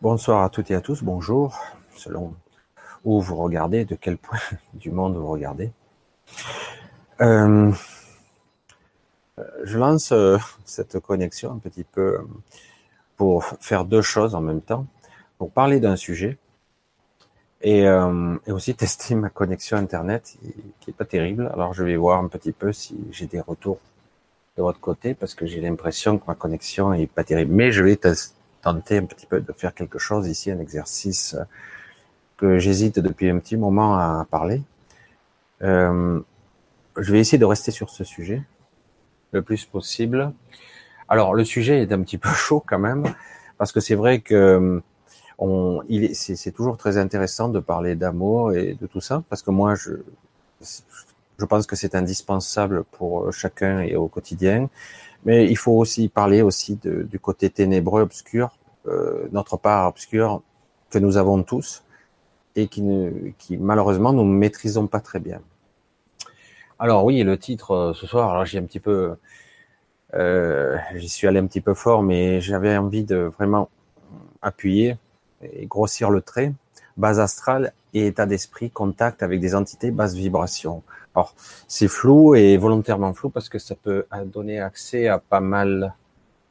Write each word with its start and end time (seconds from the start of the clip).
Bonsoir 0.00 0.44
à 0.44 0.48
toutes 0.48 0.70
et 0.70 0.76
à 0.76 0.80
tous, 0.80 1.02
bonjour, 1.02 1.58
selon 1.96 2.32
où 3.02 3.20
vous 3.20 3.34
regardez, 3.34 3.84
de 3.84 3.96
quel 3.96 4.16
point 4.16 4.38
du 4.74 4.92
monde 4.92 5.16
vous 5.16 5.26
regardez. 5.26 5.72
Euh, 7.20 7.72
je 9.64 9.76
lance 9.76 10.12
euh, 10.12 10.38
cette 10.64 11.00
connexion 11.00 11.50
un 11.50 11.58
petit 11.58 11.82
peu 11.82 12.20
pour 13.16 13.44
faire 13.58 13.84
deux 13.84 14.00
choses 14.00 14.36
en 14.36 14.40
même 14.40 14.60
temps, 14.60 14.86
pour 15.36 15.50
parler 15.50 15.80
d'un 15.80 15.96
sujet 15.96 16.38
et, 17.62 17.88
euh, 17.88 18.36
aussi 18.46 18.74
tester 18.76 19.16
ma 19.16 19.30
connexion 19.30 19.78
internet 19.78 20.38
qui 20.78 20.90
est 20.90 20.96
pas 20.96 21.06
terrible. 21.06 21.50
Alors 21.52 21.74
je 21.74 21.82
vais 21.82 21.96
voir 21.96 22.22
un 22.22 22.28
petit 22.28 22.52
peu 22.52 22.72
si 22.72 22.96
j'ai 23.10 23.26
des 23.26 23.40
retours 23.40 23.80
de 24.56 24.62
votre 24.62 24.78
côté 24.78 25.14
parce 25.14 25.34
que 25.34 25.44
j'ai 25.44 25.60
l'impression 25.60 26.18
que 26.18 26.24
ma 26.28 26.36
connexion 26.36 26.92
est 26.94 27.08
pas 27.08 27.24
terrible. 27.24 27.52
Mais 27.52 27.72
je 27.72 27.82
vais 27.82 27.96
un 28.68 29.04
petit 29.04 29.26
peu 29.26 29.40
de 29.40 29.52
faire 29.52 29.74
quelque 29.74 29.98
chose 29.98 30.28
ici, 30.28 30.50
un 30.50 30.60
exercice 30.60 31.36
que 32.36 32.58
j'hésite 32.58 32.98
depuis 32.98 33.28
un 33.28 33.38
petit 33.38 33.56
moment 33.56 33.94
à 33.94 34.26
parler. 34.30 34.62
Euh, 35.62 36.20
je 36.96 37.12
vais 37.12 37.20
essayer 37.20 37.38
de 37.38 37.44
rester 37.44 37.70
sur 37.70 37.90
ce 37.90 38.04
sujet 38.04 38.42
le 39.32 39.42
plus 39.42 39.64
possible. 39.64 40.32
Alors 41.08 41.34
le 41.34 41.44
sujet 41.44 41.82
est 41.82 41.92
un 41.92 42.02
petit 42.02 42.18
peu 42.18 42.28
chaud 42.34 42.62
quand 42.66 42.78
même 42.78 43.04
parce 43.58 43.72
que 43.72 43.80
c'est 43.80 43.96
vrai 43.96 44.20
que 44.20 44.80
on, 45.38 45.82
il 45.88 46.14
c'est 46.16 46.50
toujours 46.52 46.76
très 46.76 46.96
intéressant 46.96 47.48
de 47.48 47.60
parler 47.60 47.94
d'amour 47.94 48.52
et 48.52 48.74
de 48.74 48.86
tout 48.86 49.00
ça 49.00 49.22
parce 49.28 49.42
que 49.42 49.50
moi 49.50 49.74
je 49.74 49.92
je 51.38 51.44
pense 51.44 51.66
que 51.66 51.76
c'est 51.76 51.94
indispensable 51.94 52.84
pour 52.84 53.32
chacun 53.32 53.80
et 53.80 53.94
au 53.94 54.08
quotidien. 54.08 54.68
Mais 55.24 55.46
il 55.46 55.56
faut 55.56 55.72
aussi 55.72 56.08
parler 56.08 56.42
aussi 56.42 56.76
de, 56.76 57.02
du 57.02 57.18
côté 57.20 57.50
ténébreux, 57.50 58.02
obscur, 58.02 58.46
euh, 58.46 58.57
notre 59.32 59.56
part 59.56 59.88
obscure 59.88 60.42
que 60.90 60.98
nous 60.98 61.16
avons 61.16 61.42
tous 61.42 61.82
et 62.56 62.66
qui 62.68 62.82
malheureusement 63.58 64.12
nous 64.12 64.24
ne 64.24 64.34
maîtrisons 64.34 64.86
pas 64.86 65.00
très 65.00 65.20
bien. 65.20 65.40
Alors 66.80 67.04
oui, 67.04 67.24
le 67.24 67.36
titre 67.36 67.72
euh, 67.72 67.92
ce 67.92 68.06
soir, 68.06 68.30
alors 68.30 68.44
j'ai 68.44 68.58
un 68.58 68.62
petit 68.62 68.78
peu, 68.78 69.16
euh, 70.14 70.76
j'y 70.94 71.08
suis 71.08 71.26
allé 71.26 71.40
un 71.40 71.46
petit 71.46 71.60
peu 71.60 71.74
fort, 71.74 72.04
mais 72.04 72.40
j'avais 72.40 72.76
envie 72.76 73.02
de 73.02 73.16
vraiment 73.16 73.68
appuyer 74.42 74.96
et 75.42 75.66
grossir 75.66 76.10
le 76.10 76.22
trait. 76.22 76.52
Base 76.96 77.18
astrale 77.18 77.72
et 77.94 78.06
état 78.06 78.26
d'esprit, 78.26 78.70
contact 78.70 79.24
avec 79.24 79.40
des 79.40 79.56
entités 79.56 79.90
basse 79.90 80.14
vibration. 80.14 80.84
Alors, 81.16 81.34
c'est 81.66 81.88
flou 81.88 82.36
et 82.36 82.56
volontairement 82.56 83.12
flou 83.12 83.28
parce 83.30 83.48
que 83.48 83.58
ça 83.58 83.74
peut 83.74 84.06
donner 84.26 84.60
accès 84.60 85.08
à 85.08 85.18
pas 85.18 85.40
mal, 85.40 85.94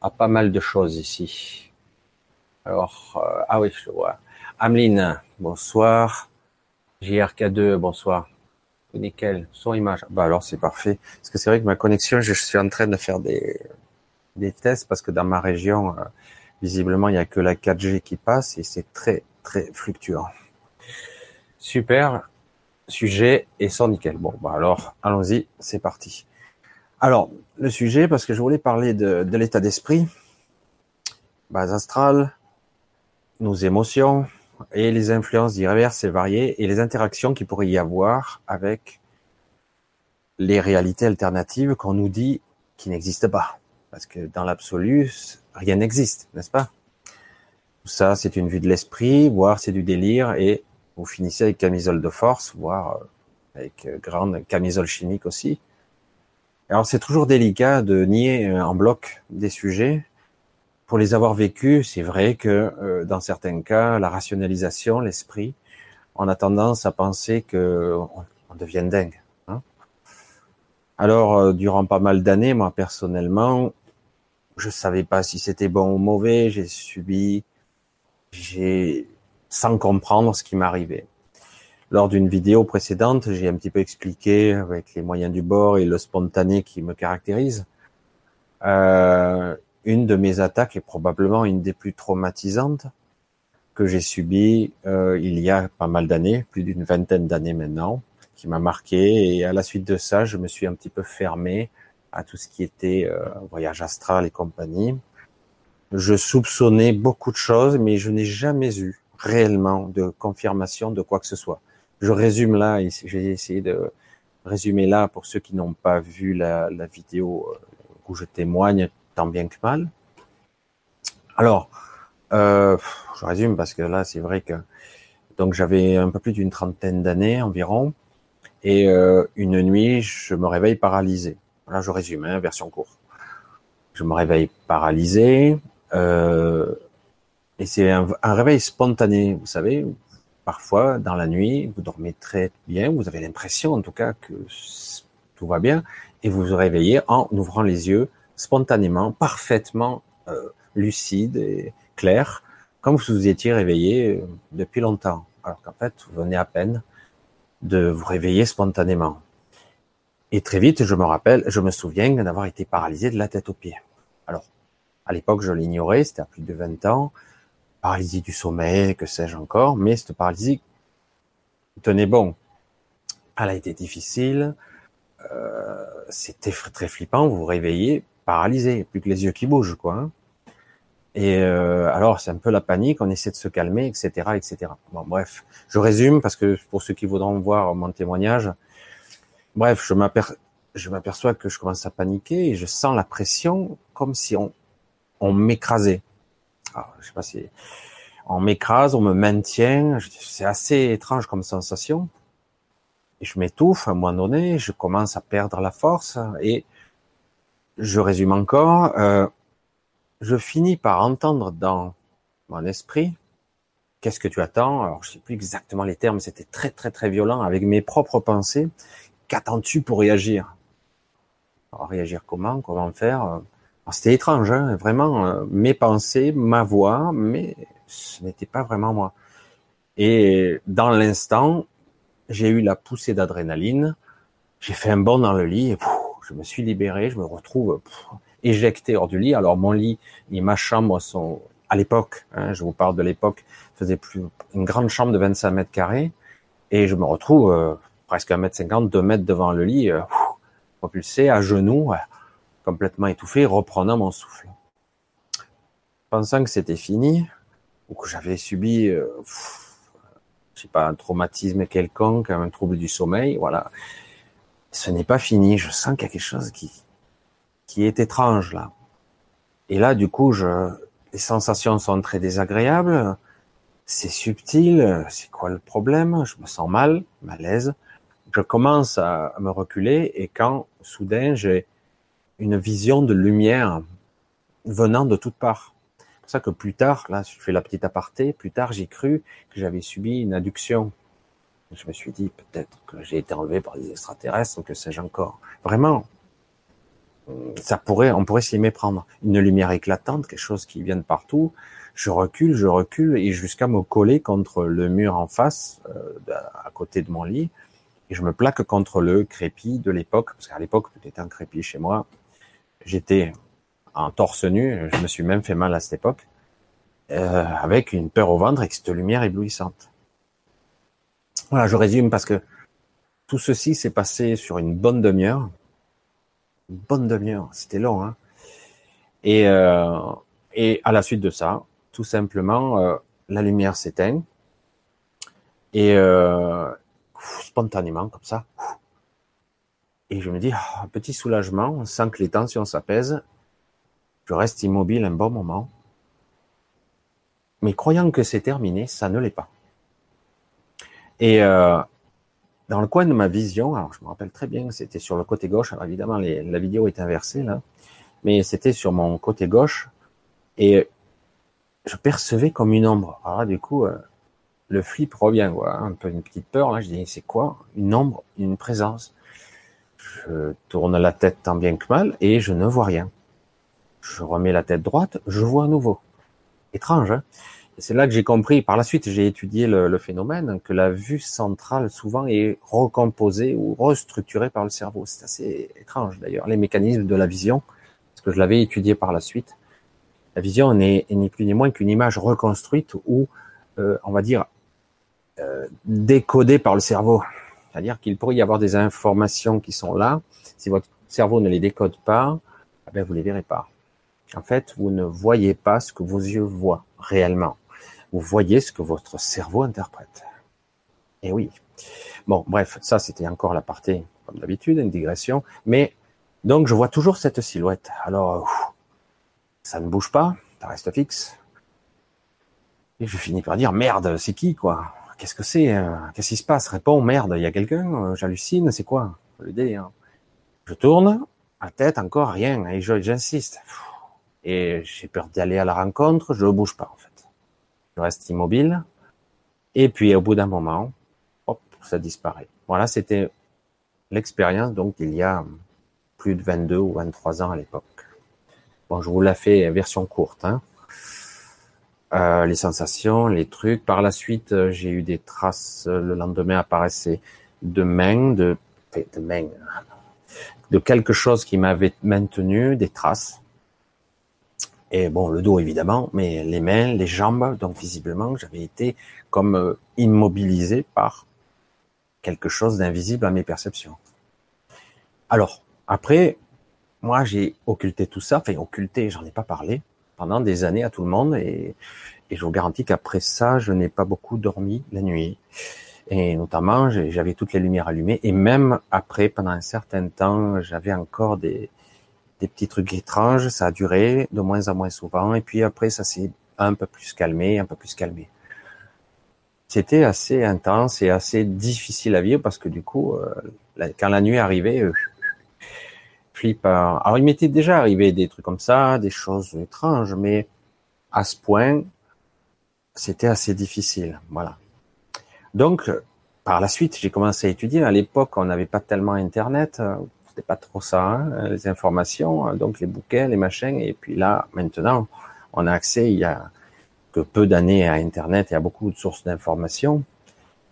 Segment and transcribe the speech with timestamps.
[0.01, 1.66] à pas mal de choses ici.
[2.67, 4.19] Alors, euh, ah oui, je vois.
[4.59, 6.29] Ameline, bonsoir.
[7.01, 8.27] JRK2, bonsoir.
[8.93, 10.03] Nickel, son image.
[10.09, 10.99] Bah alors c'est parfait.
[11.15, 13.57] Parce que c'est vrai que ma connexion, je suis en train de faire des,
[14.35, 16.03] des tests parce que dans ma région, euh,
[16.61, 20.25] visiblement, il n'y a que la 4G qui passe et c'est très, très fluctuant.
[21.59, 22.29] Super
[22.89, 24.17] sujet et sans nickel.
[24.17, 26.25] Bon, bah alors, allons-y, c'est parti.
[26.99, 30.05] Alors, le sujet, parce que je voulais parler de, de l'état d'esprit,
[31.49, 32.33] base astrale,
[33.39, 34.25] nos émotions
[34.73, 38.99] et les influences diverses et variées et les interactions qu'il pourrait y avoir avec
[40.39, 42.41] les réalités alternatives qu'on nous dit
[42.77, 43.59] qui n'existent pas.
[43.91, 45.11] Parce que dans l'absolu,
[45.53, 46.71] rien n'existe, n'est-ce pas?
[47.83, 50.63] Tout ça, c'est une vue de l'esprit, voire c'est du délire et
[50.97, 53.05] vous finissez avec camisole de force, voire euh,
[53.55, 55.59] avec euh, grande camisole chimique aussi.
[56.69, 60.05] Alors c'est toujours délicat de nier euh, en bloc des sujets.
[60.87, 65.53] Pour les avoir vécus, c'est vrai que dans certains cas, la rationalisation, l'esprit,
[66.15, 67.95] on a tendance à penser que
[68.49, 69.21] on, devient dingue.
[69.47, 69.61] Hein.
[70.97, 73.73] Alors, durant pas mal d'années, moi personnellement,
[74.57, 76.49] je savais pas si c'était bon ou mauvais.
[76.49, 77.43] J'ai subi,
[78.31, 79.07] j'ai
[79.49, 81.05] sans comprendre ce qui m'arrivait.
[81.91, 85.85] Lors d'une vidéo précédente, j'ai un petit peu expliqué avec les moyens du bord et
[85.85, 87.65] le spontané qui me caractérise.
[88.65, 89.55] Euh,
[89.87, 92.87] une de mes attaques est probablement une des plus traumatisantes
[93.73, 98.01] que j'ai subies euh, il y a pas mal d'années, plus d'une vingtaine d'années maintenant,
[98.35, 99.37] qui m'a marqué.
[99.37, 101.69] Et à la suite de ça, je me suis un petit peu fermé
[102.11, 104.97] à tout ce qui était euh, voyage astral et compagnie.
[105.93, 111.21] Je soupçonnais beaucoup de choses, mais je n'ai jamais eu réellement de confirmation de quoi
[111.21, 111.61] que ce soit.
[112.01, 113.89] Je résume là, j'ai essayé de
[114.43, 117.57] résumer là pour ceux qui n'ont pas vu la, vidéo euh,
[118.09, 119.89] où je témoigne tant bien que mal.
[121.37, 121.69] Alors,
[122.33, 122.77] euh,
[123.19, 124.53] je résume parce que là, c'est vrai que
[125.39, 127.93] donc j'avais un peu plus d'une trentaine d'années environ,
[128.63, 131.37] et euh, une nuit, je me réveille paralysé.
[131.67, 132.97] Là, je résume, hein, version courte.
[133.93, 135.57] Je me réveille paralysé.
[135.93, 136.75] Euh,
[137.59, 139.85] et c'est un, réveil spontané, vous savez.
[140.45, 144.33] Parfois, dans la nuit, vous dormez très bien, vous avez l'impression en tout cas que
[145.35, 145.83] tout va bien,
[146.23, 152.43] et vous vous réveillez en ouvrant les yeux spontanément, parfaitement euh, lucide et clair,
[152.79, 155.25] comme vous vous étiez réveillé euh, depuis longtemps.
[155.43, 156.81] Alors qu'en fait, vous venez à peine
[157.61, 159.19] de vous réveiller spontanément.
[160.31, 163.49] Et très vite, je me rappelle, je me souviens d'avoir été paralysé de la tête
[163.49, 163.81] aux pieds.
[164.27, 164.45] Alors,
[165.05, 167.11] à l'époque, je l'ignorais, c'était à plus de 20 ans
[167.81, 170.61] paralysie du sommeil, que sais-je encore, mais cette paralysie
[171.81, 172.35] tenez bon.
[173.37, 174.55] Elle a été difficile,
[175.31, 179.93] euh, c'était très flippant, vous vous réveillez paralysé, plus que les yeux qui bougent, quoi.
[179.95, 180.11] Hein.
[181.15, 184.57] Et euh, alors c'est un peu la panique, on essaie de se calmer, etc., etc.
[184.91, 188.51] Bon, bref, je résume parce que pour ceux qui voudront voir mon témoignage,
[189.55, 189.83] bref,
[190.75, 194.51] je m'aperçois que je commence à paniquer et je sens la pression comme si on,
[195.19, 196.01] on m'écrasait.
[196.75, 197.47] Ah, je sais pas si
[198.27, 199.97] on m'écrase, on me maintient.
[200.19, 202.09] C'est assez étrange comme sensation.
[203.21, 206.65] Et je m'étouffe à un moment donné, je commence à perdre la force et
[207.77, 208.97] je résume encore.
[208.97, 209.27] Euh,
[210.21, 211.93] je finis par entendre dans
[212.49, 213.13] mon esprit
[214.01, 214.83] qu'est-ce que tu attends?
[214.83, 218.19] Alors, je sais plus exactement les termes, c'était très très très violent avec mes propres
[218.19, 218.69] pensées.
[219.27, 220.55] Qu'attends-tu pour réagir?
[221.73, 222.61] Alors, réagir comment?
[222.61, 223.41] Comment faire?
[223.91, 225.25] C'était étrange, hein vraiment.
[225.25, 227.55] Euh, mes pensées, ma voix, mais
[227.87, 229.13] ce n'était pas vraiment moi.
[229.97, 231.65] Et dans l'instant,
[232.29, 233.95] j'ai eu la poussée d'adrénaline.
[234.59, 235.77] J'ai fait un bond dans le lit et
[236.27, 237.09] je me suis libéré.
[237.09, 237.81] Je me retrouve
[238.43, 239.33] éjecté hors du lit.
[239.33, 239.99] Alors mon lit
[240.31, 243.43] et ma chambre sont à l'époque, hein, je vous parle de l'époque,
[243.75, 244.21] faisait plus
[244.53, 246.11] une grande chambre de 25 mètres carrés
[246.71, 247.75] et je me retrouve euh,
[248.07, 250.01] presque un mètre cinquante, deux mètres devant le lit, euh,
[250.79, 251.91] propulsé à genoux,
[252.63, 254.47] complètement étouffé, reprenant mon souffle.
[256.09, 257.27] Pensant que c'était fini
[257.89, 259.07] ou que j'avais subi, euh,
[260.55, 263.71] je sais pas, un traumatisme quelconque, un trouble du sommeil, voilà.
[264.71, 265.57] Ce n'est pas fini.
[265.57, 266.71] Je sens qu'il y a quelque chose qui
[267.67, 268.71] qui est étrange là.
[269.69, 270.69] Et là, du coup, je,
[271.13, 273.17] les sensations sont très désagréables.
[273.85, 275.05] C'est subtil.
[275.09, 276.23] C'est quoi le problème?
[276.25, 277.73] Je me sens mal, malaise.
[278.33, 281.65] Je commence à, me reculer et quand soudain j'ai
[282.39, 283.81] une vision de lumière
[284.65, 285.73] venant de toutes parts.
[285.97, 288.87] C'est pour ça que plus tard, là, je fais la petite aparté, plus tard j'ai
[288.87, 290.91] cru que j'avais subi une adduction.
[291.71, 295.01] Je me suis dit peut-être que j'ai été enlevé par des extraterrestres ou que sais-je
[295.01, 295.39] encore.
[295.63, 296.05] Vraiment,
[297.57, 299.05] ça pourrait, on pourrait s'y méprendre.
[299.23, 301.51] Une lumière éclatante, quelque chose qui vient de partout.
[301.93, 306.69] Je recule, je recule et jusqu'à me coller contre le mur en face, euh, à
[306.71, 307.49] côté de mon lit,
[308.09, 311.27] et je me plaque contre le crépi de l'époque, parce qu'à l'époque tout était un
[311.27, 312.05] crépi chez moi.
[312.85, 313.33] J'étais
[313.93, 316.27] en torse nu, je me suis même fait mal à cette époque,
[317.09, 319.89] euh, avec une peur au ventre et cette lumière éblouissante.
[321.49, 322.41] Voilà, je résume parce que
[323.27, 325.49] tout ceci s'est passé sur une bonne demi-heure
[326.69, 328.03] une bonne demi-heure, c'était long.
[328.03, 328.15] Hein
[329.23, 330.11] et, euh,
[330.83, 332.95] à la suite de ça, tout simplement, euh,
[333.29, 334.21] la lumière s'éteint
[335.73, 336.71] et euh,
[337.19, 338.45] spontanément comme ça.
[340.09, 343.21] Et je me dis, oh, un petit soulagement, sans que les tensions s'apaisent.
[344.25, 345.69] Je reste immobile un bon moment.
[347.61, 349.49] Mais croyant que c'est terminé, ça ne l'est pas.
[351.19, 351.79] Et euh,
[352.69, 355.23] dans le coin de ma vision, alors je me rappelle très bien, c'était sur le
[355.23, 355.73] côté gauche.
[355.73, 357.61] Alors évidemment, la vidéo est inversée là,
[358.23, 359.89] mais c'était sur mon côté gauche
[360.57, 360.89] et
[361.85, 363.19] je percevais comme une ombre.
[363.25, 363.97] Alors du coup, euh,
[364.67, 366.81] le flip revient, quoi, un peu une petite peur là.
[366.81, 367.57] Je dis c'est quoi?
[367.75, 369.13] Une ombre, une présence.
[369.97, 373.09] Je tourne la tête tant bien que mal et je ne vois rien.
[374.01, 375.99] Je remets la tête droite, je vois à nouveau.
[376.73, 377.23] Étrange, hein?
[377.79, 381.19] C'est là que j'ai compris, par la suite, j'ai étudié le, phénomène, que la vue
[381.19, 385.03] centrale souvent est recomposée ou restructurée par le cerveau.
[385.05, 387.61] C'est assez étrange d'ailleurs, les mécanismes de la vision,
[388.13, 389.57] parce que je l'avais étudié par la suite.
[390.35, 393.27] La vision n'est ni plus ni moins qu'une image reconstruite ou,
[393.77, 394.45] euh, on va dire,
[395.39, 397.21] euh, décodée par le cerveau.
[397.71, 400.21] C'est-à-dire qu'il pourrait y avoir des informations qui sont là.
[400.57, 402.39] Si votre cerveau ne les décode pas,
[402.95, 403.69] eh vous les verrez pas.
[404.35, 407.55] En fait, vous ne voyez pas ce que vos yeux voient réellement
[408.11, 410.23] vous voyez ce que votre cerveau interprète.
[411.23, 411.49] Et oui.
[412.27, 415.43] Bon, bref, ça c'était encore la partie, comme d'habitude, une digression.
[415.65, 415.93] Mais
[416.43, 417.89] donc je vois toujours cette silhouette.
[418.03, 418.73] Alors,
[419.63, 421.37] ça ne bouge pas, ça reste fixe.
[422.99, 424.93] Et je finis par dire merde, c'est qui quoi?
[425.17, 426.67] Qu'est-ce que c'est euh, Qu'est-ce qui se passe?
[426.67, 429.17] Réponds merde, il y a quelqu'un euh, J'hallucine, c'est quoi?
[429.39, 429.91] Délire
[430.65, 431.25] Je tourne,
[431.59, 433.59] à tête encore rien, et j'insiste.
[434.43, 437.06] Et j'ai peur d'aller à la rencontre, je ne bouge pas en fait
[438.01, 438.83] reste immobile,
[439.75, 440.91] et puis au bout d'un moment,
[441.47, 442.47] hop, ça disparaît.
[442.67, 443.29] Voilà, c'était
[444.11, 445.43] l'expérience donc il y a
[446.17, 447.83] plus de 22 ou 23 ans à l'époque.
[448.89, 450.45] Bon, je vous la fais version courte.
[450.45, 450.61] Hein.
[452.13, 453.85] Euh, les sensations, les trucs.
[453.85, 455.87] Par la suite, euh, j'ai eu des traces.
[455.87, 457.19] Le lendemain apparaissait
[457.61, 458.55] de mains, de,
[458.95, 459.49] de
[460.71, 463.41] de quelque chose qui m'avait maintenu, des traces.
[464.91, 468.95] Et bon, le dos évidemment, mais les mains, les jambes, donc visiblement, j'avais été
[469.29, 471.25] comme euh, immobilisé par
[472.21, 473.95] quelque chose d'invisible à mes perceptions.
[475.29, 476.37] Alors, après,
[477.01, 479.81] moi j'ai occulté tout ça, enfin occulté, j'en ai pas parlé
[480.15, 481.75] pendant des années à tout le monde, et,
[482.29, 485.37] et je vous garantis qu'après ça, je n'ai pas beaucoup dormi la nuit.
[486.09, 490.93] Et notamment, j'avais toutes les lumières allumées, et même après, pendant un certain temps, j'avais
[490.93, 491.69] encore des,
[492.39, 495.89] des petits trucs étranges, ça a duré de moins en moins souvent, et puis après
[495.89, 498.29] ça s'est un peu plus calmé, un peu plus calmé.
[499.67, 503.33] C'était assez intense et assez difficile à vivre parce que du coup, euh,
[503.99, 504.93] quand la nuit arrivait, euh,
[506.63, 510.47] Alors il m'était déjà arrivé des trucs comme ça, des choses étranges, mais
[511.11, 511.83] à ce point,
[512.93, 514.19] c'était assez difficile.
[514.29, 514.57] Voilà.
[515.53, 515.91] Donc,
[516.43, 517.83] par la suite, j'ai commencé à étudier.
[517.83, 519.81] À l'époque, on n'avait pas tellement Internet,
[520.37, 523.79] c'était pas trop ça, hein, les informations, donc les bouquins, les machins.
[523.79, 525.07] Et puis là, maintenant,
[525.51, 526.51] on a accès, il y a
[527.11, 530.03] que peu d'années à Internet et à beaucoup de sources d'informations.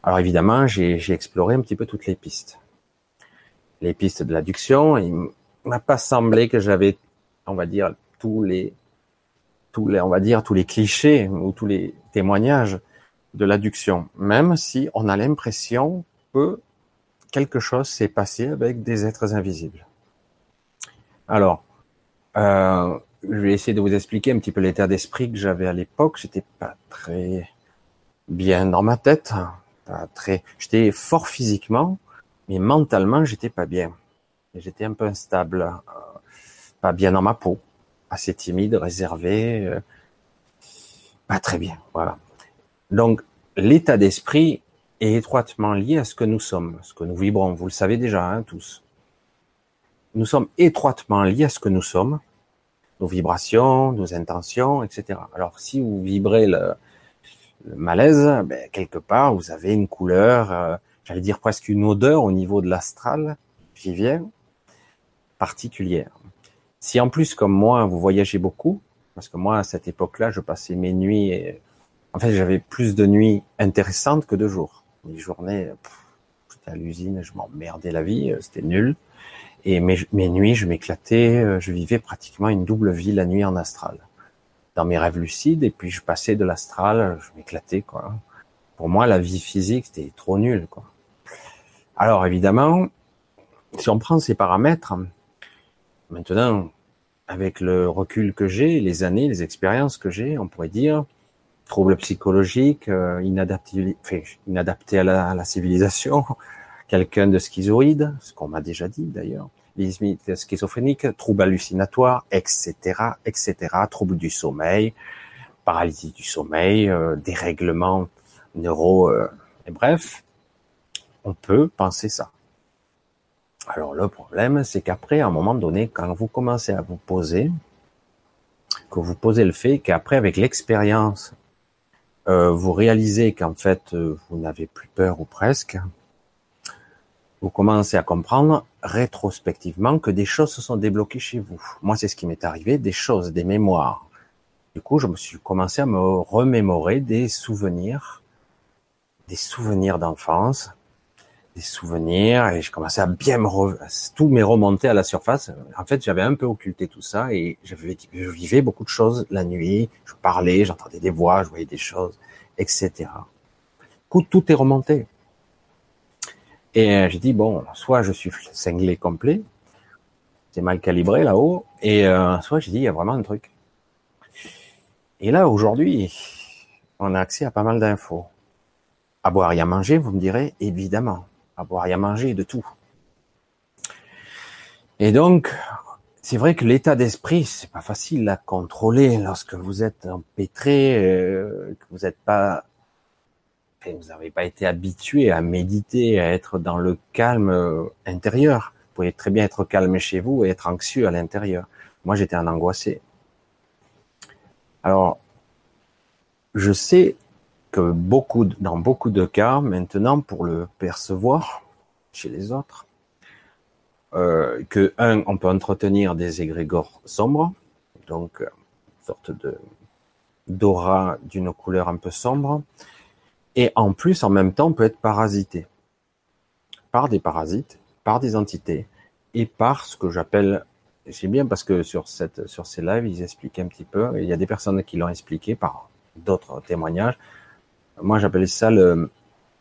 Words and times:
Alors 0.03 0.19
évidemment, 0.19 0.67
j'ai 0.67 1.11
exploré 1.11 1.55
un 1.55 1.61
petit 1.61 1.75
peu 1.75 1.87
toutes 1.87 2.05
les 2.05 2.15
pistes. 2.15 2.59
Les 3.81 3.95
pistes 3.95 4.21
de 4.21 4.33
l'adduction, 4.33 4.97
il 4.97 5.29
m'a 5.63 5.79
pas 5.79 5.97
semblé 5.97 6.47
que 6.47 6.59
j'avais, 6.59 6.99
on 7.47 7.55
va 7.55 7.65
dire, 7.65 7.95
tous 8.19 8.43
les, 8.43 8.71
tous 9.71 9.87
les, 9.87 9.99
on 9.99 10.09
va 10.09 10.19
dire, 10.19 10.43
tous 10.43 10.53
les 10.53 10.65
clichés 10.65 11.27
ou 11.27 11.53
tous 11.53 11.65
les 11.65 11.95
témoignages 12.13 12.79
de 13.33 13.45
l'adduction, 13.45 14.09
même 14.15 14.57
si 14.57 14.89
on 14.93 15.09
a 15.09 15.17
l'impression 15.17 16.03
que 16.35 16.59
quelque 17.35 17.59
chose 17.59 17.89
s'est 17.89 18.07
passé 18.07 18.47
avec 18.47 18.81
des 18.81 19.05
êtres 19.05 19.35
invisibles. 19.35 19.85
Alors, 21.27 21.65
euh, 22.37 22.97
je 23.29 23.35
vais 23.35 23.51
essayer 23.51 23.73
de 23.73 23.81
vous 23.81 23.93
expliquer 23.93 24.31
un 24.31 24.39
petit 24.39 24.53
peu 24.53 24.61
l'état 24.61 24.87
d'esprit 24.87 25.29
que 25.29 25.37
j'avais 25.37 25.67
à 25.67 25.73
l'époque. 25.73 26.17
J'étais 26.17 26.45
pas 26.59 26.77
très 26.89 27.49
bien 28.29 28.65
dans 28.67 28.81
ma 28.81 28.95
tête, 28.95 29.33
pas 29.83 30.07
très. 30.15 30.45
J'étais 30.59 30.93
fort 30.93 31.27
physiquement, 31.27 31.97
mais 32.47 32.57
mentalement 32.57 33.25
j'étais 33.25 33.49
pas 33.49 33.65
bien. 33.65 33.91
J'étais 34.53 34.85
un 34.85 34.93
peu 34.93 35.03
instable, 35.03 35.61
euh, 35.63 36.19
pas 36.79 36.93
bien 36.93 37.11
dans 37.11 37.21
ma 37.21 37.33
peau, 37.33 37.59
assez 38.09 38.33
timide, 38.33 38.75
réservé, 38.75 39.67
euh, 39.67 39.81
pas 41.27 41.41
très 41.41 41.57
bien. 41.57 41.77
Voilà. 41.93 42.17
Donc 42.91 43.23
l'état 43.57 43.97
d'esprit 43.97 44.61
est 45.05 45.13
étroitement 45.15 45.73
lié 45.73 45.97
à 45.97 46.03
ce 46.03 46.15
que 46.15 46.23
nous 46.23 46.39
sommes, 46.39 46.77
ce 46.81 46.93
que 46.93 47.03
nous 47.03 47.15
vibrons. 47.15 47.53
Vous 47.53 47.65
le 47.65 47.71
savez 47.71 47.97
déjà, 47.97 48.25
hein, 48.25 48.43
tous. 48.43 48.83
Nous 50.13 50.25
sommes 50.25 50.47
étroitement 50.57 51.23
liés 51.23 51.45
à 51.45 51.49
ce 51.49 51.59
que 51.59 51.69
nous 51.69 51.81
sommes 51.81 52.19
nos 52.99 53.07
vibrations, 53.07 53.91
nos 53.91 54.13
intentions, 54.13 54.83
etc. 54.83 55.19
Alors 55.33 55.59
si 55.59 55.79
vous 55.79 56.01
vibrez 56.01 56.47
le, 56.47 56.73
malaise, 57.75 58.43
ben, 58.45 58.69
quelque 58.71 58.99
part 58.99 59.33
vous 59.33 59.51
avez 59.51 59.73
une 59.73 59.87
couleur, 59.87 60.51
euh, 60.51 60.77
j'allais 61.03 61.21
dire 61.21 61.39
presque 61.39 61.67
une 61.67 61.83
odeur 61.83 62.23
au 62.23 62.31
niveau 62.31 62.61
de 62.61 62.69
l'astral 62.69 63.37
qui 63.73 63.93
vient 63.93 64.29
particulière. 65.37 66.11
Si 66.79 66.99
en 66.99 67.09
plus 67.09 67.35
comme 67.35 67.51
moi 67.51 67.85
vous 67.85 67.99
voyagez 67.99 68.37
beaucoup, 68.37 68.81
parce 69.15 69.29
que 69.29 69.37
moi 69.37 69.57
à 69.57 69.63
cette 69.63 69.87
époque-là 69.87 70.31
je 70.31 70.39
passais 70.39 70.75
mes 70.75 70.93
nuits, 70.93 71.29
et, 71.29 71.61
en 72.13 72.19
fait 72.19 72.33
j'avais 72.33 72.59
plus 72.59 72.95
de 72.95 73.05
nuits 73.05 73.43
intéressantes 73.59 74.25
que 74.25 74.35
de 74.35 74.47
jours. 74.47 74.84
Les 75.07 75.17
journées, 75.17 75.71
j'étais 76.51 76.71
à 76.71 76.75
l'usine, 76.75 77.21
je 77.21 77.33
m'emmerdais 77.33 77.91
la 77.91 78.03
vie, 78.03 78.31
euh, 78.31 78.37
c'était 78.41 78.61
nul. 78.61 78.95
Et 79.63 79.79
mes, 79.79 80.29
nuits, 80.29 80.53
je 80.55 80.67
m'éclatais, 80.67 81.43
euh, 81.43 81.59
je 81.59 81.71
vivais 81.71 81.99
pratiquement 81.99 82.49
une 82.49 82.65
double 82.65 82.91
vie 82.91 83.11
la 83.11 83.25
nuit 83.25 83.43
en 83.43 83.55
astral. 83.55 83.97
Dans 84.75 84.85
mes 84.85 84.97
rêves 84.97 85.17
lucides, 85.17 85.63
et 85.63 85.71
puis 85.71 85.89
je 85.89 86.01
passais 86.01 86.35
de 86.35 86.45
l'astral, 86.45 87.17
je 87.19 87.35
m'éclatais, 87.35 87.81
quoi. 87.81 88.13
Pour 88.77 88.89
moi, 88.89 89.07
la 89.07 89.19
vie 89.19 89.39
physique, 89.39 89.85
c'était 89.87 90.11
trop 90.15 90.37
nul, 90.37 90.67
quoi. 90.69 90.83
Alors, 91.95 92.25
évidemment, 92.25 92.87
si 93.77 93.89
on 93.89 93.97
prend 93.97 94.19
ces 94.19 94.35
paramètres, 94.35 94.93
maintenant, 96.09 96.69
avec 97.27 97.59
le 97.59 97.89
recul 97.89 98.33
que 98.33 98.47
j'ai, 98.47 98.81
les 98.81 99.03
années, 99.03 99.27
les 99.27 99.43
expériences 99.43 99.97
que 99.97 100.09
j'ai, 100.09 100.37
on 100.37 100.47
pourrait 100.47 100.69
dire, 100.69 101.05
troubles 101.65 101.97
psychologiques, 101.97 102.87
euh, 102.89 103.21
inadapté, 103.23 103.97
inadapté 104.47 104.99
à 104.99 105.03
la, 105.03 105.29
à 105.29 105.35
la 105.35 105.45
civilisation, 105.45 106.23
quelqu'un 106.87 107.27
de 107.27 107.39
schizoïde, 107.39 108.15
ce 108.19 108.33
qu'on 108.33 108.47
m'a 108.47 108.61
déjà 108.61 108.87
dit 108.87 109.05
d'ailleurs, 109.05 109.49
limites 109.75 110.35
schizophréniques, 110.35 111.07
troubles 111.17 111.43
hallucinatoires, 111.43 112.25
etc., 112.31 112.75
etc., 113.25 113.55
troubles 113.89 114.17
du 114.17 114.29
sommeil, 114.29 114.93
paralysie 115.65 116.11
du 116.11 116.23
sommeil, 116.23 116.89
euh, 116.89 117.15
dérèglement 117.15 118.07
neuro, 118.53 119.09
euh, 119.09 119.27
et 119.67 119.71
bref, 119.71 120.23
on 121.23 121.33
peut 121.33 121.67
penser 121.67 122.07
ça. 122.07 122.31
Alors 123.67 123.95
le 123.95 124.07
problème, 124.07 124.63
c'est 124.63 124.81
qu'après, 124.81 125.21
à 125.21 125.27
un 125.27 125.31
moment 125.31 125.55
donné, 125.55 125.87
quand 125.87 126.13
vous 126.13 126.27
commencez 126.27 126.71
à 126.71 126.81
vous 126.81 126.97
poser, 126.97 127.51
que 128.91 128.99
vous 128.99 129.15
posez 129.15 129.43
le 129.43 129.51
fait 129.51 129.79
qu'après, 129.79 130.17
avec 130.17 130.37
l'expérience, 130.37 131.33
euh, 132.27 132.51
vous 132.51 132.73
réalisez 132.73 133.33
qu'en 133.33 133.53
fait, 133.53 133.93
vous 133.93 134.37
n'avez 134.37 134.67
plus 134.67 134.87
peur 134.87 135.19
ou 135.19 135.25
presque, 135.25 135.77
vous 137.41 137.51
commencez 137.51 137.95
à 137.95 138.03
comprendre 138.03 138.65
rétrospectivement 138.81 139.99
que 139.99 140.09
des 140.09 140.25
choses 140.25 140.51
se 140.51 140.61
sont 140.61 140.77
débloquées 140.77 141.19
chez 141.19 141.39
vous. 141.39 141.61
Moi, 141.81 141.95
c'est 141.95 142.07
ce 142.07 142.15
qui 142.15 142.25
m'est 142.25 142.43
arrivé, 142.43 142.77
des 142.77 142.91
choses, 142.91 143.33
des 143.33 143.43
mémoires. 143.43 144.07
Du 144.73 144.81
coup, 144.81 144.99
je 144.99 145.07
me 145.07 145.15
suis 145.15 145.37
commencé 145.37 145.81
à 145.81 145.85
me 145.85 145.99
remémorer 145.99 146.99
des 146.99 147.27
souvenirs, 147.27 148.23
des 149.27 149.35
souvenirs 149.35 149.99
d'enfance, 149.99 150.71
des 151.55 151.61
souvenirs, 151.61 152.49
et 152.49 152.61
je 152.61 152.69
commençais 152.69 152.99
à 152.99 153.05
bien 153.05 153.37
me 153.37 153.47
re... 153.47 153.75
tout 154.13 154.27
m'est 154.27 154.43
remonté 154.43 154.89
à 154.89 154.93
la 154.93 155.03
surface. 155.03 155.51
En 155.77 155.85
fait, 155.85 156.03
j'avais 156.03 156.21
un 156.21 156.35
peu 156.35 156.45
occulté 156.45 156.87
tout 156.87 157.01
ça 157.01 157.33
et 157.33 157.57
je 157.63 157.75
vivais 157.75 158.61
beaucoup 158.61 158.83
de 158.83 158.89
choses 158.89 159.25
la 159.29 159.45
nuit. 159.45 159.89
Je 160.03 160.13
parlais, 160.21 160.65
j'entendais 160.65 160.99
des 160.99 161.11
voix, 161.11 161.43
je 161.43 161.49
voyais 161.49 161.65
des 161.65 161.77
choses, 161.77 162.19
etc. 162.57 163.09
Coup, 164.09 164.21
tout 164.21 164.51
est 164.51 164.55
remonté. 164.55 165.07
Et 166.73 166.93
euh, 166.93 167.09
j'ai 167.09 167.19
dit, 167.19 167.31
bon, 167.31 167.63
soit 167.73 168.01
je 168.01 168.11
suis 168.11 168.31
cinglé 168.51 168.97
complet, 168.97 169.41
c'est 170.51 170.61
mal 170.61 170.81
calibré 170.81 171.23
là-haut, 171.23 171.65
et 171.81 172.05
euh, 172.05 172.39
soit 172.41 172.59
j'ai 172.59 172.71
dit, 172.71 172.77
il 172.79 172.83
y 172.83 172.87
a 172.89 172.91
vraiment 172.91 173.13
un 173.13 173.21
truc. 173.21 173.49
Et 175.21 175.31
là, 175.31 175.47
aujourd'hui, 175.47 176.13
on 176.99 177.15
a 177.15 177.19
accès 177.21 177.45
à 177.45 177.51
pas 177.51 177.63
mal 177.63 177.79
d'infos. 177.79 178.25
À 179.23 179.31
boire 179.31 179.53
et 179.53 179.61
à 179.61 179.65
manger, 179.65 179.97
vous 179.97 180.11
me 180.11 180.19
direz, 180.19 180.53
évidemment. 180.59 181.25
À 181.57 181.63
boire 181.63 181.87
et 181.87 181.93
à 181.93 181.97
manger, 181.97 182.33
de 182.33 182.43
tout. 182.43 182.65
Et 184.99 185.11
donc, 185.11 185.53
c'est 186.21 186.37
vrai 186.37 186.55
que 186.55 186.65
l'état 186.65 186.95
d'esprit, 186.95 187.45
c'est 187.45 187.69
pas 187.69 187.81
facile 187.81 188.27
à 188.29 188.37
contrôler 188.37 189.17
lorsque 189.17 189.53
vous 189.53 189.83
êtes 189.83 190.05
empêtré, 190.05 190.97
euh, 190.97 191.75
que 191.79 191.85
vous 191.91 192.05
n'êtes 192.05 192.17
pas 192.17 192.65
vous 193.93 194.07
n'avez 194.07 194.31
pas 194.31 194.43
été 194.43 194.65
habitué 194.65 195.31
à 195.31 195.41
méditer, 195.41 196.19
à 196.19 196.33
être 196.33 196.57
dans 196.57 196.77
le 196.77 196.97
calme 197.13 197.49
euh, 197.49 197.83
intérieur. 198.05 198.73
Vous 198.75 198.95
pouvez 198.95 199.13
très 199.13 199.31
bien 199.31 199.43
être 199.43 199.63
calme 199.63 199.97
chez 199.99 200.19
vous 200.19 200.45
et 200.45 200.49
être 200.49 200.67
anxieux 200.67 201.07
à 201.07 201.11
l'intérieur. 201.11 201.67
Moi, 202.03 202.15
j'étais 202.15 202.35
un 202.35 202.47
angoissé. 202.47 203.01
Alors, 204.83 205.19
je 206.53 206.71
sais 206.71 207.15
que 207.75 207.91
beaucoup, 207.91 208.45
dans 208.45 208.77
beaucoup 208.77 209.09
de 209.09 209.25
cas, 209.25 209.59
maintenant, 209.59 210.21
pour 210.21 210.45
le 210.45 210.69
percevoir 210.79 211.61
chez 212.13 212.29
les 212.29 212.53
autres, 212.53 212.87
euh, 214.13 214.63
que 214.69 214.93
un, 214.97 215.23
on 215.27 215.35
peut 215.37 215.49
entretenir 215.49 216.15
des 216.15 216.41
égrégores 216.41 217.01
sombres, 217.03 217.51
donc 218.07 218.39
euh, 218.39 218.45
une 218.45 219.05
sorte 219.05 219.31
de 219.31 219.57
d'aura 220.47 221.17
d'une 221.23 221.51
couleur 221.51 221.89
un 221.89 221.97
peu 221.97 222.11
sombre, 222.11 222.61
et 223.57 223.73
en 223.75 223.91
plus, 223.91 224.23
en 224.23 224.29
même 224.29 224.53
temps, 224.53 224.67
on 224.67 224.73
peut 224.73 224.85
être 224.85 224.99
parasité 224.99 225.67
par 226.91 227.09
des 227.09 227.19
parasites, 227.19 227.77
par 228.05 228.21
des 228.21 228.37
entités 228.37 228.87
et 229.33 229.45
par 229.45 229.83
ce 229.83 229.97
que 229.97 230.09
j'appelle, 230.09 230.63
c'est 231.11 231.27
bien 231.27 231.45
parce 231.45 231.65
que 231.65 231.83
sur 231.83 232.07
cette, 232.07 232.47
sur 232.47 232.67
ces 232.67 232.81
lives, 232.81 233.05
ils 233.05 233.21
expliquent 233.21 233.59
un 233.59 233.67
petit 233.67 233.83
peu, 233.83 234.11
il 234.21 234.29
y 234.29 234.31
a 234.31 234.37
des 234.37 234.47
personnes 234.47 234.81
qui 234.81 234.95
l'ont 234.95 235.09
expliqué 235.09 235.55
par 235.55 235.89
d'autres 236.15 236.61
témoignages. 236.61 237.17
Moi, 238.01 238.19
j'appelle 238.19 238.47
ça 238.47 238.69
le 238.71 239.09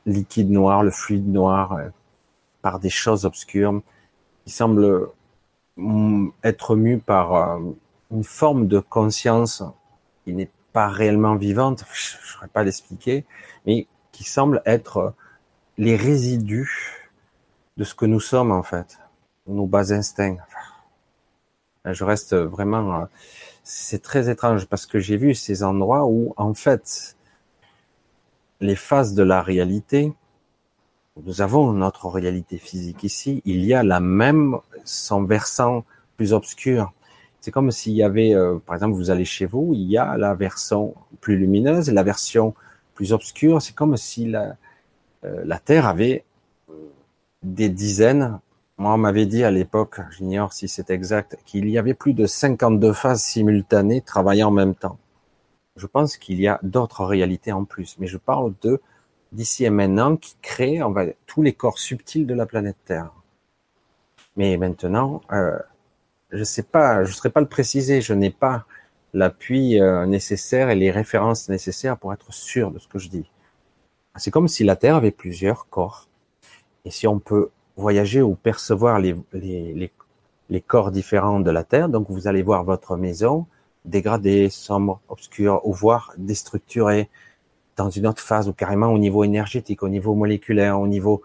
liquide 0.07 0.50
noir, 0.50 0.83
le 0.83 0.91
fluide 0.91 1.29
noir, 1.29 1.73
euh, 1.73 1.88
par 2.62 2.79
des 2.79 2.91
choses 2.91 3.25
obscures. 3.25 3.81
Qui 4.45 4.50
semblent 4.50 5.09
mm, 5.76 6.29
être 6.43 6.76
mues 6.76 6.99
par 6.99 7.35
euh, 7.35 7.59
une 8.11 8.25
forme 8.25 8.67
de 8.67 8.79
conscience 8.79 9.62
qui 10.25 10.35
n'est 10.35 10.50
pas 10.73 10.88
réellement 10.88 11.37
vivante, 11.37 11.85
je 11.93 12.17
ne 12.17 12.23
saurais 12.23 12.49
pas 12.49 12.64
l'expliquer, 12.64 13.25
mais 13.67 13.87
qui 14.12 14.25
semble 14.25 14.62
être 14.67 15.14
les 15.79 15.97
résidus 15.97 17.11
de 17.76 17.85
ce 17.85 17.95
que 17.95 18.07
nous 18.07 18.21
sommes 18.21 18.53
en 18.53 18.62
fait, 18.62 18.99
nos 19.47 19.67
bas 19.67 19.93
instincts. 19.93 20.38
Je 21.85 22.05
reste 22.05 22.35
vraiment, 22.35 23.09
c'est 23.62 24.03
très 24.03 24.31
étrange 24.31 24.67
parce 24.67 24.87
que 24.87 24.99
j'ai 24.99 25.17
vu 25.17 25.35
ces 25.35 25.62
endroits 25.62 26.07
où 26.07 26.33
en 26.37 26.55
fait 26.55 27.13
les 28.64 28.76
phases 28.76 29.14
de 29.14 29.23
la 29.23 29.42
réalité, 29.42 30.12
nous 31.23 31.42
avons 31.42 31.73
notre 31.73 32.09
réalité 32.09 32.59
physique 32.59 33.04
ici, 33.04 33.42
il 33.44 33.64
y 33.64 33.75
a 33.75 33.83
la 33.83 34.00
même, 34.00 34.56
son 34.85 35.23
versant 35.25 35.85
plus 36.16 36.33
obscur. 36.33 36.92
C'est 37.40 37.50
comme 37.50 37.71
s'il 37.71 37.92
y 37.92 38.02
avait, 38.02 38.35
euh, 38.35 38.59
par 38.64 38.75
exemple, 38.75 38.94
vous 38.94 39.11
allez 39.11 39.26
chez 39.26 39.44
vous, 39.44 39.73
il 39.75 39.83
y 39.83 39.99
a 39.99 40.16
la 40.16 40.35
version 40.35 40.94
plus 41.21 41.37
lumineuse, 41.37 41.90
la 41.90 42.02
version 42.02 42.54
plus 42.94 43.12
obscure. 43.12 43.61
C'est 43.61 43.75
comme 43.75 43.97
si 43.97 44.26
la, 44.26 44.56
euh, 45.25 45.42
la 45.44 45.59
Terre 45.59 45.87
avait 45.87 46.25
des 47.42 47.68
dizaines. 47.68 48.40
Moi, 48.78 48.94
on 48.94 48.99
m'avait 48.99 49.26
dit 49.26 49.44
à 49.44 49.50
l'époque, 49.50 50.00
j'ignore 50.16 50.52
si 50.54 50.68
c'est 50.68 50.90
exact, 50.90 51.38
qu'il 51.44 51.68
y 51.68 51.76
avait 51.76 51.94
plus 51.94 52.14
de 52.14 52.26
52 52.26 52.92
phases 52.94 53.23
simultanées 53.23 54.00
travaillant 54.00 54.49
en 54.49 54.52
même 54.52 54.75
temps. 54.75 54.99
Je 55.76 55.87
pense 55.87 56.16
qu'il 56.16 56.40
y 56.40 56.49
a 56.49 56.61
d'autres 56.62 57.04
réalités 57.04 57.52
en 57.52 57.64
plus, 57.64 57.97
mais 57.99 58.07
je 58.07 58.19
parle 58.19 58.54
de 58.62 58.81
d'ici 59.33 59.64
et 59.64 59.71
maintenant 59.71 60.16
qui 60.16 60.37
créent 60.40 60.83
on 60.83 60.93
va, 60.93 61.07
tous 61.26 61.43
les 61.43 61.52
corps 61.52 61.78
subtils 61.78 62.26
de 62.26 62.35
la 62.35 62.47
planète 62.47 62.76
Terre. 62.85 63.12
Mais 64.37 64.57
maintenant, 64.57 65.21
euh, 65.33 65.59
je 66.31 66.45
sais 66.45 66.62
pas, 66.62 67.04
je 67.04 67.11
ne 67.11 67.14
saurais 67.14 67.31
pas 67.31 67.40
le 67.40 67.49
préciser, 67.49 68.00
je 68.00 68.14
n'ai 68.14 68.31
pas 68.31 68.66
l'appui 69.12 69.81
euh, 69.81 70.07
nécessaire 70.07 70.71
et 70.71 70.75
les 70.75 70.90
références 70.90 71.49
nécessaires 71.49 71.97
pour 71.97 72.12
être 72.12 72.33
sûr 72.33 72.71
de 72.71 72.78
ce 72.78 72.88
que 72.88 72.99
je 72.99 73.09
dis. 73.09 73.31
C'est 74.16 74.31
comme 74.31 74.49
si 74.49 74.64
la 74.64 74.76
Terre 74.76 74.97
avait 74.97 75.11
plusieurs 75.11 75.69
corps. 75.69 76.09
Et 76.85 76.90
si 76.90 77.07
on 77.07 77.19
peut 77.19 77.50
voyager 77.76 78.23
ou 78.23 78.35
percevoir 78.35 79.00
les, 79.00 79.16
corps 80.66 80.90
différents 80.90 81.40
de 81.40 81.50
la 81.50 81.64
Terre, 81.64 81.88
donc 81.88 82.11
vous 82.11 82.28
allez 82.28 82.43
voir 82.43 82.64
votre 82.64 82.97
maison 82.97 83.47
dégradée, 83.85 84.50
sombre, 84.50 85.00
obscure, 85.09 85.61
ou 85.64 85.73
voir 85.73 86.12
déstructurée 86.17 87.09
dans 87.76 87.91
une 87.91 88.07
autre 88.07 88.23
phase, 88.23 88.49
ou 88.49 88.53
carrément 88.53 88.88
au 88.88 88.99
niveau 88.99 89.25
énergétique, 89.25 89.83
au 89.83 89.88
niveau 89.88 90.14
moléculaire, 90.14 90.81
au 90.81 90.87
niveau... 90.87 91.23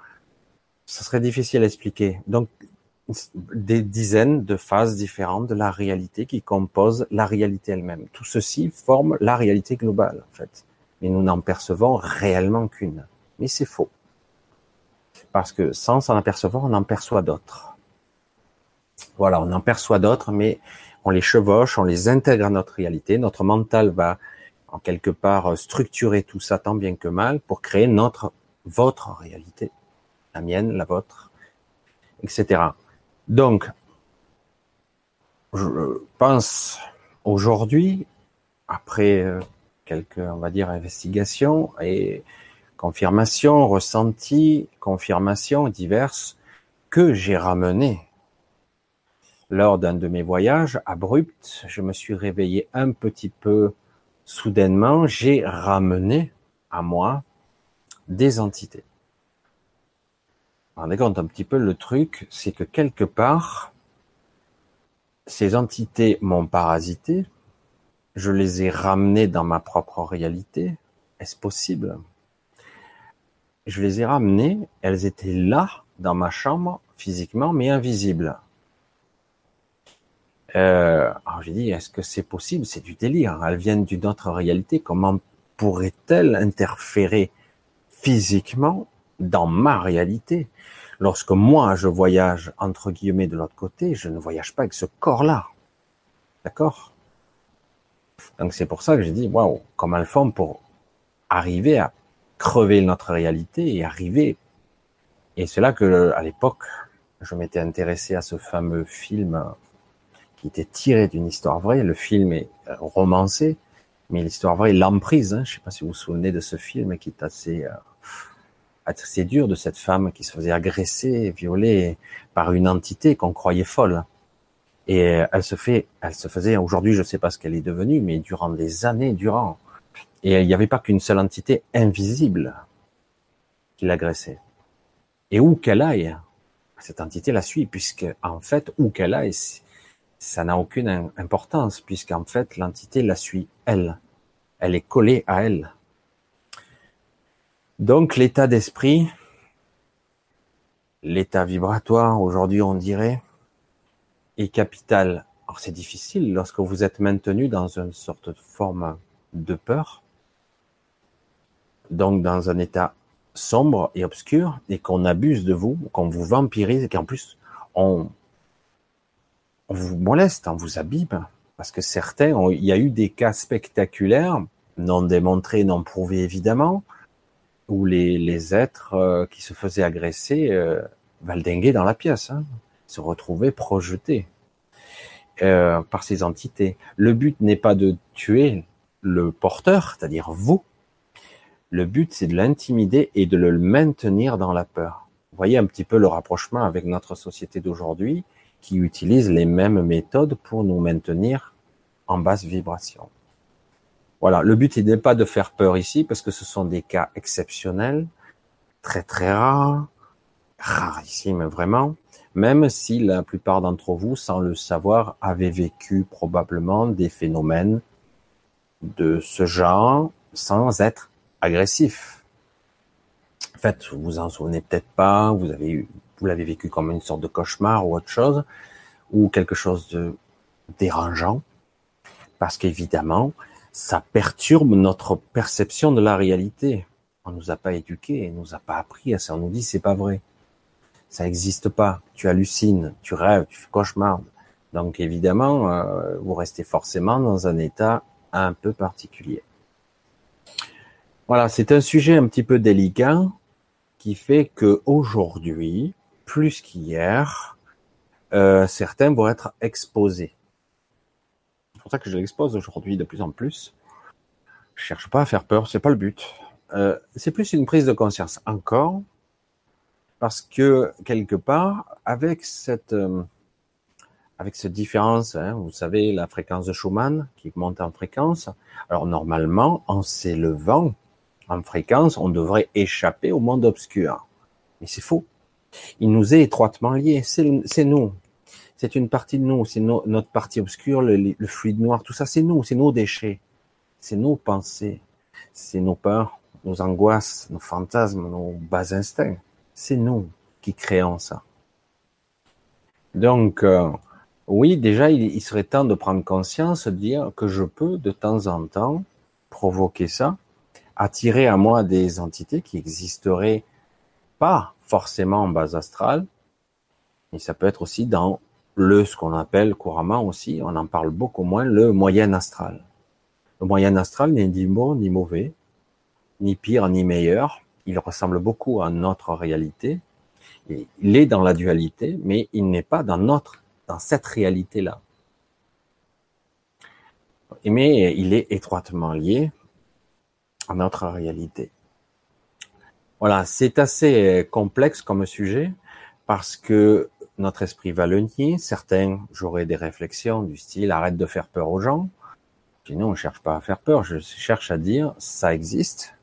Ce 0.85 1.03
serait 1.03 1.19
difficile 1.19 1.61
à 1.61 1.67
expliquer. 1.67 2.19
Donc, 2.25 2.49
des 3.35 3.81
dizaines 3.81 4.43
de 4.43 4.57
phases 4.57 4.95
différentes 4.95 5.47
de 5.47 5.55
la 5.55 5.71
réalité 5.71 6.25
qui 6.25 6.41
composent 6.41 7.07
la 7.11 7.25
réalité 7.25 7.71
elle-même. 7.71 8.07
Tout 8.11 8.23
ceci 8.23 8.69
forme 8.69 9.17
la 9.19 9.35
réalité 9.35 9.75
globale, 9.75 10.23
en 10.27 10.35
fait. 10.35 10.65
Mais 11.01 11.09
nous 11.09 11.21
n'en 11.21 11.41
percevons 11.41 11.95
réellement 11.95 12.67
qu'une. 12.67 13.05
Mais 13.39 13.47
c'est 13.47 13.65
faux. 13.65 13.89
Parce 15.31 15.51
que 15.51 15.71
sans 15.73 16.01
s'en 16.01 16.15
apercevoir, 16.15 16.65
on 16.65 16.73
en 16.73 16.83
perçoit 16.83 17.21
d'autres. 17.21 17.77
Voilà, 19.17 19.41
on 19.41 19.51
en 19.51 19.61
perçoit 19.61 19.99
d'autres, 19.99 20.31
mais 20.31 20.59
on 21.03 21.09
les 21.09 21.21
chevauche, 21.21 21.77
on 21.77 21.83
les 21.83 22.07
intègre 22.07 22.45
à 22.45 22.49
notre 22.49 22.73
réalité. 22.73 23.17
Notre 23.17 23.43
mental 23.43 23.89
va, 23.89 24.17
en 24.67 24.79
quelque 24.79 25.09
part, 25.09 25.57
structurer 25.57 26.23
tout 26.23 26.39
ça 26.39 26.59
tant 26.59 26.75
bien 26.75 26.95
que 26.95 27.07
mal 27.07 27.39
pour 27.39 27.61
créer 27.61 27.87
notre, 27.87 28.33
votre 28.65 29.17
réalité. 29.17 29.71
La 30.33 30.41
mienne, 30.41 30.71
la 30.73 30.85
vôtre, 30.85 31.31
etc. 32.23 32.61
Donc, 33.27 33.69
je 35.53 35.65
pense 36.17 36.79
aujourd'hui, 37.23 38.05
après 38.67 39.21
euh, 39.21 39.39
quelques, 39.85 40.19
on 40.19 40.37
va 40.37 40.51
dire, 40.51 40.69
investigations 40.69 41.71
et 41.81 42.23
confirmations, 42.77 43.67
ressentis, 43.67 44.69
confirmations 44.79 45.67
diverses, 45.67 46.37
que 46.89 47.13
j'ai 47.13 47.37
ramené 47.37 47.99
lors 49.49 49.79
d'un 49.79 49.93
de 49.93 50.07
mes 50.07 50.21
voyages 50.21 50.79
abrupts, 50.85 51.65
je 51.67 51.81
me 51.81 51.93
suis 51.93 52.13
réveillé 52.13 52.67
un 52.73 52.91
petit 52.91 53.29
peu 53.29 53.73
soudainement, 54.25 55.07
j'ai 55.07 55.43
ramené 55.45 56.31
à 56.69 56.81
moi 56.81 57.23
des 58.07 58.39
entités. 58.39 58.83
Rendez 60.75 60.97
compte 60.97 61.19
un 61.19 61.25
petit 61.25 61.43
peu 61.43 61.57
le 61.57 61.73
truc, 61.73 62.27
c'est 62.29 62.51
que 62.51 62.63
quelque 62.63 63.03
part, 63.03 63.73
ces 65.25 65.55
entités 65.55 66.17
m'ont 66.21 66.47
parasité, 66.47 67.25
je 68.15 68.31
les 68.31 68.63
ai 68.63 68.69
ramenées 68.69 69.27
dans 69.27 69.43
ma 69.43 69.59
propre 69.59 70.03
réalité. 70.03 70.77
Est-ce 71.19 71.35
possible? 71.35 71.97
Je 73.65 73.81
les 73.81 74.01
ai 74.01 74.05
ramenées, 74.05 74.67
elles 74.81 75.05
étaient 75.05 75.33
là, 75.33 75.83
dans 75.99 76.15
ma 76.15 76.29
chambre, 76.29 76.81
physiquement, 76.97 77.53
mais 77.53 77.69
invisibles. 77.69 78.37
Euh, 80.55 81.13
alors 81.25 81.41
j'ai 81.41 81.51
dit, 81.51 81.69
est-ce 81.71 81.89
que 81.89 82.01
c'est 82.01 82.23
possible? 82.23 82.65
C'est 82.65 82.83
du 82.83 82.95
délire. 82.95 83.39
Elles 83.45 83.57
viennent 83.57 83.85
d'une 83.85 84.05
autre 84.05 84.31
réalité. 84.31 84.79
Comment 84.79 85.19
pourraient-elles 85.57 86.35
interférer 86.35 87.31
physiquement 87.89 88.87
dans 89.19 89.47
ma 89.47 89.79
réalité? 89.79 90.47
Lorsque 90.99 91.31
moi 91.31 91.75
je 91.75 91.87
voyage 91.87 92.51
entre 92.57 92.91
guillemets 92.91 93.27
de 93.27 93.37
l'autre 93.37 93.55
côté, 93.55 93.95
je 93.95 94.09
ne 94.09 94.17
voyage 94.17 94.53
pas 94.53 94.63
avec 94.63 94.73
ce 94.73 94.85
corps-là. 94.99 95.45
D'accord? 96.43 96.93
Donc 98.37 98.53
c'est 98.53 98.65
pour 98.65 98.81
ça 98.81 98.97
que 98.97 99.03
j'ai 99.03 99.11
dit 99.11 99.27
waouh, 99.27 99.61
comment 99.75 99.97
elles 99.97 100.05
font 100.05 100.31
pour 100.31 100.61
arriver 101.29 101.77
à 101.77 101.93
crever 102.37 102.81
notre 102.81 103.13
réalité 103.13 103.75
et 103.75 103.83
arriver. 103.83 104.35
Et 105.37 105.47
c'est 105.47 105.61
là 105.61 105.71
que 105.71 106.11
à 106.15 106.21
l'époque, 106.21 106.63
je 107.21 107.35
m'étais 107.35 107.59
intéressé 107.59 108.15
à 108.15 108.21
ce 108.21 108.37
fameux 108.37 108.83
film 108.83 109.41
qui 110.39 110.47
était 110.47 110.65
tiré 110.65 111.07
d'une 111.07 111.27
histoire 111.27 111.59
vraie. 111.59 111.83
Le 111.83 111.93
film 111.93 112.33
est 112.33 112.49
romancé, 112.79 113.57
mais 114.09 114.23
l'histoire 114.23 114.55
vraie, 114.55 114.73
l'emprise. 114.73 115.33
Hein. 115.33 115.43
Je 115.45 115.51
ne 115.51 115.55
sais 115.55 115.61
pas 115.63 115.71
si 115.71 115.81
vous 115.81 115.89
vous 115.89 115.93
souvenez 115.93 116.31
de 116.31 116.39
ce 116.39 116.55
film 116.55 116.97
qui 116.97 117.09
est 117.09 117.23
assez 117.23 117.65
euh, 117.65 117.71
assez 118.85 119.25
dur 119.25 119.47
de 119.47 119.55
cette 119.55 119.77
femme 119.77 120.11
qui 120.11 120.23
se 120.23 120.31
faisait 120.31 120.51
agresser, 120.51 121.31
violer 121.31 121.97
par 122.33 122.53
une 122.53 122.67
entité 122.67 123.15
qu'on 123.15 123.33
croyait 123.33 123.63
folle. 123.63 124.03
Et 124.87 125.21
elle 125.31 125.43
se 125.43 125.55
fait, 125.55 125.85
elle 126.01 126.15
se 126.15 126.27
faisait, 126.27 126.57
aujourd'hui 126.57 126.93
je 126.93 126.99
ne 126.99 127.03
sais 127.03 127.19
pas 127.19 127.29
ce 127.29 127.37
qu'elle 127.37 127.53
est 127.53 127.61
devenue, 127.61 128.01
mais 128.01 128.17
durant 128.17 128.49
des 128.49 128.85
années 128.85 129.13
durant. 129.13 129.59
Et 130.23 130.41
il 130.41 130.47
n'y 130.47 130.53
avait 130.53 130.67
pas 130.67 130.79
qu'une 130.79 130.99
seule 130.99 131.19
entité 131.19 131.61
invisible 131.73 132.55
qui 133.77 133.85
l'agressait. 133.85 134.39
Et 135.31 135.39
où 135.39 135.55
qu'elle 135.55 135.81
aille, 135.81 136.17
cette 136.79 137.01
entité 137.01 137.31
la 137.31 137.43
suit, 137.43 137.67
puisque 137.67 138.05
en 138.23 138.39
fait, 138.39 138.73
où 138.77 138.89
qu'elle 138.89 139.13
aille, 139.13 139.33
ça 140.19 140.43
n'a 140.43 140.57
aucune 140.57 141.11
importance, 141.17 141.79
puisqu'en 141.79 142.25
fait, 142.25 142.57
l'entité 142.57 143.01
la 143.01 143.15
suit, 143.15 143.47
elle. 143.65 143.97
Elle 144.59 144.75
est 144.75 144.81
collée 144.81 145.23
à 145.25 145.43
elle. 145.43 145.73
Donc 147.79 148.17
l'état 148.17 148.47
d'esprit, 148.47 149.07
l'état 151.01 151.45
vibratoire, 151.45 152.21
aujourd'hui 152.21 152.61
on 152.61 152.73
dirait, 152.73 153.23
est 154.37 154.49
capital. 154.49 155.25
Alors 155.47 155.61
c'est 155.61 155.71
difficile 155.71 156.33
lorsque 156.33 156.59
vous 156.59 156.83
êtes 156.83 156.99
maintenu 156.99 157.47
dans 157.47 157.79
une 157.79 157.93
sorte 157.93 158.27
de 158.29 158.35
forme 158.37 158.97
de 159.31 159.55
peur, 159.55 160.03
donc 161.89 162.21
dans 162.21 162.49
un 162.49 162.59
état 162.59 162.93
sombre 163.33 163.91
et 163.95 164.03
obscur, 164.03 164.59
et 164.67 164.79
qu'on 164.79 165.05
abuse 165.05 165.45
de 165.45 165.53
vous, 165.53 165.77
qu'on 165.93 166.09
vous 166.09 166.25
vampirise, 166.25 166.83
et 166.83 166.89
qu'en 166.89 167.05
plus 167.05 167.37
on, 167.75 168.09
on 169.69 169.73
vous 169.75 169.97
moleste, 169.97 170.47
on 170.47 170.55
vous 170.55 170.79
abîme, 170.79 171.25
parce 171.55 171.71
que 171.71 171.81
certains, 171.81 172.33
il 172.51 172.63
y 172.63 172.71
a 172.71 172.77
eu 172.77 172.89
des 172.89 173.09
cas 173.09 173.33
spectaculaires, 173.33 174.43
non 174.77 175.03
démontrés, 175.03 175.63
non 175.63 175.83
prouvés 175.83 176.23
évidemment, 176.23 176.83
où 177.67 177.85
les, 177.85 178.17
les 178.17 178.55
êtres 178.55 178.95
euh, 178.95 179.25
qui 179.27 179.43
se 179.43 179.53
faisaient 179.53 179.83
agresser 179.83 180.49
euh, 180.51 180.81
valdinguaient 181.21 181.73
dans 181.73 181.83
la 181.83 181.93
pièce, 181.93 182.31
hein, 182.31 182.43
se 182.87 182.99
retrouvaient 182.99 183.51
projetés 183.51 184.25
euh, 185.43 185.81
par 185.83 186.03
ces 186.03 186.23
entités. 186.23 186.77
Le 186.97 187.13
but 187.13 187.39
n'est 187.39 187.55
pas 187.55 187.75
de 187.75 187.95
tuer 188.13 188.63
le 189.01 189.31
porteur, 189.31 189.95
c'est-à-dire 189.97 190.31
vous. 190.31 190.63
Le 191.69 191.85
but, 191.85 192.11
c'est 192.11 192.27
de 192.27 192.35
l'intimider 192.35 193.11
et 193.13 193.27
de 193.27 193.37
le 193.37 193.57
maintenir 193.59 194.39
dans 194.39 194.51
la 194.51 194.65
peur. 194.65 195.07
Vous 195.31 195.37
voyez 195.37 195.57
un 195.57 195.65
petit 195.65 195.83
peu 195.83 195.97
le 195.97 196.07
rapprochement 196.07 196.63
avec 196.63 196.85
notre 196.85 197.13
société 197.13 197.59
d'aujourd'hui 197.59 198.23
qui 198.61 198.77
utilise 198.77 199.29
les 199.29 199.45
mêmes 199.45 199.81
méthodes 199.81 200.35
pour 200.35 200.63
nous 200.63 200.79
maintenir 200.79 201.53
en 202.07 202.17
basse 202.17 202.43
vibration. 202.43 203.09
Voilà, 204.21 204.41
le 204.41 204.55
but 204.55 204.77
n'est 204.77 204.97
pas 204.97 205.15
de 205.15 205.25
faire 205.25 205.51
peur 205.51 205.77
ici 205.77 206.03
parce 206.03 206.21
que 206.21 206.31
ce 206.31 206.43
sont 206.43 206.65
des 206.65 206.81
cas 206.81 207.09
exceptionnels, 207.15 208.07
très 208.81 209.03
très 209.03 209.31
rares, 209.31 209.87
rarissimes 210.57 211.45
vraiment, 211.45 211.95
même 212.35 212.69
si 212.69 212.99
la 212.99 213.23
plupart 213.23 213.61
d'entre 213.61 213.93
vous, 213.93 214.15
sans 214.15 214.39
le 214.39 214.55
savoir, 214.55 215.15
avez 215.21 215.49
vécu 215.49 216.05
probablement 216.09 216.87
des 216.87 217.09
phénomènes 217.09 217.81
de 218.81 219.19
ce 219.21 219.45
genre 219.45 220.11
sans 220.33 220.81
être 220.81 221.09
agressif. 221.41 222.23
En 223.55 223.59
fait, 223.59 223.85
vous 223.91 224.01
vous 224.01 224.19
en 224.19 224.29
souvenez 224.29 224.61
peut-être 224.61 224.87
pas, 224.95 225.31
vous 225.31 225.51
avez 225.51 225.69
eu, 225.71 225.87
vous 226.19 226.27
l'avez 226.27 226.43
vécu 226.43 226.69
comme 226.69 226.91
une 226.91 227.01
sorte 227.01 227.21
de 227.21 227.27
cauchemar 227.27 227.87
ou 227.87 227.95
autre 227.95 228.09
chose, 228.09 228.43
ou 229.11 229.29
quelque 229.29 229.55
chose 229.55 229.87
de 229.89 230.15
dérangeant, 230.77 231.41
parce 232.37 232.57
qu'évidemment, 232.57 233.33
ça 233.71 234.03
perturbe 234.13 234.73
notre 234.73 235.15
perception 235.15 235.91
de 235.91 236.01
la 236.01 236.15
réalité. 236.17 236.85
On 237.25 237.31
nous 237.31 237.51
a 237.51 237.55
pas 237.55 237.73
éduqués, 237.73 238.31
on 238.35 238.39
nous 238.39 238.55
a 238.55 238.59
pas 238.59 238.77
appris 238.77 239.13
à 239.13 239.19
ça. 239.19 239.35
On 239.35 239.37
nous 239.37 239.49
dit 239.49 239.63
c'est 239.63 239.79
pas 239.79 239.93
vrai, 239.93 240.21
ça 241.09 241.23
n'existe 241.23 241.69
pas. 241.69 242.01
Tu 242.13 242.27
hallucines, 242.27 242.93
tu 243.01 243.13
rêves, 243.13 243.45
tu 243.49 243.57
fais 243.57 243.67
cauchemar. 243.69 244.21
Donc 244.73 244.99
évidemment, 244.99 245.71
euh, 245.71 246.17
vous 246.21 246.33
restez 246.33 246.63
forcément 246.63 247.19
dans 247.19 247.47
un 247.47 247.57
état 247.57 248.03
un 248.31 248.53
peu 248.53 248.73
particulier. 248.73 249.43
Voilà, 251.27 251.49
c'est 251.49 251.71
un 251.71 251.81
sujet 251.81 252.17
un 252.17 252.27
petit 252.27 252.43
peu 252.43 252.59
délicat 252.59 253.23
qui 253.97 254.15
fait 254.15 254.45
que 254.45 254.81
aujourd'hui, 254.85 255.93
plus 256.29 256.61
qu'hier, 256.61 257.57
euh, 258.33 258.67
certains 258.67 259.11
vont 259.11 259.27
être 259.27 259.51
exposés. 259.61 260.35
C'est 261.73 261.81
pour 261.81 261.89
ça 261.89 261.97
que 261.97 262.07
je 262.07 262.17
l'expose 262.17 262.55
aujourd'hui 262.55 262.97
de 262.97 263.03
plus 263.03 263.23
en 263.23 263.31
plus. 263.31 263.73
Je 264.75 264.83
cherche 264.83 265.09
pas 265.09 265.21
à 265.21 265.25
faire 265.25 265.43
peur, 265.43 265.67
c'est 265.67 265.79
pas 265.79 265.89
le 265.89 265.95
but. 265.95 266.35
Euh, 266.75 266.99
c'est 267.15 267.31
plus 267.31 267.51
une 267.53 267.65
prise 267.65 267.87
de 267.87 267.93
conscience 267.93 268.39
encore, 268.45 269.01
parce 270.19 270.41
que 270.41 270.93
quelque 271.03 271.35
part, 271.35 271.95
avec 272.05 272.45
cette 272.45 272.93
euh, 272.93 273.23
avec 274.37 274.55
cette 274.55 274.73
différence, 274.73 275.35
hein, 275.35 275.53
vous 275.53 275.71
savez, 275.71 276.13
la 276.13 276.27
fréquence 276.27 276.67
de 276.67 276.73
Schumann 276.73 277.27
qui 277.37 277.51
monte 277.55 277.81
en 277.81 277.91
fréquence. 277.91 278.51
Alors 278.87 279.07
normalement, 279.07 279.83
en 279.87 280.03
s'élevant 280.03 280.93
en 281.47 281.63
fréquence, 281.63 282.17
on 282.17 282.29
devrait 282.29 282.69
échapper 282.75 283.31
au 283.31 283.39
monde 283.39 283.65
obscur. 283.65 284.27
Mais 284.79 284.85
c'est 284.85 285.01
faux. 285.01 285.25
Il 285.99 286.11
nous 286.11 286.33
est 286.33 286.41
étroitement 286.41 286.91
lié. 286.91 287.21
C'est 287.23 287.85
nous. 287.85 288.13
C'est 288.77 288.95
une 288.95 289.09
partie 289.09 289.39
de 289.39 289.43
nous. 289.43 289.65
C'est 289.65 289.81
notre 289.81 290.29
partie 290.29 290.59
obscure, 290.59 291.01
le, 291.01 291.35
fluide 291.45 291.79
noir, 291.79 292.03
tout 292.03 292.13
ça, 292.13 292.25
c'est 292.25 292.41
nous. 292.41 292.63
C'est 292.63 292.75
nos 292.75 292.91
déchets. 292.91 293.39
C'est 293.99 294.15
nos 294.15 294.35
pensées. 294.35 295.01
C'est 295.53 295.79
nos 295.79 295.95
peurs, 295.95 296.39
nos 296.63 296.81
angoisses, 296.81 297.47
nos 297.49 297.59
fantasmes, 297.59 298.29
nos 298.29 298.53
bas 298.53 298.93
instincts. 298.93 299.37
C'est 299.73 299.97
nous 299.97 300.29
qui 300.61 300.73
créons 300.73 301.19
ça. 301.19 301.43
Donc, 303.15 303.63
euh, 303.63 303.89
oui, 304.47 304.77
déjà, 304.77 305.11
il, 305.11 305.41
serait 305.41 305.63
temps 305.63 305.85
de 305.85 305.93
prendre 305.93 306.23
conscience, 306.23 306.87
de 306.87 306.91
dire 306.91 307.31
que 307.35 307.47
je 307.47 307.63
peux 307.63 307.97
de 307.97 308.11
temps 308.11 308.47
en 308.47 308.65
temps 308.67 309.03
provoquer 309.49 310.07
ça, 310.07 310.37
attirer 310.95 311.47
à 311.47 311.57
moi 311.57 311.83
des 311.83 312.19
entités 312.19 312.61
qui 312.61 312.77
existeraient 312.77 313.63
pas 314.37 314.73
forcément 314.89 315.43
en 315.43 315.49
base 315.49 315.75
astrale, 315.75 316.25
mais 317.31 317.39
ça 317.39 317.53
peut 317.53 317.67
être 317.67 317.83
aussi 317.83 318.07
dans 318.07 318.39
le, 318.75 319.05
ce 319.05 319.15
qu'on 319.15 319.33
appelle 319.33 319.75
couramment 319.75 320.23
aussi, 320.23 320.61
on 320.63 320.75
en 320.75 320.87
parle 320.87 321.11
beaucoup 321.11 321.43
moins, 321.43 321.63
le 321.63 321.91
moyen 321.91 322.33
astral. 322.33 322.83
Le 323.61 323.67
moyen 323.67 323.95
astral 323.97 324.31
n'est 324.31 324.47
ni 324.47 324.65
bon 324.65 324.95
ni 324.95 325.09
mauvais, 325.09 325.53
ni 326.39 326.55
pire 326.55 326.87
ni 326.89 327.03
meilleur. 327.03 327.61
Il 327.85 327.99
ressemble 327.99 328.39
beaucoup 328.39 328.81
à 328.81 328.89
notre 328.89 329.33
réalité. 329.33 329.99
Il 330.69 331.15
est 331.15 331.25
dans 331.25 331.41
la 331.41 331.53
dualité, 331.53 332.17
mais 332.23 332.47
il 332.53 332.69
n'est 332.69 332.83
pas 332.83 333.03
dans 333.03 333.17
notre 333.17 333.63
dans 333.87 333.99
cette 333.99 334.25
réalité-là. 334.25 335.01
Mais 337.65 338.15
il 338.15 338.33
est 338.33 338.47
étroitement 338.51 339.13
lié 339.13 339.51
à 340.67 340.75
notre 340.75 341.07
réalité. 341.07 341.71
Voilà, 343.19 343.43
c'est 343.43 343.79
assez 343.79 344.47
complexe 344.49 345.01
comme 345.01 345.25
sujet 345.25 345.73
parce 346.25 346.55
que 346.55 347.09
notre 347.37 347.63
esprit 347.63 347.91
va 347.91 348.07
le 348.07 348.21
nier. 348.21 348.57
Certains, 348.57 349.19
j'aurais 349.33 349.65
des 349.65 349.75
réflexions 349.75 350.43
du 350.43 350.55
style 350.55 350.91
arrête 350.91 351.17
de 351.17 351.25
faire 351.25 351.47
peur 351.47 351.69
aux 351.69 351.81
gens. 351.81 352.07
Sinon, 352.85 353.07
on 353.07 353.11
ne 353.11 353.15
cherche 353.15 353.39
pas 353.39 353.55
à 353.55 353.61
faire 353.61 353.79
peur, 353.79 354.03
je 354.03 354.19
cherche 354.19 354.71
à 354.71 354.77
dire 354.77 355.13
ça 355.17 355.53
existe. 355.53 356.15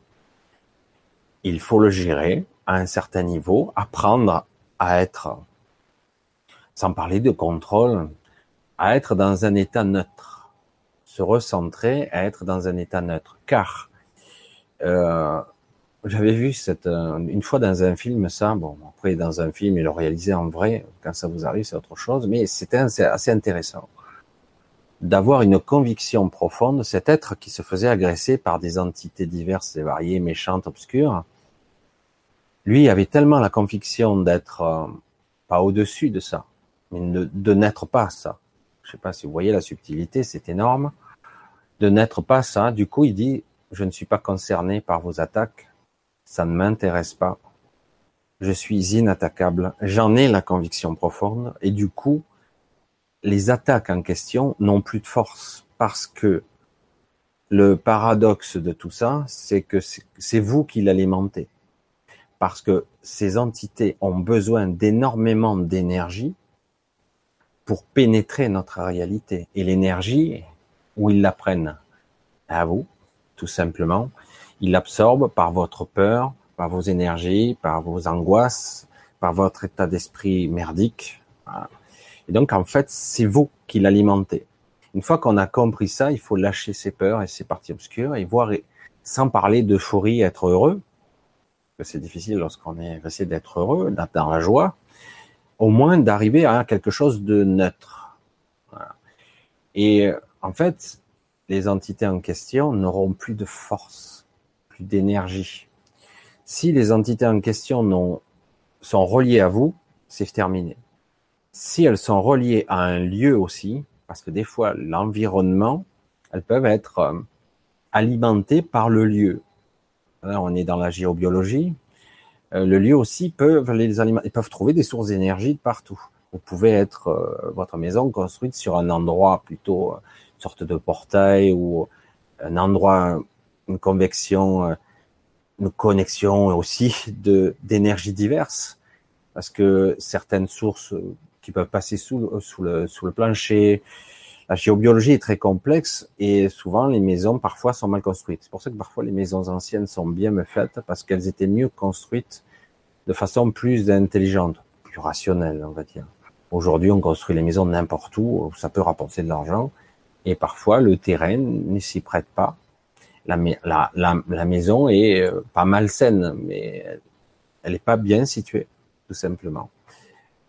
Il 1.45 1.61
faut 1.61 1.79
le 1.79 1.91
gérer 1.91 2.45
à 2.67 2.77
un 2.77 2.87
certain 2.87 3.23
niveau, 3.23 3.73
apprendre 3.77 4.47
à 4.79 5.01
être 5.01 5.39
sans 6.75 6.93
parler 6.93 7.21
de 7.21 7.31
contrôle, 7.31 8.09
à 8.79 8.97
être 8.97 9.15
dans 9.15 9.45
un 9.45 9.55
état 9.55 9.85
neutre, 9.85 10.51
se 11.05 11.23
recentrer, 11.23 12.09
à 12.11 12.25
être 12.25 12.45
dans 12.45 12.69
un 12.69 12.77
état 12.77 13.01
neutre. 13.01 13.39
Car 13.47 13.91
euh, 14.83 15.41
j'avais 16.07 16.33
vu 16.33 16.53
cette 16.53 16.87
euh, 16.87 17.19
une 17.19 17.43
fois 17.43 17.59
dans 17.59 17.83
un 17.83 17.97
film 17.97 18.29
ça. 18.29 18.55
Bon, 18.55 18.79
après 18.89 19.17
dans 19.17 19.41
un 19.41 19.53
film, 19.53 19.77
il 19.77 19.83
le 19.83 19.91
réalisé 19.91 20.33
en 20.33 20.49
vrai. 20.49 20.87
Quand 21.03 21.13
ça 21.13 21.29
vous 21.29 21.45
arrive, 21.47 21.65
c'est 21.65 21.77
autre 21.77 21.97
chose. 21.97 22.27
Mais 22.29 22.47
c'était 22.47 22.79
assez 22.79 23.31
intéressant 23.31 23.89
d'avoir 25.01 25.43
une 25.43 25.59
conviction 25.59 26.29
profonde. 26.29 26.83
Cet 26.85 27.09
être 27.09 27.39
qui 27.39 27.51
se 27.51 27.63
faisait 27.63 27.89
agresser 27.89 28.39
par 28.39 28.59
des 28.61 28.79
entités 28.79 29.27
diverses 29.27 29.77
et 29.77 29.83
variées, 29.83 30.21
méchantes, 30.21 30.67
obscures, 30.67 31.25
lui 32.65 32.89
avait 32.89 33.07
tellement 33.07 33.41
la 33.41 33.51
conviction 33.51 34.17
d'être 34.17 34.63
euh, 34.63 34.87
pas 35.49 35.61
au-dessus 35.61 36.11
de 36.11 36.21
ça, 36.21 36.45
mais 36.93 37.01
de 37.01 37.55
n'être 37.55 37.87
pas 37.87 38.11
ça. 38.11 38.39
Je 38.83 38.93
sais 38.93 38.99
pas 38.99 39.13
si 39.13 39.27
vous 39.27 39.33
voyez 39.33 39.53
la 39.53 39.61
subtilité, 39.61 40.23
c'est 40.23 40.49
énorme. 40.49 40.93
De 41.81 41.89
n'être 41.89 42.23
pas 42.23 42.43
ça. 42.43 42.71
Du 42.71 42.87
coup, 42.87 43.05
il 43.05 43.15
dit, 43.15 43.43
je 43.73 43.85
ne 43.85 43.91
suis 43.91 44.07
pas 44.07 44.19
concerné 44.19 44.81
par 44.81 45.01
vos 45.01 45.21
attaques. 45.21 45.69
Ça 46.27 46.45
ne 46.45 46.53
m'intéresse 46.53 47.15
pas. 47.15 47.39
Je 48.41 48.51
suis 48.51 48.97
inattaquable. 48.97 49.73
J'en 49.81 50.17
ai 50.17 50.29
la 50.29 50.43
conviction 50.43 50.95
profonde. 50.95 51.55
Et 51.63 51.71
du 51.71 51.89
coup, 51.89 52.23
les 53.23 53.49
attaques 53.49 53.89
en 53.89 54.03
question 54.03 54.57
n'ont 54.59 54.83
plus 54.83 55.01
de 55.01 55.07
force 55.07 55.67
parce 55.79 56.07
que 56.07 56.43
le 57.49 57.77
paradoxe 57.77 58.57
de 58.57 58.73
tout 58.73 58.91
ça, 58.91 59.25
c'est 59.29 59.63
que 59.63 59.79
c'est 59.81 60.41
vous 60.41 60.65
qui 60.65 60.83
l'alimentez. 60.83 61.49
Parce 62.41 62.61
que 62.61 62.85
ces 63.03 63.39
entités 63.39 63.97
ont 64.01 64.19
besoin 64.19 64.67
d'énormément 64.67 65.57
d'énergie 65.57 66.35
pour 67.65 67.85
pénétrer 67.85 68.49
notre 68.49 68.83
réalité. 68.83 69.47
Et 69.55 69.63
l'énergie, 69.63 70.45
où 70.97 71.09
ils 71.09 71.23
la 71.23 71.33
prennent? 71.33 71.77
À 72.49 72.65
vous, 72.65 72.85
tout 73.37 73.47
simplement. 73.47 74.11
Ils 74.61 74.71
l'absorbent 74.71 75.29
par 75.29 75.53
votre 75.53 75.85
peur, 75.85 76.33
par 76.57 76.69
vos 76.69 76.81
énergies, 76.81 77.57
par 77.61 77.83
vos 77.83 78.09
angoisses, 78.09 78.89
par 79.21 79.33
votre 79.33 79.65
état 79.65 79.87
d'esprit 79.87 80.49
merdique. 80.49 81.23
Et 82.29 82.33
donc, 82.33 82.53
en 82.53 82.65
fait, 82.65 82.91
c'est 82.91 83.27
vous 83.27 83.51
qui 83.67 83.81
l'alimentez. 83.81 84.47
Une 84.95 85.03
fois 85.03 85.19
qu'on 85.19 85.37
a 85.37 85.47
compris 85.47 85.89
ça, 85.89 86.11
il 86.11 86.19
faut 86.19 86.37
lâcher 86.37 86.73
ses 86.73 86.91
peurs 86.91 87.23
et 87.23 87.27
ses 87.27 87.45
parties 87.45 87.73
obscures 87.73 88.17
et 88.17 88.25
voir, 88.25 88.51
sans 89.03 89.29
parler 89.29 89.63
d'euphorie, 89.63 90.23
être 90.23 90.49
heureux. 90.49 90.81
C'est 91.83 92.01
difficile 92.01 92.39
lorsqu'on 92.39 92.81
est 92.81 93.03
essaie 93.05 93.27
d'être 93.27 93.61
heureux, 93.61 93.91
d'être 93.91 94.15
dans 94.15 94.31
la 94.31 94.41
joie 94.41 94.77
au 95.59 95.69
moins 95.71 95.99
d'arriver 95.99 96.45
à 96.45 96.65
quelque 96.65 96.91
chose 96.91 97.23
de 97.23 97.45
neutre. 97.45 98.19
Et 99.75 100.11
en 100.43 100.53
fait, 100.53 101.01
les 101.49 101.69
entités 101.69 102.07
en 102.07 102.21
question 102.21 102.73
n'auront 102.73 103.13
plus 103.13 103.35
de 103.35 103.45
force, 103.45 104.26
d'énergie. 104.81 105.69
Si 106.45 106.73
les 106.73 106.93
entités 106.93 107.27
en 107.27 107.41
question 107.41 108.21
sont 108.81 109.07
reliées 109.07 109.41
à 109.41 109.49
vous, 109.49 109.75
c'est 110.09 110.33
terminé. 110.33 110.77
Si 111.53 111.85
elles 111.85 111.99
sont 111.99 112.23
reliées 112.23 112.65
à 112.69 112.83
un 112.83 112.99
lieu 112.99 113.39
aussi, 113.39 113.85
parce 114.07 114.23
que 114.23 114.31
des 114.31 114.45
fois 114.45 114.75
l'environnement, 114.75 115.85
elles 116.33 116.43
peuvent 116.43 116.67
être 116.67 116.99
euh, 116.99 117.21
alimentées 117.93 118.63
par 118.63 118.89
le 118.89 119.05
lieu. 119.05 119.43
Là, 120.23 120.41
on 120.41 120.55
est 120.55 120.65
dans 120.65 120.77
la 120.77 120.91
géobiologie, 120.91 121.75
euh, 122.55 122.65
le 122.65 122.79
lieu 122.79 122.97
aussi 122.97 123.31
peuvent 123.31 123.73
les 123.73 124.01
ils 124.01 124.31
peuvent 124.31 124.51
trouver 124.51 124.73
des 124.73 124.83
sources 124.83 125.09
d'énergie 125.09 125.55
de 125.55 125.59
partout. 125.59 126.01
Vous 126.33 126.39
pouvez 126.39 126.71
être 126.71 127.09
euh, 127.09 127.51
votre 127.55 127.77
maison 127.77 128.11
construite 128.11 128.55
sur 128.55 128.77
un 128.77 128.91
endroit 128.91 129.43
plutôt 129.45 129.95
une 129.95 130.41
sorte 130.41 130.63
de 130.63 130.77
portail 130.77 131.53
ou 131.53 131.89
un 132.41 132.57
endroit 132.57 133.21
une 133.69 133.79
convection 133.79 134.77
une 135.59 135.71
connexion 135.71 136.47
aussi 136.49 136.95
de 137.09 137.55
d'énergie 137.63 138.13
diverses 138.13 138.79
parce 139.35 139.51
que 139.51 139.97
certaines 139.99 140.47
sources 140.47 140.95
qui 141.43 141.53
peuvent 141.53 141.69
passer 141.69 141.97
sous 141.97 142.41
sous 142.41 142.63
le 142.63 142.87
sous 142.87 143.07
le 143.07 143.13
plancher 143.13 143.83
la 144.49 144.55
géobiologie 144.55 145.13
est 145.13 145.19
très 145.19 145.37
complexe 145.37 146.09
et 146.19 146.49
souvent 146.49 146.87
les 146.87 147.01
maisons 147.01 147.39
parfois 147.39 147.73
sont 147.73 147.89
mal 147.89 148.01
construites. 148.01 148.45
C'est 148.45 148.51
pour 148.51 148.63
ça 148.63 148.71
que 148.71 148.77
parfois 148.77 149.03
les 149.03 149.11
maisons 149.11 149.49
anciennes 149.49 149.89
sont 149.89 150.07
bien 150.07 150.33
faites 150.45 150.81
parce 150.87 151.03
qu'elles 151.03 151.27
étaient 151.27 151.49
mieux 151.49 151.69
construites 151.69 152.45
de 153.09 153.13
façon 153.13 153.51
plus 153.51 153.91
intelligente, 153.91 154.57
plus 154.85 155.01
rationnelle, 155.01 155.65
on 155.65 155.73
va 155.73 155.83
dire. 155.83 156.07
Aujourd'hui, 156.53 156.93
on 156.93 157.01
construit 157.01 157.35
les 157.35 157.43
maisons 157.43 157.67
n'importe 157.67 158.17
où, 158.19 158.53
ça 158.57 158.69
peut 158.69 158.81
rapporter 158.81 159.25
de 159.25 159.29
l'argent 159.29 159.73
et 160.25 160.37
parfois 160.37 160.81
le 160.81 160.97
terrain 160.97 161.37
ne 161.37 161.79
s'y 161.81 162.01
prête 162.01 162.27
pas. 162.37 162.57
La, 163.27 164.45
maison 164.45 164.89
est 164.89 165.23
euh, 165.23 165.43
pas 165.53 165.65
mal 165.65 165.89
saine, 165.89 166.35
mais 166.45 167.01
elle 167.63 167.73
n'est 167.73 167.79
pas 167.79 167.97
bien 167.97 168.25
située, 168.25 168.69
tout 169.09 169.15
simplement. 169.15 169.71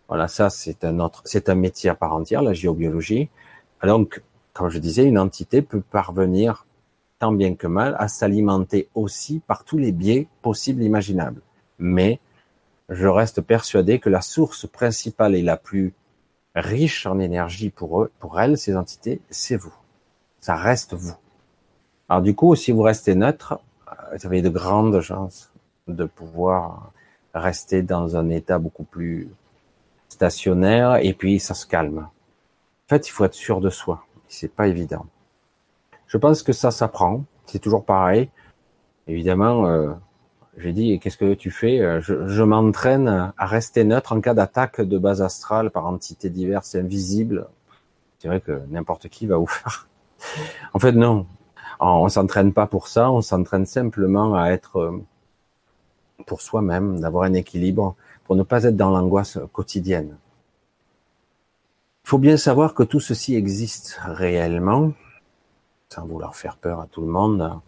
Voilà, 0.08 0.28
ça 0.28 0.48
c'est 0.48 0.84
un 0.84 1.00
autre, 1.00 1.22
c'est 1.24 1.48
un 1.48 1.54
métier 1.54 1.90
à 1.90 1.94
part 1.94 2.14
entière, 2.14 2.42
la 2.42 2.52
géobiologie. 2.52 3.28
Donc, 3.82 4.22
comme 4.52 4.70
je 4.70 4.78
disais, 4.78 5.04
une 5.04 5.18
entité 5.18 5.62
peut 5.62 5.80
parvenir, 5.80 6.66
tant 7.18 7.32
bien 7.32 7.54
que 7.54 7.66
mal, 7.66 7.96
à 7.98 8.08
s'alimenter 8.08 8.88
aussi 8.94 9.40
par 9.46 9.64
tous 9.64 9.78
les 9.78 9.92
biais 9.92 10.28
possibles 10.42 10.82
imaginables. 10.82 11.42
Mais 11.78 12.20
je 12.88 13.06
reste 13.06 13.40
persuadé 13.40 13.98
que 13.98 14.08
la 14.08 14.20
source 14.20 14.66
principale 14.66 15.34
et 15.34 15.42
la 15.42 15.56
plus 15.56 15.92
riche 16.54 17.06
en 17.06 17.18
énergie 17.18 17.70
pour 17.70 18.02
eux, 18.02 18.10
pour 18.18 18.40
elles, 18.40 18.56
ces 18.56 18.76
entités, 18.76 19.20
c'est 19.30 19.56
vous. 19.56 19.74
Ça 20.40 20.56
reste 20.56 20.94
vous. 20.94 21.14
Alors 22.08 22.22
du 22.22 22.34
coup, 22.34 22.54
si 22.54 22.72
vous 22.72 22.82
restez 22.82 23.14
neutre, 23.14 23.60
vous 24.12 24.26
avez 24.26 24.42
de 24.42 24.48
grandes 24.48 25.00
chances 25.00 25.50
de 25.86 26.04
pouvoir 26.04 26.92
rester 27.34 27.82
dans 27.82 28.16
un 28.16 28.30
état 28.30 28.58
beaucoup 28.58 28.84
plus 28.84 29.28
stationnaire 30.08 30.96
et 30.96 31.12
puis 31.12 31.38
ça 31.38 31.54
se 31.54 31.66
calme. 31.66 31.98
En 31.98 32.88
fait, 32.88 33.06
il 33.06 33.10
faut 33.10 33.24
être 33.24 33.34
sûr 33.34 33.60
de 33.60 33.70
soi. 33.70 34.04
C'est 34.28 34.52
pas 34.52 34.66
évident. 34.68 35.06
Je 36.06 36.16
pense 36.16 36.42
que 36.42 36.52
ça 36.52 36.70
s'apprend. 36.70 37.24
C'est 37.46 37.58
toujours 37.58 37.84
pareil. 37.84 38.30
Évidemment, 39.06 39.66
euh, 39.66 39.92
j'ai 40.56 40.72
dit, 40.72 40.98
qu'est-ce 40.98 41.16
que 41.18 41.34
tu 41.34 41.50
fais? 41.50 41.80
Euh, 41.80 42.00
Je, 42.00 42.42
m'entraîne 42.42 43.32
à 43.36 43.46
rester 43.46 43.84
neutre 43.84 44.12
en 44.12 44.20
cas 44.20 44.34
d'attaque 44.34 44.80
de 44.80 44.98
base 44.98 45.22
astrale 45.22 45.70
par 45.70 45.86
entités 45.86 46.30
diverses 46.30 46.74
et 46.74 46.80
invisibles. 46.80 47.46
C'est 48.18 48.28
vrai 48.28 48.40
que 48.40 48.62
n'importe 48.68 49.08
qui 49.08 49.26
va 49.26 49.36
vous 49.36 49.46
faire. 49.46 49.88
En 50.72 50.78
fait, 50.78 50.92
non. 50.92 51.26
On 51.80 52.08
s'entraîne 52.08 52.52
pas 52.52 52.66
pour 52.66 52.88
ça. 52.88 53.10
On 53.10 53.20
s'entraîne 53.20 53.66
simplement 53.66 54.34
à 54.34 54.50
être 54.50 54.78
euh, 54.78 55.04
pour 56.26 56.42
soi-même, 56.42 57.00
d'avoir 57.00 57.24
un 57.24 57.34
équilibre, 57.34 57.94
pour 58.24 58.36
ne 58.36 58.42
pas 58.42 58.64
être 58.64 58.76
dans 58.76 58.90
l'angoisse 58.90 59.38
quotidienne. 59.52 60.16
Il 62.04 62.08
faut 62.08 62.18
bien 62.18 62.36
savoir 62.36 62.74
que 62.74 62.82
tout 62.82 63.00
ceci 63.00 63.34
existe 63.34 64.00
réellement, 64.04 64.92
sans 65.90 66.06
vouloir 66.06 66.34
faire 66.36 66.56
peur 66.56 66.80
à 66.80 66.86
tout 66.86 67.02
le 67.02 67.06
monde, 67.06 67.60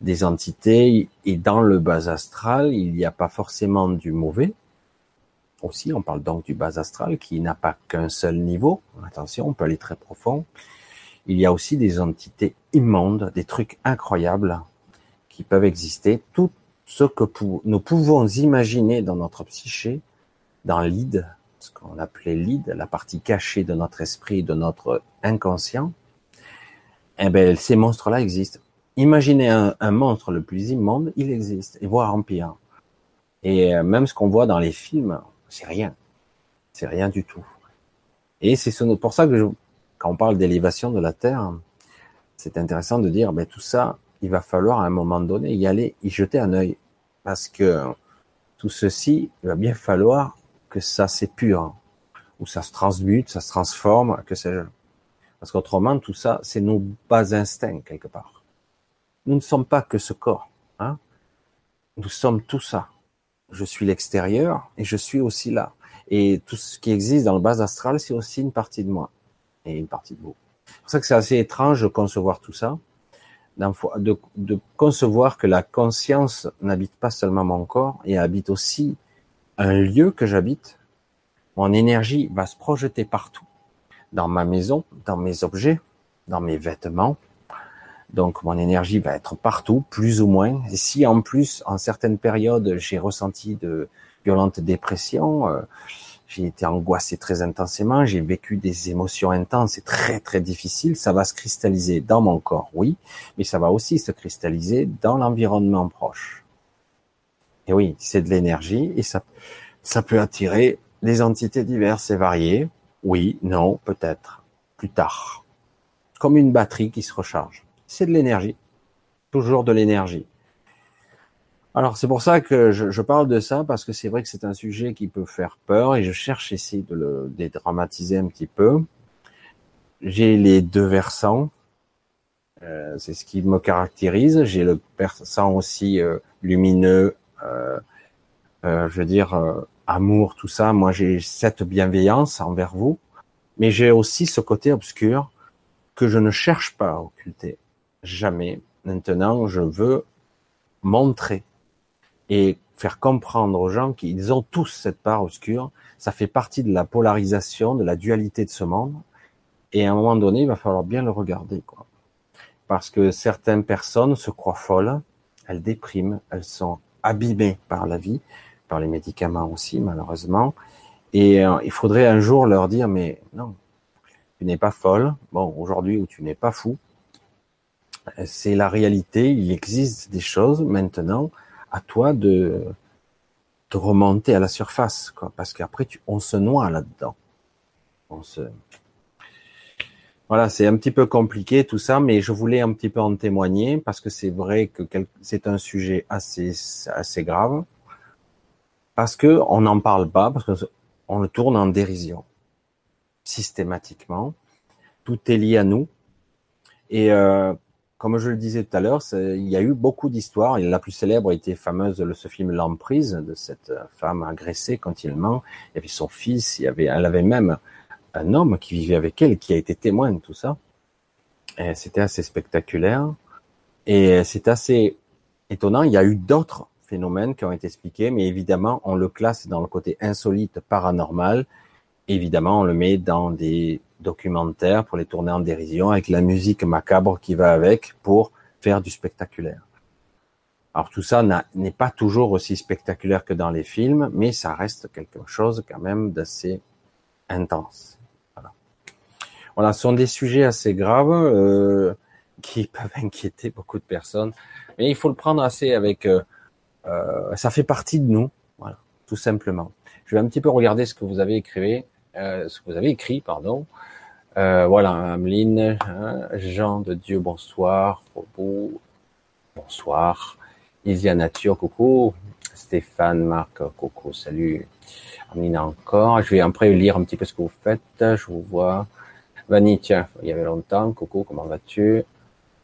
des 0.00 0.24
entités, 0.24 1.08
et 1.24 1.36
dans 1.36 1.60
le 1.60 1.78
bas 1.78 2.08
astral, 2.08 2.72
il 2.72 2.94
n'y 2.94 3.04
a 3.04 3.10
pas 3.10 3.28
forcément 3.28 3.88
du 3.88 4.12
mauvais. 4.12 4.54
Aussi, 5.62 5.92
on 5.92 6.00
parle 6.00 6.22
donc 6.22 6.44
du 6.46 6.54
bas 6.54 6.78
astral 6.78 7.18
qui 7.18 7.40
n'a 7.40 7.54
pas 7.54 7.76
qu'un 7.88 8.08
seul 8.08 8.38
niveau. 8.38 8.80
Attention, 9.04 9.48
on 9.48 9.52
peut 9.52 9.64
aller 9.64 9.76
très 9.76 9.96
profond. 9.96 10.46
Il 11.26 11.38
y 11.38 11.46
a 11.46 11.52
aussi 11.52 11.76
des 11.76 12.00
entités 12.00 12.54
immondes, 12.72 13.32
des 13.34 13.44
trucs 13.44 13.78
incroyables 13.84 14.60
qui 15.28 15.42
peuvent 15.44 15.64
exister. 15.64 16.22
Tout 16.32 16.50
ce 16.86 17.04
que 17.04 17.24
nous 17.64 17.80
pouvons 17.80 18.26
imaginer 18.26 19.02
dans 19.02 19.16
notre 19.16 19.44
psyché, 19.44 20.00
dans 20.64 20.80
l'id, 20.80 21.26
ce 21.60 21.70
qu'on 21.70 21.98
appelait 21.98 22.34
l'id, 22.34 22.66
la 22.68 22.86
partie 22.86 23.20
cachée 23.20 23.64
de 23.64 23.74
notre 23.74 24.00
esprit, 24.00 24.42
de 24.42 24.54
notre 24.54 25.02
inconscient, 25.22 25.92
eh 27.18 27.28
ben, 27.28 27.54
ces 27.54 27.76
monstres-là 27.76 28.20
existent. 28.20 28.60
Imaginez 28.96 29.48
un, 29.48 29.90
monstre 29.90 30.32
le 30.32 30.42
plus 30.42 30.70
immonde, 30.70 31.12
il 31.16 31.30
existe, 31.30 31.78
et 31.80 31.86
voire 31.86 32.14
en 32.14 32.22
pire. 32.22 32.54
Et 33.42 33.74
euh, 33.74 33.82
même 33.82 34.06
ce 34.06 34.14
qu'on 34.14 34.28
voit 34.28 34.46
dans 34.46 34.58
les 34.58 34.72
films, 34.72 35.20
c'est 35.48 35.66
rien. 35.66 35.94
C'est 36.72 36.86
rien 36.86 37.08
du 37.08 37.24
tout. 37.24 37.44
Et 38.40 38.56
c'est 38.56 38.72
pour 38.96 39.12
ça 39.12 39.26
que 39.26 39.50
quand 40.00 40.08
on 40.08 40.16
parle 40.16 40.38
d'élévation 40.38 40.90
de 40.90 40.98
la 40.98 41.12
Terre, 41.12 41.52
c'est 42.38 42.56
intéressant 42.56 42.98
de 42.98 43.10
dire, 43.10 43.34
ben, 43.34 43.44
tout 43.44 43.60
ça, 43.60 43.98
il 44.22 44.30
va 44.30 44.40
falloir 44.40 44.80
à 44.80 44.86
un 44.86 44.90
moment 44.90 45.20
donné 45.20 45.52
y 45.54 45.66
aller, 45.66 45.94
y 46.02 46.08
jeter 46.08 46.38
un 46.38 46.54
œil. 46.54 46.78
Parce 47.22 47.48
que 47.48 47.84
tout 48.56 48.70
ceci, 48.70 49.30
il 49.42 49.48
va 49.48 49.56
bien 49.56 49.74
falloir 49.74 50.38
que 50.70 50.80
ça 50.80 51.06
s'épure, 51.06 51.74
ou 52.38 52.46
ça 52.46 52.62
se 52.62 52.72
transmute, 52.72 53.28
ça 53.28 53.42
se 53.42 53.50
transforme, 53.50 54.22
que 54.24 54.34
sais-je. 54.34 54.62
Parce 55.38 55.52
qu'autrement, 55.52 55.98
tout 55.98 56.14
ça, 56.14 56.40
c'est 56.42 56.62
nos 56.62 56.82
bas 57.10 57.34
instincts, 57.34 57.82
quelque 57.82 58.08
part. 58.08 58.42
Nous 59.26 59.34
ne 59.34 59.40
sommes 59.40 59.66
pas 59.66 59.82
que 59.82 59.98
ce 59.98 60.14
corps. 60.14 60.48
Hein 60.78 60.98
Nous 61.98 62.08
sommes 62.08 62.40
tout 62.40 62.60
ça. 62.60 62.88
Je 63.52 63.66
suis 63.66 63.84
l'extérieur 63.84 64.70
et 64.78 64.84
je 64.84 64.96
suis 64.96 65.20
aussi 65.20 65.50
là. 65.50 65.74
Et 66.08 66.40
tout 66.46 66.56
ce 66.56 66.78
qui 66.78 66.90
existe 66.90 67.26
dans 67.26 67.34
le 67.34 67.40
bas 67.40 67.60
astral, 67.60 68.00
c'est 68.00 68.14
aussi 68.14 68.40
une 68.40 68.52
partie 68.52 68.82
de 68.82 68.90
moi 68.90 69.10
et 69.64 69.72
une 69.72 69.88
partie 69.88 70.14
de 70.14 70.20
vous. 70.22 70.36
C'est 70.66 70.80
pour 70.80 70.90
ça 70.90 71.00
que 71.00 71.06
c'est 71.06 71.14
assez 71.14 71.38
étrange 71.38 71.82
de 71.82 71.88
concevoir 71.88 72.40
tout 72.40 72.52
ça 72.52 72.78
de, 73.96 74.58
concevoir 74.76 75.36
que 75.36 75.46
la 75.46 75.62
conscience 75.62 76.48
n'habite 76.62 76.94
pas 76.96 77.10
seulement 77.10 77.44
mon 77.44 77.64
corps 77.64 78.00
et 78.04 78.18
habite 78.18 78.50
aussi 78.50 78.96
un 79.58 79.72
lieu 79.72 80.10
que 80.10 80.26
j'habite. 80.26 80.78
Mon 81.56 81.72
énergie 81.72 82.30
va 82.32 82.46
se 82.46 82.56
projeter 82.56 83.04
partout, 83.04 83.44
dans 84.12 84.28
ma 84.28 84.44
maison, 84.44 84.84
dans 85.04 85.16
mes 85.16 85.44
objets, 85.44 85.80
dans 86.28 86.40
mes 86.40 86.56
vêtements. 86.56 87.16
Donc 88.12 88.42
mon 88.42 88.56
énergie 88.56 88.98
va 88.98 89.14
être 89.14 89.36
partout, 89.36 89.84
plus 89.90 90.20
ou 90.22 90.26
moins. 90.26 90.62
Et 90.72 90.76
si 90.76 91.06
en 91.06 91.20
plus, 91.20 91.62
en 91.66 91.76
certaines 91.78 92.18
périodes, 92.18 92.76
j'ai 92.78 92.98
ressenti 92.98 93.56
de 93.56 93.88
violentes 94.24 94.60
dépressions, 94.60 95.48
euh, 95.48 95.60
j'ai 96.30 96.46
été 96.46 96.64
angoissé 96.64 97.16
très 97.16 97.42
intensément, 97.42 98.06
j'ai 98.06 98.20
vécu 98.20 98.56
des 98.56 98.88
émotions 98.88 99.32
intenses 99.32 99.78
et 99.78 99.80
très 99.80 100.20
très 100.20 100.40
difficiles. 100.40 100.94
Ça 100.94 101.12
va 101.12 101.24
se 101.24 101.34
cristalliser 101.34 102.00
dans 102.00 102.20
mon 102.20 102.38
corps, 102.38 102.70
oui, 102.72 102.96
mais 103.36 103.42
ça 103.42 103.58
va 103.58 103.72
aussi 103.72 103.98
se 103.98 104.12
cristalliser 104.12 104.88
dans 105.02 105.18
l'environnement 105.18 105.88
proche. 105.88 106.44
Et 107.66 107.72
oui, 107.72 107.96
c'est 107.98 108.22
de 108.22 108.30
l'énergie 108.30 108.92
et 108.96 109.02
ça, 109.02 109.24
ça 109.82 110.02
peut 110.02 110.20
attirer 110.20 110.78
des 111.02 111.20
entités 111.20 111.64
diverses 111.64 112.12
et 112.12 112.16
variées. 112.16 112.68
Oui, 113.02 113.38
non, 113.42 113.80
peut-être, 113.84 114.44
plus 114.76 114.88
tard. 114.88 115.44
Comme 116.20 116.36
une 116.36 116.52
batterie 116.52 116.92
qui 116.92 117.02
se 117.02 117.12
recharge. 117.12 117.64
C'est 117.88 118.06
de 118.06 118.12
l'énergie. 118.12 118.54
Toujours 119.32 119.64
de 119.64 119.72
l'énergie. 119.72 120.26
Alors 121.74 121.96
c'est 121.96 122.08
pour 122.08 122.20
ça 122.20 122.40
que 122.40 122.72
je, 122.72 123.02
parle 123.02 123.28
de 123.28 123.38
ça 123.38 123.62
parce 123.62 123.84
que 123.84 123.92
c'est 123.92 124.08
vrai 124.08 124.22
que 124.22 124.28
c'est 124.28 124.44
un 124.44 124.54
sujet 124.54 124.92
qui 124.92 125.06
peut 125.06 125.24
faire 125.24 125.56
peur 125.66 125.94
et 125.94 126.02
je 126.02 126.10
cherche 126.10 126.50
ici 126.50 126.82
de 126.82 126.96
le 126.96 127.32
dédramatiser 127.36 128.18
un 128.18 128.26
petit 128.26 128.48
peu. 128.48 128.82
J'ai 130.00 130.36
les 130.36 130.62
deux 130.62 130.86
versants, 130.86 131.50
euh, 132.62 132.96
c'est 132.98 133.14
ce 133.14 133.24
qui 133.24 133.42
me 133.42 133.60
caractérise. 133.60 134.42
J'ai 134.42 134.64
le 134.64 134.80
versant 134.98 135.52
aussi 135.52 136.00
euh, 136.00 136.18
lumineux, 136.42 137.14
euh, 137.44 137.78
je 138.64 138.98
veux 138.98 139.04
dire 139.04 139.40
amour, 139.86 140.34
tout 140.34 140.48
ça. 140.48 140.72
Moi 140.72 140.90
j'ai 140.90 141.20
cette 141.20 141.62
bienveillance 141.62 142.40
envers 142.40 142.74
vous, 142.74 142.98
mais 143.58 143.70
j'ai 143.70 143.92
aussi 143.92 144.26
ce 144.26 144.40
côté 144.40 144.72
obscur 144.72 145.30
que 145.94 146.08
je 146.08 146.18
ne 146.18 146.32
cherche 146.32 146.76
pas 146.76 146.90
à 146.90 146.98
occulter. 146.98 147.58
Jamais. 148.02 148.60
Maintenant, 148.84 149.46
je 149.46 149.60
veux 149.60 150.04
montrer 150.82 151.44
et 152.30 152.58
faire 152.76 152.98
comprendre 152.98 153.60
aux 153.60 153.68
gens 153.68 153.92
qu'ils 153.92 154.32
ont 154.32 154.42
tous 154.42 154.66
cette 154.66 154.98
part 154.98 155.22
obscure. 155.22 155.70
Ça 155.98 156.12
fait 156.12 156.28
partie 156.28 156.62
de 156.62 156.72
la 156.72 156.84
polarisation, 156.84 157.74
de 157.74 157.84
la 157.84 157.96
dualité 157.96 158.46
de 158.46 158.50
ce 158.50 158.64
monde. 158.64 158.94
Et 159.72 159.86
à 159.86 159.92
un 159.92 159.94
moment 159.94 160.16
donné, 160.16 160.42
il 160.42 160.48
va 160.48 160.56
falloir 160.56 160.84
bien 160.84 161.02
le 161.02 161.10
regarder, 161.10 161.60
quoi. 161.66 161.84
Parce 162.68 162.88
que 162.88 163.10
certaines 163.10 163.64
personnes 163.64 164.14
se 164.16 164.30
croient 164.30 164.54
folles, 164.54 165.02
elles 165.46 165.60
dépriment, 165.60 166.20
elles 166.30 166.44
sont 166.44 166.78
abîmées 167.02 167.58
par 167.68 167.86
la 167.86 167.98
vie, 167.98 168.20
par 168.68 168.78
les 168.78 168.86
médicaments 168.86 169.50
aussi, 169.50 169.80
malheureusement. 169.80 170.54
Et 171.12 171.44
euh, 171.44 171.58
il 171.64 171.72
faudrait 171.72 172.06
un 172.06 172.20
jour 172.20 172.46
leur 172.46 172.68
dire, 172.68 172.86
mais 172.86 173.20
non, 173.34 173.56
tu 174.38 174.44
n'es 174.44 174.56
pas 174.56 174.70
folle, 174.70 175.14
bon, 175.32 175.52
aujourd'hui, 175.58 175.98
ou 175.98 176.06
tu 176.06 176.22
n'es 176.22 176.36
pas 176.36 176.52
fou. 176.52 176.78
C'est 178.24 178.54
la 178.54 178.68
réalité, 178.68 179.32
il 179.32 179.50
existe 179.50 180.10
des 180.10 180.20
choses 180.20 180.62
maintenant 180.62 181.30
à 181.70 181.80
toi 181.80 182.12
de, 182.12 182.64
de 183.70 183.76
remonter 183.78 184.34
à 184.34 184.40
la 184.40 184.48
surface, 184.48 185.10
quoi, 185.10 185.32
parce 185.36 185.52
qu'après 185.52 185.86
on 186.06 186.20
se 186.20 186.36
noie 186.36 186.70
là-dedans. 186.70 187.14
On 188.10 188.22
se, 188.22 188.42
voilà, 190.30 190.48
c'est 190.48 190.66
un 190.66 190.76
petit 190.76 190.92
peu 190.92 191.06
compliqué 191.06 191.64
tout 191.64 191.78
ça, 191.78 191.98
mais 191.98 192.20
je 192.20 192.30
voulais 192.30 192.60
un 192.60 192.72
petit 192.72 192.88
peu 192.88 193.00
en 193.00 193.16
témoigner 193.16 193.78
parce 193.78 194.00
que 194.00 194.10
c'est 194.10 194.30
vrai 194.30 194.68
que 194.68 194.84
c'est 195.20 195.48
un 195.48 195.58
sujet 195.58 196.06
assez 196.08 196.52
assez 196.86 197.24
grave, 197.24 197.64
parce 198.94 199.16
que 199.16 199.40
on 199.48 199.62
n'en 199.62 199.80
parle 199.80 200.08
pas, 200.08 200.30
parce 200.30 200.44
que 200.44 200.52
on 201.08 201.18
le 201.18 201.26
tourne 201.26 201.56
en 201.56 201.66
dérision 201.66 202.24
systématiquement. 203.24 204.34
Tout 205.02 205.18
est 205.26 205.36
lié 205.36 205.56
à 205.56 205.64
nous 205.64 205.88
et 206.90 207.10
euh, 207.10 207.52
comme 208.00 208.16
je 208.16 208.30
le 208.30 208.36
disais 208.38 208.64
tout 208.64 208.74
à 208.74 208.80
l'heure, 208.80 209.02
il 209.12 209.46
y 209.46 209.56
a 209.56 209.60
eu 209.60 209.74
beaucoup 209.74 210.08
d'histoires. 210.08 210.58
La 210.58 210.78
plus 210.78 210.90
célèbre 210.90 211.32
était 211.32 211.54
fameuse 211.54 211.98
de 211.98 212.12
ce 212.14 212.28
film 212.28 212.50
L'emprise 212.50 213.12
de 213.12 213.34
cette 213.34 213.74
femme 213.94 214.22
agressée 214.22 214.78
continuellement. 214.78 215.42
Il 215.66 215.76
y 215.76 215.78
avait 215.80 215.88
son 215.88 216.08
fils, 216.08 216.58
il 216.58 216.62
y 216.62 216.66
avait, 216.66 216.86
elle 216.86 217.04
avait 217.04 217.22
même 217.22 217.58
un 218.14 218.32
homme 218.32 218.58
qui 218.58 218.72
vivait 218.72 218.94
avec 218.94 219.20
elle, 219.20 219.36
qui 219.36 219.52
a 219.52 219.56
été 219.56 219.74
témoin 219.74 220.12
de 220.12 220.18
tout 220.18 220.32
ça. 220.32 220.56
Et 221.58 221.74
c'était 221.74 222.00
assez 222.00 222.22
spectaculaire. 222.22 223.12
Et 223.84 224.24
c'est 224.24 224.48
assez 224.48 224.96
étonnant. 225.50 225.82
Il 225.82 225.92
y 225.92 225.98
a 225.98 226.04
eu 226.04 226.16
d'autres 226.16 226.68
phénomènes 226.84 227.34
qui 227.34 227.44
ont 227.44 227.52
été 227.52 227.66
expliqués, 227.66 228.10
mais 228.10 228.26
évidemment, 228.26 228.80
on 228.84 228.94
le 228.94 229.10
classe 229.10 229.46
dans 229.46 229.60
le 229.60 229.66
côté 229.66 229.98
insolite, 230.00 230.60
paranormal. 230.60 231.44
Évidemment, 232.08 232.60
on 232.60 232.64
le 232.64 232.72
met 232.72 232.96
dans 232.96 233.30
des 233.30 233.82
documentaires 234.00 234.84
pour 234.84 234.98
les 234.98 235.04
tourner 235.04 235.32
en 235.32 235.40
dérision 235.40 235.90
avec 235.90 236.08
la 236.08 236.20
musique 236.20 236.64
macabre 236.64 237.18
qui 237.20 237.34
va 237.34 237.52
avec 237.52 237.94
pour 238.02 238.32
faire 238.60 238.80
du 238.80 238.90
spectaculaire. 238.90 239.62
Alors 240.74 240.90
tout 240.90 241.02
ça 241.02 241.24
n'est 241.54 241.70
pas 241.72 241.90
toujours 241.90 242.30
aussi 242.32 242.56
spectaculaire 242.56 243.24
que 243.24 243.34
dans 243.34 243.50
les 243.50 243.64
films, 243.64 244.10
mais 244.12 244.32
ça 244.32 244.54
reste 244.54 244.90
quelque 244.92 245.18
chose 245.26 245.64
quand 245.68 245.80
même 245.80 246.12
d'assez 246.12 246.60
intense. 247.28 247.98
Voilà. 248.36 248.52
Voilà, 249.56 249.72
ce 249.72 249.80
sont 249.80 249.92
des 249.92 250.06
sujets 250.06 250.44
assez 250.44 250.74
graves 250.74 251.10
euh, 251.12 251.94
qui 252.40 252.66
peuvent 252.72 252.92
inquiéter 252.94 253.50
beaucoup 253.50 253.78
de 253.78 253.84
personnes, 253.84 254.32
mais 254.78 254.88
il 254.88 254.94
faut 254.94 255.08
le 255.08 255.14
prendre 255.14 255.42
assez 255.42 255.74
avec. 255.74 256.06
Euh, 256.06 256.22
euh, 256.86 257.34
ça 257.36 257.50
fait 257.50 257.64
partie 257.64 258.00
de 258.00 258.10
nous, 258.10 258.30
voilà, 258.58 258.78
tout 259.06 259.16
simplement. 259.16 259.72
Je 260.06 260.16
vais 260.16 260.20
un 260.20 260.26
petit 260.26 260.40
peu 260.40 260.48
regarder 260.48 260.86
ce 260.86 260.94
que 260.94 261.04
vous 261.04 261.20
avez 261.20 261.36
écrit, 261.36 261.84
euh, 262.16 262.48
ce 262.48 262.60
que 262.60 262.70
vous 262.70 262.76
avez 262.76 262.88
écrit, 262.88 263.20
pardon. 263.20 263.66
Euh, 264.36 264.68
voilà, 264.68 265.14
Ameline, 265.14 265.76
hein, 265.80 266.28
Jean 266.34 266.80
de 266.80 266.94
Dieu, 266.94 267.18
bonsoir, 267.18 268.00
Robot, 268.14 268.80
bonsoir, 269.56 270.38
Isia 270.84 271.16
Nature, 271.16 271.58
coucou, 271.58 272.14
Stéphane, 272.54 273.24
Marc, 273.24 273.60
coucou, 273.76 274.12
salut, 274.12 274.68
Ameline 275.32 275.58
encore. 275.58 276.22
Je 276.22 276.30
vais 276.30 276.40
après 276.40 276.72
lire 276.72 276.96
un 276.96 277.02
petit 277.02 277.16
peu 277.16 277.24
ce 277.24 277.34
que 277.34 277.42
vous 277.42 277.50
faites, 277.64 277.80
je 277.98 278.26
vous 278.26 278.42
vois. 278.42 278.86
Vanny, 279.48 279.80
tiens, 279.80 280.06
il 280.22 280.28
y 280.28 280.32
avait 280.32 280.44
longtemps, 280.44 280.92
coucou, 280.92 281.24
comment 281.26 281.44
vas-tu? 281.44 282.04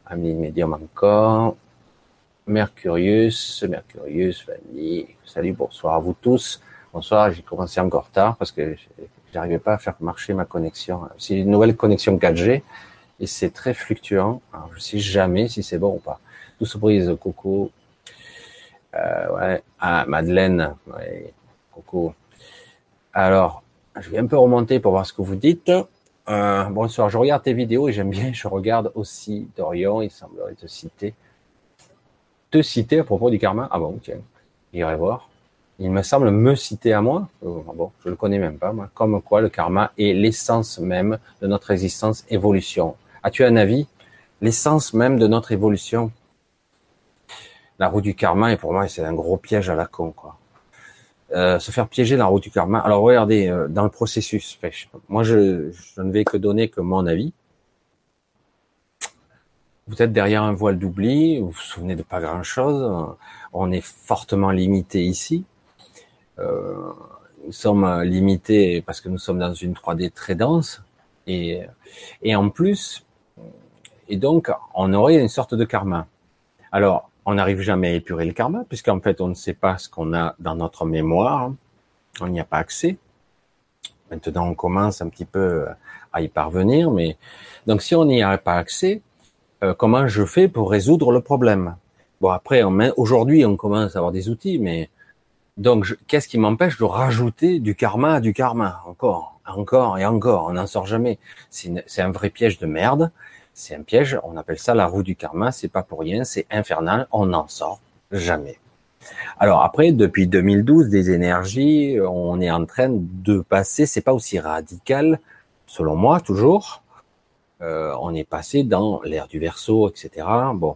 Ameline 0.05 0.39
Medium 0.39 0.73
encore. 0.73 1.57
Mercurius, 2.45 3.65
Mercurius, 3.67 4.45
Vanny, 4.47 5.05
salut, 5.25 5.51
bonsoir 5.51 5.95
à 5.95 5.99
vous 5.99 6.15
tous. 6.21 6.61
Bonsoir, 6.93 7.29
j'ai 7.31 7.41
commencé 7.41 7.81
encore 7.81 8.09
tard 8.09 8.37
parce 8.37 8.53
que 8.53 8.73
j'arrivais 9.33 9.59
pas 9.59 9.73
à 9.73 9.77
faire 9.77 9.95
marcher 9.99 10.33
ma 10.33 10.45
connexion. 10.45 11.01
C'est 11.17 11.35
une 11.37 11.49
nouvelle 11.49 11.75
connexion 11.75 12.17
4G 12.17 12.61
et 13.19 13.27
c'est 13.27 13.49
très 13.49 13.73
fluctuant. 13.73 14.41
Alors, 14.53 14.69
je 14.73 14.79
sais 14.79 14.99
jamais 14.99 15.47
si 15.47 15.63
c'est 15.63 15.77
bon 15.77 15.95
ou 15.95 15.99
pas. 15.99 16.19
Douce 16.59 16.77
brise, 16.77 17.15
coucou. 17.19 17.71
Euh, 18.95 19.35
ouais. 19.35 19.63
Ah, 19.79 20.05
Madeleine, 20.07 20.75
ouais. 20.87 21.33
coucou. 21.71 22.13
Alors, 23.13 23.63
je 23.99 24.09
vais 24.09 24.19
un 24.19 24.27
peu 24.27 24.37
remonter 24.37 24.79
pour 24.79 24.91
voir 24.91 25.05
ce 25.05 25.13
que 25.13 25.21
vous 25.21 25.35
dites. 25.35 25.71
Euh, 26.29 26.63
bonsoir, 26.65 27.09
je 27.09 27.17
regarde 27.17 27.43
tes 27.43 27.53
vidéos 27.53 27.87
et 27.87 27.93
j'aime 27.93 28.09
bien, 28.09 28.33
je 28.33 28.47
regarde 28.47 28.91
aussi 28.95 29.47
Dorian, 29.55 30.01
il 30.01 30.11
semblerait 30.11 30.55
te 30.55 30.67
citer. 30.67 31.13
Te 32.51 32.61
citer 32.61 32.99
à 32.99 33.03
propos 33.03 33.29
du 33.29 33.39
karma 33.39 33.67
Ah 33.71 33.79
bon, 33.79 33.97
tiens, 34.01 34.19
j'irai 34.73 34.95
voir 34.95 35.29
il 35.79 35.91
me 35.91 36.01
semble 36.01 36.31
me 36.31 36.55
citer 36.55 36.93
à 36.93 37.01
moi, 37.01 37.29
euh, 37.45 37.61
bon, 37.75 37.91
je 38.03 38.09
le 38.09 38.15
connais 38.15 38.39
même 38.39 38.57
pas, 38.57 38.73
moi, 38.73 38.89
comme 38.93 39.21
quoi 39.21 39.41
le 39.41 39.49
karma 39.49 39.91
est 39.97 40.13
l'essence 40.13 40.79
même 40.79 41.19
de 41.41 41.47
notre 41.47 41.71
existence, 41.71 42.25
évolution. 42.29 42.95
As-tu 43.23 43.43
un 43.43 43.55
avis? 43.55 43.87
L'essence 44.41 44.93
même 44.93 45.19
de 45.19 45.27
notre 45.27 45.51
évolution. 45.51 46.11
La 47.79 47.89
roue 47.89 48.01
du 48.01 48.15
karma, 48.15 48.51
et 48.51 48.57
pour 48.57 48.73
moi, 48.73 48.87
c'est 48.87 49.03
un 49.03 49.13
gros 49.13 49.37
piège 49.37 49.69
à 49.69 49.75
la 49.75 49.85
con, 49.85 50.11
quoi. 50.11 50.37
Euh, 51.35 51.59
se 51.59 51.71
faire 51.71 51.89
piéger 51.89 52.15
dans 52.15 52.23
la 52.23 52.29
roue 52.29 52.39
du 52.39 52.49
karma. 52.49 52.79
Alors 52.79 53.01
regardez, 53.01 53.49
euh, 53.49 53.67
dans 53.67 53.83
le 53.83 53.89
processus, 53.89 54.57
moi 55.09 55.23
je, 55.23 55.71
je 55.71 56.01
ne 56.01 56.09
vais 56.09 56.23
que 56.23 56.37
donner 56.37 56.69
que 56.69 56.79
mon 56.79 57.05
avis. 57.05 57.33
Vous 59.87 60.01
êtes 60.01 60.13
derrière 60.13 60.43
un 60.43 60.53
voile 60.53 60.79
d'oubli, 60.79 61.39
vous 61.39 61.49
vous 61.49 61.59
souvenez 61.59 61.95
de 61.95 62.03
pas 62.03 62.21
grand 62.21 62.43
chose, 62.43 63.15
on 63.53 63.71
est 63.71 63.83
fortement 63.83 64.51
limité 64.51 65.03
ici, 65.03 65.45
nous 66.39 67.51
sommes 67.51 68.01
limités 68.03 68.81
parce 68.81 69.01
que 69.01 69.09
nous 69.09 69.17
sommes 69.17 69.39
dans 69.39 69.53
une 69.53 69.73
3D 69.73 70.11
très 70.11 70.35
dense 70.35 70.83
et, 71.25 71.61
et 72.21 72.35
en 72.35 72.49
plus, 72.49 73.05
et 74.09 74.17
donc 74.17 74.51
on 74.73 74.93
aurait 74.93 75.19
une 75.19 75.29
sorte 75.29 75.55
de 75.55 75.65
karma. 75.65 76.07
Alors, 76.71 77.09
on 77.25 77.35
n'arrive 77.35 77.61
jamais 77.61 77.89
à 77.89 77.93
épurer 77.93 78.25
le 78.25 78.33
karma 78.33 78.63
puisqu'en 78.67 78.99
fait 78.99 79.21
on 79.21 79.27
ne 79.27 79.33
sait 79.33 79.53
pas 79.53 79.77
ce 79.77 79.89
qu'on 79.89 80.13
a 80.13 80.35
dans 80.39 80.55
notre 80.55 80.85
mémoire, 80.85 81.51
on 82.21 82.27
n'y 82.27 82.39
a 82.39 82.45
pas 82.45 82.57
accès. 82.57 82.97
Maintenant, 84.09 84.47
on 84.47 84.55
commence 84.55 85.01
un 85.01 85.09
petit 85.09 85.25
peu 85.25 85.65
à 86.13 86.21
y 86.21 86.27
parvenir, 86.29 86.91
mais 86.91 87.17
donc 87.65 87.81
si 87.81 87.95
on 87.95 88.05
n'y 88.05 88.23
a 88.23 88.37
pas 88.37 88.55
accès, 88.55 89.01
euh, 89.63 89.73
comment 89.73 90.07
je 90.07 90.23
fais 90.23 90.47
pour 90.47 90.71
résoudre 90.71 91.11
le 91.11 91.21
problème? 91.21 91.75
Bon, 92.21 92.29
après, 92.29 92.63
aujourd'hui, 92.95 93.45
on 93.45 93.57
commence 93.57 93.95
à 93.95 93.99
avoir 93.99 94.11
des 94.11 94.29
outils, 94.29 94.59
mais 94.59 94.89
donc, 95.57 95.97
qu'est-ce 96.07 96.27
qui 96.27 96.37
m'empêche 96.37 96.77
de 96.77 96.83
rajouter 96.83 97.59
du 97.59 97.73
karma 97.73 98.15
à 98.15 98.19
du 98.19 98.33
karma? 98.33 98.81
Encore, 98.85 99.39
encore 99.45 99.97
et 99.97 100.05
encore, 100.05 100.45
on 100.49 100.53
n'en 100.53 100.67
sort 100.67 100.85
jamais. 100.85 101.17
C'est 101.49 102.01
un 102.01 102.11
vrai 102.11 102.29
piège 102.29 102.59
de 102.59 102.67
merde. 102.67 103.11
C'est 103.55 103.73
un 103.73 103.81
piège, 103.81 104.19
on 104.23 104.37
appelle 104.37 104.59
ça 104.59 104.75
la 104.75 104.85
roue 104.85 105.01
du 105.01 105.15
karma, 105.15 105.51
c'est 105.51 105.67
pas 105.67 105.81
pour 105.81 106.01
rien, 106.01 106.23
c'est 106.23 106.45
infernal, 106.51 107.07
on 107.11 107.25
n'en 107.25 107.47
sort 107.47 107.79
jamais. 108.11 108.59
Alors 109.39 109.63
après, 109.63 109.91
depuis 109.91 110.27
2012, 110.27 110.89
des 110.89 111.09
énergies, 111.09 111.97
on 111.99 112.39
est 112.39 112.51
en 112.51 112.65
train 112.67 112.89
de 112.91 113.39
passer, 113.39 113.87
c'est 113.87 114.01
pas 114.01 114.13
aussi 114.13 114.37
radical, 114.39 115.19
selon 115.65 115.95
moi 115.95 116.19
toujours, 116.21 116.83
euh, 117.63 117.95
on 117.99 118.13
est 118.13 118.23
passé 118.23 118.61
dans 118.61 119.01
l'ère 119.01 119.27
du 119.27 119.39
verso, 119.39 119.89
etc. 119.89 120.27
Bon, 120.53 120.75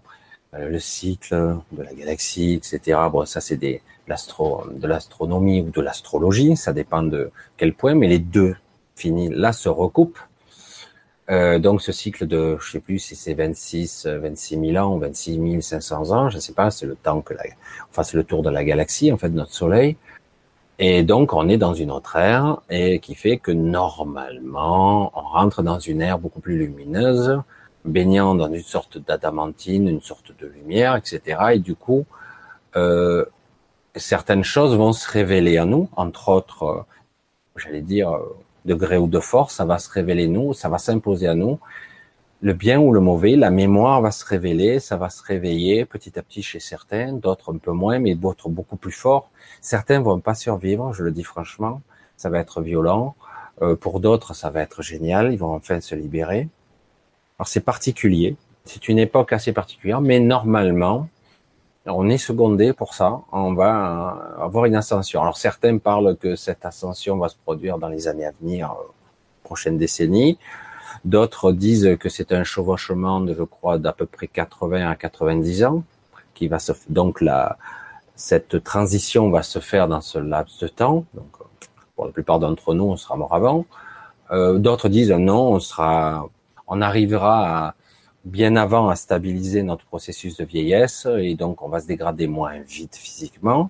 euh, 0.56 0.68
le 0.68 0.80
cycle 0.80 1.58
de 1.72 1.84
la 1.84 1.94
galaxie, 1.94 2.54
etc. 2.54 3.00
Bon, 3.12 3.26
ça 3.26 3.42
c'est 3.42 3.58
des, 3.58 3.84
de 4.12 4.88
l'astronomie 4.88 5.62
ou 5.62 5.70
de 5.70 5.82
l'astrologie, 5.82 6.56
ça 6.56 6.74
dépend 6.74 7.04
de 7.04 7.32
quel 7.58 7.74
point, 7.74 7.96
mais 7.96 8.08
les 8.08 8.20
deux 8.20 8.56
finis 8.96 9.30
là 9.30 9.54
se 9.54 9.70
recoupent. 9.70 10.20
Euh, 11.30 11.60
donc 11.60 11.82
ce 11.82 11.92
cycle 11.92 12.28
de, 12.28 12.58
je 12.60 12.72
sais 12.72 12.80
plus 12.80 13.00
si 13.00 13.16
c'est 13.16 13.34
26, 13.34 14.06
26 14.06 14.74
000 14.74 14.86
ans 14.86 14.96
ou 14.96 15.00
26 15.00 15.62
500 15.62 16.12
ans, 16.12 16.30
je 16.30 16.40
sais 16.40 16.54
pas, 16.54 16.72
c'est 16.72 16.86
le 16.86 16.96
temps 16.96 17.22
que 17.22 17.34
la, 17.34 17.44
enfin 17.90 18.04
c'est 18.04 18.18
le 18.18 18.24
tour 18.24 18.42
de 18.42 18.50
la 18.50 18.64
galaxie 18.64 19.12
en 19.12 19.18
fait, 19.18 19.30
de 19.30 19.36
notre 19.36 19.54
Soleil. 19.54 19.98
Et 20.80 21.04
donc 21.04 21.34
on 21.34 21.48
est 21.48 21.58
dans 21.58 21.74
une 21.74 21.92
autre 21.92 22.16
ère 22.18 22.58
et 22.70 23.00
qui 23.00 23.16
fait 23.16 23.38
que 23.38 23.52
normalement 23.52 25.12
on 25.16 25.22
rentre 25.22 25.62
dans 25.64 25.80
une 25.80 26.02
ère 26.02 26.20
beaucoup 26.20 26.42
plus 26.42 26.58
lumineuse, 26.58 27.40
baignant 27.86 28.36
dans 28.36 28.52
une 28.52 28.64
sorte 28.64 28.98
d'adamantine, 28.98 29.88
une 29.88 30.02
sorte 30.02 30.32
de 30.38 30.48
lumière, 30.48 30.96
etc. 30.96 31.38
Et 31.54 31.60
du 31.60 31.76
coup, 31.76 32.06
euh, 32.76 33.26
certaines 33.96 34.44
choses 34.44 34.76
vont 34.76 34.94
se 34.94 35.10
révéler 35.10 35.58
à 35.58 35.66
nous, 35.66 35.90
entre 35.96 36.30
autres, 36.30 36.64
euh, 36.64 36.82
j'allais 37.56 37.82
dire, 37.82 38.12
euh, 38.12 38.36
de 38.66 38.74
gré 38.74 38.98
ou 38.98 39.08
de 39.08 39.20
force, 39.20 39.56
ça 39.56 39.66
va 39.66 39.80
se 39.80 39.90
révéler 39.90 40.28
nous, 40.28 40.54
ça 40.54 40.70
va 40.70 40.78
s'imposer 40.78 41.28
à 41.28 41.36
nous. 41.36 41.60
Le 42.42 42.54
bien 42.54 42.80
ou 42.80 42.92
le 42.92 43.00
mauvais, 43.00 43.36
la 43.36 43.52
mémoire 43.52 44.02
va 44.02 44.12
se 44.12 44.26
révéler, 44.26 44.80
ça 44.80 44.98
va 44.98 45.10
se 45.10 45.22
réveiller 45.24 45.86
petit 45.86 46.18
à 46.18 46.24
petit 46.24 46.42
chez 46.42 46.60
certains, 46.60 47.14
d'autres 47.14 47.54
un 47.54 47.58
peu 47.58 47.72
moins, 47.72 48.00
mais 48.00 48.16
d'autres 48.16 48.50
beaucoup 48.50 48.78
plus 48.78 48.92
forts. 48.92 49.30
Certains 49.62 50.00
vont 50.02 50.20
pas 50.20 50.34
survivre, 50.34 50.94
je 50.94 51.04
le 51.04 51.12
dis 51.12 51.24
franchement, 51.24 51.82
ça 52.18 52.30
va 52.30 52.40
être 52.40 52.62
violent. 52.62 53.16
Euh, 53.62 53.76
pour 53.76 54.00
d'autres, 54.00 54.34
ça 54.34 54.50
va 54.50 54.62
être 54.62 54.82
génial, 54.82 55.34
ils 55.34 55.38
vont 55.38 55.54
enfin 55.54 55.82
se 55.82 55.94
libérer. 55.94 56.50
Alors 57.38 57.48
c'est 57.48 57.62
particulier, 57.62 58.36
c'est 58.66 58.88
une 58.90 59.00
époque 59.00 59.34
assez 59.34 59.54
particulière, 59.54 60.02
mais 60.02 60.20
normalement, 60.20 61.10
on 61.86 62.10
est 62.10 62.18
secondé 62.18 62.74
pour 62.74 62.94
ça. 62.94 63.22
On 63.32 63.54
va 63.54 64.36
avoir 64.40 64.66
une 64.66 64.76
ascension. 64.76 65.22
Alors 65.22 65.38
certains 65.38 65.78
parlent 65.78 66.16
que 66.18 66.36
cette 66.36 66.66
ascension 66.66 67.18
va 67.18 67.30
se 67.30 67.36
produire 67.36 67.78
dans 67.78 67.90
les 67.90 68.08
années 68.08 68.26
à 68.26 68.32
venir, 68.40 68.72
euh, 68.72 68.84
prochaines 69.44 69.78
décennies. 69.78 70.38
D'autres 71.06 71.52
disent 71.52 71.98
que 72.00 72.10
c'est 72.10 72.32
un 72.32 72.44
chevauchement, 72.44 73.22
de, 73.22 73.34
je 73.34 73.44
crois, 73.44 73.78
d'à 73.78 73.94
peu 73.94 74.06
près 74.06 74.28
80 74.28 74.90
à 74.90 74.96
90 74.96 75.64
ans, 75.64 75.84
qui 76.34 76.48
va 76.48 76.60
se 76.60 76.74
donc 76.90 77.22
la 77.22 77.58
cette 78.16 78.64
transition 78.64 79.32
va 79.32 79.42
se 79.42 79.58
faire 79.58 79.88
dans 79.88 80.02
ce 80.02 80.20
laps 80.20 80.60
de 80.60 80.68
temps. 80.68 81.06
Donc, 81.16 81.38
pour 81.96 82.06
la 82.06 82.12
plupart 82.12 82.40
d'entre 82.40 82.76
nous, 82.76 82.84
on 82.84 82.98
sera 82.98 83.16
mort 83.16 83.34
avant. 83.34 83.66
Euh, 84.32 84.60
D'autres 84.60 84.90
disent 84.90 85.12
non, 85.12 85.54
on 85.54 85.60
sera, 85.60 86.30
on 86.68 86.82
arrivera 86.82 87.68
à 87.68 87.76
bien 88.26 88.56
avant 88.56 88.90
à 88.90 88.96
stabiliser 88.96 89.64
notre 89.64 89.86
processus 89.86 90.38
de 90.38 90.46
vieillesse 90.46 91.08
et 91.18 91.36
donc 91.36 91.62
on 91.62 91.70
va 91.70 91.80
se 91.80 91.88
dégrader 91.88 92.28
moins 92.28 92.60
vite 92.60 92.96
physiquement. 92.96 93.70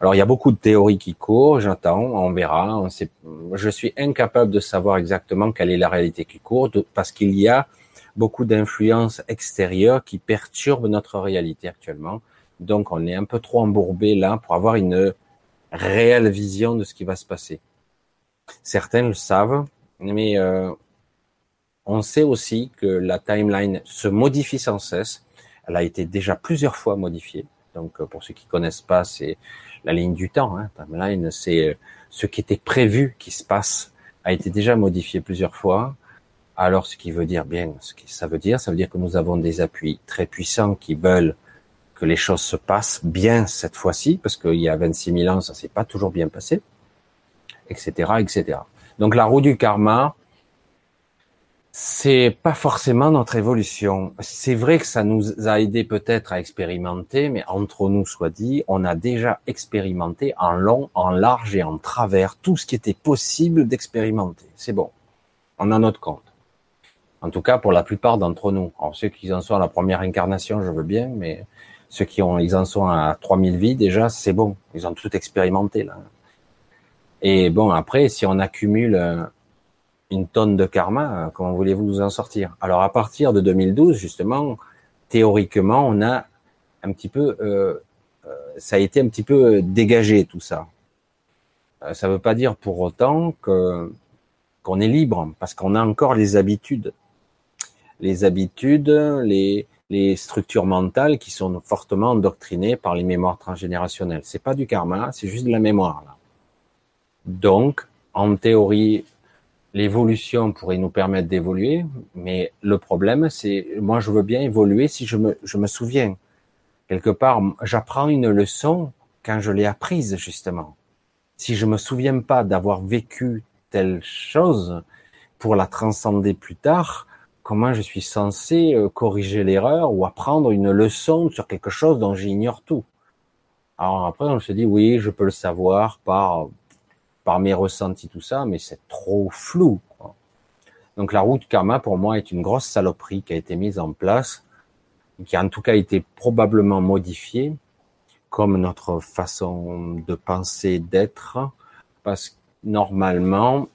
Alors 0.00 0.14
il 0.14 0.18
y 0.18 0.20
a 0.20 0.26
beaucoup 0.26 0.52
de 0.52 0.56
théories 0.56 0.98
qui 0.98 1.14
courent, 1.14 1.60
j'attends, 1.60 1.98
on 1.98 2.32
verra. 2.32 2.78
On 2.78 2.88
sait, 2.88 3.10
je 3.54 3.68
suis 3.68 3.92
incapable 3.96 4.52
de 4.52 4.60
savoir 4.60 4.96
exactement 4.96 5.50
quelle 5.50 5.70
est 5.70 5.76
la 5.76 5.88
réalité 5.88 6.24
qui 6.24 6.38
court 6.38 6.70
parce 6.94 7.10
qu'il 7.10 7.34
y 7.34 7.48
a 7.48 7.66
beaucoup 8.16 8.44
d'influences 8.44 9.22
extérieures 9.28 10.04
qui 10.04 10.18
perturbent 10.18 10.86
notre 10.86 11.18
réalité 11.18 11.68
actuellement. 11.68 12.20
Donc 12.60 12.92
on 12.92 13.06
est 13.06 13.14
un 13.14 13.24
peu 13.24 13.40
trop 13.40 13.60
embourbé 13.60 14.14
là 14.14 14.40
pour 14.44 14.54
avoir 14.54 14.76
une 14.76 15.14
réelle 15.72 16.28
vision 16.28 16.76
de 16.76 16.84
ce 16.84 16.94
qui 16.94 17.04
va 17.04 17.16
se 17.16 17.24
passer. 17.24 17.60
Certains 18.62 19.02
le 19.02 19.14
savent, 19.14 19.66
mais 19.98 20.38
euh, 20.38 20.72
on 21.88 22.02
sait 22.02 22.22
aussi 22.22 22.70
que 22.76 22.86
la 22.86 23.18
timeline 23.18 23.80
se 23.84 24.08
modifie 24.08 24.58
sans 24.58 24.78
cesse. 24.78 25.24
Elle 25.66 25.74
a 25.74 25.82
été 25.82 26.04
déjà 26.04 26.36
plusieurs 26.36 26.76
fois 26.76 26.96
modifiée. 26.96 27.46
Donc, 27.74 28.00
euh, 28.00 28.06
pour 28.06 28.22
ceux 28.22 28.34
qui 28.34 28.46
connaissent 28.46 28.82
pas, 28.82 29.04
c'est 29.04 29.38
la 29.84 29.94
ligne 29.94 30.14
du 30.14 30.28
temps. 30.28 30.58
Hein. 30.58 30.70
Timeline, 30.76 31.30
c'est 31.30 31.70
euh, 31.70 31.74
ce 32.10 32.26
qui 32.26 32.42
était 32.42 32.58
prévu 32.58 33.16
qui 33.18 33.30
se 33.30 33.42
passe 33.42 33.92
a 34.22 34.32
été 34.32 34.50
déjà 34.50 34.76
modifié 34.76 35.22
plusieurs 35.22 35.56
fois. 35.56 35.96
Alors, 36.56 36.86
ce 36.86 36.96
qui 36.98 37.10
veut 37.10 37.24
dire 37.24 37.46
bien, 37.46 37.72
ce 37.80 37.94
que 37.94 38.02
ça 38.06 38.26
veut 38.26 38.38
dire, 38.38 38.60
ça 38.60 38.70
veut 38.70 38.76
dire 38.76 38.90
que 38.90 38.98
nous 38.98 39.16
avons 39.16 39.38
des 39.38 39.62
appuis 39.62 39.98
très 40.06 40.26
puissants 40.26 40.74
qui 40.74 40.94
veulent 40.94 41.36
que 41.94 42.04
les 42.04 42.16
choses 42.16 42.42
se 42.42 42.56
passent 42.56 43.00
bien 43.02 43.46
cette 43.46 43.76
fois-ci, 43.76 44.18
parce 44.22 44.36
qu'il 44.36 44.60
y 44.60 44.68
a 44.68 44.76
26 44.76 45.12
000 45.12 45.34
ans, 45.34 45.40
ça 45.40 45.54
s'est 45.54 45.68
pas 45.68 45.84
toujours 45.84 46.10
bien 46.10 46.28
passé, 46.28 46.60
etc., 47.70 48.12
etc. 48.18 48.58
Donc 48.98 49.14
la 49.14 49.24
roue 49.24 49.40
du 49.40 49.56
karma, 49.56 50.14
c'est 51.80 52.36
pas 52.42 52.54
forcément 52.54 53.12
notre 53.12 53.36
évolution. 53.36 54.12
C'est 54.18 54.56
vrai 54.56 54.80
que 54.80 54.84
ça 54.84 55.04
nous 55.04 55.46
a 55.48 55.60
aidé 55.60 55.84
peut-être 55.84 56.32
à 56.32 56.40
expérimenter, 56.40 57.28
mais 57.28 57.44
entre 57.46 57.88
nous 57.88 58.04
soit 58.04 58.30
dit, 58.30 58.64
on 58.66 58.84
a 58.84 58.96
déjà 58.96 59.38
expérimenté 59.46 60.34
en 60.38 60.54
long, 60.54 60.90
en 60.94 61.10
large 61.10 61.54
et 61.54 61.62
en 61.62 61.78
travers 61.78 62.34
tout 62.34 62.56
ce 62.56 62.66
qui 62.66 62.74
était 62.74 62.94
possible 62.94 63.68
d'expérimenter. 63.68 64.46
C'est 64.56 64.72
bon. 64.72 64.90
On 65.60 65.70
a 65.70 65.78
notre 65.78 66.00
compte. 66.00 66.24
En 67.20 67.30
tout 67.30 67.42
cas, 67.42 67.58
pour 67.58 67.70
la 67.70 67.84
plupart 67.84 68.18
d'entre 68.18 68.50
nous. 68.50 68.72
Alors, 68.80 68.96
ceux 68.96 69.08
qui 69.08 69.32
en 69.32 69.40
sont 69.40 69.54
à 69.54 69.60
la 69.60 69.68
première 69.68 70.00
incarnation, 70.00 70.60
je 70.60 70.72
veux 70.72 70.82
bien, 70.82 71.06
mais 71.06 71.46
ceux 71.88 72.06
qui 72.06 72.22
ont, 72.22 72.40
ils 72.40 72.56
en 72.56 72.64
sont 72.64 72.88
à 72.88 73.16
3000 73.20 73.56
vies, 73.56 73.76
déjà, 73.76 74.08
c'est 74.08 74.32
bon. 74.32 74.56
Ils 74.74 74.84
ont 74.88 74.94
tout 74.94 75.16
expérimenté, 75.16 75.84
là. 75.84 75.98
Et 77.22 77.50
bon, 77.50 77.70
après, 77.70 78.08
si 78.08 78.26
on 78.26 78.40
accumule 78.40 79.30
une 80.10 80.26
tonne 80.26 80.56
de 80.56 80.66
karma, 80.66 81.26
euh, 81.26 81.30
comment 81.30 81.52
voulez-vous 81.52 81.86
vous 81.86 82.00
en 82.00 82.10
sortir? 82.10 82.56
Alors 82.60 82.82
à 82.82 82.92
partir 82.92 83.32
de 83.32 83.40
2012, 83.40 83.96
justement, 83.96 84.58
théoriquement, 85.08 85.86
on 85.86 86.02
a 86.02 86.26
un 86.82 86.92
petit 86.92 87.08
peu, 87.08 87.36
euh, 87.40 87.74
euh, 88.26 88.30
ça 88.56 88.76
a 88.76 88.78
été 88.78 89.00
un 89.00 89.08
petit 89.08 89.22
peu 89.22 89.62
dégagé 89.62 90.24
tout 90.24 90.40
ça. 90.40 90.66
ça 91.92 92.08
ne 92.08 92.14
veut 92.14 92.18
pas 92.18 92.34
dire 92.34 92.56
pour 92.56 92.80
autant 92.80 93.34
qu'on 93.40 94.80
est 94.80 94.88
libre, 94.88 95.32
parce 95.38 95.54
qu'on 95.54 95.74
a 95.74 95.84
encore 95.84 96.14
les 96.14 96.36
habitudes, 96.36 96.92
les 98.00 98.24
habitudes, 98.24 98.88
les 99.90 100.16
structures 100.16 100.66
mentales 100.66 101.18
qui 101.18 101.30
sont 101.30 101.60
fortement 101.60 102.10
endoctrinées 102.12 102.76
par 102.76 102.94
les 102.94 103.04
mémoires 103.04 103.38
transgénérationnelles. 103.38 104.22
C'est 104.24 104.42
pas 104.42 104.54
du 104.54 104.66
karma, 104.66 105.12
c'est 105.12 105.28
juste 105.28 105.44
de 105.46 105.52
la 105.52 105.60
mémoire. 105.60 106.18
Donc, 107.26 107.86
en 108.14 108.36
théorie, 108.36 109.04
l'évolution 109.78 110.52
pourrait 110.52 110.76
nous 110.76 110.90
permettre 110.90 111.28
d'évoluer, 111.28 111.86
mais 112.16 112.52
le 112.62 112.78
problème, 112.78 113.30
c'est, 113.30 113.58
moi, 113.80 114.00
je 114.00 114.10
veux 114.10 114.24
bien 114.32 114.40
évoluer 114.40 114.88
si 114.88 115.06
je 115.06 115.16
me, 115.16 115.38
je 115.44 115.56
me 115.56 115.68
souviens. 115.68 116.16
Quelque 116.88 117.10
part, 117.10 117.40
j'apprends 117.62 118.08
une 118.08 118.28
leçon 118.28 118.92
quand 119.24 119.38
je 119.38 119.52
l'ai 119.52 119.66
apprise, 119.66 120.16
justement. 120.16 120.74
Si 121.36 121.54
je 121.54 121.64
me 121.64 121.76
souviens 121.76 122.18
pas 122.22 122.42
d'avoir 122.42 122.80
vécu 122.80 123.44
telle 123.70 124.00
chose 124.02 124.82
pour 125.38 125.54
la 125.54 125.68
transcender 125.68 126.34
plus 126.34 126.56
tard, 126.56 127.06
comment 127.44 127.72
je 127.72 127.82
suis 127.82 128.02
censé 128.02 128.74
euh, 128.74 128.88
corriger 128.88 129.44
l'erreur 129.44 129.92
ou 129.92 130.04
apprendre 130.04 130.50
une 130.50 130.72
leçon 130.72 131.30
sur 131.30 131.46
quelque 131.46 131.70
chose 131.70 132.00
dont 132.00 132.14
j'ignore 132.16 132.62
tout? 132.62 132.84
Alors 133.78 134.06
après, 134.06 134.24
on 134.24 134.40
se 134.40 134.50
dit, 134.50 134.64
oui, 134.64 134.98
je 134.98 135.10
peux 135.10 135.24
le 135.24 135.30
savoir 135.30 136.00
par 136.04 136.48
par 137.28 137.40
mes 137.40 137.52
ressentis, 137.52 138.08
tout 138.08 138.22
ça, 138.22 138.46
mais 138.46 138.58
c'est 138.58 138.80
trop 138.88 139.28
flou. 139.30 139.80
Donc 140.96 141.12
la 141.12 141.20
route 141.20 141.46
karma, 141.46 141.78
pour 141.78 141.98
moi, 141.98 142.16
est 142.16 142.32
une 142.32 142.40
grosse 142.40 142.64
saloperie 142.64 143.20
qui 143.20 143.34
a 143.34 143.36
été 143.36 143.54
mise 143.54 143.78
en 143.78 143.92
place, 143.92 144.46
qui 145.26 145.36
a 145.36 145.44
en 145.44 145.50
tout 145.50 145.60
cas 145.60 145.74
été 145.74 146.02
probablement 146.16 146.80
modifiée, 146.80 147.54
comme 148.30 148.56
notre 148.56 149.00
façon 149.00 150.02
de 150.06 150.14
penser, 150.14 150.78
d'être, 150.78 151.50
parce 152.02 152.30
que 152.30 152.36
normalement, 152.64 153.68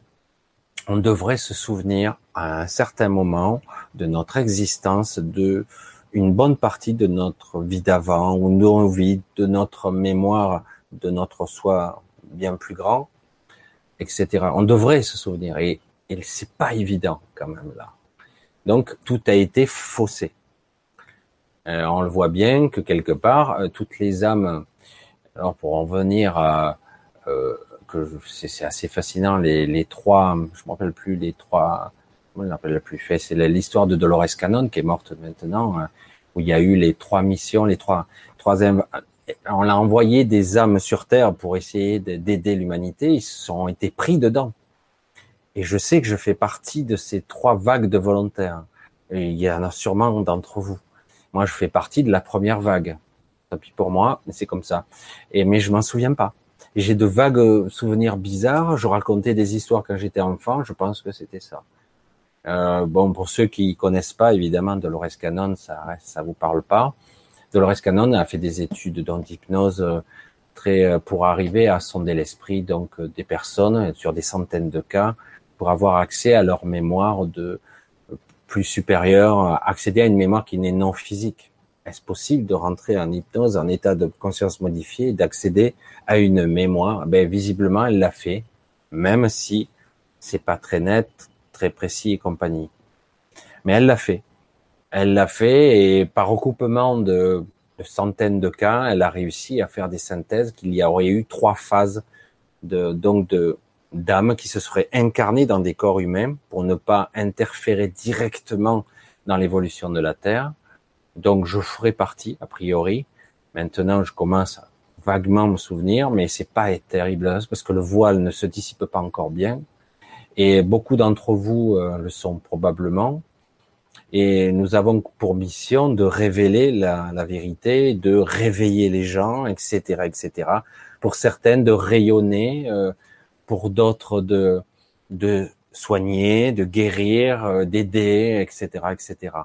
on 0.87 0.97
devrait 0.97 1.37
se 1.37 1.53
souvenir 1.53 2.17
à 2.33 2.61
un 2.61 2.67
certain 2.67 3.09
moment 3.09 3.61
de 3.93 4.07
notre 4.07 4.37
existence, 4.37 5.19
de 5.19 5.67
une 6.11 6.33
bonne 6.33 6.57
partie 6.57 6.95
de 6.95 7.05
notre 7.05 7.61
vie 7.61 7.83
d'avant 7.83 8.35
ou 8.35 8.49
nos 8.49 8.89
vies, 8.89 9.21
de 9.35 9.45
notre 9.45 9.91
mémoire, 9.91 10.63
de 10.91 11.11
notre 11.11 11.45
soi 11.45 12.01
bien 12.23 12.55
plus 12.55 12.73
grand, 12.73 13.09
etc. 14.03 14.45
On 14.53 14.63
devrait 14.63 15.01
se 15.01 15.17
souvenir 15.17 15.57
et, 15.57 15.79
et 16.09 16.19
c'est 16.21 16.49
pas 16.49 16.73
évident 16.73 17.19
quand 17.35 17.47
même 17.47 17.71
là. 17.75 17.89
Donc 18.65 18.95
tout 19.03 19.21
a 19.27 19.33
été 19.33 19.65
faussé. 19.65 20.31
Euh, 21.67 21.85
on 21.85 22.01
le 22.01 22.09
voit 22.09 22.29
bien 22.29 22.69
que 22.69 22.81
quelque 22.81 23.13
part 23.13 23.59
euh, 23.59 23.67
toutes 23.67 23.99
les 23.99 24.23
âmes. 24.23 24.65
Alors 25.35 25.55
pour 25.55 25.75
en 25.75 25.85
venir 25.85 26.37
à 26.37 26.77
euh, 27.27 27.55
que 27.87 28.19
c'est 28.25 28.65
assez 28.65 28.87
fascinant 28.87 29.37
les, 29.37 29.85
trois, 29.85 30.35
je 30.53 30.63
me 30.65 30.71
rappelle 30.71 30.93
plus 30.93 31.15
les 31.15 31.33
trois. 31.33 31.91
Comment 32.33 32.45
je 32.45 32.49
m'appelle 32.49 32.81
plus 32.81 32.97
fait 32.97 33.19
C'est 33.19 33.35
l'histoire 33.35 33.87
de 33.87 33.95
Dolores 33.95 34.35
Cannon 34.37 34.67
qui 34.67 34.79
est 34.79 34.83
morte 34.83 35.13
maintenant, 35.21 35.77
hein, 35.77 35.89
où 36.35 36.39
il 36.39 36.47
y 36.47 36.53
a 36.53 36.59
eu 36.59 36.75
les 36.75 36.95
trois 36.95 37.21
missions, 37.21 37.65
les 37.65 37.77
trois 37.77 38.07
troisième 38.37 38.83
on 39.49 39.61
l'a 39.61 39.77
envoyé 39.77 40.25
des 40.25 40.57
âmes 40.57 40.79
sur 40.79 41.05
Terre 41.05 41.33
pour 41.33 41.57
essayer 41.57 41.99
d'aider 41.99 42.55
l'humanité, 42.55 43.13
ils 43.13 43.21
sont 43.21 43.67
été 43.67 43.89
pris 43.89 44.17
dedans. 44.17 44.53
Et 45.55 45.63
je 45.63 45.77
sais 45.77 46.01
que 46.01 46.07
je 46.07 46.15
fais 46.15 46.33
partie 46.33 46.83
de 46.83 46.95
ces 46.95 47.21
trois 47.21 47.55
vagues 47.55 47.87
de 47.87 47.97
volontaires. 47.97 48.63
Il 49.11 49.37
y 49.37 49.49
en 49.51 49.63
a 49.63 49.71
sûrement 49.71 50.21
d'entre 50.21 50.59
vous. 50.59 50.79
Moi, 51.31 51.45
je 51.45 51.53
fais 51.53 51.67
partie 51.67 52.03
de 52.03 52.11
la 52.11 52.21
première 52.21 52.59
vague. 52.59 52.97
Tant 53.49 53.57
pis 53.57 53.71
pour 53.75 53.91
moi, 53.91 54.21
c'est 54.31 54.45
comme 54.45 54.63
ça. 54.63 54.85
Et 55.31 55.45
mais 55.45 55.59
je 55.59 55.71
m'en 55.71 55.81
souviens 55.81 56.13
pas. 56.13 56.33
J'ai 56.75 56.95
de 56.95 57.05
vagues 57.05 57.67
souvenirs 57.69 58.17
bizarres. 58.17 58.77
Je 58.77 58.87
racontais 58.87 59.35
des 59.35 59.55
histoires 59.55 59.83
quand 59.85 59.97
j'étais 59.97 60.21
enfant. 60.21 60.63
Je 60.63 60.73
pense 60.73 61.01
que 61.01 61.11
c'était 61.11 61.39
ça. 61.39 61.61
Euh, 62.47 62.85
bon, 62.85 63.13
pour 63.13 63.29
ceux 63.29 63.45
qui 63.45 63.75
connaissent 63.75 64.13
pas, 64.13 64.33
évidemment, 64.33 64.75
Dolores 64.75 65.17
Cannon, 65.19 65.55
ça, 65.55 65.85
ça 65.99 66.23
vous 66.23 66.33
parle 66.33 66.63
pas. 66.63 66.93
Dolores 67.53 67.81
Cannon 67.81 68.13
a 68.13 68.25
fait 68.25 68.39
des 68.39 68.63
études 68.63 68.99
d'hypnose 68.99 69.81
euh, 69.81 69.99
très 70.55 70.83
euh, 70.85 70.97
pour 70.97 71.27
arriver 71.27 71.67
à 71.67 71.79
sonder 71.79 72.15
l'esprit 72.15 72.63
donc 72.63 72.89
euh, 72.99 73.07
des 73.15 73.23
personnes 73.23 73.93
sur 73.93 74.11
des 74.11 74.23
centaines 74.23 74.71
de 74.71 74.81
cas 74.81 75.15
pour 75.59 75.69
avoir 75.69 75.97
accès 75.97 76.33
à 76.33 76.41
leur 76.41 76.65
mémoire 76.65 77.25
de 77.25 77.59
plus 78.47 78.63
supérieure, 78.63 79.59
accéder 79.67 80.01
à 80.01 80.05
une 80.05 80.17
mémoire 80.17 80.45
qui 80.45 80.57
n'est 80.57 80.71
non 80.71 80.93
physique. 80.93 81.51
Est-ce 81.85 82.01
possible 82.01 82.45
de 82.45 82.53
rentrer 82.53 82.97
en 82.97 83.11
hypnose, 83.11 83.55
en 83.55 83.67
état 83.67 83.95
de 83.95 84.07
conscience 84.07 84.61
modifié, 84.61 85.09
et 85.09 85.13
d'accéder 85.13 85.73
à 86.07 86.17
une 86.17 86.45
mémoire? 86.45 87.05
Ben 87.05 87.27
visiblement, 87.27 87.85
elle 87.85 87.99
l'a 87.99 88.11
fait, 88.11 88.43
même 88.91 89.29
si 89.29 89.69
c'est 90.19 90.43
pas 90.43 90.57
très 90.57 90.79
net, 90.79 91.09
très 91.51 91.69
précis 91.69 92.13
et 92.13 92.17
compagnie. 92.17 92.69
Mais 93.63 93.73
elle 93.73 93.85
l'a 93.85 93.97
fait. 93.97 94.21
Elle 94.95 95.15
l'a 95.15 95.25
fait 95.25 95.99
et 95.99 96.05
par 96.05 96.27
recoupement 96.29 96.99
de, 96.99 97.43
centaines 97.83 98.39
de 98.39 98.49
cas, 98.49 98.85
elle 98.91 99.01
a 99.01 99.09
réussi 99.09 99.59
à 99.59 99.67
faire 99.67 99.89
des 99.89 99.97
synthèses 99.97 100.51
qu'il 100.51 100.71
y 100.71 100.83
aurait 100.83 101.07
eu 101.07 101.25
trois 101.25 101.55
phases 101.55 102.03
de, 102.61 102.93
donc 102.93 103.27
de 103.27 103.57
d'âmes 103.91 104.35
qui 104.35 104.47
se 104.47 104.59
seraient 104.59 104.89
incarnées 104.93 105.47
dans 105.47 105.59
des 105.59 105.73
corps 105.73 105.99
humains 105.99 106.35
pour 106.51 106.63
ne 106.63 106.75
pas 106.75 107.09
interférer 107.15 107.87
directement 107.87 108.85
dans 109.25 109.35
l'évolution 109.35 109.89
de 109.89 109.99
la 109.99 110.13
Terre. 110.13 110.53
Donc 111.15 111.47
je 111.47 111.59
ferai 111.59 111.91
partie, 111.91 112.37
a 112.39 112.45
priori. 112.45 113.07
Maintenant, 113.55 114.03
je 114.03 114.13
commence 114.13 114.59
à 114.59 114.67
vaguement 115.03 115.47
me 115.47 115.57
souvenir, 115.57 116.11
mais 116.11 116.27
c'est 116.27 116.49
pas 116.49 116.77
terrible 116.77 117.39
parce 117.49 117.63
que 117.63 117.73
le 117.73 117.81
voile 117.81 118.19
ne 118.19 118.29
se 118.29 118.45
dissipe 118.45 118.85
pas 118.85 118.99
encore 118.99 119.31
bien. 119.31 119.59
Et 120.37 120.61
beaucoup 120.61 120.97
d'entre 120.97 121.33
vous 121.33 121.77
euh, 121.77 121.97
le 121.97 122.09
sont 122.09 122.35
probablement 122.35 123.23
et 124.13 124.51
nous 124.51 124.75
avons 124.75 125.01
pour 125.01 125.33
mission 125.33 125.89
de 125.89 126.03
révéler 126.03 126.71
la, 126.71 127.09
la, 127.13 127.25
vérité, 127.25 127.95
de 127.95 128.15
réveiller 128.15 128.89
les 128.89 129.03
gens, 129.03 129.47
etc., 129.47 130.03
etc. 130.05 130.49
Pour 131.01 131.15
certaines, 131.15 131.63
de 131.63 131.71
rayonner, 131.71 132.69
euh, 132.69 132.93
pour 133.47 133.71
d'autres, 133.71 134.21
de, 134.21 134.61
de 135.09 135.49
soigner, 135.71 136.51
de 136.51 136.63
guérir, 136.63 137.43
euh, 137.43 137.65
d'aider, 137.65 138.37
etc., 138.39 138.85
etc. 138.91 139.35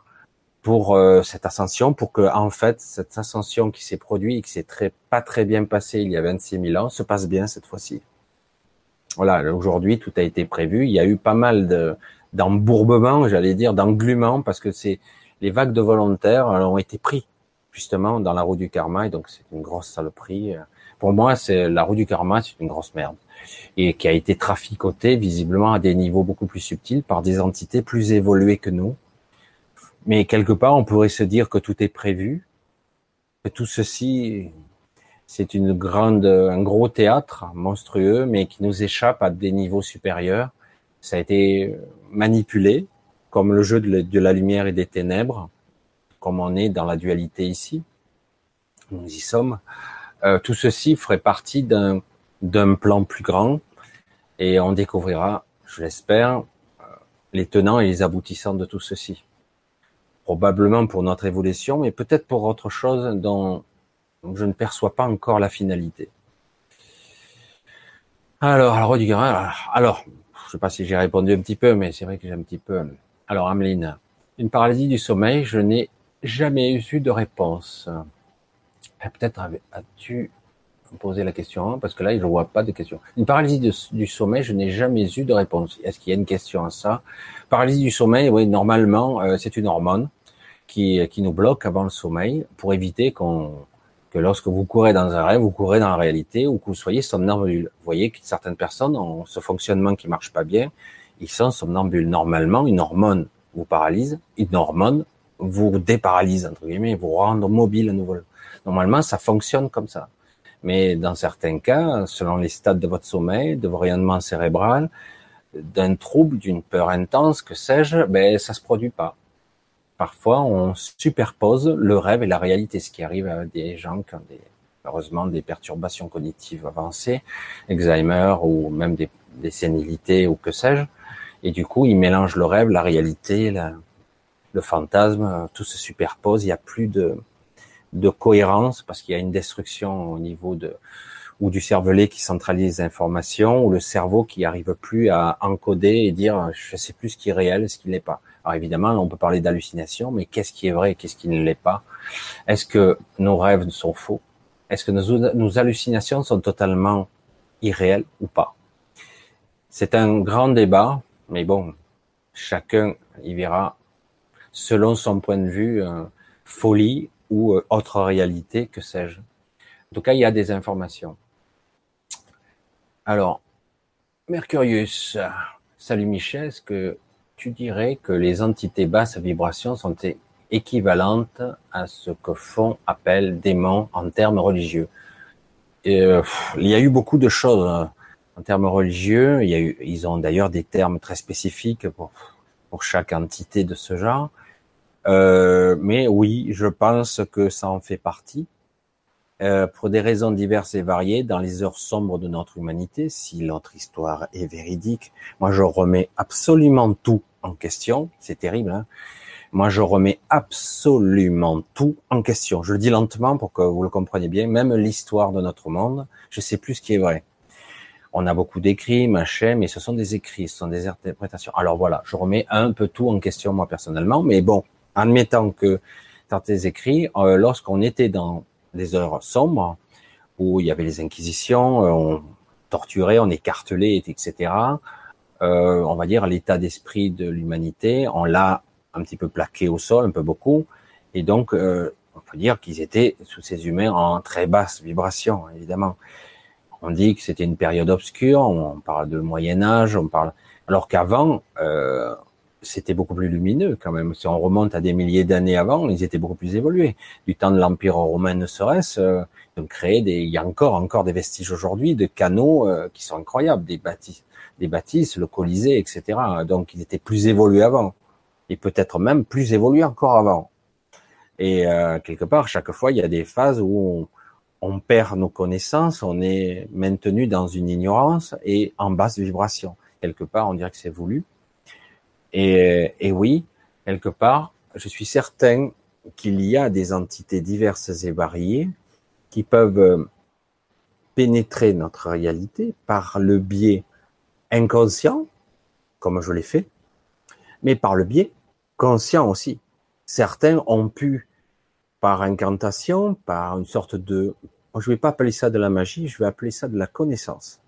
Pour 0.61 0.95
euh, 0.95 1.23
cette 1.23 1.47
ascension, 1.47 1.95
pour 1.95 2.12
que 2.12 2.23
en 2.31 2.51
fait 2.51 2.79
cette 2.81 3.16
ascension 3.16 3.71
qui 3.71 3.85
s'est 3.85 3.97
produite 3.97 4.39
et 4.39 4.43
qui 4.43 4.51
s'est 4.51 4.64
très 4.64 4.93
pas 5.09 5.23
très 5.23 5.47
bien 5.47 5.64
passée 5.64 6.01
il 6.01 6.11
y 6.11 6.16
a 6.16 6.21
26 6.21 6.61
000 6.61 6.85
ans 6.85 6.91
se 6.91 7.03
passe 7.03 7.27
bien 7.27 7.47
cette 7.47 7.64
fois-ci. 7.64 8.03
Voilà, 9.16 9.53
aujourd'hui 9.55 9.99
tout 9.99 10.12
a 10.16 10.23
été 10.23 10.45
prévu. 10.45 10.85
Il 10.85 10.91
y 10.91 11.01
a 11.01 11.07
eu 11.07 11.16
pas 11.16 11.35
mal 11.35 11.69
de 11.69 11.97
d'embourbement, 12.33 13.29
j'allais 13.29 13.55
dire, 13.55 13.74
d'englument, 13.74 14.43
parce 14.43 14.61
que 14.61 14.70
c'est 14.70 15.01
les 15.41 15.51
vagues 15.51 15.72
de 15.72 15.81
volontaires 15.81 16.49
ont 16.49 16.79
été 16.79 16.99
pris 16.99 17.26
justement 17.70 18.18
dans 18.18 18.33
la 18.33 18.43
roue 18.43 18.57
du 18.57 18.70
karma, 18.70 19.07
et 19.07 19.11
donc 19.11 19.29
c'est 19.29 19.45
une 19.53 19.62
grosse 19.62 19.89
saloperie. 19.89 20.55
Pour 20.99 21.12
moi, 21.12 21.37
c'est 21.37 21.68
la 21.68 21.85
roue 21.85 21.95
du 21.95 22.07
karma, 22.07 22.43
c'est 22.43 22.59
une 22.59 22.66
grosse 22.66 22.93
merde, 22.95 23.16
et 23.76 23.95
qui 23.95 24.09
a 24.09 24.12
été 24.12 24.37
traficotée 24.37 25.16
visiblement 25.16 25.72
à 25.72 25.79
des 25.79 25.95
niveaux 25.95 26.24
beaucoup 26.24 26.47
plus 26.47 26.61
subtils 26.61 27.05
par 27.05 27.22
des 27.22 27.41
entités 27.41 27.83
plus 27.83 28.12
évoluées 28.12 28.59
que 28.59 28.70
nous. 28.70 28.97
Mais 30.07 30.24
quelque 30.24 30.53
part, 30.53 30.76
on 30.76 30.85
pourrait 30.85 31.09
se 31.09 31.22
dire 31.22 31.49
que 31.49 31.59
tout 31.59 31.81
est 31.83 31.89
prévu, 31.89 32.49
que 33.45 33.51
tout 33.51 33.66
ceci, 33.66 34.51
c'est 35.26 35.55
une 35.55 35.72
grande, 35.72 36.26
un 36.26 36.62
gros 36.62 36.89
théâtre 36.89 37.47
monstrueux, 37.55 38.26
mais 38.26 38.47
qui 38.47 38.64
nous 38.64 38.83
échappe 38.83 39.22
à 39.22 39.31
des 39.31 39.53
niveaux 39.53 39.83
supérieurs 39.83 40.51
ça 41.01 41.16
a 41.16 41.20
été 41.20 41.76
manipulé 42.11 42.86
comme 43.30 43.52
le 43.52 43.62
jeu 43.62 43.80
de 43.80 44.18
la 44.18 44.32
lumière 44.32 44.66
et 44.66 44.72
des 44.72 44.86
ténèbres, 44.86 45.50
comme 46.20 46.40
on 46.40 46.56
est 46.56 46.70
dans 46.70 46.84
la 46.84 46.96
dualité 46.96 47.46
ici. 47.46 47.82
Nous 48.90 49.06
y 49.06 49.20
sommes. 49.20 49.59
Euh, 50.24 50.38
tout 50.38 50.54
ceci 50.54 50.96
ferait 50.96 51.18
partie 51.18 51.62
d'un 51.62 52.02
d'un 52.40 52.74
plan 52.74 53.02
plus 53.04 53.24
grand 53.24 53.61
et 54.38 54.61
on 54.61 54.72
découvrira 54.72 55.44
je 55.68 55.82
l'espère, 55.82 56.38
euh, 56.38 56.84
les 57.32 57.46
tenants 57.46 57.78
et 57.78 57.86
les 57.86 58.02
aboutissants 58.02 58.54
de 58.54 58.64
tout 58.64 58.80
ceci. 58.80 59.22
Probablement 60.24 60.86
pour 60.86 61.02
notre 61.02 61.26
évolution, 61.26 61.78
mais 61.78 61.90
peut-être 61.90 62.26
pour 62.26 62.44
autre 62.44 62.70
chose 62.70 63.14
dont 63.16 63.64
je 64.34 64.44
ne 64.44 64.52
perçois 64.52 64.94
pas 64.94 65.04
encore 65.04 65.38
la 65.38 65.48
finalité. 65.48 66.09
Alors, 68.40 68.74
alors, 68.74 68.96
alors, 69.72 70.04
je 70.49 70.53
sais 70.53 70.59
pas 70.59 70.70
si 70.70 70.86
j'ai 70.86 70.96
répondu 70.96 71.34
un 71.34 71.40
petit 71.40 71.57
peu, 71.57 71.74
mais 71.74 71.92
c'est 71.92 72.07
vrai 72.07 72.16
que 72.16 72.26
j'ai 72.26 72.32
un 72.32 72.40
petit 72.40 72.57
peu. 72.57 72.82
Alors, 73.26 73.51
Ameline, 73.51 73.99
une 74.38 74.49
paralysie 74.49 74.88
du 74.88 74.96
sommeil, 74.96 75.44
je 75.44 75.59
n'ai 75.59 75.90
jamais 76.22 76.72
eu 76.72 77.01
de 77.01 77.11
réponse. 77.11 77.86
Eh, 79.05 79.11
peut-être 79.11 79.40
as-tu 79.72 80.30
posé 80.99 81.22
la 81.22 81.32
question, 81.32 81.70
hein, 81.70 81.78
parce 81.78 81.92
que 81.92 82.03
là, 82.03 82.16
je 82.16 82.22
ne 82.22 82.26
vois 82.26 82.46
pas 82.46 82.62
de 82.62 82.72
question. 82.72 82.99
Une 83.18 83.26
paralysie 83.26 83.61
du 83.92 84.07
sommeil, 84.07 84.42
je 84.42 84.55
n'ai 84.55 84.70
jamais 84.70 85.07
eu 85.18 85.24
de 85.24 85.34
réponse. 85.34 85.78
Est-ce 85.84 86.01
qu'il 86.01 86.14
y 86.14 86.16
a 86.16 86.18
une 86.18 86.24
question 86.24 86.64
à 86.64 86.70
ça? 86.70 87.03
Paralysie 87.51 87.82
du 87.82 87.90
sommeil, 87.90 88.30
oui, 88.30 88.46
normalement, 88.46 89.20
euh, 89.20 89.36
c'est 89.36 89.59
une 89.59 89.66
hormone 89.66 90.09
qui, 90.66 91.07
qui 91.09 91.20
nous 91.20 91.32
bloque 91.32 91.66
avant 91.66 91.82
le 91.84 91.90
sommeil 91.90 92.46
pour 92.57 92.72
éviter 92.72 93.12
qu'on 93.12 93.66
que 94.11 94.18
lorsque 94.18 94.46
vous 94.46 94.64
courez 94.64 94.92
dans 94.92 95.11
un 95.12 95.24
rêve, 95.24 95.40
vous 95.40 95.50
courez 95.50 95.80
dans 95.80 95.88
la 95.88 95.96
réalité 95.96 96.46
ou 96.46 96.59
que 96.59 96.66
vous 96.66 96.74
soyez 96.74 97.02
somnambule. 97.02 97.70
Vous 97.78 97.84
voyez 97.84 98.11
que 98.11 98.18
certaines 98.22 98.56
personnes 98.56 98.96
ont 98.96 99.24
ce 99.26 99.40
fonctionnement 99.40 99.94
qui 99.94 100.09
marche 100.09 100.32
pas 100.32 100.44
bien, 100.44 100.70
ils 101.20 101.28
sont 101.28 101.50
somnambules. 101.50 102.09
Normalement, 102.09 102.66
une 102.66 102.80
hormone 102.80 103.26
vous 103.54 103.64
paralyse, 103.64 104.18
une 104.36 104.54
hormone 104.54 105.04
vous 105.38 105.78
déparalyse, 105.78 106.46
entre 106.46 106.66
guillemets, 106.66 106.94
vous 106.94 107.14
rend 107.14 107.36
mobile 107.36 107.90
à 107.90 107.92
nouveau. 107.92 108.16
Normalement, 108.66 109.02
ça 109.02 109.18
fonctionne 109.18 109.70
comme 109.70 109.88
ça. 109.88 110.09
Mais 110.62 110.96
dans 110.96 111.14
certains 111.14 111.59
cas, 111.61 112.04
selon 112.06 112.36
les 112.36 112.48
stades 112.48 112.80
de 112.80 112.88
votre 112.88 113.04
sommeil, 113.04 113.56
de 113.56 113.68
vos 113.68 113.78
rayonnements 113.78 114.20
cérébral, 114.20 114.90
d'un 115.54 115.94
trouble, 115.94 116.38
d'une 116.38 116.62
peur 116.62 116.88
intense, 116.88 117.42
que 117.42 117.54
sais-je, 117.54 118.04
ben, 118.04 118.38
ça 118.38 118.52
se 118.52 118.61
produit 118.61 118.90
pas. 118.90 119.16
Parfois, 119.99 120.42
on 120.42 120.74
superpose 120.74 121.68
le 121.68 121.99
rêve 121.99 122.22
et 122.22 122.26
la 122.26 122.38
réalité, 122.38 122.78
ce 122.78 122.90
qui 122.90 123.03
arrive 123.03 123.26
à 123.26 123.44
des 123.44 123.76
gens 123.76 124.03
qui 124.03 124.14
ont 124.14 124.22
des, 124.30 124.40
heureusement 124.84 125.26
des 125.26 125.42
perturbations 125.42 126.09
cognitives 126.09 126.66
avancées, 126.66 127.22
Alzheimer 127.68 128.36
ou 128.42 128.70
même 128.70 128.94
des, 128.94 129.11
des 129.34 129.51
sénilités 129.51 130.28
ou 130.28 130.36
que 130.36 130.53
sais-je. 130.53 130.84
Et 131.42 131.51
du 131.51 131.66
coup, 131.66 131.84
ils 131.84 131.96
mélangent 131.96 132.36
le 132.36 132.44
rêve, 132.44 132.68
la 132.68 132.82
réalité, 132.82 133.53
le 134.53 134.61
fantasme, 134.61 135.49
tout 135.53 135.64
se 135.64 135.76
superpose. 135.76 136.44
Il 136.44 136.46
n'y 136.46 136.53
a 136.53 136.57
plus 136.57 136.86
de, 136.86 137.16
de 137.92 138.09
cohérence 138.09 138.82
parce 138.82 139.03
qu'il 139.03 139.12
y 139.12 139.16
a 139.16 139.20
une 139.20 139.32
destruction 139.32 140.12
au 140.12 140.18
niveau 140.18 140.55
de 140.55 140.76
ou 141.40 141.51
du 141.51 141.61
cervelet 141.61 142.09
qui 142.09 142.20
centralise 142.20 142.78
les 142.78 142.84
informations 142.84 143.64
ou 143.64 143.70
le 143.70 143.78
cerveau 143.78 144.24
qui 144.24 144.44
arrive 144.44 144.74
plus 144.80 145.09
à 145.09 145.38
encoder 145.40 145.94
et 146.07 146.11
dire 146.11 146.51
je 146.53 146.76
sais 146.76 146.92
plus 146.92 147.11
ce 147.11 147.16
qui 147.16 147.30
est 147.30 147.32
réel, 147.32 147.70
ce 147.70 147.78
qui 147.78 147.88
n'est 147.88 148.01
pas. 148.01 148.20
Évidemment, 148.57 148.90
on 148.92 149.09
peut 149.09 149.16
parler 149.16 149.40
d'hallucination, 149.40 150.11
mais 150.11 150.26
qu'est-ce 150.26 150.53
qui 150.53 150.68
est 150.68 150.72
vrai, 150.72 150.94
qu'est-ce 150.94 151.16
qui 151.16 151.28
ne 151.28 151.42
l'est 151.42 151.55
pas? 151.55 151.82
Est-ce 152.46 152.66
que 152.66 152.99
nos 153.18 153.36
rêves 153.36 153.68
sont 153.68 153.92
faux? 153.92 154.20
Est-ce 154.70 154.84
que 154.84 154.90
nos, 154.90 155.34
nos 155.34 155.59
hallucinations 155.59 156.22
sont 156.22 156.40
totalement 156.40 157.09
irréelles 157.62 158.05
ou 158.20 158.26
pas? 158.26 158.55
C'est 159.70 159.94
un 159.94 160.20
grand 160.20 160.49
débat, 160.49 161.03
mais 161.28 161.44
bon, 161.44 161.74
chacun 162.32 162.94
y 163.22 163.34
verra 163.34 163.76
selon 164.53 164.94
son 164.94 165.20
point 165.20 165.38
de 165.38 165.49
vue 165.49 165.82
euh, 165.82 166.05
folie 166.44 167.11
ou 167.30 167.55
euh, 167.55 167.66
autre 167.70 168.01
réalité, 168.03 168.66
que 168.66 168.80
sais-je. 168.80 169.20
En 169.20 169.94
tout 169.94 170.03
cas, 170.03 170.12
il 170.12 170.18
y 170.18 170.24
a 170.24 170.30
des 170.30 170.51
informations. 170.51 171.16
Alors, 173.05 173.40
Mercurius, 174.28 175.16
salut 175.78 176.07
Michel, 176.07 176.46
est-ce 176.46 176.61
que 176.61 176.99
tu 177.39 177.53
dirais 177.53 177.99
que 178.03 178.12
les 178.12 178.43
entités 178.43 178.86
basses 178.86 179.16
vibrations 179.16 179.76
sont 179.76 179.97
équivalentes 180.51 181.41
à 181.72 181.86
ce 181.86 182.11
que 182.11 182.34
font 182.34 182.76
appel 182.86 183.41
démons 183.41 183.89
en 183.93 184.11
termes 184.11 184.41
religieux? 184.41 184.89
Euh, 185.86 186.22
Il 186.57 186.66
y 186.66 186.74
a 186.74 186.80
eu 186.80 186.91
beaucoup 186.91 187.16
de 187.16 187.28
choses 187.28 187.66
hein, 187.66 187.93
en 188.36 188.43
termes 188.43 188.66
religieux. 188.66 189.43
Ils 189.45 190.07
ont 190.09 190.18
d'ailleurs 190.18 190.51
des 190.51 190.64
termes 190.64 190.99
très 190.99 191.14
spécifiques 191.14 191.89
pour, 191.89 192.11
pour 192.68 192.82
chaque 192.82 193.12
entité 193.12 193.64
de 193.64 193.74
ce 193.74 193.97
genre. 193.97 194.30
Euh, 195.07 195.76
mais 195.80 196.09
oui, 196.09 196.49
je 196.51 196.66
pense 196.66 197.22
que 197.30 197.49
ça 197.49 197.68
en 197.70 197.80
fait 197.80 197.97
partie. 197.97 198.47
Euh, 199.41 199.66
pour 199.68 199.89
des 199.89 200.01
raisons 200.01 200.32
diverses 200.32 200.74
et 200.74 200.82
variées, 200.82 201.22
dans 201.22 201.39
les 201.39 201.62
heures 201.62 201.78
sombres 201.78 202.18
de 202.18 202.26
notre 202.26 202.59
humanité, 202.59 203.09
si 203.09 203.39
notre 203.43 203.76
histoire 203.76 204.26
est 204.32 204.47
véridique, 204.47 205.12
moi 205.39 205.53
je 205.53 205.62
remets 205.62 206.09
absolument 206.16 206.93
tout 206.95 207.22
en 207.43 207.53
question. 207.53 208.11
C'est 208.18 208.39
terrible. 208.39 208.70
Hein 208.70 208.86
moi 209.53 209.70
je 209.70 209.80
remets 209.80 210.20
absolument 210.28 211.62
tout 211.74 211.97
en 212.11 212.22
question. 212.22 212.62
Je 212.62 212.72
le 212.72 212.78
dis 212.78 212.91
lentement 212.91 213.36
pour 213.39 213.53
que 213.53 213.62
vous 213.62 213.82
le 213.82 213.89
compreniez 213.89 214.28
bien. 214.28 214.47
Même 214.47 214.74
l'histoire 214.74 215.32
de 215.32 215.41
notre 215.41 215.70
monde, 215.70 216.07
je 216.30 216.41
sais 216.41 216.59
plus 216.59 216.76
ce 216.76 216.82
qui 216.82 216.95
est 216.95 216.99
vrai. 216.99 217.24
On 218.12 218.26
a 218.26 218.34
beaucoup 218.34 218.61
d'écrits, 218.61 219.07
machin, 219.07 219.55
mais 219.55 219.68
ce 219.68 219.80
sont 219.80 219.93
des 219.93 220.14
écrits, 220.14 220.49
ce 220.49 220.59
sont 220.59 220.68
des 220.68 220.89
interprétations. 220.89 221.53
Alors 221.55 221.76
voilà, 221.76 222.03
je 222.05 222.16
remets 222.16 222.47
un 222.51 222.72
peu 222.72 222.89
tout 222.89 223.09
en 223.11 223.20
question 223.20 223.53
moi 223.53 223.68
personnellement, 223.68 224.22
mais 224.22 224.41
bon, 224.41 224.64
admettant 224.95 225.51
que 225.51 225.80
tes 226.45 226.66
écrits, 226.66 227.09
euh, 227.16 227.36
lorsqu'on 227.36 227.80
était 227.80 228.11
dans 228.11 228.45
des 228.75 228.95
heures 228.95 229.23
sombres, 229.23 229.77
où 230.39 230.61
il 230.61 230.66
y 230.66 230.71
avait 230.71 230.85
les 230.85 231.01
inquisitions, 231.01 231.85
euh, 231.85 231.91
on 231.91 232.23
torturait, 232.71 233.19
on 233.19 233.31
écartelait, 233.31 233.97
etc., 233.97 234.53
euh, 235.41 235.83
on 235.83 235.95
va 235.95 236.07
dire 236.07 236.27
l'état 236.27 236.59
d'esprit 236.59 237.11
de 237.11 237.29
l'humanité, 237.29 238.09
on 238.09 238.25
l'a 238.25 238.62
un 238.95 239.03
petit 239.03 239.16
peu 239.16 239.29
plaqué 239.29 239.69
au 239.69 239.79
sol, 239.79 240.05
un 240.05 240.11
peu 240.11 240.23
beaucoup, 240.23 240.66
et 241.14 241.23
donc 241.23 241.53
on 241.53 242.21
peut 242.21 242.37
dire 242.37 242.59
qu'ils 242.61 242.81
étaient 242.81 243.16
sous 243.23 243.41
ces 243.41 243.69
humains 243.69 243.93
en 243.93 244.21
très 244.21 244.47
basse 244.47 244.83
vibration, 244.83 245.49
évidemment. 245.55 245.97
On 246.83 246.91
dit 246.91 247.14
que 247.14 247.23
c'était 247.23 247.45
une 247.45 247.57
période 247.57 247.91
obscure, 247.91 248.41
on 248.41 248.81
parle 248.81 249.09
de 249.09 249.19
Moyen 249.19 249.62
Âge, 249.62 249.97
on 249.97 250.09
parle 250.09 250.33
alors 250.69 250.87
qu'avant, 250.87 251.43
euh, 251.61 252.14
c'était 252.62 252.94
beaucoup 252.94 253.14
plus 253.14 253.28
lumineux 253.28 253.76
quand 253.80 253.92
même. 253.92 254.14
Si 254.14 254.26
on 254.26 254.38
remonte 254.38 254.74
à 254.74 254.80
des 254.80 254.92
milliers 254.92 255.24
d'années 255.24 255.56
avant, 255.56 255.88
ils 255.88 256.02
étaient 256.02 256.18
beaucoup 256.18 256.34
plus 256.34 256.56
évolués. 256.56 256.96
Du 257.26 257.34
temps 257.34 257.50
de 257.50 257.59
l'Empire 257.59 257.96
romain 257.96 258.34
ne 258.34 258.46
serait-ce, 258.46 259.00
euh, 259.00 259.22
ils 259.56 259.62
ont 259.62 259.66
créé 259.66 260.02
des, 260.02 260.18
il 260.18 260.30
y 260.30 260.38
a 260.38 260.44
encore 260.44 261.04
des 261.04 261.12
vestiges 261.12 261.52
aujourd'hui 261.52 261.94
de 261.94 262.06
canaux 262.06 262.68
euh, 262.68 262.88
qui 262.92 263.04
sont 263.04 263.16
incroyables, 263.16 263.64
des 263.64 263.78
bâtisses, 263.78 264.24
des 264.59 264.68
bâtisses, 264.68 265.16
le 265.16 265.26
Colisée, 265.26 265.78
etc. 265.78 266.02
Donc 266.46 266.74
ils 266.74 266.82
étaient 266.82 266.98
plus 266.98 267.26
évolués 267.28 267.62
avant, 267.62 267.94
et 268.48 268.56
peut-être 268.56 268.98
même 268.98 269.24
plus 269.24 269.52
évolués 269.52 269.84
encore 269.84 270.16
avant. 270.16 270.50
Et 271.38 271.66
euh, 271.66 272.00
quelque 272.00 272.24
part, 272.24 272.48
chaque 272.48 272.72
fois, 272.72 272.90
il 272.90 272.98
y 272.98 273.02
a 273.02 273.09
des 273.09 273.24
phases 273.24 273.61
où 273.61 274.09
on, 274.61 274.68
on 274.68 274.80
perd 274.80 275.16
nos 275.16 275.28
connaissances, 275.28 276.02
on 276.02 276.20
est 276.20 276.68
maintenu 276.72 277.28
dans 277.28 277.46
une 277.46 277.68
ignorance 277.68 278.34
et 278.44 278.74
en 278.78 278.90
basse 278.90 279.18
vibration. 279.18 279.76
Quelque 280.00 280.24
part, 280.24 280.48
on 280.48 280.54
dirait 280.54 280.70
que 280.70 280.76
c'est 280.76 280.90
voulu. 280.90 281.24
Et, 282.33 283.12
oui, 283.12 283.45
quelque 283.85 284.09
part, 284.09 284.53
je 284.74 284.89
suis 284.89 285.07
certain 285.07 285.70
qu'il 286.16 286.41
y 286.41 286.57
a 286.57 286.70
des 286.70 286.93
entités 286.93 287.41
diverses 287.41 288.05
et 288.05 288.12
variées 288.12 288.68
qui 289.31 289.43
peuvent 289.43 289.79
euh, 289.79 290.05
pénétrer 291.14 291.74
notre 291.74 292.09
réalité 292.09 292.74
par 292.87 293.18
le 293.18 293.39
biais 293.39 293.85
inconscient, 294.51 295.26
comme 295.99 296.20
je 296.22 296.33
l'ai 296.33 296.43
fait, 296.43 296.68
mais 297.62 297.76
par 297.76 297.95
le 297.95 298.05
biais 298.05 298.33
conscient 298.76 299.29
aussi. 299.29 299.59
Certains 300.07 300.62
ont 300.66 300.89
pu, 300.89 301.29
par 302.01 302.22
incantation, 302.22 303.14
par 303.14 303.59
une 303.59 303.66
sorte 303.66 303.97
de, 303.97 304.35
je 304.79 304.91
ne 304.91 304.95
vais 304.95 304.99
pas 304.99 305.09
appeler 305.09 305.33
ça 305.33 305.51
de 305.51 305.59
la 305.59 305.68
magie, 305.68 306.09
je 306.09 306.18
vais 306.18 306.26
appeler 306.26 306.51
ça 306.51 306.68
de 306.68 306.79
la 306.79 306.87
connaissance 306.87 307.61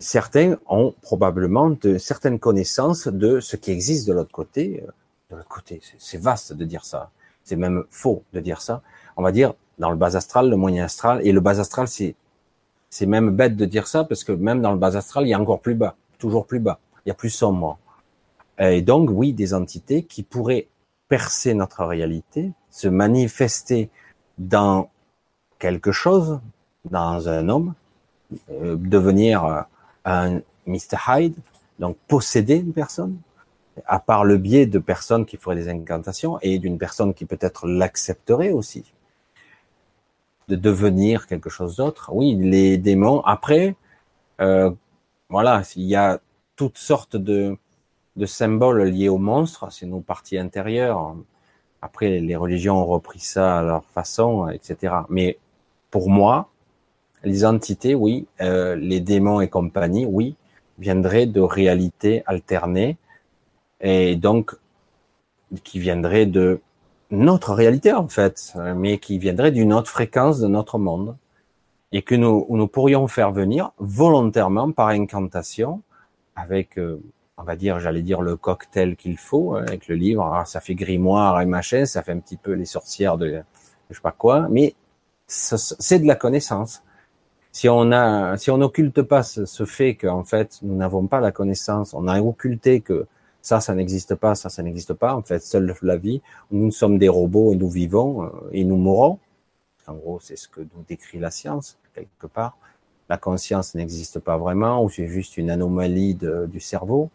certains 0.00 0.56
ont 0.66 0.94
probablement 1.02 1.70
de 1.70 1.98
certaines 1.98 2.40
connaissances 2.40 3.06
de 3.06 3.38
ce 3.38 3.56
qui 3.56 3.70
existe 3.70 4.08
de 4.08 4.14
l'autre 4.14 4.32
côté. 4.32 4.82
Euh, 4.82 4.90
de 5.30 5.36
l'autre 5.36 5.48
côté, 5.48 5.80
c'est 5.98 6.20
vaste 6.20 6.54
de 6.54 6.64
dire 6.64 6.84
ça. 6.84 7.10
C'est 7.44 7.54
même 7.54 7.84
faux 7.88 8.24
de 8.32 8.40
dire 8.40 8.60
ça. 8.60 8.82
On 9.16 9.22
va 9.22 9.30
dire 9.30 9.54
dans 9.78 9.90
le 9.90 9.96
bas 9.96 10.16
astral, 10.16 10.50
le 10.50 10.56
moyen 10.56 10.84
astral, 10.84 11.20
et 11.24 11.30
le 11.30 11.40
bas 11.40 11.60
astral, 11.60 11.86
c'est 11.86 12.16
c'est 12.92 13.06
même 13.06 13.30
bête 13.30 13.54
de 13.54 13.64
dire 13.64 13.86
ça 13.86 14.02
parce 14.02 14.24
que 14.24 14.32
même 14.32 14.60
dans 14.60 14.72
le 14.72 14.78
bas 14.78 14.96
astral, 14.96 15.24
il 15.24 15.30
y 15.30 15.34
a 15.34 15.40
encore 15.40 15.60
plus 15.60 15.76
bas, 15.76 15.94
toujours 16.18 16.44
plus 16.44 16.58
bas, 16.58 16.80
il 17.06 17.10
y 17.10 17.12
a 17.12 17.14
plus 17.14 17.30
sombre. 17.30 17.78
Et 18.58 18.82
donc 18.82 19.10
oui, 19.12 19.32
des 19.32 19.54
entités 19.54 20.02
qui 20.02 20.24
pourraient 20.24 20.66
percer 21.08 21.54
notre 21.54 21.84
réalité, 21.84 22.50
se 22.70 22.88
manifester 22.88 23.90
dans 24.38 24.90
quelque 25.60 25.92
chose, 25.92 26.40
dans 26.84 27.28
un 27.28 27.48
homme, 27.48 27.74
euh, 28.50 28.76
devenir 28.76 29.44
euh, 29.44 29.62
un 30.04 30.40
Mr. 30.66 30.96
Hyde, 31.08 31.36
donc 31.78 31.96
posséder 32.08 32.56
une 32.56 32.72
personne, 32.72 33.18
à 33.86 33.98
part 33.98 34.24
le 34.24 34.36
biais 34.36 34.66
de 34.66 34.78
personnes 34.78 35.24
qui 35.24 35.36
feraient 35.36 35.56
des 35.56 35.68
incantations 35.68 36.38
et 36.42 36.58
d'une 36.58 36.78
personne 36.78 37.14
qui 37.14 37.24
peut-être 37.24 37.66
l'accepterait 37.66 38.50
aussi, 38.50 38.84
de 40.48 40.56
devenir 40.56 41.26
quelque 41.26 41.48
chose 41.48 41.76
d'autre. 41.76 42.10
Oui, 42.12 42.34
les 42.34 42.76
démons. 42.76 43.20
Après, 43.22 43.76
euh, 44.40 44.70
voilà, 45.28 45.62
il 45.76 45.84
y 45.84 45.96
a 45.96 46.20
toutes 46.56 46.78
sortes 46.78 47.16
de, 47.16 47.56
de 48.16 48.26
symboles 48.26 48.82
liés 48.82 49.08
aux 49.08 49.18
monstres, 49.18 49.70
c'est 49.70 49.86
nos 49.86 50.00
parties 50.00 50.38
intérieures. 50.38 51.16
Après, 51.82 52.20
les 52.20 52.36
religions 52.36 52.76
ont 52.76 52.86
repris 52.86 53.20
ça 53.20 53.58
à 53.58 53.62
leur 53.62 53.84
façon, 53.86 54.48
etc. 54.48 54.94
Mais 55.08 55.38
pour 55.90 56.10
moi, 56.10 56.49
les 57.24 57.44
entités, 57.44 57.94
oui, 57.94 58.26
euh, 58.40 58.76
les 58.76 59.00
démons 59.00 59.40
et 59.40 59.48
compagnie, 59.48 60.06
oui, 60.06 60.36
viendraient 60.78 61.26
de 61.26 61.40
réalités 61.40 62.22
alternées 62.26 62.96
et 63.80 64.16
donc 64.16 64.56
qui 65.64 65.78
viendraient 65.78 66.26
de 66.26 66.60
notre 67.10 67.52
réalité 67.52 67.92
en 67.92 68.08
fait, 68.08 68.54
mais 68.76 68.98
qui 68.98 69.18
viendraient 69.18 69.50
d'une 69.50 69.72
autre 69.72 69.90
fréquence 69.90 70.38
de 70.38 70.46
notre 70.46 70.78
monde 70.78 71.16
et 71.92 72.02
que 72.02 72.14
nous, 72.14 72.46
nous 72.48 72.68
pourrions 72.68 73.08
faire 73.08 73.32
venir 73.32 73.72
volontairement 73.78 74.70
par 74.70 74.88
incantation 74.88 75.82
avec 76.36 76.78
euh, 76.78 77.02
on 77.40 77.42
va 77.42 77.56
dire, 77.56 77.80
j'allais 77.80 78.02
dire 78.02 78.20
le 78.20 78.36
cocktail 78.36 78.96
qu'il 78.96 79.16
faut 79.16 79.54
hein, 79.54 79.64
avec 79.66 79.88
le 79.88 79.94
livre. 79.94 80.22
Alors, 80.24 80.46
ça 80.46 80.60
fait 80.60 80.74
grimoire 80.74 81.40
et 81.40 81.46
machin, 81.46 81.86
ça 81.86 82.02
fait 82.02 82.12
un 82.12 82.18
petit 82.18 82.36
peu 82.36 82.52
les 82.52 82.66
sorcières 82.66 83.16
de 83.16 83.42
je 83.88 83.94
sais 83.94 84.02
pas 84.02 84.12
quoi, 84.12 84.46
mais 84.50 84.74
c'est 85.26 85.98
de 85.98 86.06
la 86.06 86.16
connaissance. 86.16 86.82
Si 87.52 87.68
on 87.68 87.90
a, 87.92 88.36
si 88.36 88.50
on 88.50 88.58
n'occulte 88.58 89.02
pas 89.02 89.22
ce, 89.22 89.64
fait 89.64 89.96
qu'en 89.96 90.24
fait 90.24 90.58
nous 90.62 90.76
n'avons 90.76 91.06
pas 91.06 91.20
la 91.20 91.32
connaissance, 91.32 91.94
on 91.94 92.06
a 92.06 92.20
occulté 92.20 92.80
que 92.80 93.06
ça, 93.42 93.60
ça 93.60 93.74
n'existe 93.74 94.14
pas, 94.14 94.34
ça, 94.34 94.50
ça 94.50 94.62
n'existe 94.62 94.92
pas. 94.94 95.14
En 95.14 95.22
fait, 95.22 95.40
seule 95.40 95.74
la 95.82 95.96
vie, 95.96 96.20
nous 96.50 96.70
sommes 96.70 96.98
des 96.98 97.08
robots 97.08 97.52
et 97.52 97.56
nous 97.56 97.70
vivons 97.70 98.24
euh, 98.24 98.28
et 98.52 98.64
nous 98.64 98.76
mourrons. 98.76 99.18
En 99.86 99.94
gros, 99.94 100.20
c'est 100.20 100.36
ce 100.36 100.46
que 100.46 100.60
nous 100.60 100.84
décrit 100.86 101.18
la 101.18 101.30
science 101.30 101.78
quelque 101.94 102.26
part 102.26 102.56
la 103.10 103.18
conscience 103.18 103.74
n'existe 103.74 104.20
pas 104.20 104.38
vraiment, 104.38 104.84
ou 104.84 104.88
c'est 104.88 105.08
juste 105.08 105.36
une 105.36 105.50
anomalie 105.50 106.14
du 106.14 106.60
cerveau. 106.60 107.10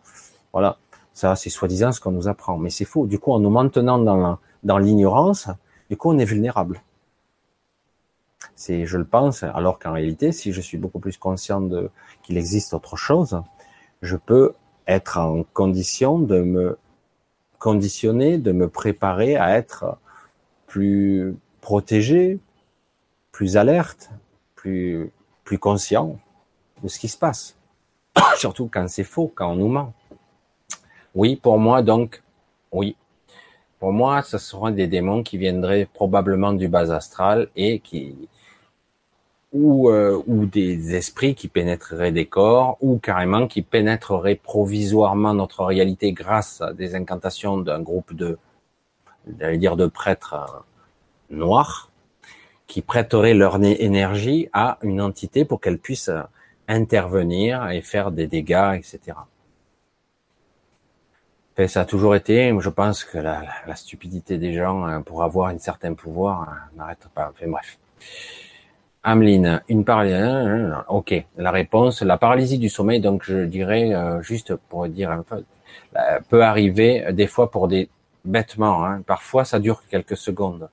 Voilà, 0.51 0.77
ça 1.13 1.37
c'est 1.37 1.49
soi-disant 1.49 1.93
ce 1.93 2.01
qu'on 2.01 2.11
nous 2.11 2.27
apprend, 2.27 2.57
mais 2.57 2.69
c'est 2.69 2.83
faux. 2.83 3.07
Du 3.07 3.17
coup, 3.17 3.31
en 3.31 3.39
nous 3.39 3.49
maintenant 3.49 4.37
dans 4.63 4.77
l'ignorance, 4.77 5.47
du 5.89 5.95
coup, 5.95 6.11
on 6.11 6.17
est 6.19 6.25
vulnérable. 6.25 6.81
C'est, 8.55 8.85
je 8.85 8.97
le 8.97 9.05
pense, 9.05 9.43
alors 9.43 9.79
qu'en 9.79 9.93
réalité, 9.93 10.31
si 10.31 10.53
je 10.53 10.61
suis 10.61 10.77
beaucoup 10.77 10.99
plus 10.99 11.17
conscient 11.17 11.61
de 11.61 11.89
qu'il 12.23 12.37
existe 12.37 12.73
autre 12.73 12.95
chose, 12.95 13.41
je 14.01 14.15
peux 14.15 14.53
être 14.87 15.17
en 15.17 15.43
condition 15.53 16.19
de 16.19 16.41
me 16.41 16.77
conditionner, 17.59 18.37
de 18.37 18.51
me 18.51 18.69
préparer 18.69 19.35
à 19.35 19.57
être 19.57 19.97
plus 20.67 21.35
protégé, 21.61 22.39
plus 23.31 23.57
alerte, 23.57 24.11
plus 24.55 25.11
plus 25.45 25.59
conscient 25.59 26.17
de 26.83 26.89
ce 26.89 26.99
qui 26.99 27.07
se 27.07 27.17
passe. 27.17 27.55
Surtout 28.37 28.67
quand 28.71 28.89
c'est 28.89 29.03
faux, 29.03 29.31
quand 29.33 29.51
on 29.51 29.55
nous 29.55 29.69
ment. 29.69 29.93
Oui, 31.13 31.37
pour 31.37 31.57
moi, 31.57 31.81
donc, 31.81 32.21
oui. 32.71 32.97
Pour 33.79 33.93
moi, 33.93 34.21
ce 34.23 34.37
seront 34.37 34.71
des 34.71 34.87
démons 34.87 35.23
qui 35.23 35.37
viendraient 35.37 35.87
probablement 35.93 36.51
du 36.51 36.67
bas 36.67 36.93
astral 36.93 37.49
et 37.55 37.79
qui, 37.79 38.15
ou, 39.55 39.89
euh, 39.89 40.21
ou 40.27 40.45
des 40.45 40.95
esprits 40.95 41.33
qui 41.33 41.47
pénétreraient 41.47 42.11
des 42.11 42.25
corps, 42.25 42.77
ou 42.81 42.97
carrément 42.97 43.47
qui 43.47 43.61
pénétreraient 43.61 44.35
provisoirement 44.35 45.33
notre 45.33 45.63
réalité 45.63 46.11
grâce 46.11 46.59
à 46.59 46.73
des 46.73 46.93
incantations 46.93 47.57
d'un 47.57 47.79
groupe 47.79 48.13
de, 48.13 48.37
dire 49.55 49.77
de 49.77 49.87
prêtres 49.87 50.33
euh, 50.33 51.35
noirs, 51.37 51.89
qui 52.67 52.81
prêteraient 52.81 53.33
leur 53.33 53.63
énergie 53.63 54.49
à 54.51 54.77
une 54.81 54.99
entité 54.99 55.45
pour 55.45 55.61
qu'elle 55.61 55.79
puisse 55.79 56.09
euh, 56.09 56.23
intervenir 56.67 57.69
et 57.69 57.81
faire 57.81 58.11
des 58.11 58.27
dégâts, 58.27 58.73
etc. 58.75 59.17
Et 61.57 61.69
ça 61.69 61.81
a 61.81 61.85
toujours 61.85 62.15
été, 62.15 62.53
je 62.59 62.69
pense 62.69 63.05
que 63.05 63.17
la, 63.17 63.43
la, 63.65 63.75
stupidité 63.77 64.37
des 64.37 64.53
gens 64.53 65.01
pour 65.03 65.23
avoir 65.23 65.47
un 65.47 65.57
certain 65.59 65.93
pouvoir 65.93 66.67
n'arrête 66.75 67.07
pas. 67.13 67.29
Enfin 67.31 67.47
bref. 67.47 67.77
Ameline, 69.05 69.61
une 69.69 69.85
paralysie. 69.85 70.15
Hein, 70.15 70.83
ok, 70.89 71.13
la 71.37 71.51
réponse, 71.51 72.01
la 72.01 72.17
paralysie 72.17 72.57
du 72.57 72.69
sommeil. 72.69 72.99
Donc 72.99 73.23
je 73.23 73.45
dirais 73.45 73.93
euh, 73.93 74.21
juste 74.21 74.55
pour 74.55 74.87
dire 74.87 75.11
un 75.11 75.23
peu, 75.23 75.43
peut 76.29 76.43
arriver 76.43 77.05
des 77.13 77.27
fois 77.27 77.49
pour 77.51 77.67
des 77.69 77.87
bêtements. 78.25 78.85
Hein, 78.85 79.01
parfois 79.05 79.45
ça 79.45 79.59
dure 79.59 79.83
quelques 79.89 80.17
secondes 80.17 80.67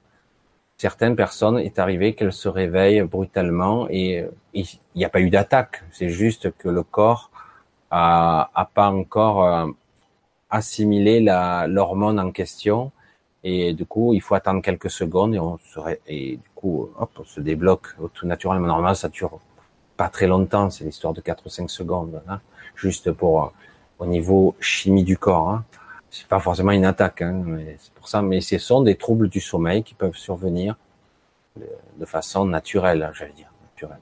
certaines 0.83 1.15
personnes 1.15 1.59
est 1.61 1.79
arrivé 1.79 2.15
qu'elles 2.17 2.33
se 2.33 2.49
réveillent 2.49 3.03
brutalement 3.03 3.87
et 3.89 4.27
il 4.53 4.67
n'y 4.97 5.05
a 5.05 5.09
pas 5.09 5.21
eu 5.21 5.31
d'attaque. 5.31 5.85
C'est 5.93 6.09
juste 6.09 6.45
que 6.59 6.69
le 6.69 6.83
corps 6.83 7.31
a, 7.93 8.51
a 8.53 8.65
pas 8.65 8.91
encore 8.91 9.39
euh, 9.45 9.67
assimilé 10.51 11.21
l'hormone 11.77 12.19
en 12.19 12.33
question 12.33 12.91
et 13.45 13.75
du 13.75 13.87
coup 13.87 14.13
il 14.13 14.21
faut 14.21 14.35
attendre 14.35 14.61
quelques 14.61 14.91
secondes 14.91 15.35
et 15.37 15.39
on 15.39 15.57
serait 15.73 16.01
et 16.09 16.41
hop 16.65 17.11
on 17.19 17.25
se 17.25 17.41
débloque 17.41 17.97
tout 18.15 18.27
naturellement. 18.27 18.67
Normalement 18.67 18.95
ça 18.95 19.09
dure 19.09 19.41
pas 19.97 20.09
très 20.09 20.27
longtemps, 20.27 20.71
c'est 20.71 20.85
l'histoire 20.85 21.13
de 21.13 21.21
4 21.21 21.47
ou 21.47 21.49
5 21.49 21.71
secondes, 21.71 22.23
hein, 22.29 22.41
juste 22.75 23.13
pour 23.13 23.45
euh, 23.45 23.49
au 23.99 24.07
niveau 24.07 24.57
chimie 24.61 25.05
du 25.05 25.19
corps. 25.19 25.51
Hein 25.51 25.65
c'est 26.11 26.27
pas 26.27 26.41
forcément 26.41 26.73
une 26.73 26.85
attaque, 26.85 27.23
hein, 27.23 27.43
c'est 27.79 27.93
pour 27.95 28.07
ça. 28.07 28.21
Mais 28.21 28.41
ce 28.43 28.59
sont 28.59 28.83
des 28.83 28.97
troubles 28.97 29.29
du 29.29 29.41
sommeil 29.41 29.83
qui 29.83 29.95
peuvent 29.95 30.17
survenir 30.17 30.77
de 31.57 32.05
façon 32.05 32.45
naturelle, 32.45 33.11
j'allais 33.15 33.33
dire 33.33 33.51
naturelle. 33.71 34.01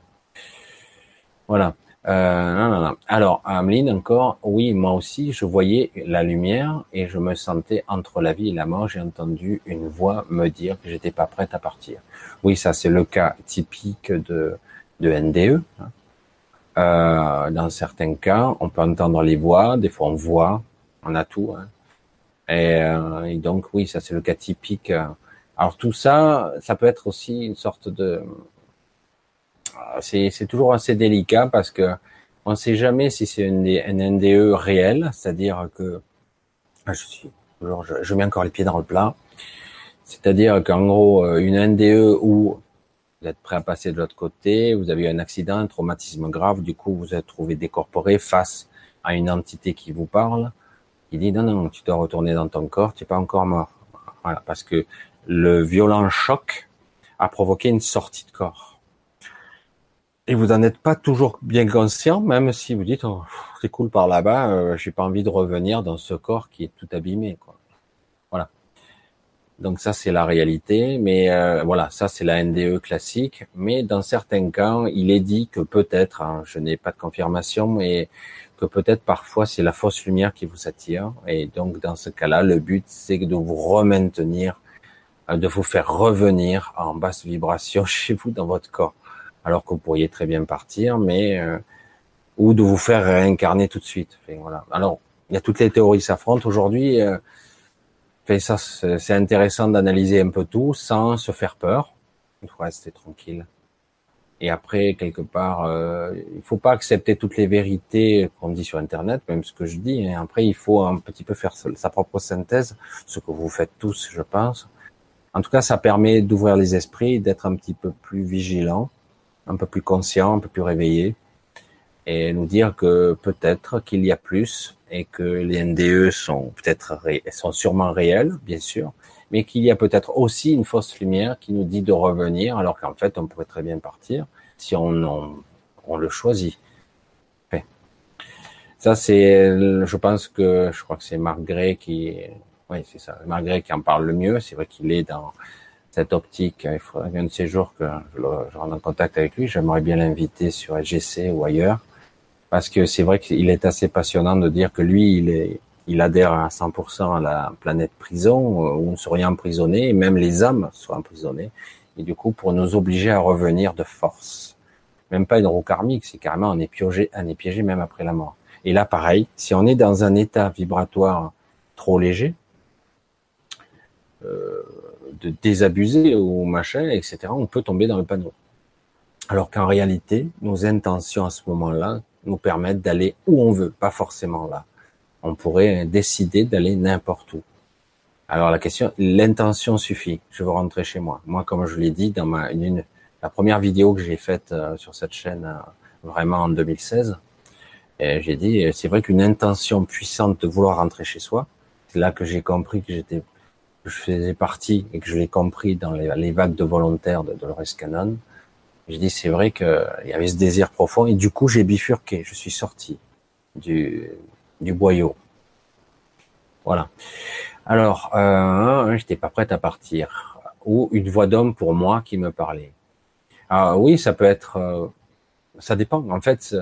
Voilà. 1.48 1.74
Euh, 2.08 2.54
non, 2.54 2.68
non, 2.70 2.80
non. 2.80 2.96
Alors, 3.08 3.42
Ameline, 3.44 3.90
encore, 3.90 4.38
oui, 4.42 4.72
moi 4.72 4.92
aussi, 4.92 5.32
je 5.32 5.44
voyais 5.44 5.90
la 6.06 6.22
lumière 6.22 6.84
et 6.92 7.08
je 7.08 7.18
me 7.18 7.34
sentais 7.34 7.84
entre 7.88 8.22
la 8.22 8.32
vie 8.32 8.48
et 8.48 8.52
la 8.52 8.66
mort. 8.66 8.88
J'ai 8.88 9.00
entendu 9.00 9.60
une 9.66 9.86
voix 9.88 10.24
me 10.30 10.48
dire 10.48 10.80
que 10.80 10.88
j'étais 10.88 11.10
pas 11.10 11.26
prête 11.26 11.52
à 11.54 11.58
partir. 11.58 12.00
Oui, 12.42 12.56
ça, 12.56 12.72
c'est 12.72 12.88
le 12.88 13.04
cas 13.04 13.36
typique 13.46 14.12
de, 14.12 14.56
de 15.00 15.12
NDE. 15.12 15.62
Hein. 15.78 15.90
Euh, 16.78 17.50
dans 17.50 17.68
certains 17.68 18.14
cas, 18.14 18.54
on 18.60 18.68
peut 18.68 18.80
entendre 18.80 19.22
les 19.22 19.36
voix, 19.36 19.76
des 19.76 19.88
fois 19.88 20.08
on 20.08 20.14
voit, 20.14 20.62
on 21.02 21.14
a 21.14 21.24
tout. 21.24 21.54
Hein. 21.56 21.68
Euh, 22.50 23.24
et, 23.24 23.36
donc 23.36 23.74
oui, 23.74 23.86
ça 23.86 24.00
c'est 24.00 24.14
le 24.14 24.20
cas 24.20 24.34
typique. 24.34 24.92
Alors 25.56 25.76
tout 25.76 25.92
ça, 25.92 26.52
ça 26.60 26.76
peut 26.76 26.86
être 26.86 27.06
aussi 27.06 27.44
une 27.44 27.56
sorte 27.56 27.88
de, 27.88 28.22
c'est 30.00 30.46
toujours 30.48 30.72
assez 30.72 30.94
délicat 30.94 31.46
parce 31.46 31.70
que 31.70 31.90
on 32.46 32.52
ne 32.52 32.56
sait 32.56 32.76
jamais 32.76 33.10
si 33.10 33.26
c'est 33.26 33.42
une, 33.42 33.64
NDE 33.64 34.54
réel, 34.54 35.10
c'est-à-dire 35.12 35.68
que 35.76 36.00
ah, 36.86 36.92
je 36.92 38.14
mets 38.14 38.24
encore 38.24 38.44
les 38.44 38.50
pieds 38.50 38.64
dans 38.64 38.78
le 38.78 38.84
plat, 38.84 39.14
c'est-à-dire 40.04 40.62
qu'en 40.64 40.86
gros 40.86 41.24
euh, 41.24 41.38
une 41.38 41.58
NDE 41.74 42.18
où 42.20 42.60
vous 43.20 43.28
êtes 43.28 43.38
prêt 43.42 43.56
à 43.56 43.60
passer 43.60 43.92
de 43.92 43.98
l'autre 43.98 44.16
côté, 44.16 44.74
vous 44.74 44.90
avez 44.90 45.04
eu 45.04 45.08
un 45.08 45.18
accident, 45.18 45.58
un 45.58 45.66
traumatisme 45.66 46.30
grave, 46.30 46.62
du 46.62 46.74
coup 46.74 46.94
vous 46.94 47.14
êtes 47.14 47.26
trouvé 47.26 47.54
décorporé 47.54 48.18
face 48.18 48.68
à 49.04 49.14
une 49.14 49.30
entité 49.30 49.74
qui 49.74 49.92
vous 49.92 50.06
parle, 50.06 50.52
il 51.12 51.18
dit 51.18 51.32
non, 51.32 51.42
non, 51.42 51.68
tu 51.68 51.82
dois 51.82 51.96
retourner 51.96 52.34
dans 52.34 52.48
ton 52.48 52.66
corps, 52.68 52.94
tu 52.94 53.02
n'es 53.02 53.06
pas 53.06 53.18
encore 53.18 53.46
mort. 53.46 53.70
Parce 54.46 54.62
que 54.62 54.86
le 55.26 55.62
violent 55.62 56.08
choc 56.08 56.68
a 57.18 57.28
provoqué 57.28 57.68
une 57.68 57.80
sortie 57.80 58.24
de 58.26 58.30
corps. 58.30 58.69
Et 60.30 60.34
vous 60.36 60.46
n'en 60.46 60.62
êtes 60.62 60.78
pas 60.78 60.94
toujours 60.94 61.40
bien 61.42 61.66
conscient, 61.66 62.20
même 62.20 62.52
si 62.52 62.74
vous 62.76 62.84
dites, 62.84 63.02
oh, 63.02 63.24
c'est 63.60 63.68
cool 63.68 63.90
par 63.90 64.06
là-bas, 64.06 64.52
euh, 64.52 64.76
j'ai 64.76 64.92
pas 64.92 65.02
envie 65.02 65.24
de 65.24 65.28
revenir 65.28 65.82
dans 65.82 65.96
ce 65.96 66.14
corps 66.14 66.48
qui 66.50 66.62
est 66.62 66.70
tout 66.76 66.86
abîmé. 66.92 67.36
Quoi. 67.40 67.58
Voilà. 68.30 68.48
Donc 69.58 69.80
ça, 69.80 69.92
c'est 69.92 70.12
la 70.12 70.24
réalité. 70.24 70.98
Mais 70.98 71.30
euh, 71.30 71.64
voilà, 71.64 71.90
ça, 71.90 72.06
c'est 72.06 72.22
la 72.22 72.44
NDE 72.44 72.78
classique. 72.78 73.46
Mais 73.56 73.82
dans 73.82 74.02
certains 74.02 74.52
cas, 74.52 74.84
il 74.94 75.10
est 75.10 75.18
dit 75.18 75.48
que 75.48 75.58
peut-être, 75.58 76.22
hein, 76.22 76.44
je 76.44 76.60
n'ai 76.60 76.76
pas 76.76 76.92
de 76.92 76.98
confirmation, 76.98 77.66
mais 77.66 78.08
que 78.56 78.66
peut-être 78.66 79.02
parfois 79.02 79.46
c'est 79.46 79.64
la 79.64 79.72
fausse 79.72 80.04
lumière 80.04 80.32
qui 80.32 80.46
vous 80.46 80.68
attire. 80.68 81.12
Et 81.26 81.48
donc 81.48 81.80
dans 81.80 81.96
ce 81.96 82.08
cas-là, 82.08 82.44
le 82.44 82.60
but 82.60 82.84
c'est 82.86 83.18
de 83.18 83.34
vous 83.34 83.56
remaintenir, 83.56 84.60
euh, 85.28 85.36
de 85.36 85.48
vous 85.48 85.64
faire 85.64 85.92
revenir 85.92 86.72
en 86.76 86.94
basse 86.94 87.24
vibration 87.24 87.84
chez 87.96 88.14
vous 88.14 88.30
dans 88.30 88.46
votre 88.46 88.70
corps. 88.70 88.94
Alors 89.44 89.64
que 89.64 89.70
vous 89.70 89.78
pourriez 89.78 90.08
très 90.08 90.26
bien 90.26 90.44
partir, 90.44 90.98
mais 90.98 91.38
euh, 91.38 91.58
ou 92.36 92.54
de 92.54 92.62
vous 92.62 92.76
faire 92.76 93.04
réincarner 93.04 93.68
tout 93.68 93.78
de 93.78 93.84
suite. 93.84 94.18
voilà. 94.38 94.64
Alors 94.70 94.98
il 95.30 95.34
y 95.34 95.36
a 95.36 95.40
toutes 95.40 95.60
les 95.60 95.70
théories 95.70 96.00
s'affrontent 96.00 96.48
aujourd'hui. 96.48 97.00
Euh, 97.00 97.18
ça 98.38 98.56
c'est 98.58 99.14
intéressant 99.14 99.68
d'analyser 99.68 100.20
un 100.20 100.30
peu 100.30 100.44
tout 100.44 100.72
sans 100.74 101.16
se 101.16 101.32
faire 101.32 101.56
peur. 101.56 101.94
Il 102.42 102.48
faut 102.48 102.62
rester 102.62 102.92
tranquille. 102.92 103.44
Et 104.40 104.48
après, 104.48 104.94
quelque 104.94 105.20
part, 105.20 105.64
euh, 105.64 106.14
il 106.34 106.42
faut 106.42 106.56
pas 106.56 106.72
accepter 106.72 107.16
toutes 107.16 107.36
les 107.36 107.46
vérités 107.46 108.30
qu'on 108.40 108.48
dit 108.48 108.64
sur 108.64 108.78
Internet, 108.78 109.20
même 109.28 109.44
ce 109.44 109.52
que 109.52 109.66
je 109.66 109.76
dis. 109.76 110.00
Et 110.00 110.14
hein. 110.14 110.22
après, 110.22 110.46
il 110.46 110.54
faut 110.54 110.82
un 110.82 110.96
petit 110.98 111.24
peu 111.24 111.34
faire 111.34 111.52
sa 111.54 111.90
propre 111.90 112.18
synthèse, 112.18 112.76
ce 113.04 113.20
que 113.20 113.30
vous 113.30 113.50
faites 113.50 113.72
tous, 113.78 114.08
je 114.10 114.22
pense. 114.22 114.68
En 115.34 115.42
tout 115.42 115.50
cas, 115.50 115.60
ça 115.60 115.76
permet 115.76 116.22
d'ouvrir 116.22 116.56
les 116.56 116.74
esprits, 116.74 117.20
d'être 117.20 117.44
un 117.44 117.54
petit 117.54 117.74
peu 117.74 117.92
plus 118.02 118.22
vigilant, 118.22 118.90
un 119.46 119.56
peu 119.56 119.66
plus 119.66 119.82
conscient, 119.82 120.36
un 120.36 120.38
peu 120.38 120.48
plus 120.48 120.62
réveillé. 120.62 121.14
et 122.06 122.32
nous 122.32 122.46
dire 122.46 122.74
que 122.76 123.14
peut-être 123.22 123.80
qu'il 123.80 124.04
y 124.04 124.12
a 124.12 124.16
plus 124.16 124.76
et 124.90 125.04
que 125.04 125.22
les 125.22 125.62
NDE 125.64 126.10
sont 126.10 126.52
peut-être 126.56 126.98
sont 127.30 127.52
sûrement 127.52 127.92
réels, 127.92 128.32
bien 128.42 128.58
sûr, 128.58 128.92
mais 129.30 129.44
qu'il 129.44 129.62
y 129.62 129.70
a 129.70 129.76
peut-être 129.76 130.16
aussi 130.16 130.52
une 130.52 130.64
fausse 130.64 130.98
lumière 130.98 131.38
qui 131.38 131.52
nous 131.52 131.64
dit 131.64 131.82
de 131.82 131.92
revenir, 131.92 132.56
alors 132.58 132.78
qu'en 132.78 132.94
fait 132.94 133.18
on 133.18 133.26
pourrait 133.26 133.44
très 133.44 133.62
bien 133.62 133.78
partir 133.78 134.26
si 134.56 134.74
on, 134.76 135.42
on, 135.86 135.96
le 135.96 136.08
choisit. 136.08 136.58
Ça 138.78 138.94
c'est, 138.94 139.86
je 139.86 139.96
pense 139.96 140.26
que 140.28 140.70
je 140.72 140.82
crois 140.84 140.96
que 140.96 141.04
c'est 141.04 141.18
Marc 141.18 141.40
qui, 141.78 142.16
oui 142.70 142.78
c'est 142.90 142.98
ça, 142.98 143.18
Marc 143.26 143.44
Gray 143.44 143.62
qui 143.62 143.72
en 143.74 143.82
parle 143.82 144.06
le 144.06 144.14
mieux. 144.14 144.40
C'est 144.40 144.54
vrai 144.54 144.66
qu'il 144.66 144.90
est 144.90 145.02
dans 145.02 145.32
cette 145.90 146.12
optique. 146.12 146.66
Il 146.70 146.78
faudrait 146.78 147.16
un 147.18 147.24
de 147.24 147.28
ces 147.28 147.46
jours 147.46 147.74
que 147.78 147.84
je, 148.16 148.22
rentre 148.56 148.74
en 148.74 148.78
contact 148.78 149.18
avec 149.18 149.36
lui. 149.36 149.48
J'aimerais 149.48 149.80
bien 149.80 149.96
l'inviter 149.96 150.50
sur 150.50 150.76
LGC 150.76 151.30
ou 151.30 151.44
ailleurs 151.44 151.80
parce 152.50 152.68
que 152.68 152.86
c'est 152.86 153.02
vrai 153.02 153.18
qu'il 153.18 153.48
est 153.48 153.64
assez 153.64 153.88
passionnant 153.88 154.36
de 154.36 154.48
dire 154.48 154.72
que 154.72 154.82
lui, 154.82 155.16
il 155.18 155.30
est, 155.30 155.60
il 155.86 156.00
adhère 156.00 156.32
à 156.32 156.48
100% 156.48 157.16
à 157.16 157.20
la 157.20 157.52
planète 157.60 157.92
prison 157.98 158.38
où 158.38 158.90
on 158.90 158.96
serait 158.96 159.24
emprisonné 159.24 159.88
et 159.88 159.92
même 159.92 160.16
les 160.16 160.42
âmes 160.42 160.68
soient 160.72 160.96
emprisonnées. 160.96 161.50
Et 161.96 162.02
du 162.02 162.14
coup, 162.14 162.32
pour 162.32 162.52
nous 162.52 162.74
obliger 162.74 163.10
à 163.10 163.18
revenir 163.18 163.74
de 163.74 163.84
force. 163.84 164.56
Même 165.10 165.26
pas 165.26 165.40
une 165.40 165.46
roue 165.46 165.62
karmique, 165.62 166.04
c'est 166.04 166.18
carrément 166.18 166.50
on 166.50 166.58
est 166.60 166.68
piégé, 166.68 167.10
on 167.14 167.26
est 167.26 167.34
piégé 167.34 167.62
même 167.62 167.80
après 167.80 168.04
la 168.04 168.12
mort. 168.12 168.36
Et 168.64 168.72
là, 168.72 168.84
pareil, 168.84 169.26
si 169.36 169.54
on 169.54 169.66
est 169.66 169.74
dans 169.74 170.04
un 170.04 170.14
état 170.14 170.50
vibratoire 170.50 171.32
trop 171.74 171.98
léger, 171.98 172.34
euh, 174.24 174.62
de 175.20 175.32
désabusé 175.42 176.14
ou 176.14 176.44
machin, 176.44 176.88
etc., 176.88 177.18
on 177.30 177.46
peut 177.46 177.62
tomber 177.62 177.86
dans 177.86 177.98
le 177.98 178.04
panneau. 178.04 178.32
Alors 179.28 179.50
qu'en 179.50 179.66
réalité, 179.66 180.28
nos 180.42 180.66
intentions 180.66 181.24
à 181.24 181.30
ce 181.30 181.42
moment-là 181.46 182.02
nous 182.24 182.36
permettent 182.36 182.80
d'aller 182.80 183.14
où 183.26 183.42
on 183.42 183.52
veut, 183.52 183.70
pas 183.70 183.90
forcément 183.90 184.46
là. 184.48 184.64
On 185.22 185.34
pourrait 185.34 185.84
décider 185.84 186.44
d'aller 186.44 186.76
n'importe 186.76 187.32
où. 187.34 187.42
Alors 188.28 188.50
la 188.50 188.58
question, 188.58 188.92
l'intention 188.98 189.76
suffit. 189.76 190.20
Je 190.30 190.44
veux 190.44 190.50
rentrer 190.50 190.84
chez 190.84 191.00
moi. 191.00 191.20
Moi, 191.26 191.44
comme 191.44 191.66
je 191.66 191.76
l'ai 191.76 191.90
dit 191.90 192.10
dans 192.10 192.26
ma 192.26 192.50
une, 192.52 192.84
la 193.22 193.28
première 193.28 193.60
vidéo 193.60 193.94
que 193.94 194.00
j'ai 194.00 194.16
faite 194.16 194.52
euh, 194.52 194.76
sur 194.76 194.94
cette 194.94 195.12
chaîne, 195.12 195.44
euh, 195.44 196.08
vraiment 196.08 196.38
en 196.38 196.48
2016, 196.48 197.16
j'ai 198.00 198.36
dit, 198.36 198.64
c'est 198.72 198.88
vrai 198.88 199.02
qu'une 199.02 199.20
intention 199.20 199.84
puissante 199.84 200.40
de 200.40 200.48
vouloir 200.48 200.78
rentrer 200.78 201.04
chez 201.04 201.18
soi, 201.18 201.46
c'est 201.88 201.98
là 201.98 202.12
que 202.12 202.24
j'ai 202.24 202.40
compris 202.40 202.80
que 202.80 202.94
j'étais, 202.94 203.22
je 203.84 203.90
faisais 203.90 204.34
partie 204.34 204.86
et 204.92 205.00
que 205.00 205.06
je 205.06 205.16
l'ai 205.16 205.28
compris 205.28 205.76
dans 205.76 205.92
les, 205.92 206.32
vagues 206.32 206.54
de 206.54 206.64
volontaires 206.64 207.24
de 207.24 207.32
Dolores 207.32 207.76
Cannon. 207.78 208.16
J'ai 208.88 208.98
dit, 208.98 209.10
c'est 209.10 209.28
vrai 209.28 209.50
qu'il 209.50 209.66
y 210.06 210.12
avait 210.12 210.28
ce 210.28 210.36
désir 210.36 210.70
profond 210.70 211.06
et 211.06 211.14
du 211.14 211.30
coup, 211.30 211.48
j'ai 211.48 211.64
bifurqué. 211.64 212.22
Je 212.24 212.34
suis 212.34 212.50
sorti 212.50 212.98
du, 213.56 214.10
du 214.60 214.72
boyau. 214.72 215.14
Voilà. 216.64 216.88
Alors, 217.66 218.10
euh, 218.14 218.96
j'étais 218.96 219.16
pas 219.16 219.30
prête 219.30 219.52
à 219.52 219.58
partir. 219.58 220.38
Ou 220.66 220.88
une 220.92 221.08
voix 221.08 221.26
d'homme 221.26 221.54
pour 221.54 221.74
moi 221.74 222.02
qui 222.04 222.18
me 222.18 222.30
parlait. 222.32 222.72
Ah 223.48 223.76
oui, 223.76 223.98
ça 223.98 224.12
peut 224.12 224.24
être, 224.24 224.56
euh, 224.56 224.88
ça 225.58 225.76
dépend. 225.76 226.04
En 226.10 226.20
fait, 226.20 226.56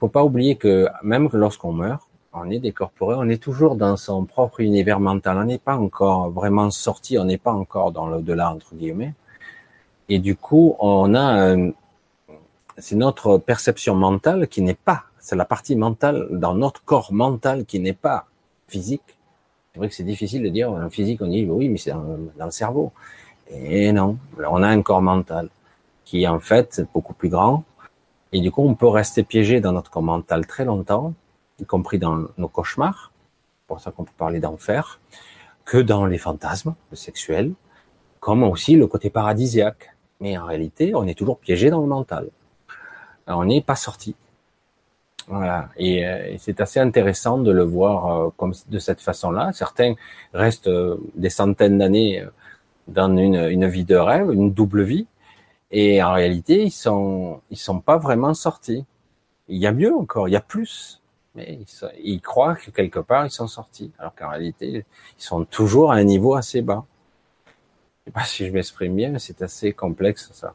faut 0.00 0.08
pas 0.08 0.24
oublier 0.24 0.56
que 0.56 0.88
même 1.02 1.28
lorsqu'on 1.32 1.72
meurt, 1.72 2.07
on 2.44 2.50
est 2.50 2.58
décorporé, 2.58 3.14
on 3.18 3.28
est 3.28 3.42
toujours 3.42 3.76
dans 3.76 3.96
son 3.96 4.24
propre 4.24 4.60
univers 4.60 5.00
mental. 5.00 5.36
On 5.38 5.44
n'est 5.44 5.58
pas 5.58 5.76
encore 5.76 6.30
vraiment 6.30 6.70
sorti, 6.70 7.18
on 7.18 7.24
n'est 7.24 7.38
pas 7.38 7.52
encore 7.52 7.92
dans 7.92 8.06
l'au-delà 8.06 8.52
entre 8.52 8.74
guillemets. 8.74 9.14
Et 10.08 10.18
du 10.18 10.36
coup, 10.36 10.76
on 10.78 11.14
a, 11.14 11.56
c'est 12.78 12.96
notre 12.96 13.38
perception 13.38 13.94
mentale 13.94 14.48
qui 14.48 14.62
n'est 14.62 14.74
pas, 14.74 15.04
c'est 15.18 15.36
la 15.36 15.44
partie 15.44 15.76
mentale 15.76 16.28
dans 16.30 16.54
notre 16.54 16.82
corps 16.84 17.12
mental 17.12 17.64
qui 17.66 17.80
n'est 17.80 17.92
pas 17.92 18.26
physique. 18.68 19.02
C'est 19.72 19.78
vrai 19.78 19.88
que 19.88 19.94
c'est 19.94 20.04
difficile 20.04 20.42
de 20.42 20.48
dire 20.48 20.72
en 20.72 20.88
physique, 20.90 21.20
on 21.20 21.28
dit 21.28 21.44
oui, 21.44 21.68
mais 21.68 21.78
c'est 21.78 21.90
dans, 21.90 22.18
dans, 22.38 22.46
le 22.46 22.50
cerveau. 22.50 22.92
Et 23.50 23.92
non, 23.92 24.18
on 24.38 24.62
a 24.62 24.68
un 24.68 24.82
corps 24.82 25.02
mental 25.02 25.48
qui 26.04 26.22
est 26.22 26.28
en 26.28 26.40
fait 26.40 26.82
beaucoup 26.94 27.14
plus 27.14 27.28
grand. 27.28 27.64
Et 28.32 28.40
du 28.40 28.50
coup, 28.50 28.62
on 28.62 28.74
peut 28.74 28.88
rester 28.88 29.22
piégé 29.22 29.60
dans 29.60 29.72
notre 29.72 29.90
corps 29.90 30.02
mental 30.02 30.46
très 30.46 30.64
longtemps, 30.64 31.14
y 31.58 31.64
compris 31.64 31.98
dans 31.98 32.26
nos 32.36 32.48
cauchemars. 32.48 33.12
Pour 33.66 33.80
ça 33.80 33.90
qu'on 33.90 34.04
peut 34.04 34.12
parler 34.16 34.40
d'enfer, 34.40 35.00
que 35.64 35.78
dans 35.78 36.06
les 36.06 36.18
fantasmes 36.18 36.74
sexuels, 36.92 37.52
comme 38.20 38.42
aussi 38.42 38.76
le 38.76 38.86
côté 38.86 39.10
paradisiaque. 39.10 39.94
Mais 40.20 40.36
en 40.38 40.46
réalité, 40.46 40.94
on 40.94 41.06
est 41.06 41.14
toujours 41.14 41.38
piégé 41.38 41.70
dans 41.70 41.80
le 41.80 41.86
mental. 41.86 42.28
on 43.26 43.44
n'est 43.44 43.60
pas 43.60 43.76
sorti. 43.76 44.16
Voilà. 45.28 45.68
Et, 45.76 46.06
euh, 46.06 46.36
c'est 46.38 46.60
assez 46.60 46.80
intéressant 46.80 47.38
de 47.38 47.52
le 47.52 47.62
voir 47.62 48.06
euh, 48.06 48.30
comme 48.36 48.54
de 48.68 48.78
cette 48.78 49.00
façon-là. 49.00 49.52
Certains 49.52 49.94
restent 50.32 50.68
euh, 50.68 50.96
des 51.14 51.28
centaines 51.30 51.78
d'années 51.78 52.24
dans 52.88 53.14
une, 53.16 53.36
une, 53.50 53.66
vie 53.66 53.84
de 53.84 53.96
rêve, 53.96 54.32
une 54.32 54.52
double 54.52 54.82
vie, 54.82 55.06
et 55.70 56.02
en 56.02 56.14
réalité, 56.14 56.64
ils 56.64 56.70
sont 56.70 57.40
ils 57.50 57.58
sont 57.58 57.80
pas 57.80 57.98
vraiment 57.98 58.32
sortis. 58.32 58.84
Il 59.48 59.58
y 59.58 59.66
a 59.66 59.72
mieux 59.72 59.94
encore, 59.94 60.28
il 60.28 60.32
y 60.32 60.36
a 60.36 60.40
plus, 60.40 60.97
mais 61.38 61.58
ils, 62.02 62.20
croient 62.20 62.56
que 62.56 62.70
quelque 62.70 62.98
part 62.98 63.24
ils 63.24 63.30
sont 63.30 63.48
sortis, 63.48 63.92
alors 63.98 64.14
qu'en 64.14 64.30
réalité, 64.30 64.84
ils 65.18 65.22
sont 65.22 65.44
toujours 65.44 65.92
à 65.92 65.96
un 65.96 66.04
niveau 66.04 66.34
assez 66.34 66.62
bas 66.62 66.84
sais 68.08 68.12
pas 68.12 68.24
si 68.24 68.46
je 68.46 68.52
m'exprime 68.52 68.96
bien, 68.96 69.18
c'est 69.18 69.42
assez 69.42 69.72
complexe 69.72 70.30
ça. 70.32 70.54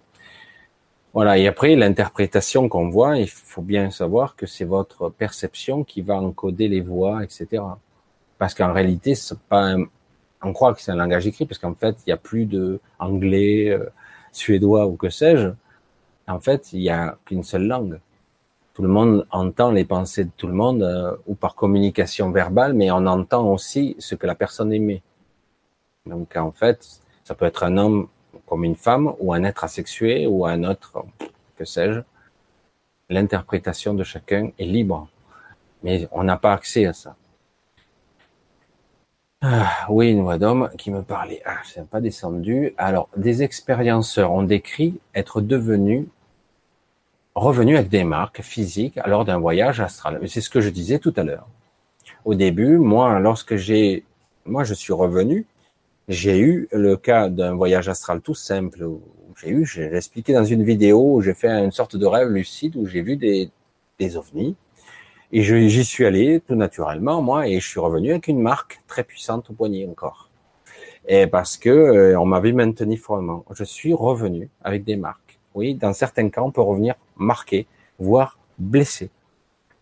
Voilà, 1.14 1.38
et 1.38 1.48
après 1.48 1.76
l'interprétation 1.76 2.68
qu'on 2.68 2.90
voit, 2.90 3.18
il 3.18 3.30
faut 3.30 3.62
bien 3.62 3.92
savoir 3.92 4.36
que 4.36 4.48
c'est 4.48 4.66
votre 4.66 5.10
perception 5.10 5.84
qui 5.84 6.02
va 6.02 6.16
encoder 6.16 6.68
les 6.68 6.82
voix, 6.82 7.24
etc. 7.24 7.62
Parce 8.40 8.56
qu'en 8.56 8.74
réalité, 8.74 9.14
c'est 9.14 9.40
pas 9.40 9.76
on 10.46 10.52
croit 10.52 10.74
que 10.74 10.82
c'est 10.82 10.92
un 10.92 10.96
langage 10.96 11.28
écrit, 11.28 11.46
parce 11.46 11.60
qu'en 11.60 11.76
fait, 11.76 11.96
il 12.06 12.10
n'y 12.10 12.14
a 12.14 12.18
plus 12.18 12.46
de 12.46 12.82
anglais, 13.00 13.70
euh, 13.70 13.86
suédois 14.34 14.88
ou 14.88 14.98
que 14.98 15.10
sais-je. 15.10 15.50
En 16.28 16.40
fait, 16.40 16.74
il 16.74 16.80
n'y 16.80 16.90
a 16.90 17.18
qu'une 17.26 17.44
seule 17.44 17.68
langue. 17.68 18.00
Tout 18.74 18.82
le 18.82 18.88
monde 18.88 19.28
entend 19.30 19.72
les 19.72 19.86
pensées 19.86 20.26
de 20.26 20.32
tout 20.36 20.48
le 20.48 20.54
monde, 20.54 20.82
euh, 20.82 21.16
ou 21.28 21.36
par 21.36 21.54
communication 21.56 22.32
verbale, 22.32 22.74
mais 22.74 22.90
on 22.92 23.06
entend 23.06 23.48
aussi 23.52 23.96
ce 24.00 24.16
que 24.16 24.26
la 24.26 24.36
personne 24.36 24.74
aimait. 24.74 25.04
Donc 26.08 26.36
en 26.36 26.52
fait, 26.52 27.02
ça 27.24 27.36
peut 27.36 27.46
être 27.46 27.64
un 27.64 27.78
homme 27.78 28.08
comme 28.48 28.64
une 28.64 28.76
femme, 28.76 29.14
ou 29.20 29.34
un 29.34 29.44
être 29.44 29.64
asexué, 29.64 30.28
ou 30.28 30.46
un 30.46 30.64
autre, 30.64 31.06
que 31.56 31.66
sais-je. 31.66 32.02
L'interprétation 33.10 33.94
de 33.94 34.04
chacun 34.04 34.52
est 34.58 34.66
libre. 34.66 35.08
Mais 35.84 36.08
on 36.12 36.24
n'a 36.24 36.38
pas 36.38 36.54
accès 36.54 36.86
à 36.86 36.94
ça. 36.94 37.16
Ah, 39.42 39.86
oui, 39.90 40.10
une 40.12 40.22
voix 40.22 40.38
d'homme 40.38 40.70
qui 40.78 40.90
me 40.90 41.04
parlait. 41.04 41.42
Ah, 41.46 41.58
c'est 41.66 41.86
pas 41.88 42.00
descendu. 42.00 42.74
Alors, 42.78 43.10
des 43.18 43.44
expérienceurs 43.44 44.32
ont 44.32 44.44
décrit 44.44 45.00
être 45.14 45.42
devenus 45.42 46.08
revenus 47.36 47.78
avec 47.78 47.90
des 47.90 48.04
marques 48.04 48.42
physiques 48.42 49.00
lors 49.06 49.26
d'un 49.26 49.40
voyage 49.40 49.80
astral. 49.80 50.20
C'est 50.28 50.42
ce 50.42 50.50
que 50.50 50.62
je 50.62 50.70
disais 50.70 51.00
tout 51.00 51.14
à 51.16 51.24
l'heure. 51.24 51.48
Au 52.26 52.36
début, 52.36 52.78
moi, 52.78 53.20
lorsque 53.20 53.56
j'ai, 53.56 54.04
moi, 54.46 54.64
je 54.64 54.74
suis 54.74 54.94
revenu, 54.94 55.46
j'ai 56.08 56.40
eu 56.40 56.68
le 56.72 56.96
cas 56.96 57.30
d'un 57.30 57.54
voyage 57.56 57.90
astral 57.90 58.22
tout 58.22 58.36
simple. 58.36 58.88
J'ai 59.42 59.50
eu, 59.50 59.66
j'ai 59.66 59.94
expliqué 59.96 60.34
dans 60.34 60.44
une 60.46 60.64
vidéo 60.64 61.22
j'ai 61.22 61.34
fait 61.34 61.50
une 61.50 61.72
sorte 61.72 61.96
de 61.96 62.06
rêve 62.06 62.30
lucide 62.30 62.76
où 62.76 62.86
j'ai 62.86 63.02
vu 63.02 63.18
des, 63.18 63.50
des 64.00 64.18
ovnis. 64.18 64.56
Et 65.32 65.42
j'y 65.42 65.84
suis 65.84 66.06
allé 66.06 66.42
tout 66.46 66.54
naturellement, 66.54 67.24
moi, 67.24 67.48
et 67.48 67.60
je 67.60 67.68
suis 67.68 67.80
revenu 67.80 68.12
avec 68.12 68.28
une 68.28 68.40
marque 68.40 68.82
très 68.88 69.04
puissante 69.04 69.50
au 69.50 69.54
poignet 69.54 69.88
encore. 69.90 70.30
Et 71.08 71.26
parce 71.26 71.58
que 71.58 71.70
euh, 71.70 72.20
on 72.20 72.26
m'avait 72.26 72.52
maintenu 72.52 72.98
froidement. 72.98 73.44
Je 73.52 73.64
suis 73.64 73.94
revenu 73.94 74.50
avec 74.64 74.84
des 74.84 74.96
marques. 74.96 75.23
Oui, 75.56 75.76
dans 75.76 75.94
certains 75.94 76.30
cas, 76.30 76.42
on 76.42 76.52
peut 76.52 76.62
revenir 76.62 76.96
marqué, 77.18 77.68
voire 78.00 78.38
blessé. 78.58 79.10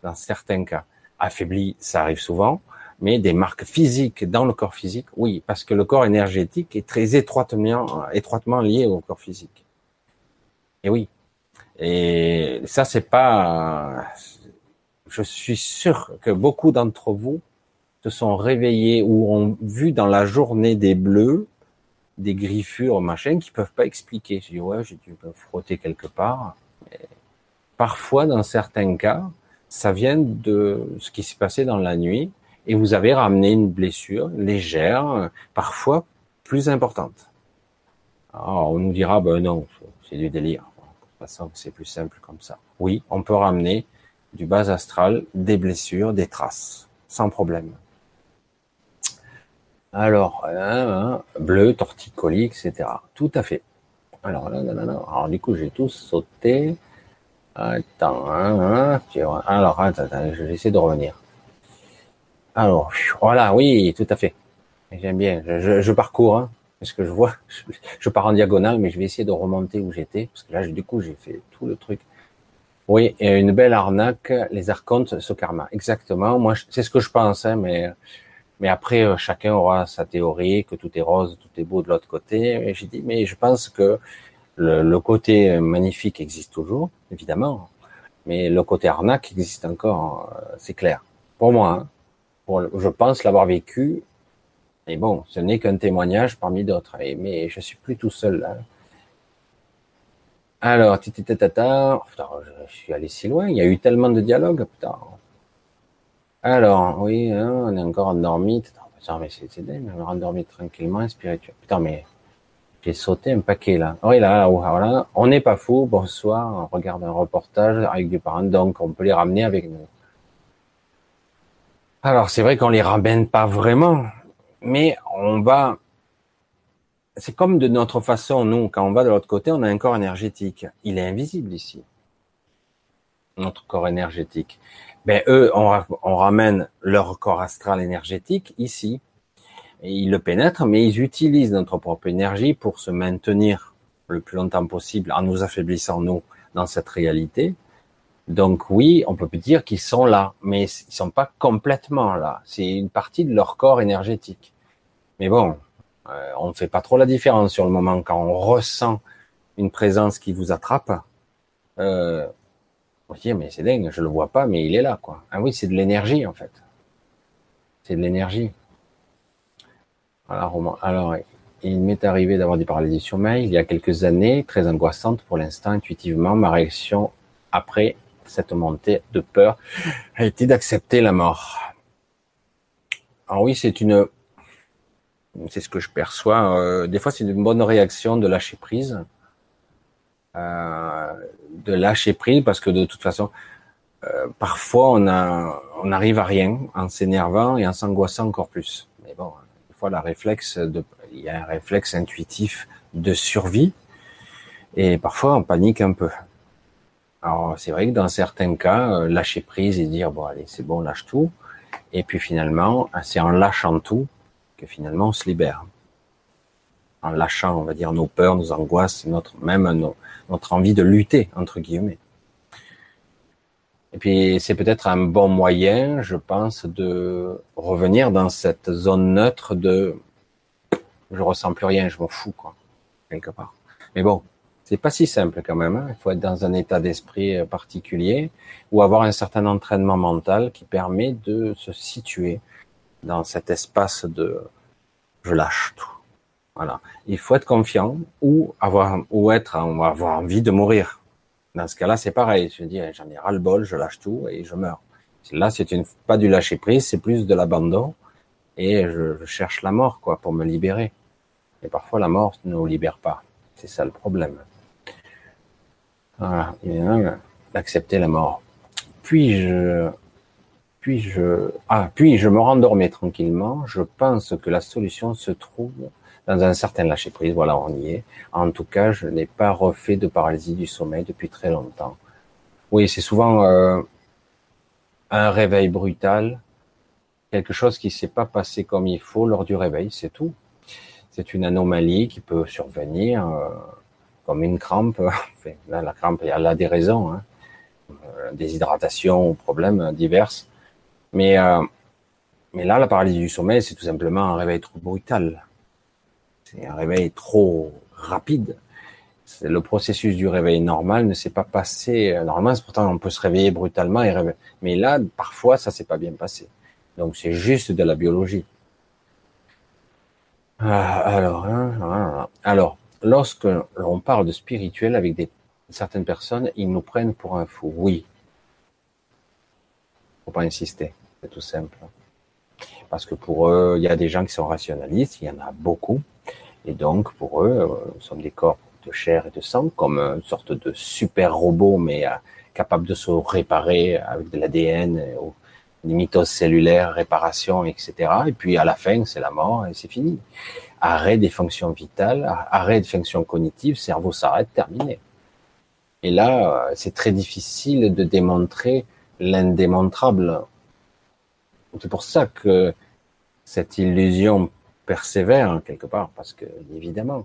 Dans 0.04 0.16
certains 0.16 0.64
cas, 0.66 0.86
affaibli, 1.20 1.76
ça 1.80 2.02
arrive 2.02 2.20
souvent 2.20 2.62
mais 3.02 3.18
des 3.18 3.34
marques 3.34 3.66
physiques 3.66 4.30
dans 4.30 4.46
le 4.46 4.54
corps 4.54 4.76
physique, 4.76 5.08
oui, 5.18 5.44
parce 5.46 5.64
que 5.64 5.74
le 5.74 5.84
corps 5.84 6.06
énergétique 6.06 6.76
est 6.76 6.86
très 6.86 7.16
étroitement, 7.16 8.08
étroitement 8.14 8.62
lié 8.62 8.86
au 8.86 9.00
corps 9.00 9.20
physique. 9.20 9.66
Et 10.84 10.90
oui. 10.90 11.10
Et 11.80 12.62
ça, 12.66 12.86
c'est 12.86 13.10
pas, 13.10 14.06
je 15.08 15.24
suis 15.24 15.58
sûr 15.58 16.12
que 16.22 16.30
beaucoup 16.30 16.72
d'entre 16.72 17.12
vous 17.12 17.42
se 18.04 18.12
sont 18.12 18.38
réveillés 18.38 19.02
ou 19.02 19.34
ont 19.34 19.58
vu 19.62 19.92
dans 19.92 20.06
la 20.06 20.26
journée 20.26 20.76
des 20.76 20.94
bleus, 20.94 21.48
des 22.22 22.36
griffures, 22.36 23.02
machin, 23.02 23.40
qui 23.40 23.52
peuvent 23.52 23.72
pas 23.74 23.86
expliquer. 23.86 24.42
Je 24.42 24.50
dis, 24.50 24.60
ouais, 24.60 24.84
j'ai 24.84 24.98
dû 25.06 25.16
frotter 25.36 25.78
quelque 25.78 26.08
part. 26.08 26.56
parfois, 27.78 28.26
dans 28.26 28.44
certains 28.44 28.96
cas, 28.96 29.24
ça 29.70 29.92
vient 29.92 30.18
de 30.18 30.88
ce 31.00 31.12
qui 31.12 31.24
s'est 31.24 31.38
passé 31.38 31.66
dans 31.66 31.78
la 31.78 31.96
nuit 31.96 32.32
et 32.68 32.76
vous 32.76 32.94
avez 32.94 33.14
ramené 33.14 33.52
une 33.52 33.70
blessure 33.70 34.28
légère, 34.30 35.30
parfois 35.54 36.06
plus 36.44 36.70
importante. 36.70 37.30
Alors, 38.34 38.72
on 38.72 38.80
nous 38.80 38.94
dira, 38.94 39.20
ben 39.22 39.40
non, 39.40 39.68
c'est 40.10 40.18
du 40.18 40.30
délire. 40.30 40.62
De 40.62 40.84
toute 40.84 41.20
façon, 41.20 41.50
c'est 41.54 41.72
plus 41.72 41.86
simple 41.86 42.18
comme 42.22 42.40
ça. 42.40 42.58
Oui, 42.80 43.04
on 43.10 43.24
peut 43.24 43.36
ramener 43.36 43.86
du 44.34 44.46
bas 44.46 44.70
astral, 44.70 45.26
des 45.34 45.58
blessures, 45.58 46.14
des 46.14 46.28
traces, 46.28 46.88
sans 47.08 47.30
problème. 47.30 47.72
Alors, 49.94 50.46
hein, 50.46 50.54
hein, 50.58 51.24
bleu, 51.40 51.74
torticolis, 51.74 52.46
etc. 52.46 52.74
Tout 53.14 53.32
à 53.36 53.44
fait. 53.44 53.62
Alors, 54.24 54.50
là, 54.50 54.62
là, 54.64 54.74
là, 54.74 54.84
Alors, 54.84 55.28
du 55.30 55.40
coup, 55.40 55.56
j'ai 55.56 55.70
tout 55.70 55.90
sauté. 55.90 56.78
Attends, 57.56 58.32
hein, 58.32 59.02
hein, 59.16 59.42
alors, 59.46 59.82
attends, 59.82 60.08
je 60.34 60.44
vais 60.44 60.54
essayer 60.54 60.72
de 60.72 60.78
revenir. 60.78 61.14
Alors, 62.56 62.92
voilà, 63.22 63.54
oui, 63.54 63.94
tout 63.96 64.08
à 64.10 64.16
fait. 64.16 64.34
J'aime 64.94 65.18
bien. 65.18 65.44
Je, 65.46 65.82
je, 65.82 65.92
parcours, 65.92 66.38
hein, 66.38 66.50
parce 66.80 66.94
que 66.94 67.04
je 67.04 67.10
vois, 67.10 67.34
je, 68.00 68.10
pars 68.10 68.28
en 68.28 68.34
diagonale, 68.34 68.78
mais 68.80 68.90
je 68.92 68.98
vais 68.98 69.06
essayer 69.06 69.26
de 69.26 69.32
remonter 69.32 69.82
où 69.82 69.92
j'étais, 69.92 70.30
parce 70.34 70.44
que 70.44 70.54
là, 70.54 70.68
du 70.68 70.84
coup, 70.84 71.02
j'ai 71.02 71.16
fait 71.20 71.42
tout 71.52 71.66
le 71.66 71.76
truc. 71.76 72.00
Oui, 72.88 73.16
une 73.20 73.52
belle 73.52 73.74
arnaque, 73.74 74.32
les 74.52 74.70
archontes, 74.70 75.20
ce 75.20 75.34
karma. 75.34 75.68
Exactement. 75.74 76.40
Moi, 76.40 76.54
c'est 76.70 76.84
ce 76.84 76.90
que 76.90 77.00
je 77.02 77.10
pense, 77.10 77.46
hein, 77.46 77.58
mais 77.58 77.92
mais 78.62 78.70
après, 78.70 79.02
euh, 79.04 79.18
chacun 79.18 79.54
aura 79.54 79.86
sa 79.88 80.06
théorie, 80.06 80.66
que 80.66 80.76
tout 80.76 80.92
est 80.96 81.02
rose, 81.02 81.38
tout 81.42 81.50
est 81.60 81.66
beau 81.66 81.82
de 81.82 81.90
l'autre 81.90 82.08
côté. 82.08 82.74
J'ai 82.74 82.88
dit, 82.88 83.02
mais 83.04 83.26
je 83.26 83.36
pense 83.36 83.68
que 83.70 84.00
le, 84.56 85.00
côté 85.00 85.60
magnifique 85.60 86.22
existe 86.22 86.54
toujours, 86.54 86.90
évidemment, 87.12 87.70
mais 88.26 88.50
le 88.50 88.64
côté 88.64 88.88
arnaque 88.88 89.32
existe 89.32 89.66
encore, 89.66 90.34
euh, 90.36 90.56
c'est 90.58 90.76
clair. 90.76 91.04
Pour 91.40 91.52
moi, 91.52 91.88
hein. 92.50 92.70
je 92.76 92.90
pense 92.90 93.24
l'avoir 93.24 93.46
vécu 93.46 94.04
et 94.88 94.98
bon, 94.98 95.24
ce 95.30 95.40
n'est 95.40 95.60
qu'un 95.60 95.78
témoignage 95.78 96.38
parmi 96.38 96.64
d'autres. 96.64 96.98
Mais 97.18 97.50
je 97.50 97.60
suis 97.60 97.78
plus 97.78 97.98
tout 97.98 98.10
seul 98.10 98.40
là. 98.40 98.58
Alors, 100.62 101.00
tata, 101.00 102.02
je 102.68 102.74
suis 102.74 102.94
allé 102.94 103.08
si 103.08 103.28
loin. 103.28 103.50
Il 103.50 103.58
y 103.58 103.62
a 103.62 103.66
eu 103.66 103.80
tellement 103.80 104.10
de 104.10 104.22
dialogues, 104.22 104.66
putain. 104.66 104.96
Alors, 106.44 107.00
oui, 107.02 107.32
hein, 107.32 107.50
on 107.50 107.78
est 107.78 107.82
encore 107.82 108.08
endormi. 108.08 108.62
Putain, 108.62 109.20
mais 109.20 109.30
c'est 109.30 109.66
dingue, 109.66 109.92
on 109.96 110.00
est 110.00 110.04
endormi 110.04 110.46
tranquillement, 110.46 111.08
spirituel. 111.08 111.56
Putain, 111.62 111.80
mais 111.80 112.06
j'ai 112.82 112.94
sauté 112.94 113.32
un 113.32 113.42
paquet 113.42 113.78
là. 113.78 113.98
Oui, 114.04 114.20
là, 114.20 114.48
voilà. 114.48 115.08
On 115.16 115.28
n'est 115.28 115.42
pas 115.42 115.58
fou. 115.58 115.88
Bonsoir. 115.90 116.70
On 116.72 116.76
regarde 116.76 117.04
un 117.04 117.12
reportage 117.12 117.86
avec 117.92 118.10
des 118.10 118.20
parents, 118.20 118.44
donc 118.44 118.82
on 118.82 118.90
peut 118.90 119.04
les 119.04 119.14
ramener 119.14 119.44
avec 119.44 119.70
nous. 119.70 119.88
Alors, 122.04 122.30
c'est 122.32 122.42
vrai 122.42 122.58
qu'on 122.58 122.70
les 122.70 122.82
ramène 122.82 123.28
pas 123.28 123.46
vraiment 123.46 124.06
mais 124.62 124.96
on 125.14 125.42
va, 125.42 125.78
c'est 127.18 127.36
comme 127.36 127.58
de 127.60 127.68
notre 127.68 128.00
façon, 128.00 128.46
nous, 128.46 128.70
quand 128.70 128.88
on 128.88 128.94
va 128.94 129.04
de 129.04 129.10
l'autre 129.10 129.28
côté, 129.28 129.52
on 129.52 129.64
a 129.64 129.68
un 129.68 129.78
corps 129.78 129.96
énergétique. 129.96 130.68
Il 130.84 130.98
est 130.98 131.08
invisible 131.08 131.52
ici. 131.52 131.84
Notre 133.38 133.66
corps 133.66 133.88
énergétique. 133.88 134.60
Ben, 135.06 135.24
eux, 135.28 135.52
on, 135.56 136.16
ramène 136.16 136.70
leur 136.82 137.18
corps 137.18 137.42
astral 137.42 137.82
énergétique 137.82 138.54
ici. 138.58 139.02
Ils 139.82 140.12
le 140.12 140.20
pénètrent, 140.20 140.66
mais 140.66 140.88
ils 140.88 141.02
utilisent 141.02 141.52
notre 141.52 141.78
propre 141.78 142.08
énergie 142.08 142.54
pour 142.54 142.80
se 142.80 142.92
maintenir 142.92 143.74
le 144.08 144.22
plus 144.22 144.36
longtemps 144.36 144.68
possible 144.68 145.12
en 145.12 145.24
nous 145.24 145.42
affaiblissant, 145.42 146.02
nous, 146.02 146.22
dans 146.54 146.68
cette 146.68 146.90
réalité. 146.90 147.56
Donc 148.28 148.70
oui, 148.70 149.04
on 149.08 149.16
peut 149.16 149.28
dire 149.34 149.64
qu'ils 149.64 149.80
sont 149.80 150.06
là, 150.06 150.34
mais 150.44 150.66
ils 150.66 150.94
sont 150.94 151.10
pas 151.10 151.32
complètement 151.40 152.14
là. 152.16 152.42
C'est 152.46 152.70
une 152.70 152.90
partie 152.90 153.26
de 153.26 153.34
leur 153.34 153.58
corps 153.58 153.82
énergétique. 153.82 154.54
Mais 155.20 155.30
bon, 155.30 155.58
euh, 156.10 156.32
on 156.40 156.50
ne 156.50 156.54
fait 156.54 156.68
pas 156.68 156.82
trop 156.82 156.98
la 156.98 157.08
différence 157.08 157.52
sur 157.52 157.66
le 157.66 157.72
moment 157.72 158.04
quand 158.04 158.22
on 158.22 158.38
ressent 158.38 159.02
une 159.58 159.72
présence 159.72 160.20
qui 160.20 160.34
vous 160.34 160.52
attrape. 160.52 160.92
Euh, 161.80 162.28
on 163.12 163.16
dit 163.16 163.34
mais 163.34 163.50
c'est 163.50 163.64
dingue, 163.64 163.90
je 163.92 164.02
le 164.02 164.08
vois 164.08 164.30
pas, 164.30 164.48
mais 164.48 164.66
il 164.66 164.74
est 164.74 164.82
là 164.82 164.98
quoi. 165.02 165.24
Ah 165.32 165.42
oui, 165.42 165.52
c'est 165.52 165.68
de 165.68 165.74
l'énergie 165.74 166.26
en 166.26 166.34
fait. 166.34 166.52
C'est 167.84 167.96
de 167.96 168.02
l'énergie. 168.02 168.52
Alors, 170.30 171.16
il 171.62 171.82
m'est 171.82 172.06
arrivé 172.06 172.38
d'avoir 172.38 172.58
des 172.58 172.64
paralysies 172.64 173.00
du 173.00 173.04
sommeil 173.04 173.44
il 173.44 173.52
y 173.52 173.58
a 173.58 173.66
quelques 173.66 174.06
années, 174.06 174.46
très 174.46 174.66
angoissante 174.66 175.22
pour 175.24 175.38
l'instant, 175.38 175.72
intuitivement. 175.72 176.36
Ma 176.36 176.50
réaction 176.52 177.12
après 177.52 177.98
cette 178.24 178.54
montée 178.54 179.02
de 179.12 179.20
peur 179.20 179.58
a 180.16 180.24
été 180.24 180.46
d'accepter 180.48 181.02
la 181.02 181.12
mort. 181.12 181.60
Alors 183.28 183.44
oui, 183.44 183.56
c'est 183.56 183.82
une, 183.82 184.08
c'est 185.50 185.60
ce 185.60 185.68
que 185.68 185.82
je 185.82 185.90
perçois. 185.90 186.58
Euh, 186.58 186.88
des 186.88 187.00
fois, 187.00 187.12
c'est 187.12 187.26
une 187.26 187.44
bonne 187.44 187.62
réaction 187.62 188.16
de 188.16 188.28
lâcher 188.28 188.56
prise, 188.56 189.04
euh, 190.38 191.14
de 191.66 191.74
lâcher 191.74 192.14
prise, 192.14 192.44
parce 192.44 192.60
que 192.60 192.70
de 192.70 192.86
toute 192.86 193.02
façon, 193.02 193.30
euh, 194.04 194.28
parfois 194.40 194.92
on 194.92 195.08
a, 195.08 195.62
on 195.84 195.92
arrive 195.92 196.20
à 196.20 196.24
rien 196.24 196.60
en 196.74 196.90
s'énervant 196.90 197.58
et 197.58 197.68
en 197.68 197.74
s'angoissant 197.74 198.28
encore 198.28 198.48
plus. 198.50 198.88
Mais 199.04 199.14
bon, 199.18 199.32
des 199.70 199.76
fois, 199.76 199.90
la 199.90 200.02
réflexe 200.02 200.58
de, 200.58 200.84
il 201.12 201.20
y 201.20 201.30
a 201.30 201.42
un 201.42 201.46
réflexe 201.46 201.94
intuitif 201.94 202.68
de 202.94 203.14
survie, 203.14 203.74
et 204.76 204.98
parfois 204.98 205.36
on 205.36 205.44
panique 205.44 205.82
un 205.82 205.94
peu. 205.94 206.10
Alors 207.22 207.54
c'est 207.58 207.72
vrai 207.72 207.88
que 207.88 207.92
dans 207.92 208.08
certains 208.08 208.56
cas, 208.56 209.02
euh, 209.02 209.08
lâcher 209.08 209.42
prise 209.42 209.80
et 209.80 209.86
dire 209.86 210.12
bon 210.12 210.26
allez 210.26 210.46
c'est 210.48 210.66
bon 210.66 210.82
lâche 210.82 211.06
tout, 211.06 211.32
et 211.94 212.04
puis 212.04 212.20
finalement 212.20 212.90
c'est 213.04 213.20
en 213.20 213.30
lâchant 213.30 213.80
tout 213.80 214.08
que 214.58 214.66
finalement 214.66 215.10
on 215.10 215.12
se 215.12 215.30
libère, 215.30 215.66
en 217.02 217.12
lâchant 217.12 217.60
on 217.60 217.64
va 217.64 217.74
dire 217.74 217.94
nos 217.94 218.08
peurs, 218.08 218.36
nos 218.36 218.52
angoisses, 218.52 219.06
notre 219.06 219.36
même 219.44 219.94
notre 220.30 220.54
envie 220.54 220.74
de 220.74 220.84
lutter 220.84 221.30
entre 221.36 221.60
guillemets. 221.60 221.98
Et 223.94 223.98
puis 223.98 224.40
c'est 224.40 224.56
peut-être 224.56 224.88
un 224.88 224.98
bon 224.98 225.28
moyen, 225.28 226.02
je 226.02 226.16
pense, 226.16 226.66
de 226.66 227.42
revenir 227.56 228.12
dans 228.12 228.30
cette 228.30 228.72
zone 228.72 229.14
neutre 229.14 229.56
de 229.56 229.96
je 231.12 231.22
ressens 231.22 231.54
plus 231.54 231.66
rien, 231.66 231.90
je 231.90 231.98
m'en 232.00 232.08
fous 232.08 232.32
quoi 232.32 232.56
quelque 233.10 233.32
part. 233.32 233.54
Mais 233.96 234.04
bon, 234.04 234.24
c'est 234.64 234.78
pas 234.78 234.90
si 234.90 235.06
simple 235.06 235.42
quand 235.46 235.56
même. 235.56 235.76
Hein. 235.76 235.88
Il 235.90 235.96
faut 235.96 236.12
être 236.12 236.20
dans 236.20 236.46
un 236.46 236.54
état 236.54 236.80
d'esprit 236.80 237.36
euh, 237.36 237.46
particulier 237.46 238.32
ou 238.72 238.82
avoir 238.82 239.02
un 239.02 239.12
certain 239.12 239.46
entraînement 239.46 239.98
mental 239.98 240.52
qui 240.54 240.64
permet 240.64 241.12
de 241.12 241.54
se 241.58 241.74
situer 241.74 242.40
dans 243.04 243.26
cet 243.26 243.50
espace 243.50 244.06
de 244.06 244.42
je 245.24 245.34
lâche 245.34 245.74
tout. 245.76 246.01
Il 247.08 247.18
faut 247.18 247.36
être 247.36 247.46
confiant 247.46 247.98
ou 248.22 248.54
avoir 248.60 249.00
ou 249.10 249.32
être 249.32 249.56
avoir 249.56 250.20
envie 250.20 250.42
de 250.42 250.52
mourir. 250.52 251.00
Dans 251.56 251.68
ce 251.68 251.76
cas-là, 251.76 251.98
c'est 251.98 252.12
pareil. 252.12 252.54
Je 252.58 252.64
dis 252.64 252.80
j'en 252.94 253.10
ai 253.10 253.18
ras 253.18 253.32
le 253.32 253.40
bol, 253.40 253.64
je 253.64 253.76
lâche 253.76 254.00
tout 254.00 254.28
et 254.30 254.44
je 254.44 254.56
meurs. 254.56 254.82
Là, 255.32 255.50
c'est 255.50 255.72
une 255.72 255.86
pas 256.08 256.18
du 256.18 256.28
lâcher 256.28 256.58
prise, 256.58 256.88
c'est 256.88 256.98
plus 256.98 257.28
de 257.28 257.36
l'abandon 257.36 257.94
et 258.58 258.84
je, 258.84 259.18
je 259.20 259.26
cherche 259.26 259.62
la 259.62 259.72
mort 259.72 260.00
quoi 260.02 260.18
pour 260.18 260.34
me 260.34 260.44
libérer. 260.44 260.92
Et 261.64 261.68
parfois 261.68 262.00
la 262.00 262.08
mort 262.08 262.34
ne 262.46 262.52
nous 262.52 262.66
libère 262.66 262.98
pas. 262.98 263.24
C'est 263.56 263.68
ça 263.68 263.86
le 263.86 263.92
problème. 263.92 264.38
Voilà, 266.18 266.56
d'accepter 267.54 268.00
la 268.00 268.08
mort. 268.08 268.42
Puis 269.04 269.42
je, 269.42 269.90
puis 270.80 271.00
je, 271.00 271.52
ah, 271.70 271.92
puis 271.94 272.18
je 272.18 272.30
me 272.30 272.40
rendormais 272.40 272.90
tranquillement. 272.90 273.66
Je 273.68 273.82
pense 273.82 274.36
que 274.42 274.50
la 274.50 274.62
solution 274.62 275.14
se 275.14 275.32
trouve 275.32 275.90
dans 276.36 276.44
un 276.44 276.54
certain 276.54 276.84
lâcher 276.86 277.12
prise. 277.12 277.34
Voilà, 277.34 277.58
on 277.58 277.70
y 277.76 277.92
est. 277.92 278.04
En 278.32 278.52
tout 278.52 278.64
cas, 278.64 278.92
je 278.92 279.08
n'ai 279.08 279.26
pas 279.26 279.52
refait 279.52 279.98
de 279.98 280.08
paralysie 280.08 280.56
du 280.56 280.68
sommeil 280.68 281.04
depuis 281.04 281.30
très 281.30 281.50
longtemps. 281.50 281.98
Oui, 282.72 282.88
c'est 282.88 283.02
souvent 283.02 283.44
euh, 283.44 283.82
un 285.10 285.32
réveil 285.32 285.68
brutal, 285.70 286.40
quelque 287.32 287.54
chose 287.54 287.78
qui 287.78 287.92
s'est 287.92 288.08
pas 288.08 288.26
passé 288.26 288.64
comme 288.64 288.88
il 288.88 289.00
faut 289.00 289.28
lors 289.28 289.46
du 289.46 289.56
réveil, 289.56 289.90
c'est 289.92 290.12
tout. 290.12 290.34
C'est 291.12 291.34
une 291.34 291.44
anomalie 291.44 292.08
qui 292.08 292.22
peut 292.22 292.46
survenir. 292.48 293.28
Euh, 293.28 293.50
comme 294.26 294.44
une 294.44 294.60
crampe. 294.60 295.02
la 295.68 295.94
crampe, 295.94 296.22
elle 296.24 296.48
a 296.48 296.56
des 296.56 296.68
raisons, 296.68 297.12
hein. 297.12 297.24
Euh, 297.92 298.32
déshydratation, 298.32 299.34
problèmes 299.34 299.92
divers. 299.94 300.32
Mais, 301.12 301.38
euh, 301.38 301.62
mais 302.54 302.64
là, 302.64 302.80
la 302.80 302.88
paralysie 302.88 303.20
du 303.20 303.28
sommeil, 303.28 303.62
c'est 303.62 303.76
tout 303.76 303.84
simplement 303.84 304.22
un 304.22 304.36
réveil 304.38 304.62
trop 304.62 304.80
brutal. 304.80 305.44
C'est 306.52 306.66
un 306.66 306.76
réveil 306.76 307.12
trop 307.12 307.72
rapide. 307.94 308.58
Le 309.42 309.62
processus 309.62 310.18
du 310.18 310.28
réveil 310.28 310.60
normal 310.60 311.08
ne 311.08 311.14
s'est 311.14 311.30
pas 311.30 311.46
passé. 311.46 312.12
Euh, 312.12 312.24
normalement, 312.26 312.60
pourtant, 312.64 312.92
on 312.92 312.98
peut 312.98 313.10
se 313.10 313.22
réveiller 313.22 313.52
brutalement 313.52 314.04
et 314.04 314.12
réveiller. 314.12 314.36
Mais 314.62 314.76
là, 314.76 315.00
parfois, 315.16 315.58
ça 315.58 315.72
s'est 315.72 315.86
pas 315.86 315.98
bien 315.98 316.12
passé. 316.12 316.50
Donc, 316.98 317.16
c'est 317.16 317.32
juste 317.32 317.72
de 317.72 317.84
la 317.84 317.96
biologie. 317.96 318.44
Ah, 320.60 321.00
alors, 321.00 321.46
hein, 321.46 322.28
alors, 322.44 322.78
lorsque 323.02 323.48
l'on 323.78 324.00
parle 324.00 324.26
de 324.26 324.32
spirituel 324.32 324.96
avec 324.96 325.30
certaines 325.70 326.06
personnes, 326.06 326.52
ils 326.56 326.70
nous 326.70 326.82
prennent 326.82 327.14
pour 327.14 327.38
un 327.38 327.46
fou. 327.46 327.74
Oui. 327.78 328.06
Faut 330.26 330.32
pas 330.32 330.42
insister. 330.42 330.94
C'est 331.22 331.30
tout 331.30 331.42
simple. 331.42 331.78
Parce 332.90 333.06
que 333.06 333.16
pour 333.16 333.48
eux, 333.48 333.76
il 333.78 333.84
y 333.84 333.88
a 333.88 333.96
des 333.96 334.10
gens 334.10 334.26
qui 334.26 334.34
sont 334.34 334.48
rationalistes, 334.48 335.22
il 335.22 335.26
y 335.26 335.30
en 335.30 335.40
a 335.40 335.52
beaucoup. 335.52 336.02
Et 336.66 336.74
donc, 336.74 337.14
pour 337.14 337.44
eux, 337.44 337.50
euh, 337.50 337.92
nous 337.96 338.02
sommes 338.02 338.22
des 338.22 338.32
corps 338.32 338.58
de 338.86 338.92
chair 338.92 339.28
et 339.28 339.32
de 339.32 339.42
sang, 339.42 339.70
comme 339.76 340.00
une 340.00 340.24
sorte 340.24 340.52
de 340.52 340.72
super 340.74 341.36
robot, 341.36 341.78
mais 341.78 342.06
euh, 342.06 342.12
capable 342.54 342.86
de 342.88 342.94
se 342.94 343.12
réparer 343.12 343.98
avec 343.98 344.30
de 344.30 344.38
l'ADN, 344.40 345.02
des 345.84 345.94
mitoses 345.94 346.30
cellulaires, 346.30 346.94
réparation, 346.94 347.66
etc. 347.66 347.94
Et 348.28 348.32
puis 348.34 348.58
à 348.58 348.66
la 348.66 348.76
fin, 348.76 349.06
c'est 349.06 349.20
la 349.20 349.32
mort 349.32 349.66
et 349.66 349.74
c'est 349.74 349.88
fini. 349.88 350.20
Arrêt 350.80 351.18
des 351.18 351.30
fonctions 351.30 351.72
vitales, 351.72 352.26
arrêt 352.52 352.82
des 352.82 352.88
fonctions 352.88 353.24
cognitives, 353.24 353.78
cerveau 353.78 354.12
s'arrête, 354.12 354.50
terminé. 354.54 355.00
Et 356.04 356.12
là, 356.12 356.68
euh, 356.68 356.72
c'est 356.76 356.94
très 356.94 357.12
difficile 357.12 357.94
de 357.94 358.04
démontrer 358.04 358.86
l'indémontrable. 359.20 360.42
C'est 361.80 361.90
pour 361.90 362.04
ça 362.04 362.26
que 362.26 362.74
cette 363.46 363.78
illusion 363.78 364.50
persévère 364.96 365.62
quelque 365.68 365.88
part, 365.96 366.10
parce 366.18 366.34
que 366.34 366.48
évidemment, 366.76 367.22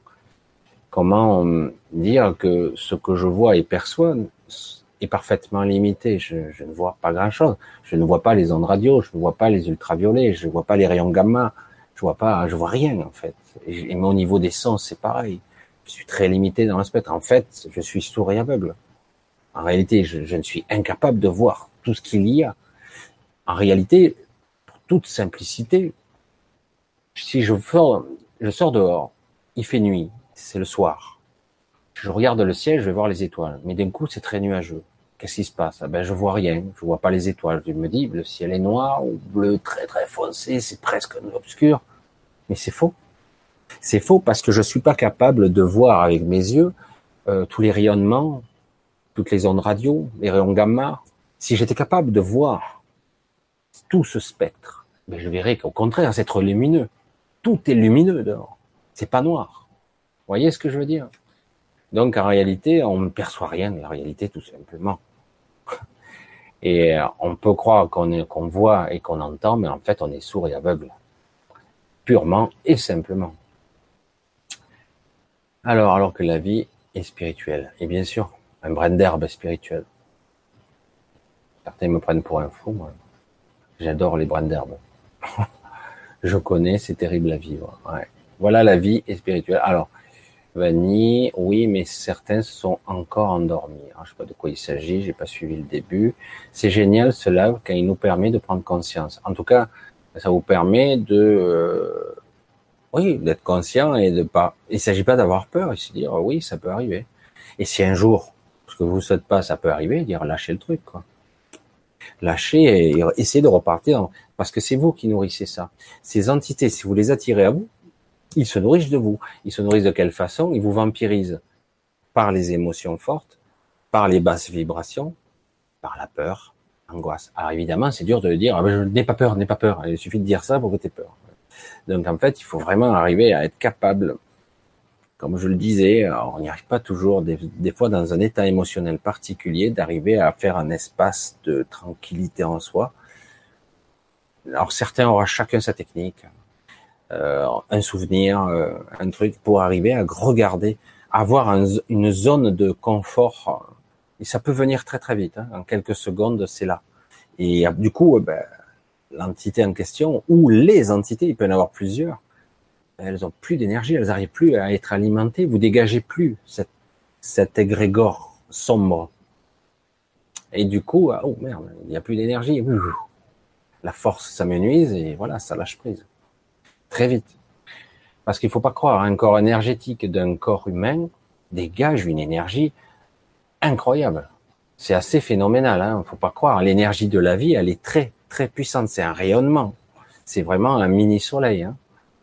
comment 0.95 1.45
dire 1.91 2.27
que 2.39 2.73
ce 2.77 2.95
que 2.95 3.14
je 3.17 3.29
vois 3.39 3.53
et 3.57 3.64
perçois 3.64 4.14
est 5.01 5.11
parfaitement 5.19 5.64
limité. 5.75 6.11
Je, 6.27 6.37
ne 6.71 6.73
vois 6.81 6.97
pas 7.03 7.12
grand-chose. 7.12 7.57
Je 7.89 7.97
ne 7.97 8.05
vois 8.11 8.23
pas 8.27 8.35
les 8.41 8.47
ondes 8.55 8.69
radio, 8.75 8.93
je 9.01 9.11
ne 9.14 9.19
vois 9.25 9.37
pas 9.43 9.51
les 9.51 9.62
ultraviolets, 9.69 10.33
je 10.33 10.47
ne 10.47 10.53
vois 10.53 10.62
pas 10.71 10.77
les 10.77 10.87
rayons 10.87 11.11
gamma, 11.11 11.47
je 11.97 12.03
vois 12.07 12.19
pas, 12.25 12.47
je 12.51 12.55
vois 12.55 12.73
rien 12.81 13.01
en 13.01 13.11
fait. 13.11 13.35
Et, 13.67 13.97
mon 13.97 14.14
niveau 14.23 14.39
des 14.39 14.55
sens, 14.64 14.79
c'est 14.87 15.01
pareil. 15.09 15.41
Je 15.87 15.91
suis 15.91 16.07
très 16.07 16.29
limité 16.29 16.67
dans 16.67 16.79
l'aspect. 16.79 17.09
En 17.09 17.21
fait, 17.31 17.47
je 17.75 17.81
suis 17.81 18.03
sourd 18.12 18.31
et 18.31 18.39
aveugle. 18.39 18.75
En 19.55 19.64
réalité, 19.64 20.05
je 20.05 20.37
ne 20.37 20.47
suis 20.51 20.64
incapable 20.79 21.19
de 21.19 21.31
voir 21.41 21.69
tout 21.83 21.95
ce 21.95 22.03
qu'il 22.03 22.29
y 22.29 22.45
a. 22.45 22.55
En 23.53 23.55
réalité, 23.55 24.14
pour 24.67 24.79
toute 24.87 25.07
simplicité, 25.07 25.93
si 27.23 27.43
je 27.43 27.55
sors, 27.59 28.05
je 28.41 28.51
sors 28.51 28.73
dehors, 28.73 29.12
il 29.57 29.64
fait 29.64 29.81
nuit, 29.81 30.11
c'est 30.35 30.59
le 30.59 30.64
soir. 30.64 31.19
Je 31.95 32.11
regarde 32.11 32.41
le 32.41 32.53
ciel, 32.53 32.81
je 32.81 32.85
vais 32.85 32.93
voir 32.93 33.09
les 33.09 33.23
étoiles. 33.23 33.59
Mais 33.64 33.75
d'un 33.75 33.91
coup, 33.91 34.07
c'est 34.07 34.21
très 34.21 34.39
nuageux. 34.39 34.83
Qu'est-ce 35.19 35.37
qui 35.37 35.45
se 35.45 35.53
passe? 35.53 35.79
Ah 35.81 35.89
Ben, 35.89 36.03
je 36.03 36.12
vois 36.12 36.35
rien. 36.35 36.62
Je 36.79 36.85
vois 36.85 36.99
pas 36.99 37.11
les 37.11 37.31
étoiles. 37.31 37.62
Je 37.67 37.73
me 37.73 37.89
dis, 37.89 38.07
le 38.07 38.23
ciel 38.23 38.53
est 38.53 38.59
noir 38.59 39.03
ou 39.03 39.19
bleu 39.31 39.59
très 39.59 39.87
très 39.87 40.07
foncé, 40.07 40.61
c'est 40.61 40.81
presque 40.81 41.17
obscur. 41.35 41.81
Mais 42.51 42.55
c'est 42.55 42.71
faux. 42.71 42.93
C'est 43.81 44.01
faux 44.01 44.21
parce 44.21 44.43
que 44.43 44.53
je 44.53 44.61
suis 44.61 44.81
pas 44.81 44.95
capable 44.95 45.53
de 45.53 45.62
voir 45.62 46.03
avec 46.03 46.23
mes 46.23 46.37
yeux 46.37 46.75
euh, 47.29 47.47
tous 47.47 47.62
les 47.62 47.71
rayonnements, 47.71 48.43
toutes 49.14 49.31
les 49.31 49.47
ondes 49.47 49.61
radio, 49.61 50.07
les 50.21 50.31
rayons 50.31 50.53
gamma. 50.53 51.01
Si 51.39 51.57
j'étais 51.57 51.75
capable 51.75 52.12
de 52.12 52.21
voir 52.21 52.83
tout 53.89 54.05
ce 54.05 54.21
spectre, 54.21 54.87
ben 55.09 55.19
je 55.19 55.29
verrais 55.31 55.57
qu'au 55.57 55.71
contraire, 55.71 56.12
c'est 56.12 56.25
trop 56.25 56.43
lumineux. 56.43 56.89
Tout 57.47 57.61
est 57.70 57.74
lumineux 57.74 58.24
dehors. 58.24 58.59
C'est 58.92 59.09
pas 59.09 59.22
noir. 59.22 59.68
Vous 59.70 60.24
voyez 60.26 60.51
ce 60.51 60.59
que 60.59 60.68
je 60.68 60.80
veux 60.80 60.84
dire? 60.84 61.07
Donc 61.92 62.16
en 62.16 62.26
réalité, 62.26 62.82
on 62.82 62.99
ne 62.99 63.09
perçoit 63.09 63.47
rien 63.47 63.70
de 63.70 63.78
la 63.80 63.88
réalité 63.88 64.28
tout 64.28 64.40
simplement. 64.40 64.99
Et 66.62 66.99
euh, 66.99 67.07
on 67.20 67.36
peut 67.36 67.55
croire 67.55 67.88
qu'on 67.88 68.49
voit 68.49 68.92
et 68.92 68.99
qu'on 68.99 69.20
entend, 69.20 69.57
mais 69.59 69.68
en 69.68 69.78
fait 69.78 70.03
on 70.03 70.11
est 70.11 70.18
sourd 70.18 70.49
et 70.49 70.55
aveugle. 70.55 70.90
Purement 72.05 72.51
et 72.64 72.76
simplement. 72.76 73.32
Alors, 75.62 75.94
alors 75.94 76.12
que 76.12 76.24
la 76.24 76.38
vie 76.38 76.66
est 76.97 77.05
spirituelle. 77.05 77.72
Et 77.78 77.86
bien 77.86 78.03
sûr, 78.03 78.28
un 78.64 78.72
brin 78.72 78.90
d'herbe 78.90 79.28
spirituel. 79.28 79.84
Certains 81.62 81.86
me 81.86 82.01
prennent 82.01 82.24
pour 82.24 82.40
un 82.40 82.49
fou, 82.49 82.72
moi. 82.72 82.90
J'adore 83.78 84.16
les 84.16 84.26
brins 84.26 84.42
d'herbe. 84.42 84.76
Je 86.27 86.39
connais, 86.39 86.79
c'est 86.79 86.95
terrible 86.95 87.31
à 87.31 87.37
vivre. 87.37 87.79
Voilà 88.41 88.64
la 88.64 88.77
vie 88.77 89.05
est 89.07 89.14
spirituelle. 89.14 89.61
Alors, 89.62 89.89
Vanille, 90.57 91.31
oui, 91.37 91.68
mais 91.68 91.85
certains 91.85 92.43
sont 92.43 92.81
encore 92.87 93.31
endormis. 93.31 93.77
Je 93.89 94.05
je 94.05 94.11
sais 94.11 94.16
pas 94.16 94.24
de 94.24 94.33
quoi 94.33 94.51
il 94.51 94.57
s'agit, 94.57 95.03
j'ai 95.03 95.12
pas 95.12 95.27
suivi 95.27 95.57
le 95.57 95.62
début. 95.62 96.14
C'est 96.51 96.70
génial 96.70 97.12
cela, 97.12 97.55
quand 97.64 97.74
il 97.74 97.87
nous 97.87 97.95
permet 97.95 98.31
de 98.33 98.39
prendre 98.39 98.64
conscience. 98.64 99.20
En 99.24 99.35
tout 99.35 99.45
cas, 99.45 99.68
ça 100.16 100.31
vous 100.31 100.41
permet 100.41 100.97
de, 100.97 101.14
euh, 101.14 102.16
oui, 102.93 103.18
d'être 103.18 103.45
conscient 103.45 103.95
et 103.95 104.11
de 104.11 104.24
pas. 104.24 104.57
Il 104.68 104.81
s'agit 104.81 105.05
pas 105.05 105.14
d'avoir 105.14 105.47
peur 105.47 105.72
et 105.72 105.77
se 105.77 105.93
dire 105.93 106.12
oui, 106.14 106.43
ça 106.43 106.57
peut 106.57 106.70
arriver. 106.70 107.07
Et 107.61 107.64
si 107.64 107.85
un 107.85 107.95
jour, 107.95 108.33
ce 108.66 108.74
que 108.77 108.83
vous 108.83 108.97
ne 108.97 109.01
souhaitez 109.01 109.24
pas, 109.29 109.43
ça 109.43 109.57
peut 109.57 109.70
arriver, 109.70 110.03
dire 110.03 110.24
lâchez 110.24 110.53
le 110.53 110.59
truc, 110.59 110.85
quoi. 110.85 111.05
Lâchez 112.22 112.62
et 112.64 113.05
essayez 113.16 113.43
de 113.43 113.49
repartir, 113.49 114.09
parce 114.37 114.51
que 114.51 114.61
c'est 114.61 114.76
vous 114.76 114.93
qui 114.93 115.09
nourrissez 115.09 115.47
ça. 115.47 115.70
Ces 116.03 116.30
entités, 116.30 116.68
si 116.68 116.84
vous 116.84 116.95
les 116.95 117.11
attirez 117.11 117.45
à 117.45 117.51
vous, 117.51 117.68
ils 118.37 118.47
se 118.47 118.59
nourrissent 118.59 118.91
de 118.91 118.99
vous. 118.99 119.18
Ils 119.45 119.53
se 119.53 119.62
nourrissent 119.62 119.84
de 119.84 119.91
quelle 119.91 120.12
façon? 120.12 120.53
Ils 120.53 120.61
vous 120.61 120.72
vampirisent 120.72 121.41
par 122.12 122.32
les 122.32 122.53
émotions 122.53 122.97
fortes, 122.97 123.39
par 123.91 124.09
les 124.09 124.20
basses 124.20 124.51
vibrations, 124.51 125.14
par 125.80 125.97
la 125.99 126.07
peur, 126.07 126.55
l'angoisse. 126.89 127.32
Alors 127.34 127.51
évidemment, 127.51 127.91
c'est 127.91 128.05
dur 128.05 128.20
de 128.20 128.32
dire, 128.34 128.57
ah 128.57 129.05
pas 129.07 129.14
peur, 129.14 129.37
n'ai 129.37 129.47
pas 129.47 129.57
peur. 129.57 129.87
Il 129.87 129.99
suffit 129.99 130.18
de 130.18 130.24
dire 130.24 130.45
ça 130.45 130.59
pour 130.59 130.70
que 130.70 130.76
tu 130.76 130.87
aies 130.87 130.91
peur. 130.91 131.16
Donc 131.89 132.07
en 132.07 132.18
fait, 132.18 132.41
il 132.41 132.45
faut 132.45 132.59
vraiment 132.59 132.93
arriver 132.93 133.32
à 133.32 133.45
être 133.45 133.59
capable, 133.59 134.16
comme 135.16 135.39
je 135.39 135.49
le 135.49 135.57
disais, 135.57 136.09
on 136.11 136.41
n'y 136.41 136.49
arrive 136.49 136.66
pas 136.66 136.80
toujours, 136.80 137.22
des, 137.22 137.39
fois 137.74 137.89
dans 137.89 138.12
un 138.12 138.20
état 138.20 138.47
émotionnel 138.47 138.99
particulier, 138.99 139.70
d'arriver 139.70 140.18
à 140.18 140.32
faire 140.32 140.57
un 140.57 140.70
espace 140.70 141.39
de 141.45 141.64
tranquillité 141.68 142.45
en 142.45 142.61
soi. 142.61 142.93
Alors 144.49 144.72
certains 144.72 145.09
auront 145.09 145.24
chacun 145.24 145.61
sa 145.61 145.72
technique. 145.72 146.24
Euh, 147.12 147.47
un 147.70 147.80
souvenir, 147.82 148.42
euh, 148.42 148.74
un 148.99 149.11
truc 149.11 149.38
pour 149.44 149.62
arriver 149.62 149.92
à 149.92 150.05
regarder, 150.09 150.76
avoir 151.12 151.57
une 151.88 152.11
zone 152.11 152.51
de 152.51 152.72
confort. 152.72 153.76
Et 154.18 154.24
ça 154.24 154.40
peut 154.40 154.53
venir 154.53 154.84
très 154.84 154.99
très 154.99 155.14
vite. 155.14 155.38
Hein. 155.38 155.49
En 155.53 155.62
quelques 155.62 155.94
secondes, 155.94 156.47
c'est 156.47 156.66
là. 156.66 156.82
Et 157.38 157.66
euh, 157.66 157.70
du 157.70 157.90
coup, 157.90 158.18
ben, 158.20 158.42
l'entité 159.12 159.64
en 159.64 159.72
question 159.72 160.24
ou 160.28 160.49
les 160.49 160.90
entités, 160.90 161.26
il 161.26 161.36
peut 161.36 161.44
y 161.44 161.49
en 161.49 161.53
avoir 161.53 161.70
plusieurs. 161.70 162.20
Elles 162.99 163.24
ont 163.24 163.32
plus 163.40 163.57
d'énergie, 163.57 163.94
elles 163.94 164.07
n'arrivent 164.07 164.28
plus 164.28 164.57
à 164.57 164.72
être 164.72 164.92
alimentées. 164.92 165.44
Vous 165.44 165.59
dégagez 165.59 166.01
plus 166.01 166.36
cette, 166.44 166.70
cet 167.20 167.59
égrégore 167.59 168.36
sombre. 168.51 169.11
Et 170.53 170.64
du 170.64 170.82
coup, 170.82 171.12
ah, 171.12 171.20
oh 171.24 171.36
merde, 171.40 171.70
il 171.84 171.90
n'y 171.90 171.97
a 171.97 172.01
plus 172.01 172.16
d'énergie. 172.16 172.64
La 173.83 173.93
force 173.93 174.29
s'amenuise 174.31 174.93
et 174.93 175.14
voilà, 175.14 175.39
ça 175.39 175.57
lâche 175.57 175.79
prise 175.79 176.05
très 176.89 177.09
vite. 177.09 177.37
Parce 178.24 178.39
qu'il 178.39 178.51
faut 178.51 178.61
pas 178.61 178.72
croire, 178.72 179.03
un 179.03 179.14
corps 179.16 179.39
énergétique 179.39 180.11
d'un 180.11 180.37
corps 180.37 180.66
humain 180.66 181.09
dégage 181.53 182.07
une 182.07 182.18
énergie 182.18 182.72
incroyable. 183.61 184.29
C'est 184.77 184.95
assez 184.95 185.20
phénoménal, 185.20 185.81
hein. 185.81 186.03
Faut 186.07 186.16
pas 186.16 186.31
croire. 186.31 186.62
L'énergie 186.62 187.09
de 187.09 187.18
la 187.18 187.37
vie, 187.37 187.55
elle 187.55 187.68
est 187.68 187.83
très, 187.83 188.12
très 188.29 188.49
puissante. 188.49 188.89
C'est 188.89 189.03
un 189.03 189.12
rayonnement. 189.12 189.74
C'est 190.24 190.43
vraiment 190.43 190.77
un 190.77 190.89
mini 190.89 191.20
soleil, 191.20 191.62
hein. 191.62 191.77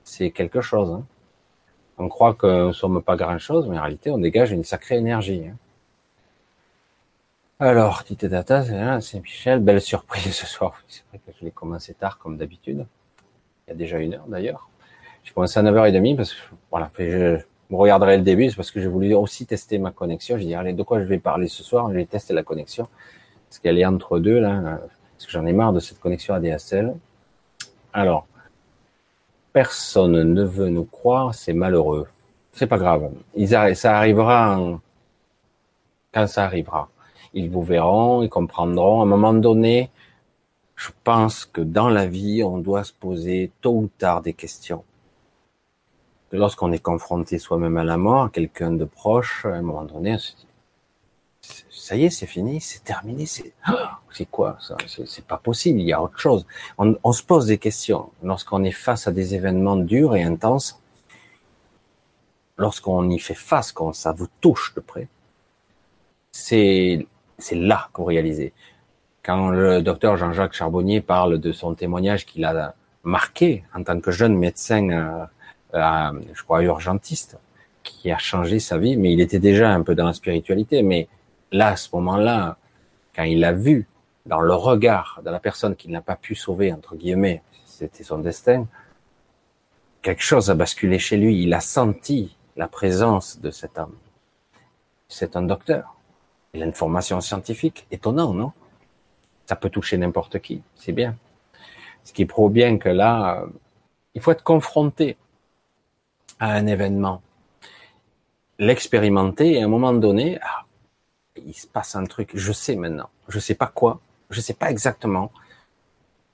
C'est 0.03 0.31
quelque 0.31 0.61
chose, 0.61 0.91
hein. 0.91 1.03
On 1.97 2.09
croit 2.09 2.33
que 2.33 2.67
nous 2.67 2.73
sommes 2.73 3.01
pas 3.01 3.15
grand 3.15 3.37
chose, 3.37 3.67
mais 3.67 3.77
en 3.77 3.83
réalité, 3.83 4.09
on 4.09 4.17
dégage 4.17 4.51
une 4.51 4.63
sacrée 4.63 4.97
énergie. 4.97 5.43
Hein. 5.47 5.55
Alors, 7.65 8.03
Tite 8.03 8.25
Data, 8.25 8.61
c'est 8.99 9.21
Michel, 9.21 9.61
belle 9.61 9.79
surprise 9.79 10.35
ce 10.35 10.45
soir. 10.45 10.83
C'est 10.89 11.03
vrai 11.07 11.21
que 11.25 11.31
je 11.39 11.45
l'ai 11.45 11.51
commencé 11.51 11.93
tard, 11.93 12.17
comme 12.17 12.35
d'habitude 12.35 12.85
il 13.65 13.69
y 13.69 13.71
a 13.71 13.73
déjà 13.73 13.99
une 13.99 14.15
heure 14.15 14.25
d'ailleurs. 14.27 14.67
J'ai 15.23 15.31
commencé 15.31 15.57
à 15.61 15.63
9h30 15.63 16.17
parce 16.17 16.33
que 16.33 16.39
voilà, 16.69 16.91
je 16.99 17.39
regarderai 17.71 18.17
le 18.17 18.23
début, 18.23 18.51
parce 18.53 18.69
que 18.69 18.81
j'ai 18.81 18.89
voulu 18.89 19.13
aussi 19.13 19.45
tester 19.45 19.77
ma 19.77 19.91
connexion. 19.91 20.37
Je 20.37 20.43
dis 20.43 20.53
allez, 20.53 20.73
de 20.73 20.83
quoi 20.83 20.99
je 20.99 21.05
vais 21.05 21.19
parler 21.19 21.47
ce 21.47 21.63
soir? 21.63 21.87
Je 21.89 21.95
vais 21.95 22.05
tester 22.05 22.33
la 22.33 22.43
connexion 22.43 22.89
parce 23.47 23.59
qu'elle 23.59 23.79
est 23.79 23.85
entre 23.85 24.19
deux 24.19 24.41
là, 24.41 24.81
parce 25.13 25.25
que 25.25 25.31
j'en 25.31 25.45
ai 25.45 25.53
marre 25.53 25.71
de 25.71 25.79
cette 25.79 26.01
connexion 26.01 26.33
ADSL. 26.33 26.93
Alors, 27.93 28.27
personne 29.53 30.33
ne 30.33 30.43
veut 30.43 30.67
nous 30.67 30.83
croire, 30.83 31.33
c'est 31.33 31.53
malheureux. 31.53 32.09
C'est 32.51 32.67
pas 32.67 32.77
grave. 32.77 33.09
Ça 33.73 33.97
arrivera 33.97 34.81
quand 36.13 36.27
ça 36.27 36.43
arrivera. 36.43 36.89
Ils 37.33 37.49
vous 37.49 37.63
verront, 37.63 38.21
ils 38.21 38.29
comprendront. 38.29 39.01
À 39.01 39.03
un 39.03 39.07
moment 39.07 39.33
donné, 39.33 39.89
je 40.75 40.89
pense 41.03 41.45
que 41.45 41.61
dans 41.61 41.89
la 41.89 42.05
vie, 42.05 42.43
on 42.43 42.57
doit 42.57 42.83
se 42.83 42.93
poser 42.93 43.51
tôt 43.61 43.75
ou 43.75 43.89
tard 43.97 44.21
des 44.21 44.33
questions. 44.33 44.83
Lorsqu'on 46.31 46.71
est 46.71 46.79
confronté 46.79 47.37
soi-même 47.37 47.77
à 47.77 47.83
la 47.83 47.97
mort, 47.97 48.31
quelqu'un 48.31 48.71
de 48.71 48.85
proche, 48.85 49.45
à 49.45 49.49
un 49.49 49.61
moment 49.61 49.83
donné, 49.83 50.15
on 50.15 50.17
se 50.17 50.35
dit, 50.35 50.47
ça 51.69 51.95
y 51.95 52.05
est, 52.05 52.09
c'est 52.09 52.25
fini, 52.25 52.61
c'est 52.61 52.83
terminé, 52.83 53.25
c'est, 53.25 53.53
quoi 54.31 54.57
ça? 54.59 54.77
C'est 54.87 55.25
pas 55.25 55.37
possible, 55.37 55.79
il 55.79 55.85
y 55.85 55.93
a 55.93 56.01
autre 56.01 56.19
chose. 56.19 56.45
On, 56.77 56.95
on 57.03 57.11
se 57.11 57.23
pose 57.23 57.45
des 57.47 57.57
questions 57.57 58.09
lorsqu'on 58.23 58.63
est 58.63 58.71
face 58.71 59.07
à 59.07 59.11
des 59.11 59.35
événements 59.35 59.75
durs 59.75 60.15
et 60.15 60.23
intenses. 60.23 60.79
Lorsqu'on 62.57 63.09
y 63.09 63.19
fait 63.19 63.33
face, 63.33 63.71
quand 63.71 63.93
ça 63.93 64.11
vous 64.11 64.27
touche 64.39 64.73
de 64.75 64.79
près, 64.79 65.07
c'est 66.31 67.07
c'est 67.37 67.55
là 67.55 67.89
qu'on 67.93 68.05
réalise 68.05 68.51
quand 69.23 69.49
le 69.49 69.81
docteur 69.81 70.17
Jean-Jacques 70.17 70.53
Charbonnier 70.53 71.01
parle 71.01 71.39
de 71.39 71.51
son 71.53 71.73
témoignage 71.73 72.25
qu'il 72.25 72.43
a 72.43 72.75
marqué 73.03 73.63
en 73.73 73.83
tant 73.83 73.99
que 73.99 74.11
jeune 74.11 74.35
médecin, 74.37 74.89
euh, 75.73 76.11
je 76.33 76.43
crois 76.43 76.61
urgentiste, 76.63 77.39
qui 77.83 78.11
a 78.11 78.17
changé 78.17 78.59
sa 78.59 78.77
vie, 78.77 78.97
mais 78.97 79.13
il 79.13 79.21
était 79.21 79.39
déjà 79.39 79.71
un 79.71 79.81
peu 79.81 79.95
dans 79.95 80.05
la 80.05 80.13
spiritualité. 80.13 80.83
Mais 80.83 81.07
là, 81.51 81.69
à 81.69 81.75
ce 81.77 81.89
moment-là, 81.93 82.57
quand 83.15 83.23
il 83.23 83.43
a 83.45 83.53
vu 83.53 83.87
dans 84.25 84.41
le 84.41 84.53
regard 84.53 85.21
de 85.23 85.29
la 85.29 85.39
personne 85.39 85.75
qu'il 85.75 85.91
n'a 85.91 86.01
pas 86.01 86.15
pu 86.15 86.35
sauver, 86.35 86.71
entre 86.73 86.95
guillemets, 86.95 87.41
c'était 87.65 88.03
son 88.03 88.19
destin, 88.19 88.67
quelque 90.01 90.23
chose 90.23 90.49
a 90.49 90.55
basculé 90.55 90.99
chez 90.99 91.17
lui. 91.17 91.43
Il 91.43 91.53
a 91.53 91.61
senti 91.61 92.35
la 92.57 92.67
présence 92.67 93.39
de 93.39 93.51
cet 93.51 93.77
homme. 93.77 93.95
C'est 95.07 95.35
un 95.35 95.43
docteur. 95.43 95.95
Il 96.53 96.61
a 96.61 96.65
une 96.65 96.73
formation 96.73 97.19
scientifique. 97.19 97.87
Étonnant, 97.89 98.33
non? 98.33 98.51
Ça 99.47 99.55
peut 99.55 99.69
toucher 99.69 99.97
n'importe 99.97 100.39
qui. 100.39 100.61
C'est 100.75 100.91
bien. 100.91 101.17
Ce 102.03 102.13
qui 102.13 102.25
prouve 102.25 102.51
bien 102.51 102.77
que 102.77 102.89
là, 102.89 103.43
il 104.13 104.21
faut 104.21 104.31
être 104.31 104.43
confronté 104.43 105.17
à 106.39 106.53
un 106.53 106.67
événement, 106.67 107.21
l'expérimenter 108.59 109.53
et 109.53 109.61
à 109.61 109.65
un 109.65 109.67
moment 109.67 109.93
donné, 109.93 110.37
ah, 110.41 110.65
il 111.37 111.53
se 111.53 111.67
passe 111.67 111.95
un 111.95 112.05
truc. 112.05 112.31
Je 112.33 112.51
sais 112.51 112.75
maintenant. 112.75 113.09
Je 113.29 113.39
sais 113.39 113.55
pas 113.55 113.67
quoi. 113.67 113.99
Je 114.29 114.41
sais 114.41 114.53
pas 114.53 114.69
exactement. 114.69 115.31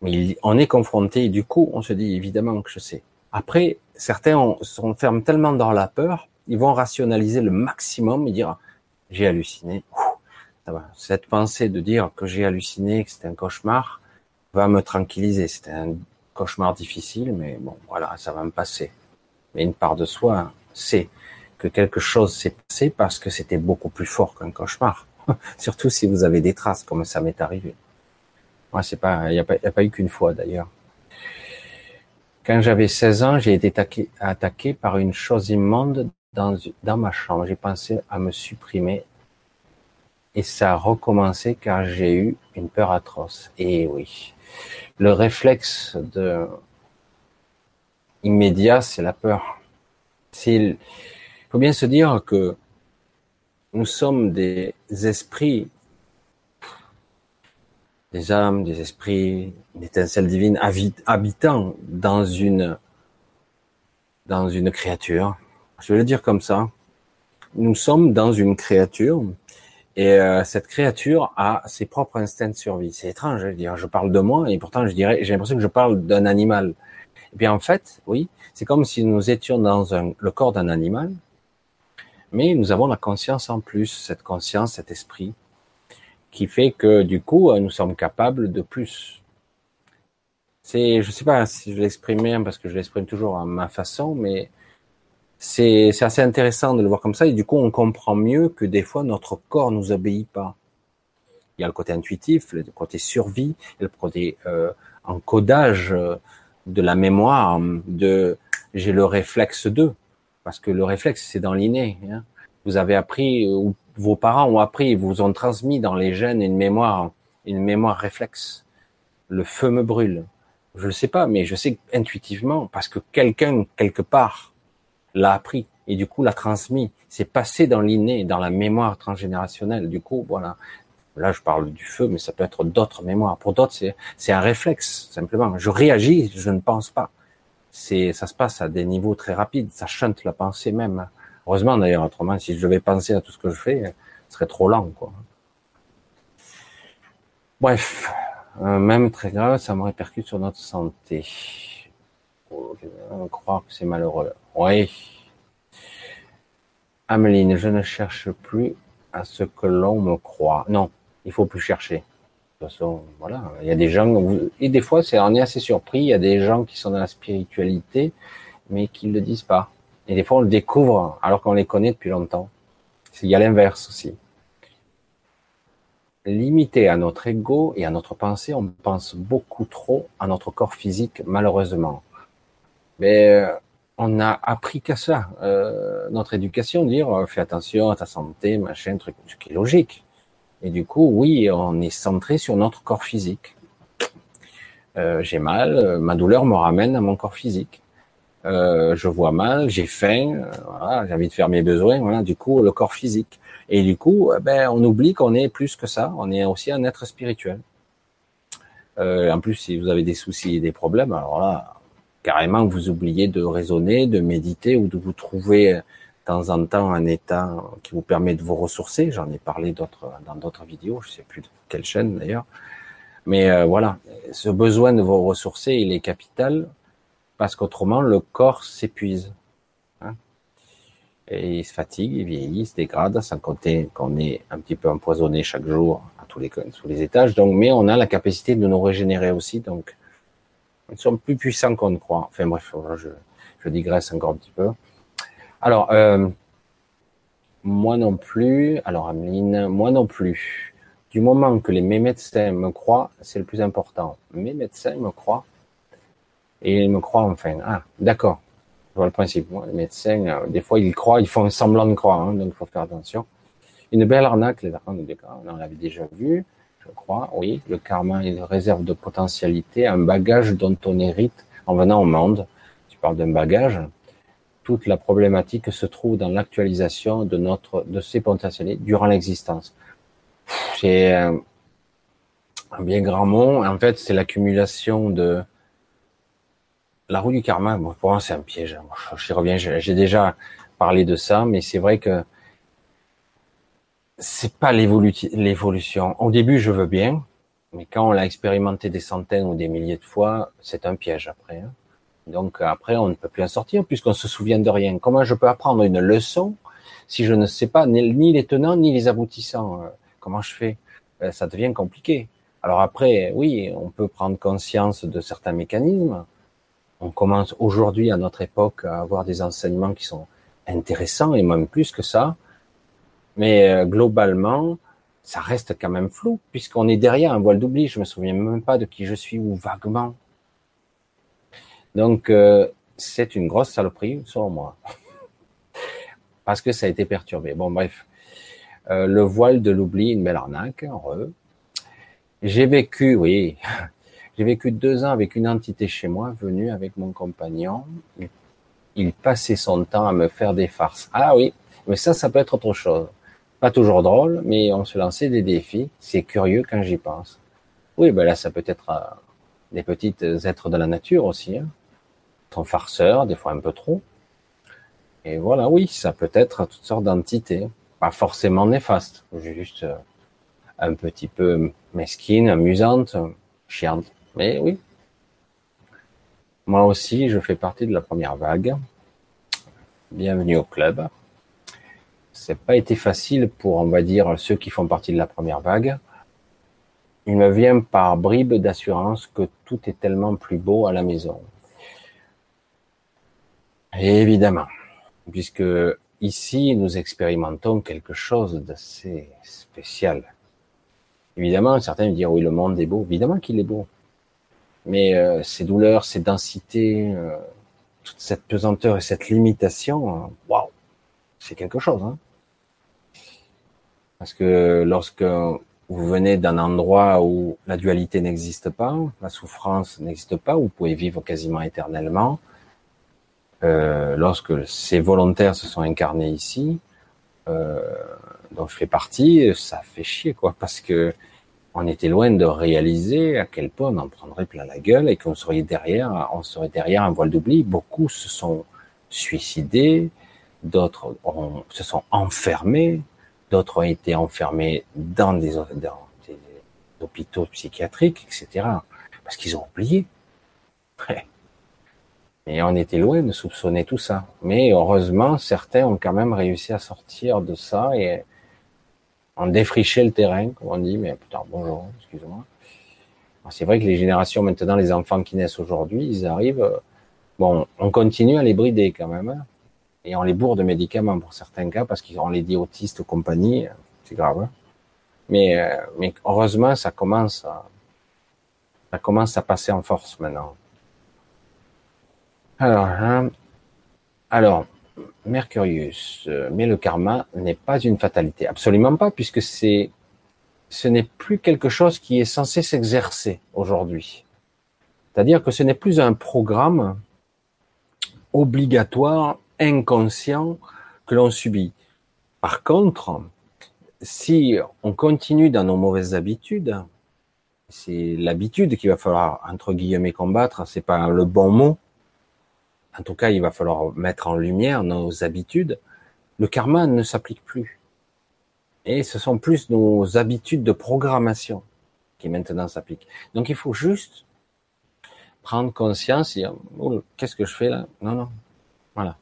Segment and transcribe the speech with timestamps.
[0.01, 3.03] Mais on est confronté et du coup, on se dit évidemment que je sais.
[3.31, 8.57] Après, certains s'enferment tellement dans la peur, ils vont rationaliser le maximum et dire
[9.11, 9.83] j'ai halluciné.
[10.95, 14.01] Cette pensée de dire que j'ai halluciné, que c'était un cauchemar,
[14.53, 15.47] va me tranquilliser.
[15.47, 15.95] C'était un
[16.33, 18.91] cauchemar difficile, mais bon, voilà, ça va me passer.
[19.53, 21.09] Mais une part de soi sait
[21.57, 25.07] que quelque chose s'est passé parce que c'était beaucoup plus fort qu'un cauchemar.
[25.57, 27.75] Surtout si vous avez des traces, comme ça m'est arrivé.
[28.71, 30.69] Moi, c'est pas, il n'y a, pas eu qu'une fois d'ailleurs.
[32.45, 33.73] Quand j'avais 16 ans, j'ai été
[34.19, 37.45] attaqué, par une chose immonde dans ma chambre.
[37.45, 39.03] J'ai pensé à me supprimer
[40.39, 43.51] et ça a recommencé car j'ai eu une peur atroce.
[43.57, 44.33] Et oui,
[44.97, 46.47] le réflexe de
[48.23, 49.59] immédiat, c'est la peur.
[50.45, 50.77] Il
[51.49, 52.55] faut bien se dire que
[53.73, 55.69] nous sommes des esprits,
[58.13, 60.57] des âmes, des esprits, une étincelle divine
[61.05, 62.77] habitant dans une,
[64.25, 65.37] dans une créature.
[65.81, 66.69] Je vais le dire comme ça.
[67.55, 69.25] Nous sommes dans une créature
[69.99, 72.93] et euh, cette créature a ses propres instincts de survie.
[72.93, 73.75] C'est étrange, je veux dire.
[73.75, 76.73] Je parle de moi et pourtant je dirais, j'ai l'impression que je parle d'un animal.
[77.33, 80.69] Et bien en fait, oui, c'est comme si nous étions dans un, le corps d'un
[80.69, 81.11] animal,
[82.31, 85.33] mais nous avons la conscience en plus, cette conscience, cet esprit,
[86.31, 89.21] qui fait que du coup, nous sommes capables de plus.
[90.63, 94.15] C'est, je sais pas si je l'exprime parce que je l'exprime toujours à ma façon,
[94.15, 94.49] mais
[95.41, 98.65] c'est assez intéressant de le voir comme ça et du coup on comprend mieux que
[98.65, 100.55] des fois notre corps nous obéit pas.
[101.57, 104.71] Il y a le côté intuitif, le côté survie, le côté euh,
[105.05, 106.15] encodage euh,
[106.67, 108.37] de la mémoire, de
[108.73, 109.93] j'ai le réflexe de,
[110.43, 111.97] parce que le réflexe c'est dans l'inné.
[112.11, 112.23] Hein.
[112.65, 116.57] Vous avez appris, ou vos parents ont appris, vous ont transmis dans les gènes une
[116.57, 117.11] mémoire,
[117.45, 118.65] une mémoire réflexe.
[119.29, 120.25] Le feu me brûle.
[120.75, 124.48] Je le sais pas, mais je sais intuitivement parce que quelqu'un quelque part
[125.19, 126.91] l'a appris et du coup l'a transmis.
[127.07, 129.89] C'est passé dans l'inné, dans la mémoire transgénérationnelle.
[129.89, 130.57] Du coup, voilà.
[131.15, 133.37] Là, je parle du feu, mais ça peut être d'autres mémoires.
[133.37, 135.57] Pour d'autres, c'est, un réflexe, simplement.
[135.57, 137.09] Je réagis, je ne pense pas.
[137.71, 139.69] C'est, ça se passe à des niveaux très rapides.
[139.71, 141.07] Ça chante la pensée même.
[141.45, 143.95] Heureusement, d'ailleurs, autrement, si je devais penser à tout ce que je fais,
[144.29, 145.11] ce serait trop lent, quoi.
[147.59, 148.09] Bref.
[148.61, 151.25] Euh, même très grave, ça me répercute sur notre santé.
[153.31, 154.31] Croit que c'est malheureux.
[154.55, 154.89] Oui.
[157.07, 158.75] Ameline, je ne cherche plus
[159.13, 160.65] à ce que l'on me croit.
[160.69, 160.89] Non,
[161.25, 161.97] il faut plus chercher.
[161.97, 164.13] De toute façon, voilà, il y a des gens,
[164.59, 166.99] et des fois, on est assez surpris, il y a des gens qui sont dans
[166.99, 168.11] la spiritualité,
[168.69, 169.69] mais qui ne le disent pas.
[170.07, 172.49] Et des fois, on le découvre alors qu'on les connaît depuis longtemps.
[173.21, 174.15] Il y a l'inverse aussi.
[176.25, 180.73] Limité à notre ego et à notre pensée, on pense beaucoup trop à notre corps
[180.73, 182.03] physique, malheureusement.
[182.99, 183.53] Mais euh,
[184.01, 185.29] on a appris qu'à ça.
[185.43, 189.53] Euh, notre éducation, dire euh, fais attention à ta santé, machin, truc, ce qui est
[189.53, 190.05] logique.
[190.61, 193.57] Et du coup, oui, on est centré sur notre corps physique.
[194.97, 197.81] Euh, j'ai mal, ma douleur me ramène à mon corps physique.
[198.45, 202.23] je vois mal, j'ai faim, voilà, j'ai envie de faire mes besoins, voilà.
[202.23, 203.39] Du coup, le corps physique.
[203.67, 206.13] Et du coup, ben, on oublie qu'on est plus que ça.
[206.17, 207.59] On est aussi un être spirituel.
[208.97, 211.78] en plus, si vous avez des soucis et des problèmes, alors là,
[212.23, 215.81] carrément vous oubliez de raisonner, de méditer ou de vous trouver de
[216.25, 219.11] temps en temps un état qui vous permet de vous ressourcer.
[219.11, 222.45] J'en ai parlé dans d'autres vidéos, je sais plus de quelle chaîne d'ailleurs.
[223.25, 223.97] Mais euh, voilà,
[224.31, 226.67] ce besoin de vous ressourcer, il est capital
[227.37, 229.33] parce qu'autrement le corps s'épuise.
[230.01, 230.15] Hein
[231.27, 234.75] et il se fatigue, il vieillit, il se dégrade, sans compter qu'on est un petit
[234.75, 237.35] peu empoisonné chaque jour à tous les, tous les étages.
[237.35, 239.59] Donc, mais on a la capacité de nous régénérer aussi.
[239.59, 239.95] Donc,
[240.91, 242.27] ils sont plus puissants qu'on ne croit.
[242.29, 244.69] Enfin bref, je, digresse encore un petit peu.
[245.61, 246.27] Alors, euh,
[247.63, 248.79] moi non plus.
[248.85, 250.73] Alors, Ameline, moi non plus.
[251.11, 254.17] Du moment que les, mes médecins me croient, c'est le plus important.
[254.33, 255.45] Mes médecins me croient
[256.61, 257.57] et ils me croient enfin.
[257.65, 258.39] Ah, d'accord.
[258.91, 259.49] Je vois le principe.
[259.67, 262.53] les médecins, euh, des fois, ils croient, ils font semblant de croire, hein, donc il
[262.53, 263.25] faut faire attention.
[263.91, 265.17] Une belle arnaque, les arnaques
[265.47, 266.45] on l'avait déjà vu,
[266.89, 267.61] je crois, oui.
[267.69, 272.05] Le karma est une réserve de potentialité, un bagage dont on hérite en venant au
[272.05, 272.47] monde.
[272.89, 273.79] Tu parles d'un bagage.
[274.63, 279.75] Toute la problématique se trouve dans l'actualisation de notre, de ces potentialités durant l'existence.
[280.77, 281.41] C'est un,
[282.81, 283.63] bien grand mot.
[283.65, 285.43] En fait, c'est l'accumulation de,
[287.09, 288.79] la roue du karma, pour moi, c'est un piège.
[289.17, 290.35] J'y reviens, j'ai déjà
[290.77, 292.23] parlé de ça, mais c'est vrai que
[294.19, 296.15] c'est pas l'évolution.
[296.21, 297.23] Au début, je veux bien,
[297.73, 301.27] mais quand on l'a expérimenté des centaines ou des milliers de fois, c'est un piège
[301.27, 301.59] après.
[301.59, 301.71] Hein.
[302.27, 304.99] Donc après, on ne peut plus en sortir puisqu'on se souvient de rien.
[304.99, 306.55] Comment je peux apprendre une leçon
[307.07, 309.87] si je ne sais pas ni les tenants ni les aboutissants euh,
[310.19, 310.77] Comment je fais?
[311.23, 312.27] Euh, Ça devient compliqué.
[312.61, 316.25] Alors après, oui, on peut prendre conscience de certains mécanismes.
[316.99, 320.27] On commence aujourd'hui à notre époque à avoir des enseignements qui sont
[320.67, 322.35] intéressants et même plus que ça.
[323.39, 324.77] Mais euh, globalement,
[325.23, 327.87] ça reste quand même flou, puisqu'on est derrière un voile d'oubli.
[327.87, 330.13] Je me souviens même pas de qui je suis ou vaguement.
[331.95, 332.67] Donc, euh,
[332.97, 334.75] c'est une grosse saloperie, selon moi.
[336.43, 337.53] Parce que ça a été perturbé.
[337.53, 338.05] Bon, bref.
[338.89, 341.31] Euh, le voile de l'oubli, une belle arnaque, heureux.
[342.43, 343.55] J'ai vécu, oui,
[344.37, 347.85] j'ai vécu deux ans avec une entité chez moi, venue avec mon compagnon.
[348.95, 351.09] Il passait son temps à me faire des farces.
[351.13, 351.53] Ah oui,
[351.87, 353.07] mais ça, ça peut être autre chose.
[353.59, 355.89] Pas toujours drôle, mais on se lançait des défis.
[355.99, 357.39] C'est curieux quand j'y pense.
[357.97, 358.99] Oui, ben là, ça peut être euh,
[359.73, 361.57] des petites êtres de la nature aussi.
[361.57, 361.67] Hein.
[362.49, 364.01] Ton farceur, des fois un peu trop.
[365.25, 367.67] Et voilà, oui, ça peut être toutes sortes d'entités.
[367.99, 369.97] Pas forcément néfastes, juste euh,
[370.79, 373.17] un petit peu mesquine, amusante,
[373.67, 374.05] chiante.
[374.37, 374.79] Mais oui.
[376.65, 378.77] Moi aussi, je fais partie de la première vague.
[380.11, 381.09] Bienvenue au club
[382.31, 385.59] c'est pas été facile pour, on va dire, ceux qui font partie de la première
[385.59, 385.97] vague.
[387.25, 391.41] Il me vient par bribes d'assurance que tout est tellement plus beau à la maison.
[393.97, 394.67] Et évidemment,
[395.31, 395.63] puisque
[396.21, 400.23] ici nous expérimentons quelque chose d'assez spécial.
[401.37, 403.03] Évidemment, certains me diront oui, le monde est beau.
[403.09, 403.87] Évidemment qu'il est beau.
[404.85, 407.37] Mais euh, ces douleurs, ces densités, euh,
[408.03, 410.69] toute cette pesanteur et cette limitation, euh, waouh,
[411.39, 412.03] c'est quelque chose.
[412.03, 412.17] Hein
[414.19, 420.35] parce que lorsque vous venez d'un endroit où la dualité n'existe pas, la souffrance n'existe
[420.35, 422.39] pas, vous pouvez vivre quasiment éternellement.
[423.63, 426.79] Euh, lorsque ces volontaires se sont incarnés ici,
[427.47, 427.79] euh,
[428.51, 431.13] dont je fais partie, ça fait chier quoi, parce que
[431.73, 435.15] on était loin de réaliser à quel point on en prendrait plein la gueule et
[435.15, 437.63] qu'on serait derrière, on serait derrière un voile d'oubli.
[437.63, 438.65] Beaucoup se sont
[439.09, 440.09] suicidés,
[440.63, 441.15] d'autres
[441.69, 443.01] se sont enfermés,
[443.49, 445.57] D'autres ont été enfermés dans des,
[447.01, 448.67] hôpitaux psychiatriques, etc.
[449.23, 450.05] Parce qu'ils ont oublié.
[452.45, 454.25] Et on était loin de soupçonner tout ça.
[454.41, 458.23] Mais heureusement, certains ont quand même réussi à sortir de ça et
[459.35, 460.97] en défricher le terrain, comme on dit.
[460.97, 462.43] Mais putain, bonjour, excuse-moi.
[463.51, 466.61] C'est vrai que les générations maintenant, les enfants qui naissent aujourd'hui, ils arrivent.
[466.61, 466.77] Euh,
[467.39, 469.29] bon, on continue à les brider quand même.
[469.29, 469.45] Hein
[470.05, 473.03] et on les bourre de médicaments pour certains cas parce qu'on les dit autistes ou
[473.03, 473.67] compagnie,
[474.03, 474.41] c'est grave.
[474.41, 474.49] Hein.
[475.27, 477.65] mais, euh, mais heureusement, ça commence à,
[478.91, 480.55] ça commence à passer en force maintenant.
[482.57, 483.29] Alors, hein,
[484.29, 484.65] alors,
[485.25, 489.91] Mercurius, euh, mais le karma n'est pas une fatalité, absolument pas, puisque c'est,
[490.69, 494.25] ce n'est plus quelque chose qui est censé s'exercer aujourd'hui.
[495.13, 496.99] C'est-à-dire que ce n'est plus un programme
[498.33, 500.57] obligatoire inconscient
[501.05, 501.73] que l'on subit.
[502.41, 503.21] Par contre,
[504.01, 506.83] si on continue dans nos mauvaises habitudes,
[507.67, 511.77] c'est l'habitude qu'il va falloir entre guillemets combattre, c'est pas le bon mot.
[512.97, 515.79] En tout cas, il va falloir mettre en lumière nos habitudes.
[516.37, 517.79] Le karma ne s'applique plus.
[518.85, 521.61] Et ce sont plus nos habitudes de programmation
[522.17, 523.07] qui maintenant s'appliquent.
[523.33, 524.25] Donc il faut juste
[525.43, 526.45] prendre conscience et
[526.79, 527.87] oh, qu'est-ce que je fais là?
[528.01, 528.29] Non, non.
[528.95, 529.17] Voilà.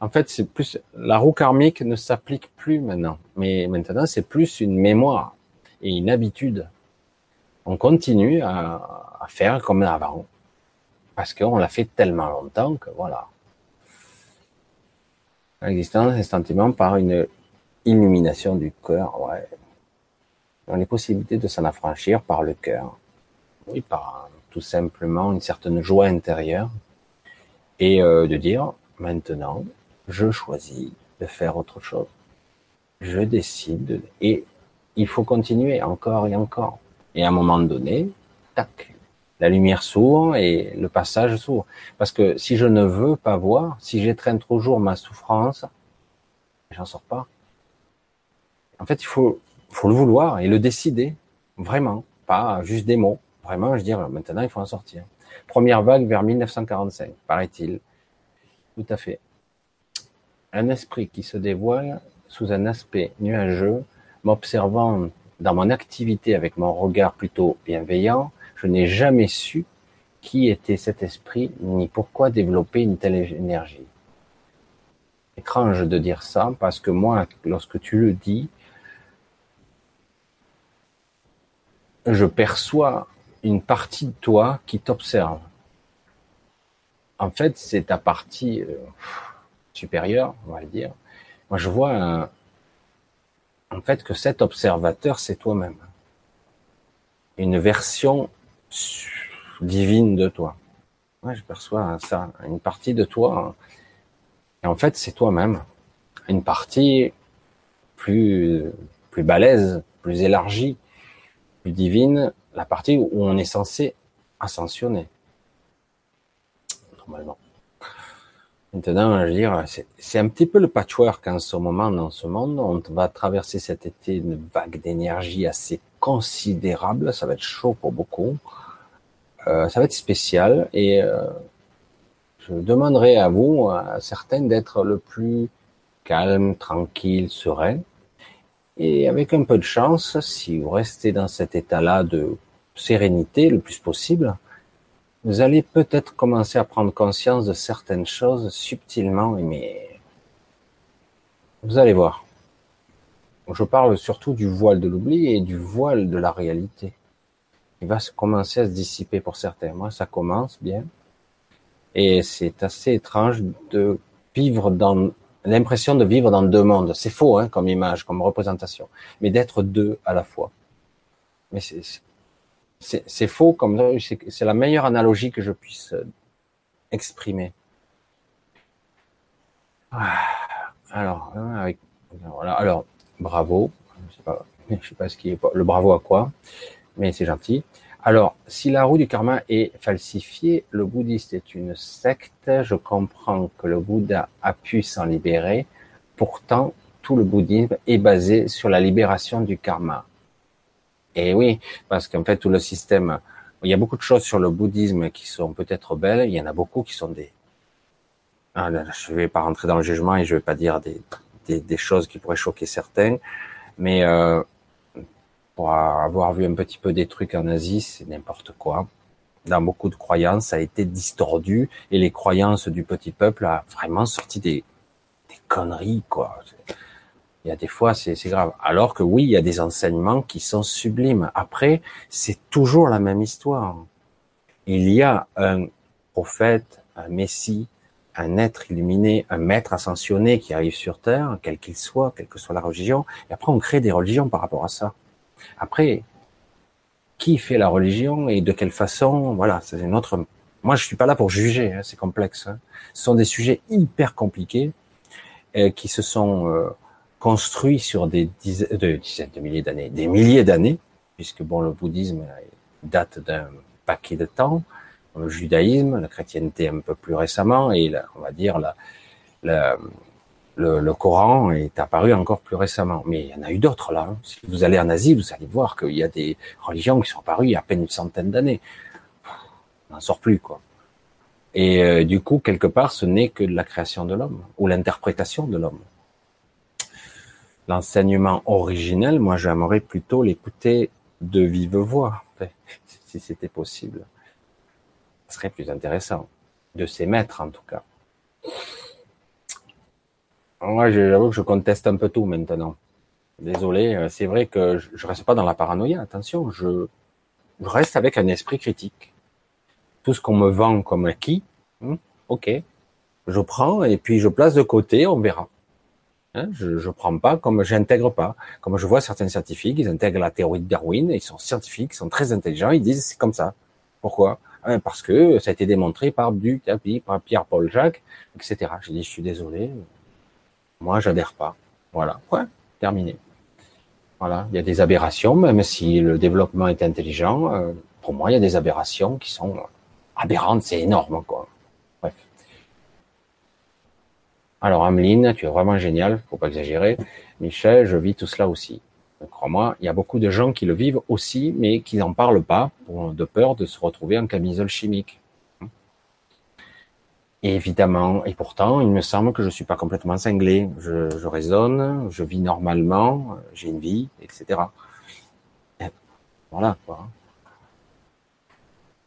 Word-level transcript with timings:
En 0.00 0.08
fait, 0.08 0.28
c'est 0.28 0.44
plus 0.44 0.78
la 0.96 1.18
roue 1.18 1.32
karmique 1.32 1.82
ne 1.82 1.96
s'applique 1.96 2.50
plus 2.56 2.80
maintenant, 2.80 3.18
mais 3.36 3.66
maintenant 3.66 4.06
c'est 4.06 4.26
plus 4.28 4.60
une 4.60 4.76
mémoire 4.76 5.34
et 5.82 5.90
une 5.90 6.10
habitude. 6.10 6.68
On 7.66 7.76
continue 7.76 8.42
à, 8.42 9.26
faire 9.28 9.62
comme 9.62 9.82
avant 9.82 10.26
parce 11.14 11.32
qu'on 11.32 11.56
l'a 11.56 11.68
fait 11.68 11.88
tellement 11.96 12.28
longtemps 12.28 12.76
que 12.76 12.90
voilà. 12.90 13.26
L'existence 15.62 16.14
est 16.14 16.24
sentiment 16.24 16.72
par 16.72 16.96
une 16.96 17.26
illumination 17.86 18.56
du 18.56 18.70
cœur, 18.84 19.18
ouais. 19.22 19.48
Dans 20.66 20.76
les 20.76 20.84
possibilités 20.84 21.38
de 21.38 21.48
s'en 21.48 21.64
affranchir 21.64 22.20
par 22.20 22.42
le 22.42 22.52
cœur. 22.52 22.98
Oui, 23.66 23.80
par 23.80 24.28
tout 24.50 24.60
simplement 24.60 25.32
une 25.32 25.40
certaine 25.40 25.80
joie 25.80 26.06
intérieure 26.06 26.70
et 27.78 28.02
euh, 28.02 28.26
de 28.26 28.36
dire 28.36 28.72
maintenant, 29.04 29.64
je 30.08 30.30
choisis 30.30 30.90
de 31.20 31.26
faire 31.26 31.56
autre 31.56 31.78
chose. 31.80 32.06
Je 33.00 33.20
décide 33.20 34.00
et 34.20 34.44
il 34.96 35.08
faut 35.12 35.24
continuer 35.24 35.82
encore 35.82 36.26
et 36.26 36.34
encore. 36.44 36.78
Et 37.14 37.22
à 37.24 37.28
un 37.28 37.36
moment 37.40 37.58
donné, 37.58 38.08
tac, 38.54 38.94
la 39.40 39.48
lumière 39.48 39.82
s'ouvre 39.82 40.36
et 40.36 40.74
le 40.84 40.88
passage 40.88 41.36
s'ouvre. 41.36 41.66
Parce 41.98 42.12
que 42.12 42.26
si 42.38 42.56
je 42.56 42.66
ne 42.66 42.84
veux 42.98 43.16
pas 43.16 43.36
voir, 43.36 43.76
si 43.78 44.02
j'étreins 44.02 44.38
toujours 44.38 44.80
ma 44.80 44.96
souffrance, 44.96 45.64
j'en 46.70 46.86
sors 46.86 47.02
pas. 47.02 47.26
En 48.78 48.86
fait, 48.86 49.02
il 49.02 49.06
faut, 49.14 49.40
faut 49.70 49.88
le 49.88 49.94
vouloir 49.94 50.40
et 50.40 50.48
le 50.48 50.58
décider, 50.58 51.14
vraiment, 51.56 52.04
pas 52.26 52.62
juste 52.62 52.86
des 52.86 52.96
mots. 52.96 53.18
Vraiment, 53.44 53.76
je 53.76 53.82
dire, 53.84 53.98
maintenant, 54.08 54.42
il 54.42 54.48
faut 54.48 54.60
en 54.60 54.66
sortir. 54.76 55.04
Première 55.46 55.82
vague 55.82 56.06
vers 56.06 56.22
1945, 56.22 57.10
paraît-il. 57.26 57.80
Tout 58.74 58.86
à 58.88 58.96
fait. 58.96 59.20
Un 60.52 60.68
esprit 60.68 61.08
qui 61.08 61.22
se 61.22 61.36
dévoile 61.36 62.00
sous 62.28 62.52
un 62.52 62.66
aspect 62.66 63.12
nuageux, 63.20 63.84
m'observant 64.24 65.08
dans 65.40 65.54
mon 65.54 65.70
activité 65.70 66.34
avec 66.34 66.56
mon 66.56 66.72
regard 66.72 67.14
plutôt 67.14 67.56
bienveillant, 67.64 68.32
je 68.56 68.66
n'ai 68.66 68.86
jamais 68.86 69.28
su 69.28 69.64
qui 70.20 70.48
était 70.48 70.76
cet 70.76 71.02
esprit 71.02 71.52
ni 71.60 71.86
pourquoi 71.86 72.30
développer 72.30 72.82
une 72.82 72.96
telle 72.96 73.14
énergie. 73.14 73.86
Étrange 75.36 75.86
de 75.86 75.98
dire 75.98 76.22
ça 76.22 76.52
parce 76.58 76.80
que 76.80 76.90
moi, 76.90 77.26
lorsque 77.44 77.78
tu 77.80 77.98
le 77.98 78.12
dis, 78.14 78.48
je 82.06 82.24
perçois 82.24 83.06
une 83.42 83.60
partie 83.60 84.06
de 84.06 84.14
toi 84.20 84.60
qui 84.66 84.78
t'observe. 84.78 85.40
En 87.18 87.30
fait, 87.30 87.56
c'est 87.56 87.84
ta 87.84 87.98
partie 87.98 88.62
euh, 88.62 88.76
supérieure, 89.72 90.34
on 90.46 90.52
va 90.52 90.64
dire. 90.64 90.92
Moi, 91.50 91.58
je 91.58 91.68
vois 91.68 92.30
en 93.70 93.80
fait 93.82 94.02
que 94.02 94.14
cet 94.14 94.42
observateur, 94.42 95.18
c'est 95.18 95.36
toi-même. 95.36 95.76
Une 97.36 97.58
version 97.58 98.30
divine 99.60 100.16
de 100.16 100.28
toi. 100.28 100.56
Ouais, 101.22 101.34
je 101.34 101.42
perçois 101.42 101.98
ça, 102.00 102.30
une 102.46 102.60
partie 102.60 102.94
de 102.94 103.04
toi. 103.04 103.54
Et 104.62 104.66
en 104.66 104.76
fait, 104.76 104.96
c'est 104.96 105.12
toi-même. 105.12 105.60
Une 106.28 106.42
partie 106.42 107.12
plus, 107.96 108.64
plus 109.10 109.22
balèze, 109.22 109.82
plus 110.02 110.22
élargie, 110.22 110.76
plus 111.62 111.72
divine, 111.72 112.32
la 112.54 112.64
partie 112.64 112.96
où 112.96 113.24
on 113.24 113.36
est 113.36 113.44
censé 113.44 113.94
ascensionner. 114.38 115.06
Normalement. 117.06 117.38
Maintenant, 118.72 119.20
je 119.20 119.26
veux 119.26 119.34
dire, 119.34 119.64
c'est 119.98 120.18
un 120.18 120.28
petit 120.28 120.46
peu 120.46 120.58
le 120.58 120.66
patchwork 120.66 121.24
en 121.28 121.38
ce 121.38 121.56
moment 121.56 121.92
dans 121.92 122.10
ce 122.10 122.26
monde. 122.26 122.58
On 122.58 122.82
va 122.92 123.06
traverser 123.06 123.60
cet 123.60 123.86
été 123.86 124.16
une 124.16 124.48
vague 124.52 124.80
d'énergie 124.80 125.46
assez 125.46 125.80
considérable. 126.00 127.12
Ça 127.12 127.26
va 127.26 127.34
être 127.34 127.42
chaud 127.42 127.76
pour 127.80 127.92
beaucoup. 127.92 128.36
Euh, 129.46 129.68
ça 129.68 129.78
va 129.78 129.84
être 129.84 129.92
spécial 129.92 130.68
et 130.72 131.02
euh, 131.02 131.24
je 132.40 132.54
demanderai 132.54 133.16
à 133.16 133.28
vous, 133.28 133.70
à 133.70 134.00
certains, 134.00 134.40
d'être 134.40 134.82
le 134.82 134.98
plus 134.98 135.48
calme, 136.02 136.56
tranquille, 136.56 137.30
serein. 137.30 137.78
Et 138.76 139.08
avec 139.08 139.32
un 139.32 139.44
peu 139.44 139.56
de 139.56 139.62
chance, 139.62 140.18
si 140.20 140.58
vous 140.58 140.70
restez 140.70 141.12
dans 141.12 141.28
cet 141.28 141.54
état-là 141.54 142.02
de 142.02 142.36
sérénité 142.74 143.48
le 143.50 143.60
plus 143.60 143.78
possible, 143.78 144.36
vous 145.24 145.40
allez 145.40 145.62
peut-être 145.62 146.14
commencer 146.14 146.58
à 146.58 146.64
prendre 146.64 146.92
conscience 146.92 147.46
de 147.46 147.52
certaines 147.52 148.06
choses 148.06 148.50
subtilement, 148.50 149.30
mais 149.30 149.88
vous 151.62 151.78
allez 151.78 151.92
voir. 151.92 152.24
Je 153.52 153.64
parle 153.64 153.98
surtout 153.98 154.34
du 154.34 154.48
voile 154.48 154.80
de 154.80 154.88
l'oubli 154.88 155.34
et 155.34 155.40
du 155.40 155.56
voile 155.56 156.10
de 156.10 156.18
la 156.18 156.30
réalité 156.32 156.94
il 157.84 157.88
va 157.88 157.98
commencer 158.16 158.60
à 158.60 158.66
se 158.66 158.70
dissiper 158.70 159.20
pour 159.20 159.36
certains. 159.36 159.74
Moi, 159.74 159.90
ça 159.90 160.06
commence 160.06 160.58
bien. 160.60 160.84
Et 161.94 162.22
c'est 162.22 162.62
assez 162.62 162.94
étrange 162.94 163.42
de 163.70 163.98
vivre 164.34 164.70
dans 164.70 165.10
l'impression 165.44 165.94
de 165.94 166.04
vivre 166.04 166.30
dans 166.30 166.42
deux 166.42 166.62
mondes. 166.62 166.94
C'est 166.94 167.10
faux, 167.10 167.36
hein, 167.38 167.48
comme 167.48 167.68
image, 167.68 168.04
comme 168.04 168.22
représentation, 168.22 168.88
mais 169.20 169.30
d'être 169.30 169.62
deux 169.62 169.98
à 170.06 170.14
la 170.14 170.24
fois. 170.24 170.50
Mais 171.52 171.60
c'est 171.60 171.82
c'est 172.84 173.26
faux 173.26 173.52
comme 173.52 173.98
c'est 173.98 174.44
la 174.44 174.54
meilleure 174.54 174.84
analogie 174.84 175.30
que 175.30 175.42
je 175.42 175.52
puisse 175.52 175.92
euh, 175.92 176.06
exprimer. 176.92 177.52
Ah, 179.90 180.18
alors, 180.90 181.32
hein. 181.36 181.72
Alors, 182.40 182.84
bravo. 183.20 183.70
Je 184.70 184.88
sais 184.88 184.94
pas 184.94 185.08
ce 185.08 185.16
qui 185.16 185.30
est 185.30 185.38
le 185.54 185.64
bravo 185.64 185.92
à 185.92 186.00
quoi 186.00 186.30
mais 186.96 187.12
c'est 187.12 187.24
gentil. 187.24 187.62
Alors, 188.02 188.36
si 188.46 188.70
la 188.70 188.84
roue 188.84 188.98
du 188.98 189.06
karma 189.06 189.42
est 189.48 189.72
falsifiée, 189.80 190.64
le 190.70 190.84
bouddhiste 190.84 191.32
est 191.32 191.54
une 191.54 191.74
secte, 191.74 192.50
je 192.62 192.74
comprends 192.74 193.50
que 193.58 193.66
le 193.66 193.80
Bouddha 193.80 194.28
a 194.42 194.52
pu 194.52 194.82
s'en 194.82 195.06
libérer, 195.06 195.66
pourtant 196.16 196.74
tout 197.00 197.16
le 197.16 197.24
bouddhisme 197.24 197.76
est 197.86 197.98
basé 197.98 198.48
sur 198.48 198.68
la 198.68 198.80
libération 198.80 199.40
du 199.40 199.58
karma. 199.58 200.04
Et 201.14 201.34
oui, 201.34 201.60
parce 201.88 202.08
qu'en 202.08 202.24
fait 202.24 202.36
tout 202.36 202.48
le 202.48 202.58
système, 202.58 203.18
il 203.62 203.70
y 203.70 203.74
a 203.74 203.76
beaucoup 203.76 203.96
de 203.96 204.02
choses 204.02 204.22
sur 204.22 204.38
le 204.38 204.50
bouddhisme 204.50 205.10
qui 205.10 205.26
sont 205.26 205.52
peut-être 205.52 205.96
belles, 205.96 206.28
il 206.28 206.34
y 206.34 206.40
en 206.40 206.46
a 206.46 206.52
beaucoup 206.52 206.82
qui 206.82 206.94
sont 206.94 207.08
des... 207.08 207.32
Ah, 208.54 208.70
je 208.92 209.10
ne 209.10 209.16
vais 209.16 209.28
pas 209.28 209.40
rentrer 209.40 209.66
dans 209.66 209.76
le 209.76 209.82
jugement 209.82 210.16
et 210.16 210.24
je 210.24 210.34
ne 210.34 210.38
vais 210.38 210.44
pas 210.44 210.54
dire 210.54 210.80
des, 210.80 211.00
des, 211.46 211.60
des, 211.60 211.76
choses 211.76 212.06
qui 212.06 212.18
pourraient 212.18 212.36
choquer 212.36 212.66
certains, 212.66 213.16
mais 213.78 214.04
euh, 214.04 214.42
pour 215.56 215.72
avoir 215.72 216.32
vu 216.32 216.44
un 216.44 216.54
petit 216.54 216.78
peu 216.78 216.92
des 216.92 217.06
trucs 217.06 217.34
en 217.34 217.46
Asie, 217.46 217.80
c'est 217.80 218.06
n'importe 218.06 218.52
quoi. 218.56 218.86
Dans 219.46 219.60
beaucoup 219.60 219.88
de 219.88 219.94
croyances, 219.94 220.46
ça 220.46 220.56
a 220.56 220.58
été 220.60 220.84
distordu 220.84 221.68
et 221.90 221.98
les 221.98 222.10
croyances 222.10 222.68
du 222.68 222.84
petit 222.84 223.12
peuple 223.12 223.44
a 223.44 223.64
vraiment 223.72 224.06
sorti 224.06 224.40
des, 224.40 224.64
des 225.28 225.38
conneries, 225.48 226.02
quoi. 226.08 226.38
Il 227.44 227.48
y 227.48 227.52
a 227.52 227.56
des 227.56 227.68
fois, 227.68 227.92
c'est 227.92 228.16
grave. 228.24 228.52
Alors 228.62 228.94
que 228.94 229.02
oui, 229.02 229.24
il 229.24 229.28
y 229.28 229.36
a 229.36 229.42
des 229.42 229.60
enseignements 229.60 230.22
qui 230.22 230.40
sont 230.40 230.62
sublimes. 230.62 231.30
Après, 231.34 231.82
c'est 232.08 232.38
toujours 232.48 232.88
la 232.88 232.98
même 232.98 233.20
histoire. 233.20 233.76
Il 234.66 234.88
y 234.88 235.02
a 235.02 235.26
un 235.36 235.66
prophète, 236.14 236.80
un 236.96 237.08
messie, 237.08 237.68
un 238.16 238.38
être 238.38 238.70
illuminé, 238.70 239.26
un 239.28 239.36
maître 239.36 239.74
ascensionné 239.74 240.38
qui 240.38 240.54
arrive 240.54 240.74
sur 240.74 240.98
Terre, 240.98 241.38
quel 241.42 241.58
qu'il 241.58 241.76
soit, 241.76 242.14
quelle 242.16 242.28
que 242.28 242.38
soit 242.38 242.54
la 242.54 242.62
religion. 242.62 243.04
Et 243.28 243.34
après, 243.34 243.52
on 243.52 243.58
crée 243.58 243.80
des 243.80 243.92
religions 243.92 244.28
par 244.28 244.40
rapport 244.40 244.64
à 244.64 244.68
ça. 244.68 244.94
Après, 245.58 246.02
qui 247.18 247.36
fait 247.36 247.58
la 247.58 247.68
religion 247.68 248.28
et 248.28 248.40
de 248.40 248.52
quelle 248.52 248.70
façon, 248.70 249.34
voilà, 249.34 249.60
c'est 249.62 249.78
une 249.78 249.94
autre. 249.94 250.24
Moi, 250.62 250.76
je 250.76 250.84
suis 250.84 250.96
pas 250.96 251.06
là 251.06 251.14
pour 251.14 251.28
juger, 251.28 251.74
hein, 251.74 251.80
c'est 251.82 251.98
complexe. 251.98 252.46
Hein. 252.46 252.58
Ce 252.94 253.04
sont 253.04 253.14
des 253.14 253.24
sujets 253.24 253.60
hyper 253.68 254.14
compliqués 254.14 254.72
euh, 255.56 255.70
qui 255.70 255.88
se 255.88 256.00
sont 256.00 256.48
euh, 256.48 256.70
construits 257.24 257.78
sur 257.78 258.06
des 258.06 258.28
dizaines 258.42 258.76
de, 258.76 259.00
de 259.34 259.40
milliers 259.40 259.62
d'années, 259.62 259.88
des 259.88 260.06
milliers 260.06 260.44
d'années, 260.44 260.76
puisque 261.16 261.42
bon, 261.42 261.62
le 261.62 261.70
bouddhisme 261.70 262.22
date 262.82 263.18
d'un 263.18 263.48
paquet 263.86 264.16
de 264.16 264.26
temps, 264.26 264.62
le 265.16 265.30
judaïsme, 265.30 265.98
la 265.98 266.08
chrétienté 266.08 266.68
un 266.68 266.80
peu 266.80 266.94
plus 266.94 267.14
récemment, 267.14 267.72
et 267.72 267.90
on 268.14 268.20
va 268.20 268.30
dire 268.30 268.58
la, 268.58 269.78
le, 270.56 270.92
Coran 270.92 271.50
est 271.52 271.78
apparu 271.78 272.12
encore 272.12 272.42
plus 272.42 272.56
récemment. 272.56 273.02
Mais 273.06 273.22
il 273.22 273.28
y 273.30 273.34
en 273.34 273.42
a 273.42 273.50
eu 273.50 273.58
d'autres 273.58 273.90
là. 273.90 274.08
Hein. 274.10 274.18
Si 274.22 274.38
vous 274.46 274.62
allez 274.62 274.78
en 274.78 274.90
Asie, 274.90 275.14
vous 275.14 275.32
allez 275.32 275.46
voir 275.46 275.76
qu'il 275.76 275.96
y 275.96 276.02
a 276.02 276.08
des 276.08 276.36
religions 276.60 277.00
qui 277.00 277.08
sont 277.08 277.20
apparues 277.20 277.46
il 277.46 277.52
y 277.52 277.56
a 277.56 277.60
à 277.60 277.62
peine 277.62 277.80
une 277.80 277.88
centaine 277.88 278.30
d'années. 278.30 278.60
On 279.88 279.94
n'en 279.94 280.00
sort 280.00 280.18
plus 280.18 280.40
quoi. 280.40 280.60
Et 281.54 281.82
euh, 281.82 282.04
du 282.04 282.20
coup, 282.20 282.38
quelque 282.38 282.66
part, 282.66 282.92
ce 282.92 283.06
n'est 283.06 283.30
que 283.30 283.44
de 283.44 283.54
la 283.54 283.64
création 283.64 284.04
de 284.04 284.14
l'homme 284.14 284.42
ou 284.58 284.66
l'interprétation 284.66 285.46
de 285.46 285.56
l'homme. 285.56 285.80
L'enseignement 287.66 288.42
originel, 288.46 289.20
moi, 289.20 289.36
j'aimerais 289.36 289.80
plutôt 289.80 290.22
l'écouter 290.22 290.90
de 291.20 291.40
vive 291.40 291.76
voix, 291.76 292.24
si 293.06 293.20
c'était 293.20 293.48
possible. 293.48 294.04
Ce 295.28 295.36
serait 295.36 295.50
plus 295.50 295.70
intéressant 295.70 296.28
de 296.74 296.86
ses 296.86 297.06
maîtres, 297.06 297.40
en 297.40 297.50
tout 297.50 297.62
cas. 297.66 297.82
Moi, 300.60 300.90
j'avoue 300.90 301.30
que 301.30 301.34
je 301.34 301.42
conteste 301.42 301.86
un 301.86 301.96
peu 301.96 302.08
tout 302.08 302.24
maintenant. 302.24 302.76
Désolé, 303.38 303.94
euh, 303.94 304.08
c'est 304.08 304.26
vrai 304.26 304.46
que 304.46 304.78
je 304.78 305.06
reste 305.06 305.24
pas 305.24 305.34
dans 305.34 305.44
la 305.44 305.54
paranoïa. 305.54 306.00
Attention, 306.00 306.50
je, 306.50 306.86
reste 307.60 307.96
avec 307.96 308.16
un 308.16 308.26
esprit 308.28 308.58
critique. 308.58 309.12
Tout 310.02 310.14
ce 310.14 310.20
qu'on 310.20 310.36
me 310.36 310.50
vend 310.50 310.82
comme 310.82 311.06
acquis, 311.06 311.42
hmm, 311.80 311.96
ok, 312.28 312.50
je 313.26 313.40
prends 313.40 313.84
et 313.84 313.96
puis 313.96 314.20
je 314.20 314.28
place 314.28 314.54
de 314.54 314.62
côté, 314.62 315.06
on 315.06 315.18
verra. 315.18 315.48
Hein, 316.34 316.48
je, 316.52 316.78
je 316.78 316.90
prends 316.90 317.16
pas 317.18 317.36
comme 317.36 317.62
j'intègre 317.62 318.10
pas. 318.10 318.34
Comme 318.60 318.76
je 318.76 318.86
vois 318.86 319.00
certains 319.00 319.28
scientifiques, 319.28 319.78
ils 319.78 319.88
intègrent 319.88 320.18
la 320.20 320.30
théorie 320.30 320.60
de 320.60 320.68
Darwin, 320.68 321.10
ils 321.10 321.20
sont 321.20 321.38
scientifiques, 321.38 321.92
ils 321.94 321.96
sont 321.96 322.08
très 322.08 322.32
intelligents, 322.32 322.70
ils 322.70 322.82
disent 322.82 323.04
c'est 323.04 323.18
comme 323.18 323.32
ça. 323.32 323.54
Pourquoi? 324.00 324.38
Hein, 324.64 324.78
parce 324.80 325.02
que 325.02 325.38
ça 325.38 325.50
a 325.50 325.52
été 325.52 325.66
démontré 325.66 326.10
par 326.10 326.32
du 326.32 326.62
par 327.04 327.20
Pierre-Paul 327.20 327.70
Jacques, 327.70 328.02
etc. 328.36 328.72
J'ai 328.82 328.92
dit, 328.92 329.02
je 329.02 329.08
suis 329.08 329.22
désolé, 329.22 329.70
moi, 330.80 331.00
j'adhère 331.00 331.32
pas. 331.32 331.56
Voilà, 331.92 332.20
ouais, 332.30 332.42
terminé. 332.78 333.16
Voilà, 334.18 334.46
il 334.50 334.56
y 334.56 334.58
a 334.58 334.62
des 334.62 334.80
aberrations, 334.80 335.34
même 335.34 335.62
si 335.62 336.00
le 336.00 336.18
développement 336.18 336.68
est 336.68 336.82
intelligent. 336.82 337.54
Euh, 337.54 337.72
pour 338.02 338.12
moi, 338.14 338.30
il 338.30 338.34
y 338.34 338.36
a 338.36 338.40
des 338.40 338.56
aberrations 338.56 339.16
qui 339.18 339.30
sont 339.32 339.56
aberrantes, 340.16 340.62
c'est 340.62 340.80
énorme, 340.80 341.22
quoi. 341.24 341.48
Bref. 342.02 342.14
Alors, 344.64 344.86
Ameline, 344.86 345.34
tu 345.34 345.44
es 345.44 345.48
vraiment 345.50 345.76
génial, 345.76 346.22
faut 346.30 346.38
pas 346.38 346.46
exagérer. 346.46 346.96
Michel, 347.38 347.84
je 347.84 347.98
vis 347.98 348.14
tout 348.14 348.26
cela 348.26 348.48
aussi. 348.48 348.80
Crois-moi, 349.30 349.76
il 349.78 349.84
y 349.84 349.88
a 349.90 349.92
beaucoup 349.92 350.18
de 350.18 350.30
gens 350.30 350.54
qui 350.54 350.64
le 350.64 350.72
vivent 350.72 351.00
aussi, 351.06 351.54
mais 351.54 351.82
qui 351.82 351.98
n'en 351.98 352.14
parlent 352.14 352.42
pas, 352.42 352.70
de 352.88 353.24
peur 353.26 353.56
de 353.56 353.66
se 353.66 353.78
retrouver 353.78 354.18
en 354.18 354.26
camisole 354.26 354.68
chimique. 354.68 355.20
Évidemment, 357.42 358.24
et 358.24 358.32
pourtant, 358.32 358.80
il 358.80 358.88
me 358.88 359.02
semble 359.02 359.34
que 359.34 359.42
je 359.42 359.50
suis 359.50 359.66
pas 359.66 359.76
complètement 359.76 360.16
cinglé. 360.16 360.70
Je, 360.78 361.26
raisonne, 361.26 362.08
je 362.10 362.24
vis 362.24 362.40
normalement, 362.40 363.36
j'ai 363.52 363.68
une 363.68 363.80
vie, 363.80 364.08
etc. 364.22 364.60
voilà. 366.50 366.78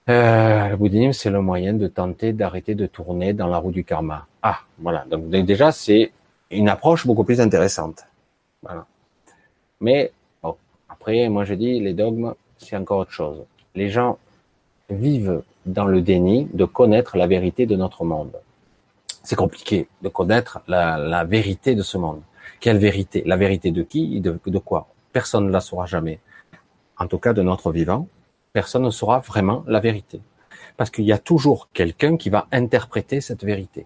Euh, 0.09 0.69
le 0.69 0.77
bouddhisme, 0.77 1.11
c'est 1.11 1.29
le 1.29 1.41
moyen 1.41 1.73
de 1.73 1.87
tenter 1.87 2.31
d'arrêter 2.31 2.75
de 2.75 2.85
tourner 2.85 3.33
dans 3.33 3.47
la 3.47 3.57
roue 3.57 3.71
du 3.71 3.83
karma. 3.83 4.25
Ah, 4.41 4.59
voilà. 4.79 5.05
Donc 5.09 5.29
déjà, 5.29 5.71
c'est 5.71 6.11
une 6.49 6.69
approche 6.69 7.05
beaucoup 7.05 7.25
plus 7.25 7.41
intéressante. 7.41 8.05
Voilà. 8.61 8.85
Mais 9.81 10.11
bon, 10.41 10.55
après, 10.87 11.27
moi 11.27 11.43
je 11.43 11.55
dis, 11.55 11.79
les 11.81 11.93
dogmes, 11.93 12.33
c'est 12.57 12.77
encore 12.77 12.99
autre 12.99 13.11
chose. 13.11 13.43
Les 13.75 13.89
gens 13.89 14.17
vivent 14.89 15.41
dans 15.65 15.85
le 15.85 16.01
déni 16.01 16.47
de 16.53 16.63
connaître 16.63 17.17
la 17.17 17.27
vérité 17.27 17.65
de 17.65 17.75
notre 17.75 18.05
monde. 18.05 18.31
C'est 19.23 19.35
compliqué 19.35 19.89
de 20.01 20.07
connaître 20.07 20.59
la, 20.69 21.25
vérité 21.25 21.75
de 21.75 21.81
ce 21.81 21.97
monde. 21.97 22.21
Quelle 22.61 22.77
vérité? 22.77 23.23
La 23.25 23.35
vérité 23.35 23.71
de 23.71 23.83
qui? 23.83 24.21
De, 24.21 24.39
de 24.45 24.59
quoi? 24.59 24.87
Personne 25.11 25.47
ne 25.47 25.51
la 25.51 25.59
saura 25.59 25.85
jamais. 25.85 26.19
En 26.97 27.07
tout 27.07 27.17
cas, 27.17 27.33
de 27.33 27.41
notre 27.41 27.71
vivant, 27.71 28.07
personne 28.59 28.81
ne 28.81 28.89
saura 28.89 29.19
vraiment 29.19 29.63
la 29.67 29.79
vérité. 29.79 30.19
Parce 30.77 30.89
qu'il 30.89 31.05
y 31.05 31.11
a 31.11 31.19
toujours 31.19 31.69
quelqu'un 31.73 32.17
qui 32.17 32.31
va 32.31 32.47
interpréter 32.51 33.21
cette 33.21 33.43
vérité. 33.43 33.85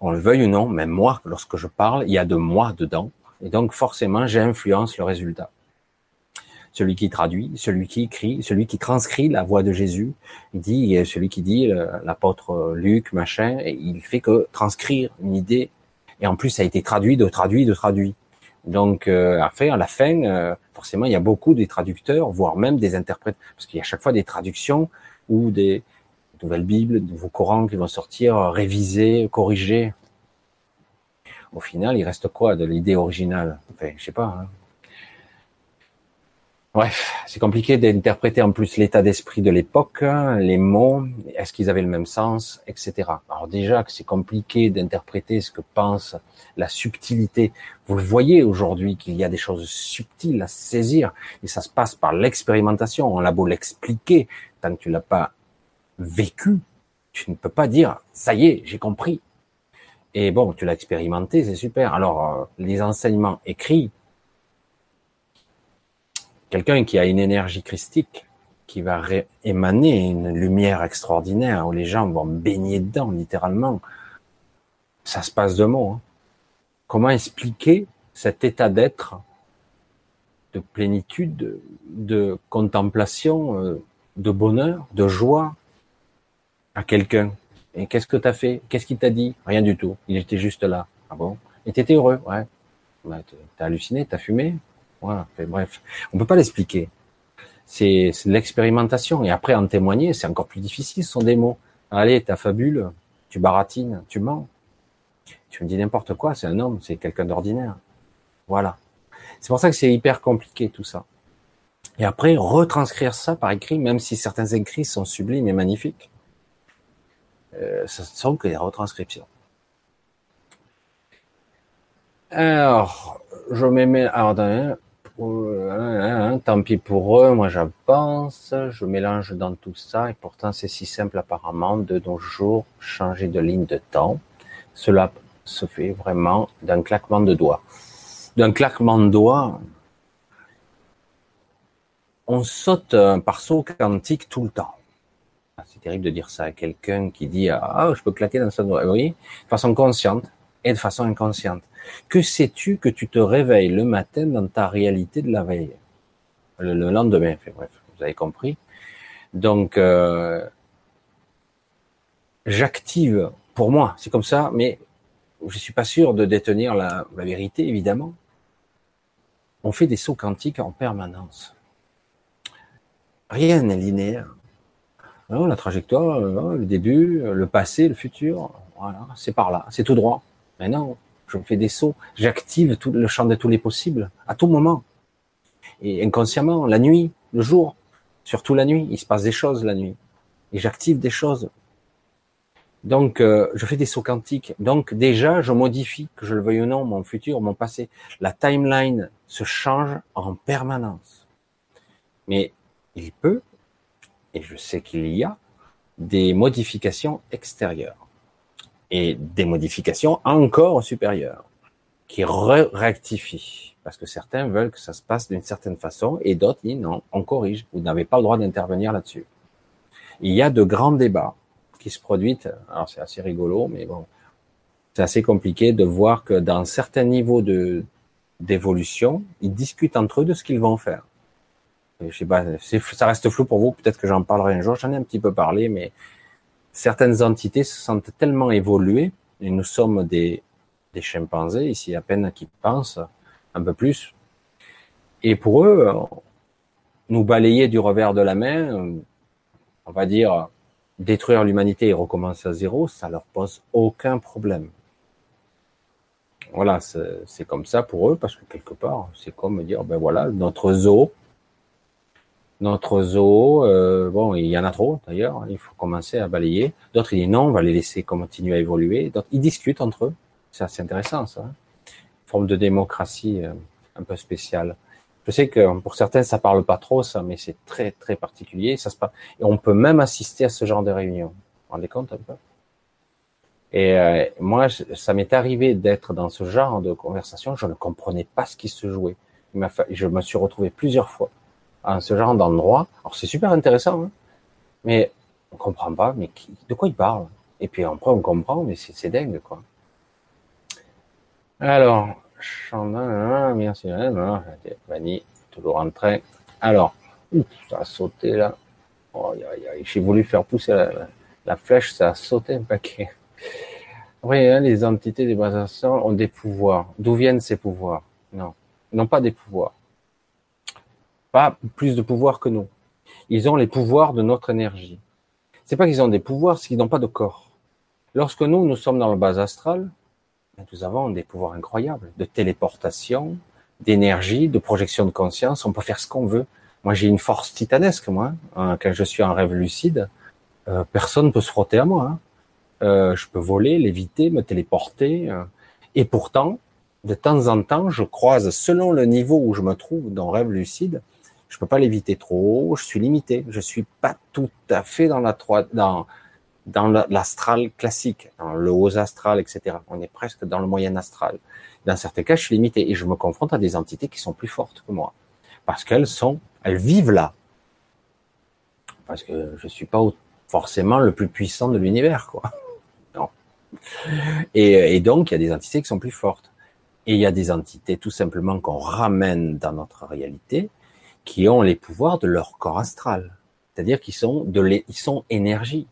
On 0.00 0.10
le 0.10 0.18
veuille 0.18 0.44
ou 0.46 0.48
non, 0.48 0.66
même 0.68 0.90
moi, 0.90 1.20
lorsque 1.24 1.56
je 1.56 1.68
parle, 1.68 2.02
il 2.08 2.12
y 2.12 2.18
a 2.18 2.24
de 2.24 2.34
moi 2.34 2.74
dedans. 2.76 3.12
Et 3.44 3.48
donc, 3.48 3.72
forcément, 3.72 4.26
j'influence 4.26 4.98
le 4.98 5.04
résultat 5.04 5.50
celui 6.72 6.94
qui 6.94 7.10
traduit, 7.10 7.50
celui 7.56 7.88
qui 7.88 8.02
écrit, 8.02 8.44
celui 8.44 8.66
qui 8.66 8.78
transcrit 8.78 9.28
la 9.28 9.42
voix 9.42 9.64
de 9.64 9.72
Jésus. 9.72 10.12
Il 10.54 10.60
dit, 10.60 11.04
celui 11.04 11.28
qui 11.28 11.42
dit 11.42 11.66
l'apôtre 12.04 12.74
Luc, 12.76 13.12
machin, 13.12 13.58
et 13.60 13.72
il 13.72 14.00
fait 14.00 14.20
que 14.20 14.46
transcrire 14.52 15.10
une 15.20 15.34
idée. 15.34 15.70
Et 16.20 16.28
en 16.28 16.36
plus, 16.36 16.50
ça 16.50 16.62
a 16.62 16.64
été 16.64 16.80
traduit, 16.80 17.16
de 17.16 17.28
traduit, 17.28 17.64
de 17.66 17.74
traduit. 17.74 18.14
Donc, 18.64 19.08
euh, 19.08 19.40
à 19.40 19.76
la 19.76 19.86
fin, 19.86 20.22
euh, 20.22 20.54
forcément, 20.74 21.06
il 21.06 21.12
y 21.12 21.16
a 21.16 21.20
beaucoup 21.20 21.54
de 21.54 21.64
traducteurs, 21.64 22.30
voire 22.30 22.56
même 22.56 22.78
des 22.78 22.94
interprètes, 22.94 23.36
parce 23.56 23.66
qu'il 23.66 23.78
y 23.78 23.80
a 23.80 23.84
chaque 23.84 24.02
fois 24.02 24.12
des 24.12 24.24
traductions 24.24 24.90
ou 25.28 25.50
des 25.50 25.82
nouvelles 26.42 26.64
Bibles, 26.64 27.04
de 27.04 27.12
nouveaux 27.12 27.28
Corans 27.28 27.66
qui 27.66 27.76
vont 27.76 27.88
sortir, 27.88 28.36
révisés, 28.36 29.28
corrigés. 29.30 29.94
Au 31.52 31.60
final, 31.60 31.96
il 31.96 32.04
reste 32.04 32.28
quoi 32.28 32.56
de 32.56 32.64
l'idée 32.64 32.96
originale? 32.96 33.58
Je 33.80 34.02
sais 34.02 34.12
pas. 34.12 34.36
Hein. 34.40 34.48
Bref, 36.72 37.12
c'est 37.26 37.40
compliqué 37.40 37.78
d'interpréter 37.78 38.42
en 38.42 38.52
plus 38.52 38.76
l'état 38.76 39.02
d'esprit 39.02 39.42
de 39.42 39.50
l'époque, 39.50 40.04
les 40.38 40.56
mots, 40.56 41.02
est-ce 41.34 41.52
qu'ils 41.52 41.68
avaient 41.68 41.82
le 41.82 41.88
même 41.88 42.06
sens, 42.06 42.62
etc. 42.68 43.10
Alors 43.28 43.48
déjà 43.48 43.82
que 43.82 43.90
c'est 43.90 44.04
compliqué 44.04 44.70
d'interpréter 44.70 45.40
ce 45.40 45.50
que 45.50 45.62
pense 45.74 46.14
la 46.56 46.68
subtilité. 46.68 47.52
Vous 47.88 47.96
le 47.96 48.04
voyez 48.04 48.44
aujourd'hui 48.44 48.96
qu'il 48.96 49.16
y 49.16 49.24
a 49.24 49.28
des 49.28 49.36
choses 49.36 49.68
subtiles 49.68 50.40
à 50.42 50.46
saisir 50.46 51.12
et 51.42 51.48
ça 51.48 51.60
se 51.60 51.68
passe 51.68 51.96
par 51.96 52.12
l'expérimentation. 52.12 53.12
On 53.12 53.18
l'a 53.18 53.32
beau 53.32 53.46
l'expliquer, 53.46 54.28
tant 54.60 54.76
que 54.76 54.80
tu 54.80 54.90
l'as 54.90 55.00
pas 55.00 55.32
vécu, 55.98 56.60
tu 57.10 57.32
ne 57.32 57.34
peux 57.34 57.48
pas 57.48 57.66
dire 57.66 57.96
ça 58.12 58.32
y 58.32 58.46
est, 58.46 58.62
j'ai 58.64 58.78
compris. 58.78 59.20
Et 60.14 60.30
bon, 60.30 60.52
tu 60.52 60.64
l'as 60.66 60.74
expérimenté, 60.74 61.42
c'est 61.42 61.56
super. 61.56 61.94
Alors 61.94 62.24
euh, 62.24 62.44
les 62.58 62.80
enseignements 62.80 63.40
écrits 63.44 63.90
quelqu'un 66.50 66.84
qui 66.84 66.98
a 66.98 67.06
une 67.06 67.18
énergie 67.18 67.62
christique, 67.62 68.26
qui 68.66 68.82
va 68.82 69.02
émaner 69.42 70.10
une 70.10 70.32
lumière 70.32 70.82
extraordinaire 70.82 71.66
où 71.66 71.72
les 71.72 71.84
gens 71.84 72.08
vont 72.08 72.26
baigner 72.26 72.78
dedans, 72.78 73.10
littéralement. 73.10 73.80
Ça 75.04 75.22
se 75.22 75.30
passe 75.30 75.56
de 75.56 75.64
mots. 75.64 75.92
Hein. 75.92 76.00
Comment 76.86 77.10
expliquer 77.10 77.86
cet 78.14 78.44
état 78.44 78.68
d'être, 78.68 79.20
de 80.52 80.60
plénitude, 80.60 81.58
de 81.88 82.38
contemplation, 82.48 83.58
euh, 83.58 83.82
de 84.16 84.30
bonheur, 84.30 84.86
de 84.92 85.08
joie 85.08 85.56
à 86.74 86.84
quelqu'un? 86.84 87.32
Et 87.74 87.86
qu'est-ce 87.86 88.06
que 88.06 88.16
tu 88.16 88.28
as 88.28 88.32
fait? 88.32 88.60
Qu'est-ce 88.68 88.86
qu'il 88.86 88.98
t'a 88.98 89.10
dit? 89.10 89.34
Rien 89.46 89.62
du 89.62 89.76
tout. 89.76 89.96
Il 90.06 90.16
était 90.16 90.38
juste 90.38 90.62
là. 90.62 90.86
Ah 91.08 91.16
bon? 91.16 91.38
Et 91.66 91.72
t'étais 91.72 91.94
heureux 91.94 92.20
Ouais. 92.26 92.44
T'as 93.56 93.64
halluciné 93.64 94.04
T'as 94.04 94.18
fumé? 94.18 94.56
Voilà. 95.00 95.26
bref, 95.38 95.80
on 96.12 96.18
peut 96.18 96.26
pas 96.26 96.36
l'expliquer. 96.36 96.88
C'est 97.66 98.10
l'expérimentation. 98.26 99.22
Et 99.24 99.30
après, 99.30 99.54
en 99.54 99.66
témoigner, 99.66 100.12
c'est 100.12 100.26
encore 100.26 100.46
plus 100.46 100.60
difficile. 100.60 101.04
Ce 101.04 101.12
sont 101.12 101.22
des 101.22 101.36
mots. 101.36 101.56
Allez, 101.90 102.22
ta 102.22 102.36
fabule, 102.36 102.90
tu 103.28 103.38
baratines, 103.38 104.02
tu 104.08 104.20
mens. 104.20 104.48
Tu 105.48 105.62
me 105.62 105.68
dis 105.68 105.76
n'importe 105.76 106.14
quoi. 106.14 106.34
C'est 106.34 106.46
un 106.46 106.58
homme, 106.58 106.80
c'est 106.82 106.96
quelqu'un 106.96 107.24
d'ordinaire. 107.24 107.76
Voilà. 108.48 108.76
C'est 109.40 109.48
pour 109.48 109.60
ça 109.60 109.70
que 109.70 109.76
c'est 109.76 109.92
hyper 109.92 110.20
compliqué 110.20 110.68
tout 110.68 110.84
ça. 110.84 111.04
Et 111.98 112.04
après, 112.04 112.36
retranscrire 112.36 113.14
ça 113.14 113.36
par 113.36 113.50
écrit, 113.50 113.78
même 113.78 113.98
si 113.98 114.16
certains 114.16 114.46
écrits 114.46 114.84
sont 114.84 115.04
sublimes 115.04 115.48
et 115.48 115.52
magnifiques, 115.52 116.10
euh, 117.54 117.86
ce 117.86 118.02
sont 118.02 118.36
que 118.36 118.48
des 118.48 118.56
retranscriptions. 118.56 119.26
Alors, 122.30 123.20
je 123.50 123.66
mets, 123.66 124.06
alors, 124.06 124.34
tant 126.44 126.62
pis 126.62 126.78
pour 126.78 127.20
eux, 127.20 127.34
moi 127.34 127.48
j'avance, 127.48 128.54
je 128.70 128.84
mélange 128.86 129.32
dans 129.32 129.54
tout 129.54 129.74
ça, 129.74 130.10
et 130.10 130.14
pourtant 130.14 130.52
c'est 130.52 130.68
si 130.68 130.86
simple 130.86 131.18
apparemment 131.18 131.76
de 131.76 132.00
nos 132.06 132.18
jours 132.18 132.64
changer 132.78 133.28
de 133.28 133.40
ligne 133.40 133.66
de 133.66 133.80
temps. 133.90 134.18
Cela 134.74 135.12
se 135.44 135.66
fait 135.66 135.90
vraiment 135.90 136.48
d'un 136.62 136.82
claquement 136.82 137.20
de 137.20 137.34
doigts. 137.34 137.62
D'un 138.36 138.52
claquement 138.52 138.98
de 138.98 139.08
doigts, 139.08 139.60
on 142.26 142.42
saute 142.42 142.96
par 143.26 143.40
saut 143.40 143.64
quantique 143.78 144.28
tout 144.28 144.44
le 144.44 144.50
temps. 144.50 144.74
Ah, 145.58 145.64
c'est 145.66 145.80
terrible 145.80 146.04
de 146.04 146.10
dire 146.10 146.30
ça 146.30 146.44
à 146.44 146.52
quelqu'un 146.52 147.10
qui 147.10 147.26
dit 147.26 147.50
ah 147.50 147.92
je 147.94 148.02
peux 148.02 148.12
claquer 148.12 148.38
dans 148.38 148.50
son 148.50 148.64
doigt. 148.64 148.86
Oui, 148.86 149.10
de 149.10 149.48
façon 149.48 149.74
consciente 149.74 150.24
et 150.64 150.72
de 150.72 150.78
façon 150.78 151.04
inconsciente. 151.04 151.62
Que 152.08 152.22
sais-tu 152.22 152.78
que 152.78 152.88
tu 152.88 153.08
te 153.08 153.18
réveilles 153.18 153.68
le 153.68 153.84
matin 153.84 154.26
dans 154.26 154.46
ta 154.46 154.68
réalité 154.68 155.22
de 155.22 155.30
la 155.30 155.44
veille? 155.44 155.72
Le, 156.58 156.74
lendemain, 156.90 157.36
bref, 157.56 157.70
vous 157.96 158.02
avez 158.02 158.14
compris. 158.14 158.56
Donc, 159.32 159.78
euh, 159.78 160.46
j'active, 162.46 163.30
pour 163.54 163.70
moi, 163.70 163.94
c'est 163.96 164.10
comme 164.10 164.22
ça, 164.22 164.50
mais 164.52 164.78
je 165.46 165.58
suis 165.58 165.72
pas 165.72 165.84
sûr 165.84 166.12
de 166.14 166.24
détenir 166.24 166.74
la, 166.74 167.06
vérité, 167.16 167.66
évidemment. 167.66 168.14
On 169.64 169.72
fait 169.72 169.86
des 169.86 169.96
sauts 169.96 170.14
quantiques 170.14 170.58
en 170.58 170.70
permanence. 170.70 171.54
Rien 173.30 173.62
n'est 173.62 173.76
linéaire. 173.76 174.34
la 175.28 175.56
trajectoire, 175.56 176.18
euh, 176.18 176.56
le 176.56 176.66
début, 176.66 177.22
le 177.22 177.46
passé, 177.46 177.88
le 177.88 177.94
futur, 177.94 178.50
c'est 179.16 179.32
par 179.32 179.50
là, 179.50 179.66
c'est 179.70 179.84
tout 179.84 179.94
droit. 179.94 180.22
Mais 180.58 180.68
non, 180.68 180.96
je 181.30 181.38
fais 181.38 181.56
des 181.56 181.68
sauts, 181.68 181.94
j'active 182.16 182.76
tout 182.76 182.92
le 182.92 183.06
champ 183.06 183.24
de 183.24 183.34
tous 183.34 183.48
les 183.48 183.58
possibles 183.58 184.10
à 184.26 184.34
tout 184.34 184.46
moment. 184.46 184.82
Et 185.82 186.04
inconsciemment, 186.04 186.66
la 186.66 186.78
nuit, 186.78 187.12
le 187.32 187.42
jour, 187.42 187.76
surtout 188.24 188.54
la 188.54 188.64
nuit, 188.64 188.86
il 188.90 188.98
se 188.98 189.06
passe 189.06 189.22
des 189.22 189.32
choses 189.32 189.64
la 189.64 189.74
nuit. 189.74 189.96
Et 190.52 190.58
j'active 190.58 190.98
des 190.98 191.10
choses. 191.10 191.48
Donc, 192.82 193.20
euh, 193.20 193.48
je 193.54 193.66
fais 193.66 193.76
des 193.76 193.86
sauts 193.86 194.02
quantiques. 194.02 194.54
Donc, 194.58 194.94
déjà, 194.94 195.42
je 195.42 195.52
modifie, 195.52 196.08
que 196.16 196.26
je 196.26 196.34
le 196.34 196.40
veuille 196.40 196.62
ou 196.62 196.66
non, 196.66 196.84
mon 196.84 197.04
futur, 197.04 197.40
mon 197.40 197.54
passé. 197.54 197.88
La 198.20 198.32
timeline 198.32 199.10
se 199.26 199.44
change 199.44 199.98
en 200.14 200.34
permanence. 200.34 201.26
Mais 202.26 202.52
il 202.96 203.12
peut, 203.12 203.42
et 204.34 204.42
je 204.42 204.56
sais 204.56 204.80
qu'il 204.80 205.06
y 205.08 205.24
a, 205.24 205.36
des 205.98 206.32
modifications 206.32 207.20
extérieures 207.30 208.06
et 208.90 209.14
des 209.14 209.44
modifications 209.44 210.20
encore 210.24 210.82
supérieures 210.82 211.44
qui 212.08 212.24
rectifient. 212.24 213.74
Parce 213.84 213.96
que 213.96 214.04
certains 214.04 214.48
veulent 214.48 214.70
que 214.70 214.80
ça 214.80 214.92
se 214.92 215.02
passe 215.02 215.28
d'une 215.28 215.42
certaine 215.42 215.76
façon 215.76 216.18
et 216.22 216.34
d'autres 216.34 216.60
disent 216.62 216.78
non, 216.78 217.02
on 217.12 217.22
corrige. 217.22 217.66
Vous 217.72 217.80
n'avez 217.80 218.04
pas 218.04 218.18
le 218.18 218.24
droit 218.24 218.36
d'intervenir 218.36 218.92
là-dessus. 218.92 219.24
Il 220.20 220.32
y 220.32 220.42
a 220.42 220.50
de 220.50 220.62
grands 220.62 220.92
débats 220.92 221.34
qui 221.78 221.88
se 221.88 222.00
produisent. 222.00 222.52
Alors 222.68 222.88
c'est 222.88 223.00
assez 223.00 223.22
rigolo, 223.22 223.68
mais 223.68 223.86
bon, 223.86 224.06
c'est 224.94 225.02
assez 225.02 225.22
compliqué 225.22 225.72
de 225.72 225.84
voir 225.84 226.24
que 226.24 226.34
dans 226.34 226.64
certains 226.64 227.04
niveaux 227.04 227.42
de 227.42 227.84
d'évolution, 228.40 229.22
ils 229.42 229.52
discutent 229.52 229.96
entre 229.96 230.22
eux 230.22 230.24
de 230.24 230.32
ce 230.32 230.42
qu'ils 230.44 230.60
vont 230.60 230.78
faire. 230.78 231.04
Je 232.00 232.16
sais 232.16 232.24
pas, 232.24 232.44
ça 232.58 233.06
reste 233.06 233.28
flou 233.28 233.44
pour 233.44 233.58
vous. 233.58 233.72
Peut-être 233.72 233.98
que 233.98 234.06
j'en 234.06 234.22
parlerai 234.22 234.54
un 234.54 234.62
jour. 234.62 234.76
J'en 234.76 234.92
ai 234.92 234.96
un 234.96 235.02
petit 235.02 235.18
peu 235.18 235.34
parlé, 235.34 235.68
mais 235.68 235.92
certaines 236.72 237.22
entités 237.22 237.64
se 237.64 237.80
sentent 237.80 238.10
tellement 238.18 238.50
évoluées, 238.50 239.12
et 239.40 239.50
nous 239.50 239.64
sommes 239.64 240.04
des, 240.04 240.42
des 240.94 241.02
chimpanzés 241.02 241.68
ici 241.68 241.94
à 241.94 242.00
peine 242.00 242.30
qui 242.32 242.46
pensent 242.60 243.00
un 243.54 243.62
peu 243.62 243.74
plus. 243.74 244.14
Et 245.22 245.36
pour 245.36 245.64
eux, 245.64 245.92
nous 247.08 247.24
balayer 247.24 247.68
du 247.68 247.78
revers 247.78 248.14
de 248.14 248.20
la 248.20 248.34
main, 248.34 248.94
on 249.86 249.92
va 249.92 250.06
dire 250.06 250.48
détruire 250.98 251.44
l'humanité 251.44 251.88
et 251.88 251.92
recommencer 251.92 252.48
à 252.48 252.52
zéro, 252.52 252.86
ça 252.86 253.08
leur 253.08 253.24
pose 253.24 253.62
aucun 253.72 254.18
problème. 254.18 254.68
Voilà, 256.52 256.78
c'est 256.80 257.44
comme 257.46 257.64
ça 257.64 257.82
pour 257.82 258.10
eux 258.10 258.16
parce 258.16 258.36
que 258.36 258.44
quelque 258.44 258.74
part, 258.74 259.08
c'est 259.14 259.34
comme 259.34 259.62
dire 259.64 259.84
ben 259.84 259.96
voilà 259.96 260.28
notre 260.28 260.72
zoo, 260.72 261.10
notre 262.60 263.02
zoo, 263.02 263.64
euh, 263.64 264.10
bon 264.10 264.34
il 264.34 264.46
y 264.46 264.58
en 264.58 264.64
a 264.64 264.70
trop 264.70 265.00
d'ailleurs, 265.06 265.44
il 265.48 265.58
faut 265.58 265.72
commencer 265.76 266.18
à 266.18 266.28
balayer. 266.28 266.72
D'autres 266.94 267.14
disent 267.14 267.28
non, 267.28 267.46
on 267.46 267.52
va 267.52 267.62
les 267.62 267.72
laisser 267.72 268.02
continuer 268.02 268.56
à 268.56 268.58
évoluer. 268.58 269.10
D'autres 269.10 269.28
ils 269.32 269.40
discutent 269.40 269.80
entre 269.80 270.06
eux, 270.06 270.14
c'est 270.52 270.64
assez 270.64 270.82
intéressant 270.82 271.26
ça, 271.26 271.42
hein. 271.42 271.52
forme 272.26 272.46
de 272.46 272.56
démocratie 272.56 273.44
euh, 273.44 273.52
un 273.96 274.02
peu 274.02 274.16
spéciale. 274.16 274.76
Je 275.26 275.32
sais 275.32 275.48
que 275.48 275.78
pour 275.80 275.94
certains, 275.94 276.22
ça 276.22 276.38
parle 276.38 276.64
pas 276.64 276.78
trop, 276.78 277.02
ça, 277.02 277.22
mais 277.22 277.36
c'est 277.36 277.56
très, 277.66 277.92
très 277.92 278.16
particulier. 278.16 278.76
Ça 278.76 278.90
se 278.90 278.96
passe. 278.96 279.10
Et 279.38 279.44
on 279.44 279.58
peut 279.58 279.74
même 279.74 280.00
assister 280.00 280.46
à 280.46 280.48
ce 280.48 280.64
genre 280.64 280.82
de 280.82 280.90
réunion. 280.90 281.26
Vous 281.26 281.34
vous 281.68 281.72
rendez 281.72 281.88
compte 281.88 282.12
un 282.12 282.16
peu? 282.16 282.32
Et 283.72 283.96
euh, 283.96 284.24
moi, 284.40 284.68
ça 284.68 285.14
m'est 285.14 285.32
arrivé 285.32 285.74
d'être 285.74 286.14
dans 286.14 286.30
ce 286.30 286.44
genre 286.44 286.80
de 286.80 286.92
conversation. 286.92 287.54
Je 287.54 287.66
ne 287.66 287.74
comprenais 287.74 288.26
pas 288.34 288.46
ce 288.46 288.56
qui 288.56 288.68
se 288.68 288.90
jouait. 288.90 289.16
Je 289.90 290.06
me 290.06 290.20
suis 290.20 290.38
retrouvé 290.38 290.70
plusieurs 290.70 291.10
fois 291.10 291.30
en 291.84 292.00
ce 292.00 292.16
genre 292.16 292.34
d'endroit. 292.34 292.86
Alors 293.02 293.14
c'est 293.14 293.26
super 293.26 293.52
intéressant, 293.52 294.04
hein 294.04 294.10
mais 294.84 295.10
on 295.52 295.56
comprend 295.56 295.94
pas. 295.94 296.14
Mais 296.16 296.30
de 296.68 296.74
quoi 296.74 296.88
il 296.88 296.94
parle? 296.94 297.26
Et 297.60 297.68
puis 297.68 297.84
après, 297.84 298.10
on 298.10 298.20
comprend, 298.20 298.62
mais 298.62 298.74
c'est 298.76 299.10
dingue, 299.10 299.40
quoi. 299.40 299.62
Alors, 301.58 302.08
merci, 303.54 303.88
Vanny, 304.88 305.22
toujours 305.50 305.76
en 305.76 305.90
train. 305.90 306.18
Alors, 306.60 306.94
ça 307.68 307.78
a 307.80 307.84
sauté 307.84 308.32
là. 308.32 308.56
Oh, 309.12 309.34
J'ai 309.82 310.00
voulu 310.00 310.24
faire 310.24 310.44
pousser 310.44 310.72
la, 311.44 311.56
flèche, 311.56 311.92
ça 311.92 312.10
a 312.10 312.14
sauté 312.14 312.54
un 312.54 312.62
paquet. 312.62 313.10
Oui, 314.22 314.46
hein, 314.46 314.60
les 314.60 314.84
entités 314.84 315.26
des 315.26 315.34
bases 315.34 315.84
ont 315.84 316.12
des 316.12 316.28
pouvoirs. 316.28 316.86
D'où 316.98 317.14
viennent 317.14 317.40
ces 317.40 317.56
pouvoirs? 317.56 318.02
Non, 318.32 318.54
ils 318.92 318.96
n'ont 318.96 319.06
pas 319.06 319.20
des 319.20 319.32
pouvoirs. 319.32 319.72
Pas 321.32 321.56
plus 321.76 321.94
de 321.94 322.02
pouvoirs 322.02 322.40
que 322.40 322.48
nous. 322.48 322.68
Ils 323.28 323.48
ont 323.48 323.56
les 323.56 323.66
pouvoirs 323.66 324.12
de 324.12 324.22
notre 324.22 324.50
énergie. 324.50 324.98
C'est 325.64 325.76
pas 325.76 325.86
qu'ils 325.86 326.02
ont 326.02 326.08
des 326.08 326.18
pouvoirs, 326.18 326.58
c'est 326.58 326.68
qu'ils 326.68 326.78
n'ont 326.78 326.88
pas 326.88 326.98
de 326.98 327.06
corps. 327.06 327.50
Lorsque 328.14 328.42
nous, 328.42 328.66
nous 328.66 328.76
sommes 328.76 328.98
dans 328.98 329.10
le 329.10 329.16
bas 329.16 329.38
astral, 329.38 329.88
nous 330.72 330.84
avons 330.84 331.10
des 331.10 331.22
pouvoirs 331.22 331.52
incroyables 331.52 332.10
de 332.18 332.24
téléportation, 332.24 333.36
d'énergie, 333.80 334.48
de 334.48 334.58
projection 334.58 335.06
de 335.06 335.10
conscience. 335.10 335.64
On 335.64 335.72
peut 335.72 335.80
faire 335.80 336.00
ce 336.00 336.08
qu'on 336.08 336.26
veut. 336.26 336.46
Moi, 336.84 336.94
j'ai 336.94 337.08
une 337.08 337.18
force 337.18 337.54
titanesque, 337.54 338.08
moi. 338.08 338.32
Hein. 338.56 338.76
Quand 338.80 338.92
je 338.92 339.04
suis 339.04 339.22
en 339.22 339.34
rêve 339.34 339.54
lucide, 339.54 340.08
euh, 340.68 340.84
personne 340.92 341.26
ne 341.26 341.30
peut 341.30 341.40
se 341.40 341.50
frotter 341.50 341.78
à 341.78 341.84
moi. 341.84 342.04
Hein. 342.04 342.18
Euh, 342.82 343.16
je 343.16 343.28
peux 343.28 343.38
voler, 343.38 343.78
léviter, 343.78 344.30
me 344.30 344.42
téléporter. 344.42 345.30
Euh. 345.30 345.44
Et 345.94 346.04
pourtant, 346.04 346.58
de 347.04 347.14
temps 347.14 347.46
en 347.48 347.62
temps, 347.62 347.90
je 347.90 348.02
croise, 348.02 348.50
selon 348.50 348.92
le 348.92 349.04
niveau 349.04 349.40
où 349.42 349.54
je 349.54 349.62
me 349.62 349.74
trouve 349.74 350.12
dans 350.12 350.30
rêve 350.30 350.50
lucide, 350.50 351.02
je 351.50 351.58
peux 351.58 351.66
pas 351.66 351.78
l'éviter 351.78 352.16
trop 352.16 352.74
je 352.76 352.84
suis 352.84 353.00
limité. 353.00 353.44
Je 353.48 353.60
suis 353.60 353.84
pas 354.00 354.16
tout 354.32 354.50
à 354.70 354.82
fait 354.82 355.08
dans 355.08 355.20
la 355.20 355.36
dans 355.74 356.06
dans 356.66 356.88
l'astral 357.08 357.70
classique, 357.76 358.30
dans 358.38 358.54
le 358.54 358.70
haut 358.70 358.96
astral, 358.96 359.40
etc. 359.40 359.76
On 359.88 360.00
est 360.00 360.12
presque 360.12 360.44
dans 360.44 360.60
le 360.60 360.66
moyen 360.66 360.94
astral. 360.96 361.38
Dans 361.86 361.96
certains 361.96 362.22
cas, 362.22 362.36
je 362.36 362.44
suis 362.44 362.54
limité 362.54 362.90
et 362.90 362.94
je 362.94 363.06
me 363.06 363.16
confronte 363.16 363.52
à 363.52 363.58
des 363.58 363.76
entités 363.76 364.08
qui 364.08 364.20
sont 364.20 364.32
plus 364.32 364.48
fortes 364.48 364.84
que 364.86 364.92
moi, 364.92 365.12
parce 365.66 365.84
qu'elles 365.84 366.06
sont, 366.06 366.38
elles 366.62 366.76
vivent 366.76 367.10
là. 367.10 367.32
Parce 369.06 369.22
que 369.24 369.56
je 369.56 369.68
suis 369.68 369.86
pas 369.86 370.00
forcément 370.46 371.00
le 371.00 371.12
plus 371.12 371.28
puissant 371.28 371.68
de 371.68 371.78
l'univers, 371.78 372.28
quoi. 372.30 372.42
Non. 373.16 373.28
Et 374.54 375.00
donc, 375.00 375.30
il 375.30 375.34
y 375.34 375.36
a 375.36 375.38
des 375.38 375.52
entités 375.52 375.82
qui 375.82 375.88
sont 375.88 375.98
plus 375.98 376.12
fortes. 376.12 376.52
Et 377.06 377.14
il 377.14 377.18
y 377.18 377.26
a 377.26 377.32
des 377.32 377.50
entités 377.50 377.96
tout 377.96 378.10
simplement 378.10 378.60
qu'on 378.60 378.78
ramène 378.78 379.58
dans 379.58 379.72
notre 379.72 380.06
réalité, 380.06 380.70
qui 381.24 381.48
ont 381.48 381.62
les 381.62 381.76
pouvoirs 381.76 382.18
de 382.18 382.26
leur 382.26 382.58
corps 382.58 382.78
astral. 382.78 383.36
C'est-à-dire 383.74 384.00
qu'ils 384.00 384.14
sont 384.14 384.44
de 384.44 384.60
les, 384.60 384.84
ils 384.88 384.96
sont 384.96 385.24
énergie. 385.30 385.86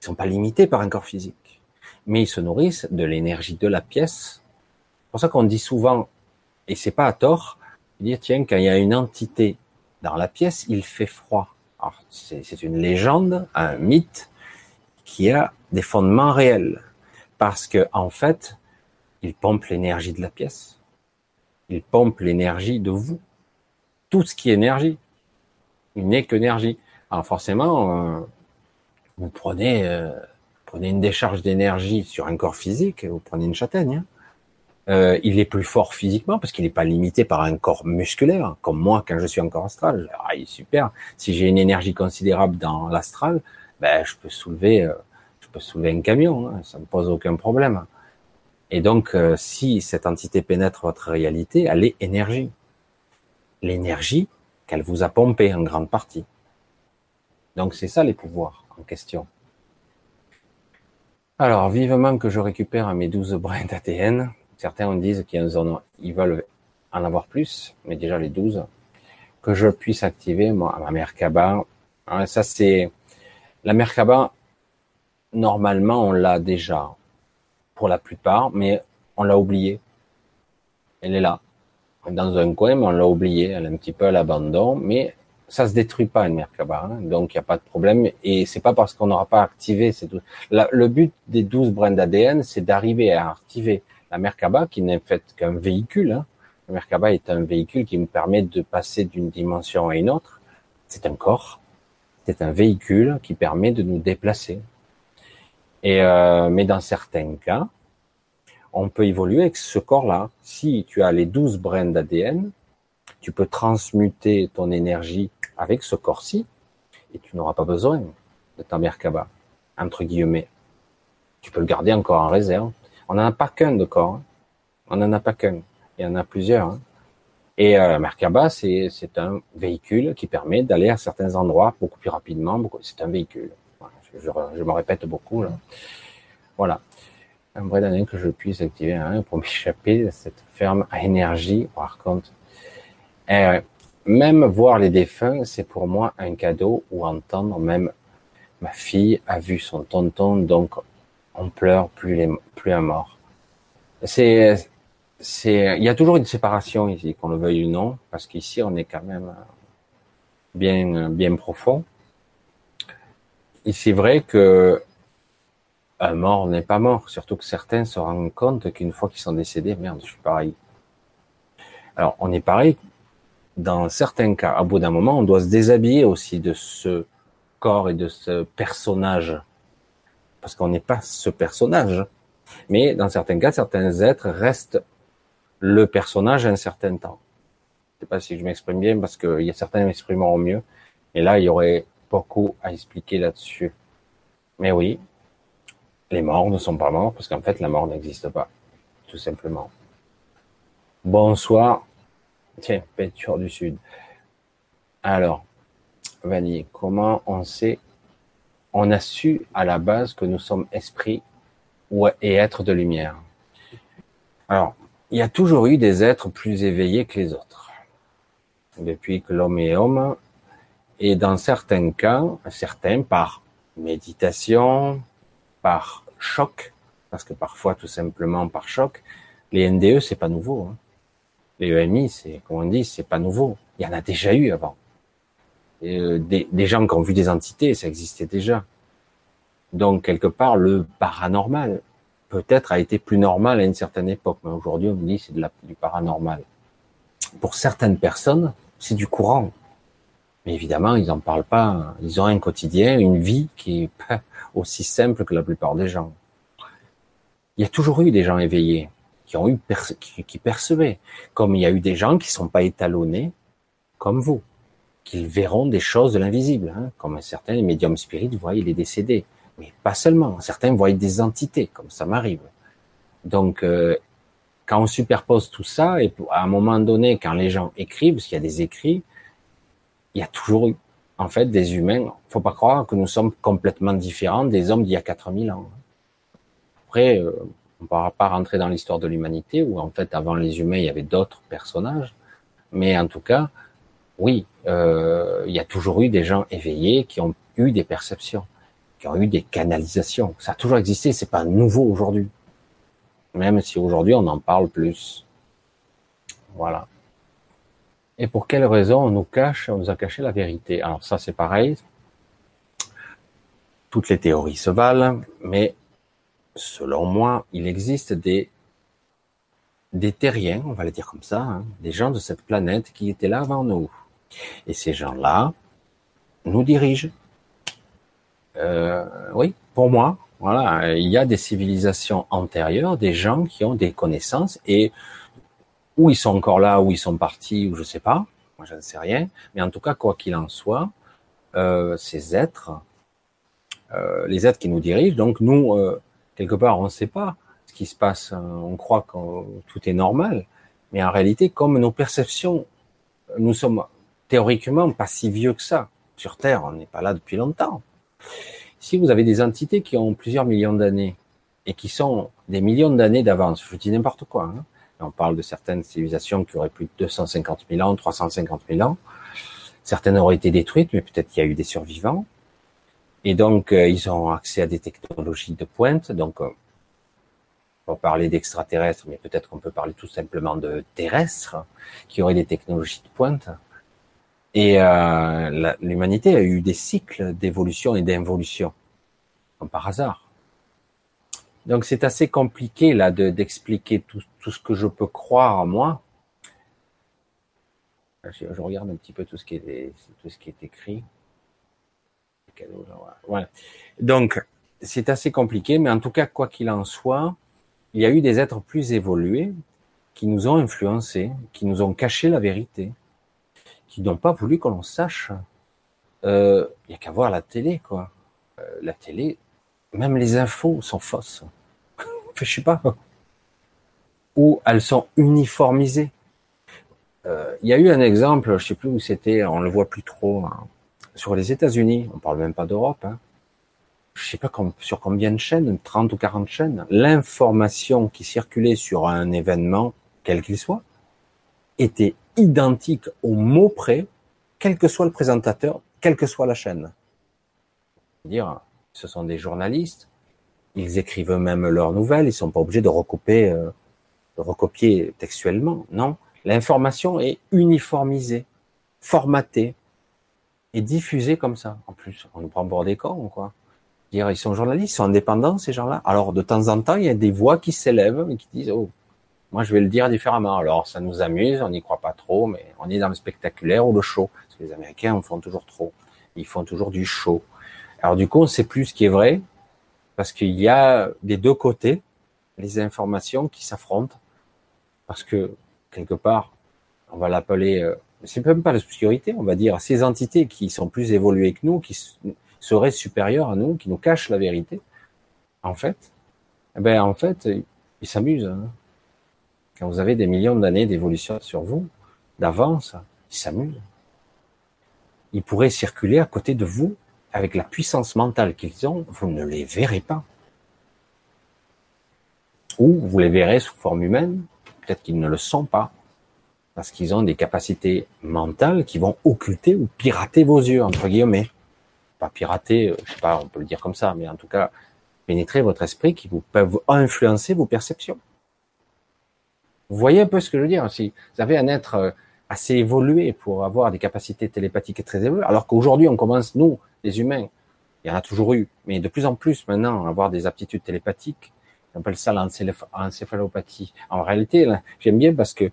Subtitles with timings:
[0.00, 1.60] Ils sont pas limités par un corps physique,
[2.06, 4.42] mais ils se nourrissent de l'énergie de la pièce.
[4.42, 6.08] C'est pour ça qu'on dit souvent,
[6.66, 7.58] et c'est pas à tort,
[8.00, 9.56] dire tiens quand il y a une entité
[10.02, 11.54] dans la pièce, il fait froid.
[12.10, 14.30] C'est une légende, un mythe
[15.04, 16.82] qui a des fondements réels,
[17.38, 18.56] parce que en fait,
[19.22, 20.80] il pompe l'énergie de la pièce,
[21.68, 23.20] il pompe l'énergie de vous,
[24.10, 24.98] tout ce qui est énergie,
[25.96, 26.78] il n'est qu'énergie.
[27.10, 28.20] Alors forcément, euh,
[29.16, 30.10] vous prenez, euh,
[30.66, 33.96] prenez une décharge d'énergie sur un corps physique, vous prenez une châtaigne.
[33.96, 34.04] Hein.
[34.88, 38.56] Euh, il est plus fort physiquement parce qu'il n'est pas limité par un corps musculaire,
[38.62, 40.10] comme moi quand je suis en corps astral.
[40.18, 40.90] Ah, il est super.
[41.18, 43.42] Si j'ai une énergie considérable dans l'astral,
[43.80, 44.88] ben je peux soulever,
[45.40, 46.48] je peux soulever un camion.
[46.48, 47.84] Hein, ça me pose aucun problème.
[48.70, 52.50] Et donc, si cette entité pénètre votre réalité, elle est énergie.
[53.62, 54.28] L'énergie
[54.66, 56.24] qu'elle vous a pompée en grande partie.
[57.56, 59.26] Donc c'est ça les pouvoirs question.
[61.38, 64.32] Alors, vivement que je récupère mes 12 brins d'ADN.
[64.56, 66.44] Certains disent qu'ils veulent
[66.90, 68.64] en avoir plus, mais déjà les 12.
[69.40, 71.64] Que je puisse activer ma Merkaba.
[72.08, 72.90] Hein, ça, c'est,
[73.62, 74.32] la Merkaba,
[75.32, 76.90] normalement, on l'a déjà.
[77.74, 78.82] Pour la plupart, mais
[79.16, 79.78] on l'a oublié.
[81.00, 81.40] Elle est là.
[82.10, 83.50] Dans un coin, mais on l'a oublié.
[83.50, 85.14] Elle est un petit peu à l'abandon, mais
[85.48, 88.08] ça se détruit pas une Merkaba, hein, donc il n'y a pas de problème.
[88.22, 90.08] Et c'est pas parce qu'on n'aura pas activé ces
[90.50, 95.22] le but des 12 brins d'ADN, c'est d'arriver à activer la Merkaba, qui n'est fait
[95.36, 96.12] qu'un véhicule.
[96.12, 96.26] Hein.
[96.68, 100.40] La Merkaba est un véhicule qui me permet de passer d'une dimension à une autre.
[100.86, 101.60] C'est un corps,
[102.26, 104.60] c'est un véhicule qui permet de nous déplacer.
[105.82, 107.68] Et euh, mais dans certains cas,
[108.72, 110.30] on peut évoluer avec ce corps-là.
[110.42, 112.50] Si tu as les 12 brins d'ADN,
[113.20, 116.46] tu peux transmuter ton énergie avec ce corps-ci,
[117.14, 118.02] et tu n'auras pas besoin
[118.56, 119.28] de ta Merkaba,
[119.76, 120.48] entre guillemets.
[121.40, 122.72] Tu peux le garder encore en réserve.
[123.08, 124.14] On n'en a pas qu'un de corps.
[124.14, 124.22] Hein.
[124.90, 125.60] On n'en a pas qu'un.
[125.98, 126.68] Il y en a plusieurs.
[126.68, 126.80] Hein.
[127.56, 132.60] Et euh, Merkaba, c'est un véhicule qui permet d'aller à certains endroits beaucoup plus rapidement.
[132.82, 133.50] C'est un véhicule.
[134.14, 135.50] je, je, me répète beaucoup là.
[136.56, 136.80] Voilà.
[137.58, 141.66] Un d'année que je puisse activer hein, pour m'échapper de cette ferme à énergie.
[141.74, 142.30] Par contre,
[143.30, 143.60] euh,
[144.06, 147.90] même voir les défunts, c'est pour moi un cadeau ou entendre même
[148.60, 150.74] ma fille a vu son tonton, donc
[151.34, 153.18] on pleure plus les, plus un mort.
[154.04, 154.68] C'est,
[155.18, 158.62] c'est, il y a toujours une séparation ici, qu'on le veuille ou non, parce qu'ici
[158.62, 159.34] on est quand même
[160.54, 161.82] bien, bien profond.
[163.64, 164.80] Et c'est vrai que
[166.00, 169.32] un mort n'est pas mort, surtout que certains se rendent compte qu'une fois qu'ils sont
[169.32, 170.54] décédés, merde, je suis pareil.
[171.96, 172.76] Alors, on est pareil
[173.56, 174.52] dans certains cas.
[174.52, 177.04] À bout d'un moment, on doit se déshabiller aussi de ce
[177.58, 179.40] corps et de ce personnage.
[180.40, 182.06] Parce qu'on n'est pas ce personnage.
[182.68, 184.80] Mais dans certains cas, certains êtres restent
[185.58, 187.18] le personnage un certain temps.
[187.96, 190.62] Je sais pas si je m'exprime bien parce qu'il y a certains m'exprimeront mieux.
[191.14, 193.72] Et là, il y aurait beaucoup à expliquer là-dessus.
[194.60, 195.00] Mais oui,
[196.10, 198.48] les morts ne sont pas morts parce qu'en fait, la mort n'existe pas.
[199.06, 199.70] Tout simplement.
[201.04, 201.86] Bonsoir.
[202.60, 203.76] Tiens, peinture du Sud.
[205.02, 205.44] Alors,
[206.24, 207.78] Vanille, comment on sait,
[208.72, 211.22] on a su à la base que nous sommes esprit
[212.20, 213.16] et êtres de lumière?
[214.48, 214.74] Alors,
[215.10, 217.70] il y a toujours eu des êtres plus éveillés que les autres.
[218.78, 220.16] Depuis que l'homme est homme,
[221.00, 223.42] et dans certains cas, certains par
[223.76, 225.00] méditation,
[225.62, 226.72] par choc,
[227.10, 229.02] parce que parfois tout simplement par choc,
[229.52, 230.68] les NDE c'est pas nouveau.
[230.70, 230.76] Hein.
[231.60, 233.56] Les EMI, c'est, comme on dit, c'est pas nouveau.
[233.78, 234.76] Il y en a déjà eu avant.
[235.82, 238.64] Euh, des, des, gens qui ont vu des entités, ça existait déjà.
[239.72, 241.80] Donc, quelque part, le paranormal,
[242.28, 244.38] peut-être, a été plus normal à une certaine époque.
[244.44, 246.42] Mais aujourd'hui, on dit c'est de la, du paranormal.
[247.40, 249.50] Pour certaines personnes, c'est du courant.
[250.46, 251.96] Mais évidemment, ils n'en parlent pas.
[252.00, 253.90] Ils ont un quotidien, une vie qui est
[254.54, 256.12] aussi simple que la plupart des gens.
[257.56, 258.88] Il y a toujours eu des gens éveillés
[259.26, 259.58] qui ont eu
[260.00, 260.98] qui, percevaient,
[261.34, 263.32] comme il y a eu des gens qui sont pas étalonnés
[263.98, 264.42] comme vous,
[265.04, 269.24] qu'ils verront des choses de l'invisible, hein, comme certains médiums spirites voient les décédés,
[269.58, 270.40] mais pas seulement.
[270.40, 272.40] Certains voient des entités, comme ça m'arrive.
[273.24, 273.96] Donc, euh,
[274.64, 278.26] quand on superpose tout ça, et à un moment donné, quand les gens écrivent, parce
[278.26, 279.02] qu'il y a des écrits,
[280.14, 280.76] il y a toujours eu,
[281.18, 282.12] en fait, des humains.
[282.28, 285.68] Faut pas croire que nous sommes complètement différents des hommes d'il y a 4000 ans.
[286.86, 287.32] Après, euh,
[287.80, 290.78] on ne pourra pas rentrer dans l'histoire de l'humanité, où en fait, avant les humains,
[290.78, 292.14] il y avait d'autres personnages.
[292.72, 293.50] Mais en tout cas,
[294.18, 298.46] oui, euh, il y a toujours eu des gens éveillés qui ont eu des perceptions,
[298.98, 300.34] qui ont eu des canalisations.
[300.38, 302.28] Ça a toujours existé, c'est pas nouveau aujourd'hui.
[303.34, 305.24] Même si aujourd'hui on en parle plus.
[306.56, 306.88] Voilà.
[308.18, 310.82] Et pour quelle raison on nous cache, on nous a caché la vérité?
[310.82, 311.76] Alors ça c'est pareil.
[313.90, 315.74] Toutes les théories se valent, mais
[316.54, 318.50] selon moi, il existe des
[319.92, 323.08] des terriens, on va le dire comme ça, hein, des gens de cette planète qui
[323.08, 323.90] étaient là avant nous.
[324.66, 325.54] Et ces gens-là
[326.44, 327.08] nous dirigent.
[328.56, 333.74] Euh, oui, pour moi, voilà, il y a des civilisations antérieures, des gens qui ont
[333.74, 334.92] des connaissances et
[335.98, 338.24] où ils sont encore là, où ils sont partis, ou je sais pas,
[338.56, 340.90] moi je ne sais rien, mais en tout cas, quoi qu'il en soit,
[341.56, 342.72] euh, ces êtres,
[343.92, 346.00] euh, les êtres qui nous dirigent, donc nous, euh,
[346.36, 348.32] quelque part, on ne sait pas ce qui se passe.
[348.32, 349.18] On croit que
[349.66, 350.46] tout est normal.
[350.92, 352.64] Mais en réalité, comme nos perceptions,
[353.38, 353.84] nous sommes
[354.28, 355.88] théoriquement pas si vieux que ça.
[356.16, 357.82] Sur Terre, on n'est pas là depuis longtemps.
[358.80, 361.16] Si vous avez des entités qui ont plusieurs millions d'années
[361.66, 364.64] et qui sont des millions d'années d'avance, je dis n'importe quoi, hein.
[365.00, 368.96] On parle de certaines civilisations qui auraient plus de 250 000 ans, 350 000 ans,
[369.84, 372.24] certaines auraient été détruites, mais peut-être qu'il y a eu des survivants,
[373.24, 376.12] et donc, euh, ils ont accès à des technologies de pointe.
[376.12, 376.48] Donc, euh,
[377.86, 381.56] on parler d'extraterrestres, mais peut-être qu'on peut parler tout simplement de terrestres
[382.08, 383.48] qui auraient des technologies de pointe.
[384.54, 388.72] Et euh, l'humanité a eu des cycles d'évolution et d'involution,
[389.58, 390.27] comme par hasard.
[391.68, 396.02] Donc c'est assez compliqué là d'expliquer tout, tout, ce que je peux croire moi.
[398.24, 401.04] Je, regarde un petit peu tout ce qui est, tout ce qui est écrit.
[404.00, 404.44] Donc,
[404.80, 407.36] c'est assez compliqué, mais en tout cas, quoi qu'il en soit,
[407.94, 409.52] il y a eu des êtres plus évolués
[410.14, 412.92] qui nous ont influencés, qui nous ont caché la vérité,
[413.86, 415.30] qui n'ont pas voulu qu'on sache.
[416.24, 418.10] Euh, il y a qu'à voir la télé, quoi.
[418.58, 419.38] Euh, la télé,
[419.92, 421.44] même les infos sont fausses.
[422.44, 422.80] Je sais pas.
[424.36, 426.10] Ou elles sont uniformisées.
[427.26, 429.88] euh, il y a eu un exemple, je sais plus où c'était, on le voit
[429.88, 430.66] plus trop, hein,
[431.14, 433.18] sur les États-Unis, on parle même pas d'Europe, hein,
[434.14, 439.08] je sais pas sur combien de chaînes, 30 ou 40 chaînes, l'information qui circulait sur
[439.08, 439.94] un événement,
[440.24, 440.82] quel qu'il soit,
[441.78, 444.06] était identique au mot près,
[444.58, 446.92] quel que soit le présentateur, quelle que soit la chaîne.
[448.24, 448.60] Dire,
[448.92, 450.08] ce sont des journalistes,
[450.78, 453.70] ils écrivent eux-mêmes leurs nouvelles, ils sont pas obligés de recopier, euh,
[454.36, 455.84] de recopier textuellement.
[455.90, 458.44] Non, l'information est uniformisée,
[459.00, 459.74] formatée
[460.74, 461.78] et diffusée comme ça.
[461.88, 463.52] En plus, on nous prend pour des cons, quoi.
[464.12, 466.00] Dire, ils sont journalistes, ils sont indépendants, ces gens-là.
[466.04, 468.70] Alors, de temps en temps, il y a des voix qui s'élèvent et qui disent,
[468.70, 468.88] oh,
[469.52, 470.56] moi, je vais le dire différemment.
[470.56, 473.86] Alors, ça nous amuse, on n'y croit pas trop, mais on est dans le spectaculaire
[473.86, 474.30] ou le show.
[474.32, 475.92] Parce que les Américains en font toujours trop.
[476.36, 477.42] Ils font toujours du show.
[478.00, 479.42] Alors, du coup, on sait plus ce qui est vrai,
[480.18, 482.02] parce qu'il y a des deux côtés
[482.58, 484.18] les informations qui s'affrontent.
[485.06, 485.52] Parce que,
[485.92, 486.52] quelque part,
[487.12, 490.88] on va l'appeler, euh, c'est même pas l'obscurité, on va dire, ces entités qui sont
[490.88, 491.96] plus évoluées que nous, qui
[492.58, 494.80] seraient supérieurs à nous, qui nous cachent la vérité,
[495.62, 496.10] en fait,
[496.76, 497.48] eh ben en fait,
[498.02, 498.46] ils s'amusent.
[498.46, 498.72] Hein.
[499.78, 501.86] Quand vous avez des millions d'années d'évolution sur vous,
[502.40, 502.96] d'avance,
[503.30, 503.80] ils s'amusent.
[505.32, 506.96] Ils pourraient circuler à côté de vous
[507.32, 510.24] avec la puissance mentale qu'ils ont, vous ne les verrez pas.
[512.78, 514.44] Ou vous les verrez sous forme humaine,
[514.82, 515.90] peut-être qu'ils ne le sont pas,
[516.74, 521.50] parce qu'ils ont des capacités mentales qui vont occulter ou pirater vos yeux, entre guillemets
[522.18, 524.48] pas pirater, euh, je sais pas, on peut le dire comme ça, mais en tout
[524.48, 524.70] cas,
[525.26, 528.18] pénétrer votre esprit qui vous peuvent influencer vos perceptions.
[529.88, 532.10] Vous voyez un peu ce que je veux dire Si vous avez un être euh,
[532.48, 537.20] assez évolué pour avoir des capacités télépathiques très évoluées, alors qu'aujourd'hui on commence, nous, les
[537.20, 537.48] humains,
[538.04, 540.82] il y en a toujours eu, mais de plus en plus maintenant, avoir des aptitudes
[540.82, 541.52] télépathiques,
[541.94, 543.92] on appelle ça l'encéphalopathie.
[544.10, 544.66] En réalité,
[545.00, 545.70] j'aime bien parce que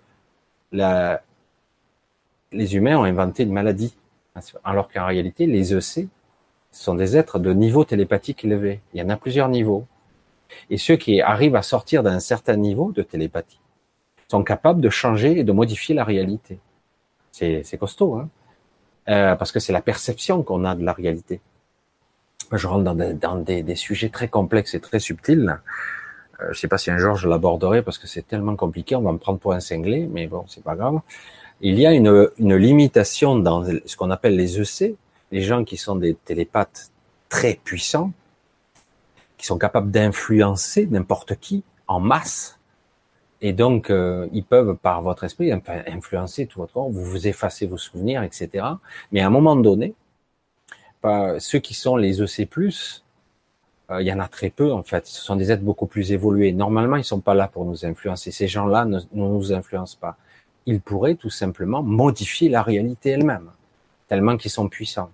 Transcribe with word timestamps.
les 0.72 2.76
humains 2.76 2.98
ont 2.98 3.04
inventé 3.04 3.44
une 3.44 3.52
maladie, 3.52 3.96
alors 4.64 4.88
qu'en 4.88 5.06
réalité, 5.06 5.46
les 5.46 5.74
EC, 5.74 6.08
sont 6.72 6.94
des 6.94 7.16
êtres 7.16 7.38
de 7.38 7.52
niveau 7.52 7.84
télépathique 7.84 8.44
élevé. 8.44 8.80
Il 8.92 9.00
y 9.00 9.02
en 9.02 9.08
a 9.08 9.16
plusieurs 9.16 9.48
niveaux. 9.48 9.86
Et 10.68 10.76
ceux 10.76 10.96
qui 10.96 11.20
arrivent 11.20 11.56
à 11.56 11.62
sortir 11.62 12.02
d'un 12.02 12.20
certain 12.20 12.56
niveau 12.56 12.92
de 12.92 13.02
télépathie 13.02 13.60
sont 14.28 14.44
capables 14.44 14.80
de 14.80 14.90
changer 14.90 15.38
et 15.38 15.44
de 15.44 15.52
modifier 15.52 15.94
la 15.94 16.04
réalité. 16.04 16.58
C'est 17.30 17.78
costaud, 17.78 18.16
hein 18.16 18.28
euh, 19.08 19.34
parce 19.36 19.52
que 19.52 19.60
c'est 19.60 19.72
la 19.72 19.80
perception 19.80 20.42
qu'on 20.42 20.64
a 20.64 20.74
de 20.74 20.84
la 20.84 20.92
réalité. 20.92 21.40
Je 22.52 22.66
rentre 22.66 22.84
dans, 22.84 23.36
des, 23.36 23.74
sujets 23.74 24.08
très 24.08 24.28
complexes 24.28 24.74
et 24.74 24.80
très 24.80 25.00
subtils. 25.00 25.58
Euh, 26.40 26.52
je 26.52 26.58
sais 26.58 26.68
pas 26.68 26.78
si 26.78 26.90
un 26.90 26.98
jour 26.98 27.16
je 27.16 27.28
l'aborderai 27.28 27.82
parce 27.82 27.98
que 27.98 28.06
c'est 28.06 28.26
tellement 28.26 28.56
compliqué, 28.56 28.94
on 28.94 29.02
va 29.02 29.12
me 29.12 29.18
prendre 29.18 29.38
pour 29.38 29.52
un 29.52 29.60
cinglé, 29.60 30.08
mais 30.10 30.26
bon, 30.26 30.44
c'est 30.48 30.62
pas 30.62 30.76
grave. 30.76 31.00
Il 31.60 31.78
y 31.78 31.86
a 31.86 31.92
une, 31.92 32.30
une 32.38 32.56
limitation 32.56 33.38
dans 33.38 33.64
ce 33.64 33.96
qu'on 33.96 34.10
appelle 34.10 34.36
les 34.36 34.60
EC, 34.60 34.94
les 35.32 35.40
gens 35.40 35.64
qui 35.64 35.76
sont 35.76 35.96
des 35.96 36.14
télépathes 36.14 36.90
très 37.28 37.54
puissants, 37.54 38.12
qui 39.38 39.46
sont 39.46 39.58
capables 39.58 39.90
d'influencer 39.90 40.86
n'importe 40.86 41.36
qui 41.36 41.64
en 41.88 42.00
masse, 42.00 42.55
et 43.40 43.52
donc 43.52 43.90
euh, 43.90 44.28
ils 44.32 44.44
peuvent 44.44 44.76
par 44.76 45.02
votre 45.02 45.24
esprit 45.24 45.52
influencer 45.52 46.46
tout 46.46 46.60
votre 46.60 46.72
corps, 46.72 46.90
vous 46.90 47.04
vous 47.04 47.26
effacez 47.26 47.66
vos 47.66 47.78
souvenirs, 47.78 48.22
etc. 48.22 48.64
Mais 49.12 49.20
à 49.20 49.26
un 49.26 49.30
moment 49.30 49.56
donné, 49.56 49.94
ceux 51.38 51.58
qui 51.60 51.74
sont 51.74 51.96
les 51.96 52.22
EC+, 52.22 52.48
euh, 53.90 54.02
il 54.02 54.06
y 54.06 54.12
en 54.12 54.18
a 54.18 54.28
très 54.28 54.50
peu 54.50 54.72
en 54.72 54.82
fait. 54.82 55.06
Ce 55.06 55.22
sont 55.22 55.36
des 55.36 55.52
êtres 55.52 55.62
beaucoup 55.62 55.86
plus 55.86 56.12
évolués. 56.12 56.52
Normalement, 56.52 56.96
ils 56.96 57.04
sont 57.04 57.20
pas 57.20 57.34
là 57.34 57.48
pour 57.48 57.64
nous 57.64 57.84
influencer. 57.84 58.30
Ces 58.32 58.48
gens-là 58.48 58.84
ne 58.84 59.00
nous 59.12 59.52
influencent 59.52 59.98
pas. 60.00 60.16
Ils 60.66 60.80
pourraient 60.80 61.14
tout 61.14 61.30
simplement 61.30 61.82
modifier 61.82 62.48
la 62.48 62.62
réalité 62.62 63.10
elle-même 63.10 63.50
tellement 64.08 64.36
qu'ils 64.36 64.50
sont 64.50 64.68
puissants. 64.68 65.10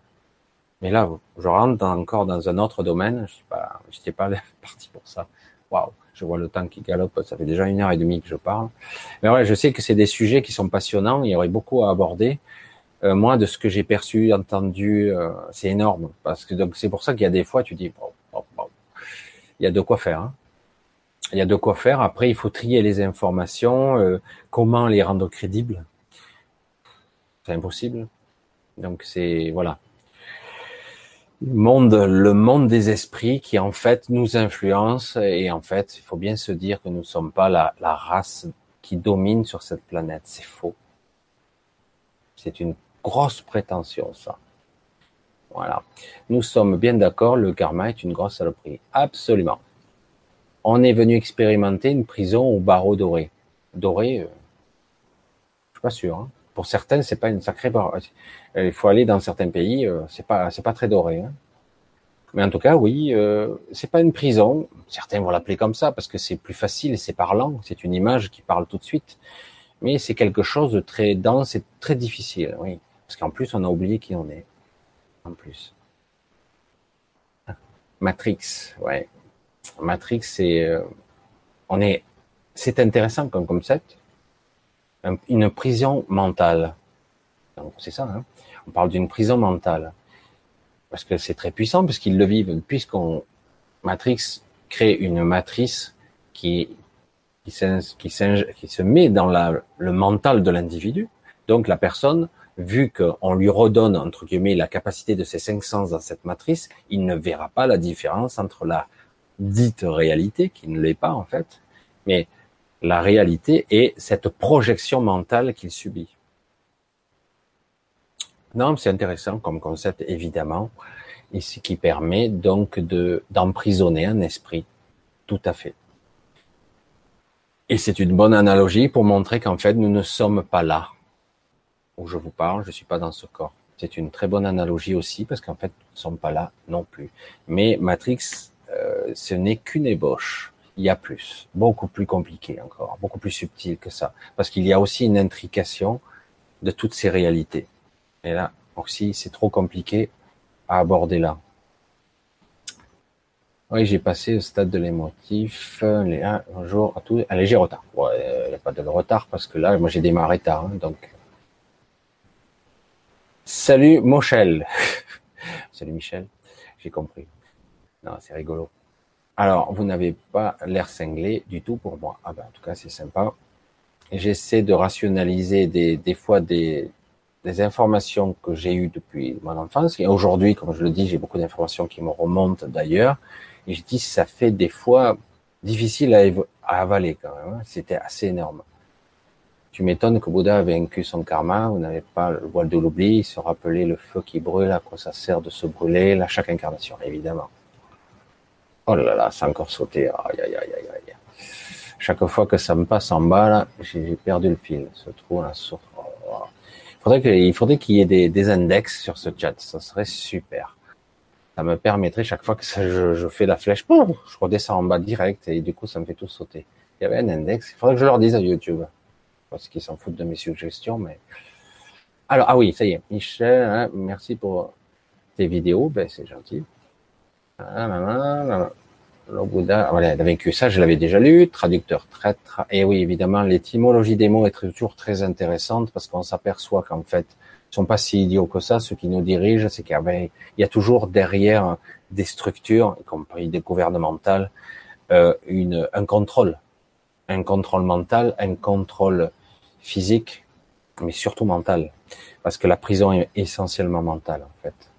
Mais 0.80 0.90
là, 0.90 1.08
je 1.38 1.48
rentre 1.48 1.84
encore 1.84 2.26
dans 2.26 2.48
un 2.48 2.58
autre 2.58 2.82
domaine. 2.82 3.26
Je 3.28 3.98
sais 3.98 4.12
pas, 4.12 4.30
pas 4.30 4.36
parti 4.62 4.88
pour 4.92 5.02
ça. 5.04 5.28
Waouh, 5.70 5.92
je 6.14 6.24
vois 6.24 6.38
le 6.38 6.48
temps 6.48 6.66
qui 6.66 6.80
galope. 6.80 7.20
Ça 7.24 7.36
fait 7.36 7.44
déjà 7.44 7.66
une 7.66 7.80
heure 7.80 7.90
et 7.90 7.96
demie 7.96 8.20
que 8.20 8.28
je 8.28 8.36
parle. 8.36 8.68
Mais 9.22 9.28
ouais, 9.28 9.44
je 9.44 9.54
sais 9.54 9.72
que 9.72 9.82
c'est 9.82 9.94
des 9.94 10.06
sujets 10.06 10.42
qui 10.42 10.52
sont 10.52 10.68
passionnants. 10.68 11.22
Il 11.24 11.30
y 11.30 11.36
aurait 11.36 11.48
beaucoup 11.48 11.84
à 11.84 11.90
aborder. 11.90 12.38
Euh, 13.04 13.14
moi, 13.14 13.36
de 13.36 13.46
ce 13.46 13.58
que 13.58 13.68
j'ai 13.68 13.82
perçu, 13.82 14.32
entendu, 14.32 15.12
euh, 15.12 15.32
c'est 15.50 15.68
énorme. 15.68 16.10
Parce 16.22 16.44
que 16.44 16.54
donc 16.54 16.76
c'est 16.76 16.88
pour 16.88 17.02
ça 17.02 17.14
qu'il 17.14 17.22
y 17.22 17.26
a 17.26 17.30
des 17.30 17.44
fois, 17.44 17.62
tu 17.62 17.74
dis, 17.74 17.88
bon, 17.88 18.06
bon, 18.32 18.44
bon. 18.56 18.68
il 19.58 19.64
y 19.64 19.66
a 19.66 19.70
de 19.70 19.80
quoi 19.80 19.96
faire. 19.96 20.20
Hein. 20.20 20.34
Il 21.32 21.38
y 21.38 21.40
a 21.40 21.46
de 21.46 21.56
quoi 21.56 21.74
faire. 21.74 22.00
Après, 22.00 22.28
il 22.28 22.34
faut 22.34 22.50
trier 22.50 22.82
les 22.82 23.00
informations. 23.00 23.98
Euh, 23.98 24.20
comment 24.50 24.86
les 24.86 25.02
rendre 25.02 25.28
crédibles 25.28 25.84
C'est 27.44 27.52
impossible. 27.52 28.06
Donc 28.78 29.02
c'est 29.02 29.50
voilà. 29.50 29.78
Le 31.44 31.54
monde, 31.54 31.94
le 31.94 32.34
monde 32.34 32.68
des 32.68 32.90
esprits 32.90 33.40
qui 33.40 33.58
en 33.58 33.72
fait 33.72 34.08
nous 34.10 34.36
influence 34.36 35.16
et 35.16 35.50
en 35.50 35.60
fait, 35.60 35.98
il 35.98 36.02
faut 36.02 36.16
bien 36.16 36.36
se 36.36 36.52
dire 36.52 36.80
que 36.80 36.88
nous 36.88 36.98
ne 36.98 37.02
sommes 37.02 37.32
pas 37.32 37.48
la, 37.48 37.74
la 37.80 37.96
race 37.96 38.46
qui 38.80 38.96
domine 38.96 39.44
sur 39.44 39.62
cette 39.62 39.82
planète. 39.82 40.22
C'est 40.24 40.44
faux. 40.44 40.74
C'est 42.36 42.60
une 42.60 42.74
grosse 43.02 43.40
prétention, 43.40 44.12
ça. 44.14 44.38
Voilà. 45.50 45.82
Nous 46.30 46.42
sommes 46.42 46.76
bien 46.76 46.94
d'accord, 46.94 47.36
le 47.36 47.52
karma 47.52 47.88
est 47.88 48.02
une 48.02 48.12
grosse 48.12 48.36
saloperie. 48.36 48.80
Absolument. 48.92 49.60
On 50.64 50.82
est 50.82 50.92
venu 50.92 51.16
expérimenter 51.16 51.90
une 51.90 52.04
prison 52.04 52.44
au 52.44 52.60
barreau 52.60 52.94
doré. 52.94 53.30
Doré, 53.74 54.20
euh, 54.20 54.26
je 54.26 55.78
suis 55.78 55.82
pas 55.82 55.90
sûr. 55.90 56.18
Hein. 56.18 56.30
Pour 56.54 56.66
certains, 56.66 57.02
c'est 57.02 57.16
pas 57.16 57.30
une 57.30 57.40
sacrée. 57.40 57.72
Euh, 57.74 58.66
il 58.66 58.72
faut 58.72 58.88
aller 58.88 59.04
dans 59.04 59.20
certains 59.20 59.50
pays, 59.50 59.86
euh, 59.86 60.02
c'est 60.08 60.26
pas 60.26 60.50
c'est 60.50 60.62
pas 60.62 60.72
très 60.74 60.88
doré. 60.88 61.20
Hein. 61.20 61.32
Mais 62.34 62.42
en 62.42 62.50
tout 62.50 62.58
cas, 62.58 62.76
oui, 62.76 63.12
euh, 63.14 63.54
c'est 63.72 63.90
pas 63.90 64.00
une 64.00 64.12
prison. 64.12 64.68
Certains 64.88 65.20
vont 65.20 65.30
l'appeler 65.30 65.56
comme 65.56 65.74
ça 65.74 65.92
parce 65.92 66.08
que 66.08 66.18
c'est 66.18 66.36
plus 66.36 66.54
facile 66.54 66.92
et 66.94 66.96
c'est 66.96 67.12
parlant. 67.12 67.60
C'est 67.62 67.84
une 67.84 67.94
image 67.94 68.30
qui 68.30 68.42
parle 68.42 68.66
tout 68.66 68.78
de 68.78 68.84
suite. 68.84 69.18
Mais 69.82 69.98
c'est 69.98 70.14
quelque 70.14 70.42
chose 70.42 70.72
de 70.72 70.80
très 70.80 71.14
dense 71.14 71.56
et 71.56 71.62
très 71.80 71.94
difficile, 71.96 72.56
oui. 72.60 72.78
Parce 73.06 73.16
qu'en 73.16 73.30
plus, 73.30 73.54
on 73.54 73.64
a 73.64 73.68
oublié 73.68 73.98
qui 73.98 74.14
on 74.14 74.28
est. 74.30 74.46
En 75.24 75.32
plus. 75.32 75.74
Matrix, 78.00 78.74
ouais. 78.80 79.08
Matrix, 79.80 80.22
c'est, 80.22 80.64
euh, 80.64 80.82
on 81.68 81.80
est, 81.80 82.02
c'est 82.54 82.80
intéressant 82.80 83.28
comme 83.28 83.46
concept. 83.46 83.96
Une 85.28 85.50
prison 85.50 86.04
mentale. 86.08 86.74
C'est 87.78 87.90
ça, 87.90 88.04
hein 88.04 88.24
on 88.66 88.70
parle 88.70 88.88
d'une 88.88 89.08
prison 89.08 89.36
mentale. 89.36 89.92
Parce 90.90 91.04
que 91.04 91.16
c'est 91.16 91.34
très 91.34 91.50
puissant, 91.50 91.84
puisqu'ils 91.84 92.18
le 92.18 92.24
vivent, 92.24 92.60
puisqu'on, 92.66 93.24
Matrix 93.82 94.42
crée 94.68 94.92
une 94.92 95.22
matrice 95.24 95.94
qui, 96.32 96.68
qui, 97.44 97.52
qui, 97.98 98.08
qui 98.56 98.68
se 98.68 98.82
met 98.82 99.08
dans 99.08 99.26
la, 99.26 99.54
le 99.78 99.92
mental 99.92 100.42
de 100.42 100.50
l'individu. 100.50 101.08
Donc 101.48 101.66
la 101.66 101.76
personne, 101.76 102.28
vu 102.58 102.90
qu'on 102.90 103.34
lui 103.34 103.48
redonne, 103.48 103.96
entre 103.96 104.24
guillemets, 104.24 104.54
la 104.54 104.68
capacité 104.68 105.14
de 105.16 105.24
ses 105.24 105.38
cinq 105.38 105.64
sens 105.64 105.90
dans 105.90 105.98
cette 105.98 106.24
matrice, 106.24 106.68
il 106.90 107.04
ne 107.04 107.14
verra 107.14 107.48
pas 107.48 107.66
la 107.66 107.76
différence 107.76 108.38
entre 108.38 108.64
la 108.64 108.86
dite 109.38 109.84
réalité, 109.84 110.50
qui 110.50 110.68
ne 110.68 110.80
l'est 110.80 110.94
pas 110.94 111.12
en 111.12 111.24
fait, 111.24 111.60
mais 112.06 112.28
la 112.82 113.00
réalité 113.00 113.66
et 113.70 113.94
cette 113.96 114.28
projection 114.28 115.00
mentale 115.00 115.54
qu'il 115.54 115.70
subit. 115.70 116.16
Non, 118.54 118.76
c'est 118.76 118.90
intéressant 118.90 119.38
comme 119.38 119.60
concept, 119.60 120.04
évidemment, 120.06 120.70
et 121.32 121.40
ce 121.40 121.60
qui 121.60 121.76
permet 121.76 122.28
donc 122.28 122.78
de 122.78 123.24
d'emprisonner 123.30 124.04
un 124.04 124.20
esprit, 124.20 124.66
tout 125.26 125.40
à 125.44 125.54
fait. 125.54 125.74
Et 127.68 127.78
c'est 127.78 127.98
une 127.98 128.14
bonne 128.14 128.34
analogie 128.34 128.88
pour 128.88 129.04
montrer 129.04 129.40
qu'en 129.40 129.56
fait, 129.56 129.72
nous 129.72 129.88
ne 129.88 130.02
sommes 130.02 130.42
pas 130.42 130.62
là 130.62 130.88
où 131.96 132.06
je 132.06 132.18
vous 132.18 132.30
parle, 132.30 132.64
je 132.64 132.70
suis 132.70 132.84
pas 132.84 132.98
dans 132.98 133.12
ce 133.12 133.26
corps. 133.26 133.54
C'est 133.78 133.96
une 133.96 134.10
très 134.10 134.28
bonne 134.28 134.44
analogie 134.44 134.94
aussi 134.94 135.24
parce 135.24 135.40
qu'en 135.40 135.54
fait, 135.54 135.68
nous 135.68 135.94
ne 135.94 135.98
sommes 135.98 136.18
pas 136.18 136.32
là 136.32 136.52
non 136.68 136.84
plus. 136.84 137.10
Mais 137.48 137.78
Matrix, 137.80 138.50
euh, 138.70 139.12
ce 139.14 139.34
n'est 139.34 139.56
qu'une 139.56 139.86
ébauche. 139.86 140.51
Il 140.76 140.84
y 140.84 140.88
a 140.88 140.96
plus, 140.96 141.48
beaucoup 141.54 141.86
plus 141.86 142.06
compliqué 142.06 142.60
encore, 142.60 142.98
beaucoup 143.00 143.18
plus 143.18 143.30
subtil 143.30 143.76
que 143.78 143.90
ça, 143.90 144.14
parce 144.36 144.48
qu'il 144.50 144.66
y 144.66 144.72
a 144.72 144.80
aussi 144.80 145.04
une 145.04 145.18
intrication 145.18 146.00
de 146.62 146.70
toutes 146.70 146.94
ces 146.94 147.10
réalités. 147.10 147.66
Et 148.24 148.32
là 148.32 148.52
aussi, 148.76 149.12
c'est 149.14 149.30
trop 149.30 149.50
compliqué 149.50 150.08
à 150.68 150.78
aborder 150.78 151.18
là. 151.18 151.38
Oui, 153.70 153.86
j'ai 153.86 153.98
passé 153.98 154.36
au 154.36 154.40
stade 154.40 154.68
de 154.68 154.78
l'émotif. 154.78 155.82
Les 156.04 156.22
un 156.22 156.66
jour 156.66 156.92
à 156.94 157.00
tout, 157.00 157.24
un 157.28 157.36
léger 157.36 157.56
retard. 157.56 157.82
Il 157.96 158.48
n'y 158.50 158.54
a 158.54 158.58
pas 158.58 158.70
de 158.70 158.82
retard 158.82 159.26
parce 159.28 159.46
que 159.46 159.58
là, 159.58 159.78
moi, 159.78 159.88
j'ai 159.88 160.02
démarré 160.02 160.38
tard, 160.38 160.66
hein, 160.66 160.74
donc. 160.78 161.10
Salut, 163.46 164.00
Mochel. 164.00 164.66
Salut, 165.72 165.92
Michel. 165.92 166.26
J'ai 166.78 166.90
compris. 166.90 167.26
Non, 168.04 168.18
c'est 168.20 168.34
rigolo. 168.34 168.68
Alors, 169.36 169.72
vous 169.72 169.84
n'avez 169.84 170.14
pas 170.32 170.56
l'air 170.66 170.88
cinglé 170.88 171.42
du 171.48 171.62
tout 171.62 171.76
pour 171.76 171.98
moi. 171.98 172.18
Ah 172.24 172.32
ben, 172.32 172.42
en 172.42 172.50
tout 172.52 172.62
cas, 172.62 172.74
c'est 172.74 172.90
sympa. 172.90 173.32
J'essaie 174.12 174.62
de 174.62 174.72
rationaliser 174.74 175.66
des, 175.66 175.96
des 175.96 176.14
fois 176.14 176.40
des, 176.40 176.90
des 177.44 177.60
informations 177.60 178.36
que 178.42 178.54
j'ai 178.54 178.74
eues 178.74 178.88
depuis 178.88 179.38
mon 179.42 179.56
enfance. 179.56 179.98
Et 180.00 180.06
aujourd'hui, 180.06 180.54
comme 180.54 180.72
je 180.74 180.82
le 180.82 180.90
dis, 180.90 181.08
j'ai 181.08 181.18
beaucoup 181.18 181.38
d'informations 181.38 181.86
qui 181.86 182.02
me 182.02 182.10
remontent 182.10 182.66
d'ailleurs. 182.66 183.16
Et 183.66 183.74
je 183.74 183.82
dis, 183.82 183.98
ça 183.98 184.26
fait 184.26 184.50
des 184.50 184.68
fois 184.68 185.16
difficile 185.62 186.14
à, 186.14 186.80
avaler 186.80 187.16
quand 187.20 187.34
même. 187.34 187.54
Hein. 187.54 187.62
C'était 187.64 187.96
assez 187.96 188.28
énorme. 188.28 188.62
Tu 189.72 189.82
m'étonnes 189.82 190.20
que 190.20 190.28
Bouddha 190.28 190.58
a 190.58 190.62
vaincu 190.62 191.02
son 191.02 191.22
karma, 191.22 191.68
vous 191.68 191.78
n'avez 191.78 192.02
pas 192.02 192.30
le 192.30 192.40
voile 192.40 192.68
de 192.68 192.76
l'oubli, 192.76 193.24
se 193.24 193.40
rappeler 193.40 193.86
le 193.86 193.96
feu 193.96 194.22
qui 194.24 194.38
brûle, 194.38 194.70
à 194.70 194.80
quoi 194.80 194.98
ça 194.98 195.12
sert 195.12 195.40
de 195.40 195.48
se 195.48 195.66
brûler, 195.66 196.20
à 196.20 196.28
chaque 196.28 196.50
incarnation, 196.50 196.96
évidemment. 197.02 197.48
Oh 198.86 198.94
là 198.94 199.14
là, 199.14 199.30
a 199.40 199.48
encore 199.48 199.70
sauté. 199.70 200.08
Aïe, 200.08 200.40
aïe, 200.40 200.56
aïe, 200.56 200.72
aïe. 200.74 201.14
Chaque 201.98 202.24
fois 202.26 202.46
que 202.46 202.56
ça 202.56 202.74
me 202.74 202.84
passe 202.84 203.12
en 203.12 203.20
bas, 203.20 203.48
là, 203.48 203.68
j'ai 203.80 204.16
perdu 204.16 204.48
le 204.48 204.56
fil. 204.56 204.88
Ce 204.92 205.10
trou, 205.10 205.40
là, 205.40 205.54
sur... 205.54 205.78
Il 207.02 207.02
faudrait 207.02 207.22
qu'il 207.22 207.54
faudrait 207.54 207.78
qu'il 207.78 207.96
y 207.96 208.00
ait 208.00 208.28
des, 208.28 208.50
index 208.50 209.02
sur 209.02 209.18
ce 209.18 209.30
chat. 209.36 209.54
Ça 209.58 209.80
serait 209.80 210.04
super. 210.04 210.76
Ça 211.56 211.62
me 211.62 211.76
permettrait 211.76 212.24
chaque 212.24 212.42
fois 212.42 212.56
que 212.56 212.64
je, 212.64 213.28
fais 213.28 213.46
la 213.46 213.56
flèche, 213.56 213.86
boum, 213.86 214.14
je 214.26 214.38
redescends 214.40 214.78
en 214.78 214.82
bas 214.82 214.98
direct 214.98 215.46
et 215.48 215.60
du 215.60 215.74
coup, 215.74 215.86
ça 215.86 216.00
me 216.00 216.04
fait 216.04 216.14
tout 216.14 216.28
sauter. 216.28 216.64
Il 217.00 217.04
y 217.04 217.06
avait 217.06 217.18
un 217.18 217.28
index. 217.28 217.72
Il 217.72 217.78
faudrait 217.78 217.94
que 217.94 218.00
je 218.00 218.04
leur 218.04 218.18
dise 218.18 218.34
à 218.34 218.40
YouTube. 218.40 218.82
Parce 219.50 219.68
qu'ils 219.68 219.82
s'en 219.82 219.96
foutent 219.96 220.14
de 220.16 220.24
mes 220.24 220.34
suggestions, 220.34 220.98
mais. 220.98 221.18
Alors, 222.28 222.46
ah 222.48 222.56
oui, 222.56 222.72
ça 222.72 222.84
y 222.84 222.92
est. 222.92 223.02
Michel, 223.10 223.62
hein, 223.62 223.90
merci 223.92 224.34
pour 224.34 224.72
tes 225.36 225.46
vidéos. 225.46 225.88
Ben, 225.88 226.08
c'est 226.08 226.26
gentil. 226.26 226.64
Le 229.28 229.44
Bouddha, 229.44 229.88
voilà, 229.90 230.14
il 230.14 230.20
a 230.20 230.52
ça, 230.52 230.68
je 230.68 230.80
l'avais 230.80 230.96
déjà 230.96 231.18
lu, 231.18 231.48
traducteur 231.48 232.06
traître. 232.08 232.62
Et 232.70 232.84
oui, 232.84 233.02
évidemment, 233.02 233.42
l'étymologie 233.42 234.16
des 234.16 234.28
mots 234.28 234.46
est 234.46 234.50
toujours 234.50 234.96
très 234.96 235.22
intéressante 235.22 235.90
parce 235.92 236.06
qu'on 236.06 236.22
s'aperçoit 236.22 236.82
qu'en 236.82 237.02
fait, 237.02 237.26
ils 237.70 237.74
sont 237.74 237.84
pas 237.84 237.96
si 237.96 238.22
idiots 238.24 238.46
que 238.46 238.60
ça. 238.60 238.80
Ceux 238.80 238.96
qui 238.96 239.08
nous 239.08 239.22
dirigent, 239.22 239.68
c'est 239.68 239.84
qu'il 239.84 240.30
y 240.58 240.64
a 240.64 240.68
toujours 240.68 241.06
derrière 241.06 241.76
des 242.10 242.24
structures, 242.24 242.96
y 243.00 243.04
compris 243.04 243.48
des 243.48 243.60
gouvernementales, 243.60 244.50
euh, 245.12 245.34
une, 245.46 245.88
un 245.92 246.04
contrôle, 246.04 246.58
un 247.28 247.42
contrôle 247.42 247.82
mental, 247.82 248.34
un 248.38 248.54
contrôle 248.54 249.30
physique, 249.80 250.44
mais 251.00 251.12
surtout 251.12 251.44
mental, 251.44 251.92
parce 252.42 252.56
que 252.58 252.66
la 252.66 252.76
prison 252.76 253.12
est 253.12 253.30
essentiellement 253.34 254.02
mentale 254.02 254.42
en 254.42 254.62
fait. 254.62 254.91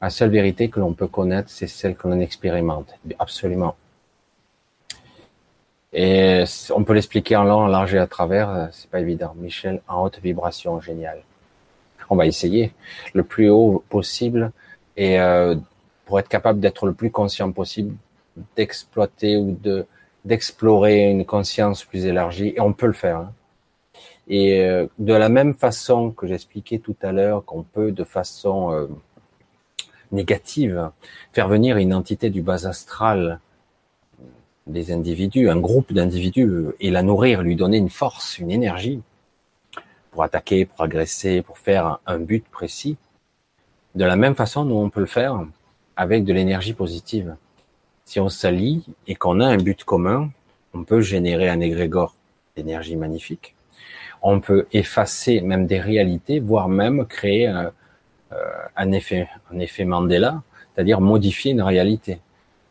La 0.00 0.10
seule 0.10 0.30
vérité 0.30 0.68
que 0.68 0.80
l'on 0.80 0.92
peut 0.92 1.08
connaître, 1.08 1.50
c'est 1.50 1.66
celle 1.66 1.96
que 1.96 2.06
l'on 2.08 2.20
expérimente. 2.20 2.94
Absolument. 3.18 3.76
Et 5.92 6.44
on 6.74 6.84
peut 6.84 6.92
l'expliquer 6.92 7.36
en 7.36 7.44
long, 7.44 7.60
en 7.60 7.66
large 7.66 7.94
et 7.94 7.98
à 7.98 8.06
travers, 8.06 8.68
c'est 8.72 8.90
pas 8.90 9.00
évident. 9.00 9.34
Michel, 9.36 9.80
en 9.88 10.04
haute 10.04 10.20
vibration, 10.20 10.80
génial. 10.80 11.22
On 12.10 12.16
va 12.16 12.26
essayer 12.26 12.72
le 13.14 13.22
plus 13.22 13.48
haut 13.48 13.82
possible 13.88 14.52
et 14.96 15.20
euh, 15.20 15.56
pour 16.04 16.18
être 16.18 16.28
capable 16.28 16.60
d'être 16.60 16.86
le 16.86 16.92
plus 16.92 17.10
conscient 17.10 17.50
possible, 17.52 17.94
d'exploiter 18.56 19.36
ou 19.36 19.56
de 19.60 19.86
d'explorer 20.24 21.10
une 21.10 21.24
conscience 21.24 21.84
plus 21.84 22.04
élargie. 22.04 22.52
Et 22.56 22.60
on 22.60 22.72
peut 22.72 22.86
le 22.86 22.92
faire. 22.92 23.18
Hein. 23.18 23.32
Et 24.28 24.60
euh, 24.62 24.86
de 24.98 25.14
la 25.14 25.28
même 25.28 25.54
façon 25.54 26.10
que 26.10 26.26
j'expliquais 26.26 26.78
tout 26.78 26.96
à 27.02 27.12
l'heure 27.12 27.44
qu'on 27.44 27.62
peut 27.62 27.92
de 27.92 28.04
façon 28.04 28.72
euh, 28.72 28.86
négative, 30.12 30.90
faire 31.32 31.48
venir 31.48 31.76
une 31.76 31.94
entité 31.94 32.30
du 32.30 32.42
bas 32.42 32.66
astral 32.66 33.40
des 34.66 34.92
individus, 34.92 35.48
un 35.48 35.58
groupe 35.58 35.92
d'individus, 35.92 36.66
et 36.80 36.90
la 36.90 37.02
nourrir, 37.02 37.42
lui 37.42 37.56
donner 37.56 37.78
une 37.78 37.88
force, 37.88 38.38
une 38.38 38.50
énergie, 38.50 39.00
pour 40.10 40.22
attaquer, 40.22 40.64
pour 40.66 40.82
agresser, 40.82 41.42
pour 41.42 41.58
faire 41.58 41.98
un 42.06 42.18
but 42.18 42.44
précis. 42.48 42.96
De 43.94 44.04
la 44.04 44.16
même 44.16 44.34
façon, 44.34 44.64
nous, 44.64 44.76
on 44.76 44.90
peut 44.90 45.00
le 45.00 45.06
faire 45.06 45.44
avec 45.96 46.24
de 46.24 46.32
l'énergie 46.32 46.74
positive. 46.74 47.36
Si 48.04 48.20
on 48.20 48.28
s'allie 48.28 48.84
et 49.06 49.14
qu'on 49.14 49.40
a 49.40 49.46
un 49.46 49.56
but 49.56 49.84
commun, 49.84 50.30
on 50.74 50.84
peut 50.84 51.00
générer 51.00 51.48
un 51.48 51.60
égrégore 51.60 52.14
d'énergie 52.56 52.96
magnifique. 52.96 53.54
On 54.22 54.40
peut 54.40 54.66
effacer 54.72 55.40
même 55.40 55.66
des 55.66 55.80
réalités, 55.80 56.40
voire 56.40 56.68
même 56.68 57.06
créer 57.06 57.48
euh, 57.48 57.70
un 58.76 58.92
effet, 58.92 59.28
un 59.52 59.58
effet 59.58 59.84
Mandela, 59.84 60.42
c'est-à-dire 60.74 61.00
modifier 61.00 61.52
une 61.52 61.62
réalité. 61.62 62.20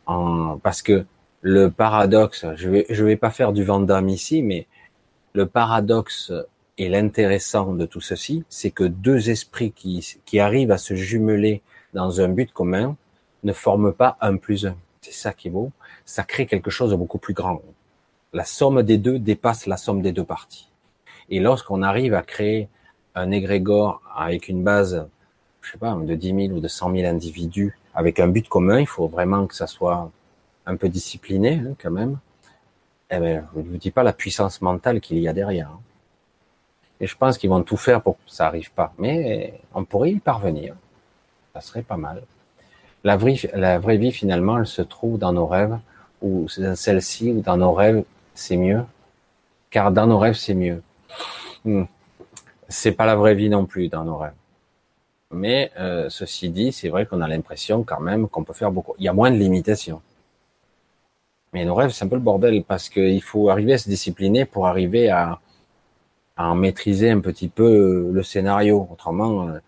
En, 0.06 0.58
parce 0.58 0.82
que 0.82 1.04
le 1.40 1.70
paradoxe, 1.70 2.46
je 2.56 2.68
vais, 2.68 2.86
je 2.88 3.04
vais 3.04 3.16
pas 3.16 3.30
faire 3.30 3.52
du 3.52 3.64
Vandam 3.64 4.08
ici, 4.08 4.42
mais 4.42 4.66
le 5.34 5.46
paradoxe 5.46 6.32
et 6.78 6.88
l'intéressant 6.88 7.74
de 7.74 7.86
tout 7.86 8.00
ceci, 8.00 8.44
c'est 8.48 8.70
que 8.70 8.84
deux 8.84 9.30
esprits 9.30 9.72
qui, 9.72 10.16
qui 10.24 10.40
arrivent 10.40 10.70
à 10.70 10.78
se 10.78 10.94
jumeler 10.94 11.62
dans 11.92 12.20
un 12.20 12.28
but 12.28 12.52
commun 12.52 12.96
ne 13.42 13.52
forment 13.52 13.92
pas 13.92 14.16
un 14.20 14.36
plus 14.36 14.66
un. 14.66 14.76
C'est 15.00 15.12
ça 15.12 15.32
qui 15.32 15.48
est 15.48 15.50
beau. 15.50 15.70
Ça 16.04 16.24
crée 16.24 16.46
quelque 16.46 16.70
chose 16.70 16.90
de 16.90 16.96
beaucoup 16.96 17.18
plus 17.18 17.34
grand. 17.34 17.62
La 18.32 18.44
somme 18.44 18.82
des 18.82 18.98
deux 18.98 19.18
dépasse 19.18 19.66
la 19.66 19.76
somme 19.76 20.02
des 20.02 20.12
deux 20.12 20.24
parties. 20.24 20.68
Et 21.30 21.40
lorsqu'on 21.40 21.82
arrive 21.82 22.14
à 22.14 22.22
créer 22.22 22.68
un 23.14 23.30
égrégore 23.30 24.02
avec 24.16 24.48
une 24.48 24.62
base 24.62 25.08
je 25.68 25.72
sais 25.72 25.78
pas, 25.78 25.94
de 25.94 26.14
10 26.14 26.46
000 26.48 26.56
ou 26.56 26.60
de 26.60 26.68
100 26.68 26.94
000 26.94 27.06
individus 27.06 27.76
avec 27.94 28.20
un 28.20 28.28
but 28.28 28.48
commun, 28.48 28.80
il 28.80 28.86
faut 28.86 29.06
vraiment 29.06 29.46
que 29.46 29.54
ça 29.54 29.66
soit 29.66 30.10
un 30.64 30.76
peu 30.76 30.88
discipliné 30.88 31.60
hein, 31.62 31.74
quand 31.80 31.90
même. 31.90 32.18
Eh 33.10 33.18
ben, 33.18 33.46
je 33.54 33.60
ne 33.60 33.64
vous 33.64 33.76
dis 33.76 33.90
pas 33.90 34.02
la 34.02 34.14
puissance 34.14 34.62
mentale 34.62 35.00
qu'il 35.00 35.18
y 35.18 35.28
a 35.28 35.34
derrière. 35.34 35.68
Hein. 35.68 35.80
Et 37.00 37.06
je 37.06 37.16
pense 37.16 37.36
qu'ils 37.36 37.50
vont 37.50 37.62
tout 37.62 37.76
faire 37.76 38.00
pour 38.00 38.14
que 38.16 38.22
ça 38.26 38.46
arrive 38.46 38.72
pas. 38.72 38.94
Mais 38.98 39.60
on 39.74 39.84
pourrait 39.84 40.12
y 40.12 40.20
parvenir. 40.20 40.74
Ça 41.52 41.60
serait 41.60 41.82
pas 41.82 41.98
mal. 41.98 42.22
La 43.04 43.16
vraie, 43.16 43.36
la 43.52 43.78
vraie 43.78 43.98
vie, 43.98 44.12
finalement, 44.12 44.58
elle 44.58 44.66
se 44.66 44.82
trouve 44.82 45.18
dans 45.18 45.32
nos 45.32 45.46
rêves, 45.46 45.78
ou 46.22 46.48
celle-ci, 46.48 47.32
ou 47.32 47.42
dans 47.42 47.58
nos 47.58 47.72
rêves, 47.72 48.04
c'est 48.34 48.56
mieux. 48.56 48.84
Car 49.70 49.92
dans 49.92 50.06
nos 50.06 50.18
rêves, 50.18 50.34
c'est 50.34 50.54
mieux. 50.54 50.82
Hmm. 51.64 51.84
C'est 52.68 52.92
pas 52.92 53.06
la 53.06 53.16
vraie 53.16 53.34
vie 53.34 53.50
non 53.50 53.66
plus 53.66 53.88
dans 53.88 54.04
nos 54.04 54.16
rêves. 54.16 54.37
Mais 55.30 55.70
euh, 55.78 56.08
ceci 56.08 56.48
dit, 56.48 56.72
c'est 56.72 56.88
vrai 56.88 57.04
qu'on 57.06 57.20
a 57.20 57.28
l'impression 57.28 57.82
quand 57.84 58.00
même 58.00 58.28
qu'on 58.28 58.44
peut 58.44 58.54
faire 58.54 58.72
beaucoup. 58.72 58.94
Il 58.98 59.04
y 59.04 59.08
a 59.08 59.12
moins 59.12 59.30
de 59.30 59.36
limitations. 59.36 60.00
Mais 61.52 61.64
nos 61.64 61.74
rêves, 61.74 61.90
c'est 61.90 62.04
un 62.04 62.08
peu 62.08 62.16
le 62.16 62.22
bordel 62.22 62.64
parce 62.64 62.88
qu'il 62.88 63.22
faut 63.22 63.50
arriver 63.50 63.74
à 63.74 63.78
se 63.78 63.88
discipliner 63.88 64.44
pour 64.44 64.66
arriver 64.66 65.10
à, 65.10 65.40
en 66.36 66.54
maîtriser 66.54 67.10
un 67.10 67.20
petit 67.20 67.48
peu 67.48 68.10
le 68.12 68.22
scénario. 68.22 68.88
Autrement, 68.90 69.48
euh, 69.48 69.58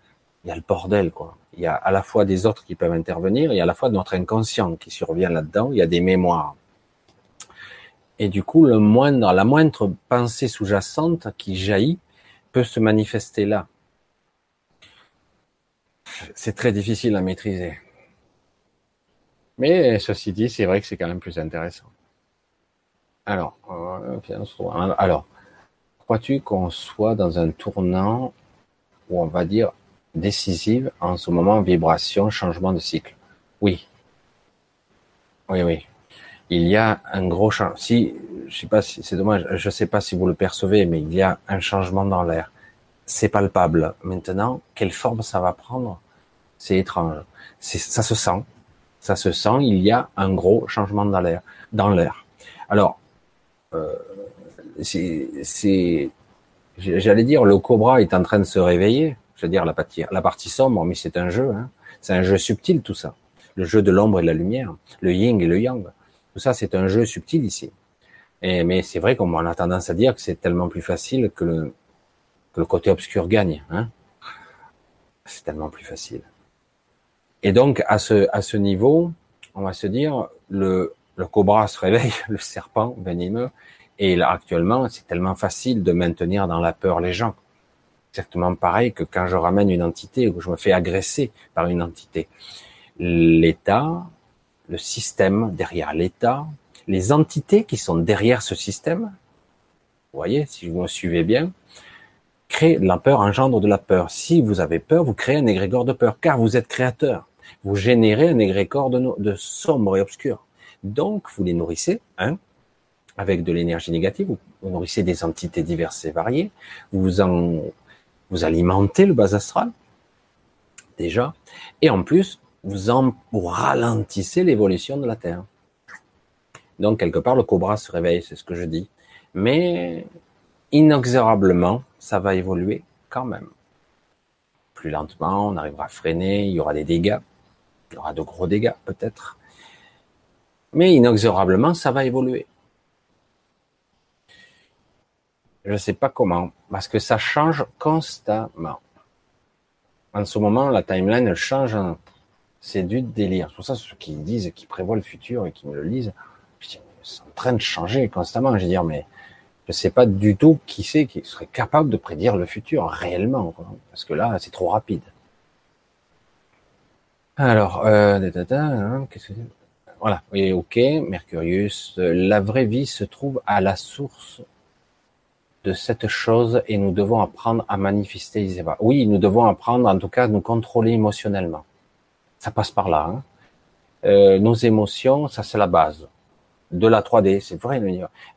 il 0.43 0.49
y 0.49 0.51
a 0.51 0.55
le 0.55 0.63
bordel, 0.67 1.11
quoi. 1.11 1.37
Il 1.53 1.59
y 1.61 1.67
a 1.67 1.75
à 1.75 1.91
la 1.91 2.01
fois 2.01 2.25
des 2.25 2.45
autres 2.45 2.63
qui 2.63 2.75
peuvent 2.75 2.93
intervenir, 2.93 3.51
il 3.51 3.57
y 3.57 3.59
a 3.59 3.63
à 3.63 3.67
la 3.67 3.73
fois 3.73 3.89
notre 3.89 4.15
inconscient 4.15 4.77
qui 4.77 4.89
survient 4.89 5.29
là-dedans, 5.29 5.71
il 5.71 5.77
y 5.77 5.81
a 5.81 5.87
des 5.87 5.99
mémoires. 5.99 6.55
Et 8.19 8.29
du 8.29 8.43
coup, 8.43 8.65
la 8.65 8.79
moindre 8.79 9.93
pensée 10.07 10.47
sous-jacente 10.47 11.27
qui 11.37 11.55
jaillit 11.55 11.99
peut 12.51 12.63
se 12.63 12.79
manifester 12.79 13.45
là 13.45 13.67
c'est 16.35 16.55
très 16.55 16.71
difficile 16.71 17.15
à 17.15 17.21
maîtriser. 17.21 17.77
Mais 19.57 19.99
ceci 19.99 20.33
dit, 20.33 20.49
c'est 20.49 20.65
vrai 20.65 20.81
que 20.81 20.87
c'est 20.87 20.97
quand 20.97 21.07
même 21.07 21.19
plus 21.19 21.37
intéressant. 21.37 21.85
Alors, 23.25 23.57
euh, 23.69 24.19
alors, 24.97 25.25
crois-tu 25.99 26.41
qu'on 26.41 26.69
soit 26.69 27.15
dans 27.15 27.37
un 27.37 27.51
tournant 27.51 28.33
où 29.09 29.21
on 29.21 29.27
va 29.27 29.45
dire 29.45 29.71
décisive 30.15 30.91
en 30.99 31.17
ce 31.17 31.29
moment, 31.31 31.61
vibration, 31.61 32.29
changement 32.29 32.73
de 32.73 32.79
cycle? 32.79 33.15
Oui. 33.61 33.87
Oui, 35.49 35.61
oui. 35.61 35.87
Il 36.49 36.63
y 36.67 36.75
a 36.75 36.99
un 37.13 37.27
gros 37.27 37.51
changement. 37.51 37.77
Si, 37.77 38.15
je 38.47 38.65
sais 38.67 39.69
sais 39.69 39.85
pas 39.85 40.01
si 40.01 40.17
vous 40.17 40.27
le 40.27 40.33
percevez, 40.33 40.85
mais 40.85 41.01
il 41.01 41.13
y 41.13 41.21
a 41.21 41.39
un 41.47 41.59
changement 41.59 42.05
dans 42.05 42.23
l'air. 42.23 42.51
C'est 43.05 43.29
palpable. 43.29 43.93
Maintenant, 44.03 44.61
quelle 44.75 44.91
forme 44.91 45.21
ça 45.21 45.39
va 45.39 45.53
prendre? 45.53 46.01
C'est 46.61 46.77
étrange. 46.77 47.15
Ça 47.59 48.03
se 48.03 48.13
sent. 48.13 48.43
Ça 48.99 49.15
se 49.15 49.31
sent. 49.31 49.57
Il 49.61 49.79
y 49.79 49.89
a 49.89 50.09
un 50.15 50.31
gros 50.31 50.67
changement 50.67 51.05
dans 51.05 51.19
l'air. 51.89 52.23
Alors, 52.69 52.99
euh, 53.73 53.95
j'allais 56.77 57.23
dire, 57.23 57.45
le 57.45 57.57
cobra 57.57 57.99
est 57.99 58.13
en 58.13 58.21
train 58.21 58.37
de 58.37 58.43
se 58.43 58.59
réveiller. 58.59 59.17
Je 59.35 59.47
veux 59.47 59.49
dire 59.49 59.65
la 59.65 59.73
partie, 59.73 60.49
sombre, 60.49 60.85
mais 60.85 60.93
c'est 60.93 61.17
un 61.17 61.31
jeu. 61.31 61.49
Hein. 61.49 61.71
C'est 61.99 62.13
un 62.13 62.21
jeu 62.21 62.37
subtil 62.37 62.83
tout 62.83 62.93
ça. 62.93 63.15
Le 63.55 63.65
jeu 63.65 63.81
de 63.81 63.89
l'ombre 63.89 64.19
et 64.19 64.21
de 64.21 64.27
la 64.27 64.35
lumière, 64.35 64.75
le 64.99 65.13
yin 65.13 65.41
et 65.41 65.47
le 65.47 65.59
yang. 65.59 65.87
Tout 66.33 66.39
ça, 66.39 66.53
c'est 66.53 66.75
un 66.75 66.87
jeu 66.87 67.07
subtil 67.07 67.43
ici. 67.43 67.71
Mais 68.43 68.83
c'est 68.83 68.99
vrai 68.99 69.15
qu'on 69.15 69.35
a 69.47 69.55
tendance 69.55 69.89
à 69.89 69.95
dire 69.95 70.13
que 70.13 70.21
c'est 70.21 70.39
tellement 70.39 70.69
plus 70.69 70.83
facile 70.83 71.31
que 71.33 71.43
le, 71.43 71.73
que 72.53 72.59
le 72.59 72.67
côté 72.67 72.91
obscur 72.91 73.27
gagne. 73.27 73.63
Hein. 73.71 73.89
C'est 75.25 75.43
tellement 75.43 75.69
plus 75.69 75.85
facile. 75.85 76.21
Et 77.43 77.53
donc 77.53 77.83
à 77.87 77.97
ce 77.97 78.27
à 78.31 78.41
ce 78.41 78.57
niveau, 78.57 79.11
on 79.55 79.61
va 79.61 79.73
se 79.73 79.87
dire 79.87 80.27
le 80.49 80.93
le 81.15 81.27
cobra 81.27 81.67
se 81.67 81.79
réveille, 81.79 82.13
le 82.29 82.37
serpent 82.37 82.95
venimeux, 82.99 83.49
et 84.03 84.15
là, 84.15 84.31
actuellement, 84.31 84.89
c'est 84.89 85.05
tellement 85.05 85.35
facile 85.35 85.83
de 85.83 85.91
maintenir 85.91 86.47
dans 86.47 86.59
la 86.59 86.73
peur 86.73 86.99
les 86.99 87.13
gens. 87.13 87.35
Exactement 88.11 88.55
pareil 88.55 88.93
que 88.93 89.03
quand 89.03 89.27
je 89.27 89.35
ramène 89.35 89.69
une 89.69 89.83
entité 89.83 90.27
ou 90.27 90.33
que 90.33 90.41
je 90.41 90.49
me 90.49 90.55
fais 90.55 90.71
agresser 90.71 91.31
par 91.53 91.67
une 91.67 91.83
entité. 91.83 92.27
L'État, 92.97 94.03
le 94.69 94.79
système 94.79 95.53
derrière 95.55 95.93
l'État, 95.93 96.47
les 96.87 97.11
entités 97.11 97.63
qui 97.63 97.77
sont 97.77 97.95
derrière 97.95 98.41
ce 98.41 98.55
système, 98.55 99.13
vous 100.11 100.17
voyez, 100.17 100.47
si 100.47 100.67
vous 100.67 100.81
me 100.81 100.87
suivez 100.87 101.23
bien, 101.23 101.51
créent 102.49 102.79
la 102.81 102.97
peur, 102.97 103.19
engendre 103.19 103.61
de 103.61 103.67
la 103.67 103.77
peur. 103.77 104.09
Si 104.09 104.41
vous 104.41 104.61
avez 104.61 104.79
peur, 104.79 105.03
vous 105.03 105.13
créez 105.13 105.37
un 105.37 105.45
égrégore 105.45 105.85
de 105.85 105.93
peur, 105.93 106.19
car 106.19 106.39
vous 106.39 106.57
êtes 106.57 106.67
créateur. 106.67 107.27
Vous 107.63 107.75
générez 107.75 108.29
un 108.29 108.39
égrégore 108.39 108.89
de, 108.89 109.13
de 109.17 109.35
sombre 109.35 109.97
et 109.97 110.01
obscur. 110.01 110.45
Donc, 110.83 111.27
vous 111.35 111.43
les 111.43 111.53
nourrissez, 111.53 112.01
hein, 112.17 112.37
avec 113.17 113.43
de 113.43 113.51
l'énergie 113.51 113.91
négative, 113.91 114.35
vous, 114.61 114.69
nourrissez 114.69 115.03
des 115.03 115.23
entités 115.23 115.63
diverses 115.63 116.05
et 116.05 116.11
variées, 116.11 116.51
vous 116.91 117.21
en, 117.21 117.61
vous 118.29 118.43
alimentez 118.43 119.05
le 119.05 119.13
bas 119.13 119.35
astral, 119.35 119.71
déjà, 120.97 121.33
et 121.81 121.89
en 121.89 122.03
plus, 122.03 122.39
vous 122.63 122.89
en 122.89 123.13
vous 123.31 123.45
ralentissez 123.45 124.43
l'évolution 124.43 124.97
de 124.97 125.05
la 125.05 125.15
Terre. 125.15 125.43
Donc, 126.79 126.99
quelque 126.99 127.19
part, 127.19 127.35
le 127.35 127.43
cobra 127.43 127.77
se 127.77 127.91
réveille, 127.91 128.23
c'est 128.23 128.35
ce 128.35 128.43
que 128.43 128.55
je 128.55 128.63
dis. 128.63 128.89
Mais, 129.33 130.05
inexorablement, 130.71 131.83
ça 131.99 132.19
va 132.19 132.33
évoluer 132.35 132.83
quand 133.09 133.25
même. 133.25 133.49
Plus 134.73 134.89
lentement, 134.89 135.49
on 135.49 135.57
arrivera 135.57 135.85
à 135.85 135.89
freiner, 135.89 136.47
il 136.47 136.53
y 136.53 136.59
aura 136.59 136.73
des 136.73 136.83
dégâts, 136.83 137.19
il 137.91 137.95
y 137.95 137.97
aura 137.97 138.13
de 138.13 138.21
gros 138.21 138.47
dégâts 138.47 138.73
peut-être. 138.85 139.37
Mais 140.73 140.93
inexorablement, 140.93 141.73
ça 141.73 141.91
va 141.91 142.05
évoluer. 142.05 142.45
Je 145.65 145.73
ne 145.73 145.77
sais 145.77 145.93
pas 145.93 146.09
comment, 146.09 146.51
parce 146.71 146.87
que 146.87 146.97
ça 146.97 147.17
change 147.17 147.65
constamment. 147.77 148.79
En 150.13 150.25
ce 150.25 150.39
moment, 150.39 150.69
la 150.69 150.83
timeline 150.83 151.33
change. 151.35 151.77
C'est 152.63 152.83
du 152.83 153.01
délire. 153.01 153.47
C'est 153.49 153.55
pour 153.55 153.65
ça, 153.65 153.73
ceux 153.73 153.95
qui 153.95 154.13
disent, 154.13 154.51
qui 154.53 154.67
prévoient 154.67 154.95
le 154.95 155.01
futur 155.01 155.47
et 155.47 155.51
qui 155.51 155.67
me 155.67 155.73
le 155.73 155.81
lisent, 155.81 156.13
c'est 156.59 156.79
en 157.21 157.31
train 157.33 157.53
de 157.53 157.61
changer 157.61 158.07
constamment. 158.07 158.55
Je 158.55 158.63
veux 158.63 158.69
dire, 158.69 158.83
mais 158.83 159.07
je 159.65 159.71
ne 159.71 159.73
sais 159.73 159.89
pas 159.89 160.05
du 160.05 160.35
tout 160.35 160.59
qui 160.67 160.83
c'est 160.83 161.07
qui 161.07 161.23
serait 161.23 161.47
capable 161.47 161.89
de 161.89 161.97
prédire 161.97 162.35
le 162.35 162.45
futur 162.45 162.87
réellement, 162.87 163.55
parce 163.89 164.05
que 164.05 164.13
là, 164.13 164.37
c'est 164.39 164.51
trop 164.51 164.69
rapide. 164.69 165.01
Alors, 167.43 167.87
euh, 167.87 168.19
hein, 168.51 169.07
qu'est-ce 169.09 169.29
que 169.29 169.33
voilà, 169.99 170.21
oui, 170.31 170.51
ok, 170.51 170.77
Mercurius, 171.09 171.95
la 171.97 172.39
vraie 172.39 172.65
vie 172.65 172.85
se 172.85 173.03
trouve 173.03 173.41
à 173.47 173.61
la 173.61 173.75
source 173.75 174.43
de 175.63 175.73
cette 175.73 176.07
chose 176.07 176.61
et 176.67 176.77
nous 176.77 176.91
devons 176.91 177.19
apprendre 177.19 177.65
à 177.67 177.77
manifester 177.77 178.47
Oui, 178.79 179.07
nous 179.07 179.17
devons 179.17 179.45
apprendre, 179.45 179.89
en 179.89 179.97
tout 179.97 180.07
cas, 180.07 180.25
à 180.25 180.27
nous 180.27 180.41
contrôler 180.41 180.91
émotionnellement. 180.91 181.65
Ça 182.37 182.51
passe 182.51 182.69
par 182.69 182.89
là. 182.89 183.07
Hein. 183.09 183.23
Euh, 184.05 184.37
nos 184.37 184.53
émotions, 184.53 185.27
ça 185.27 185.41
c'est 185.41 185.57
la 185.57 185.67
base 185.67 186.07
de 186.69 186.87
la 186.87 187.01
3D, 187.01 187.39
c'est 187.39 187.59
vrai. 187.59 187.81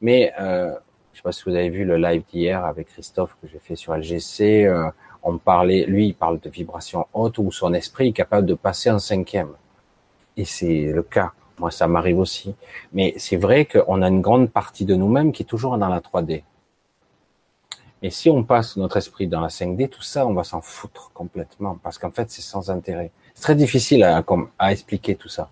Mais 0.00 0.32
euh, 0.40 0.74
je 1.12 1.18
sais 1.18 1.22
pas 1.22 1.32
si 1.32 1.42
vous 1.44 1.54
avez 1.54 1.68
vu 1.68 1.84
le 1.84 1.98
live 1.98 2.22
d'hier 2.32 2.64
avec 2.64 2.86
Christophe 2.86 3.36
que 3.42 3.48
j'ai 3.48 3.58
fait 3.58 3.76
sur 3.76 3.94
LGC. 3.94 4.64
Euh, 4.64 4.88
on 5.24 5.38
parlait, 5.38 5.86
lui, 5.86 6.08
il 6.08 6.14
parle 6.14 6.38
de 6.38 6.50
vibration 6.50 7.06
haute 7.14 7.38
où 7.38 7.50
son 7.50 7.72
esprit 7.72 8.08
est 8.08 8.12
capable 8.12 8.46
de 8.46 8.54
passer 8.54 8.90
en 8.90 8.98
cinquième. 8.98 9.52
Et 10.36 10.44
c'est 10.44 10.92
le 10.92 11.02
cas. 11.02 11.32
Moi, 11.58 11.70
ça 11.70 11.86
m'arrive 11.88 12.18
aussi. 12.18 12.54
Mais 12.92 13.14
c'est 13.16 13.36
vrai 13.36 13.64
qu'on 13.64 14.02
a 14.02 14.08
une 14.08 14.20
grande 14.20 14.50
partie 14.50 14.84
de 14.84 14.94
nous-mêmes 14.94 15.32
qui 15.32 15.42
est 15.42 15.46
toujours 15.46 15.78
dans 15.78 15.88
la 15.88 16.00
3D. 16.00 16.42
Et 18.02 18.10
si 18.10 18.28
on 18.28 18.44
passe 18.44 18.76
notre 18.76 18.98
esprit 18.98 19.26
dans 19.26 19.40
la 19.40 19.48
5D, 19.48 19.88
tout 19.88 20.02
ça, 20.02 20.26
on 20.26 20.34
va 20.34 20.44
s'en 20.44 20.60
foutre 20.60 21.10
complètement, 21.14 21.78
parce 21.82 21.96
qu'en 21.96 22.10
fait, 22.10 22.30
c'est 22.30 22.42
sans 22.42 22.70
intérêt. 22.70 23.10
C'est 23.34 23.44
très 23.44 23.54
difficile 23.54 24.04
à, 24.04 24.22
à, 24.58 24.72
expliquer 24.72 25.14
tout 25.14 25.30
ça. 25.30 25.48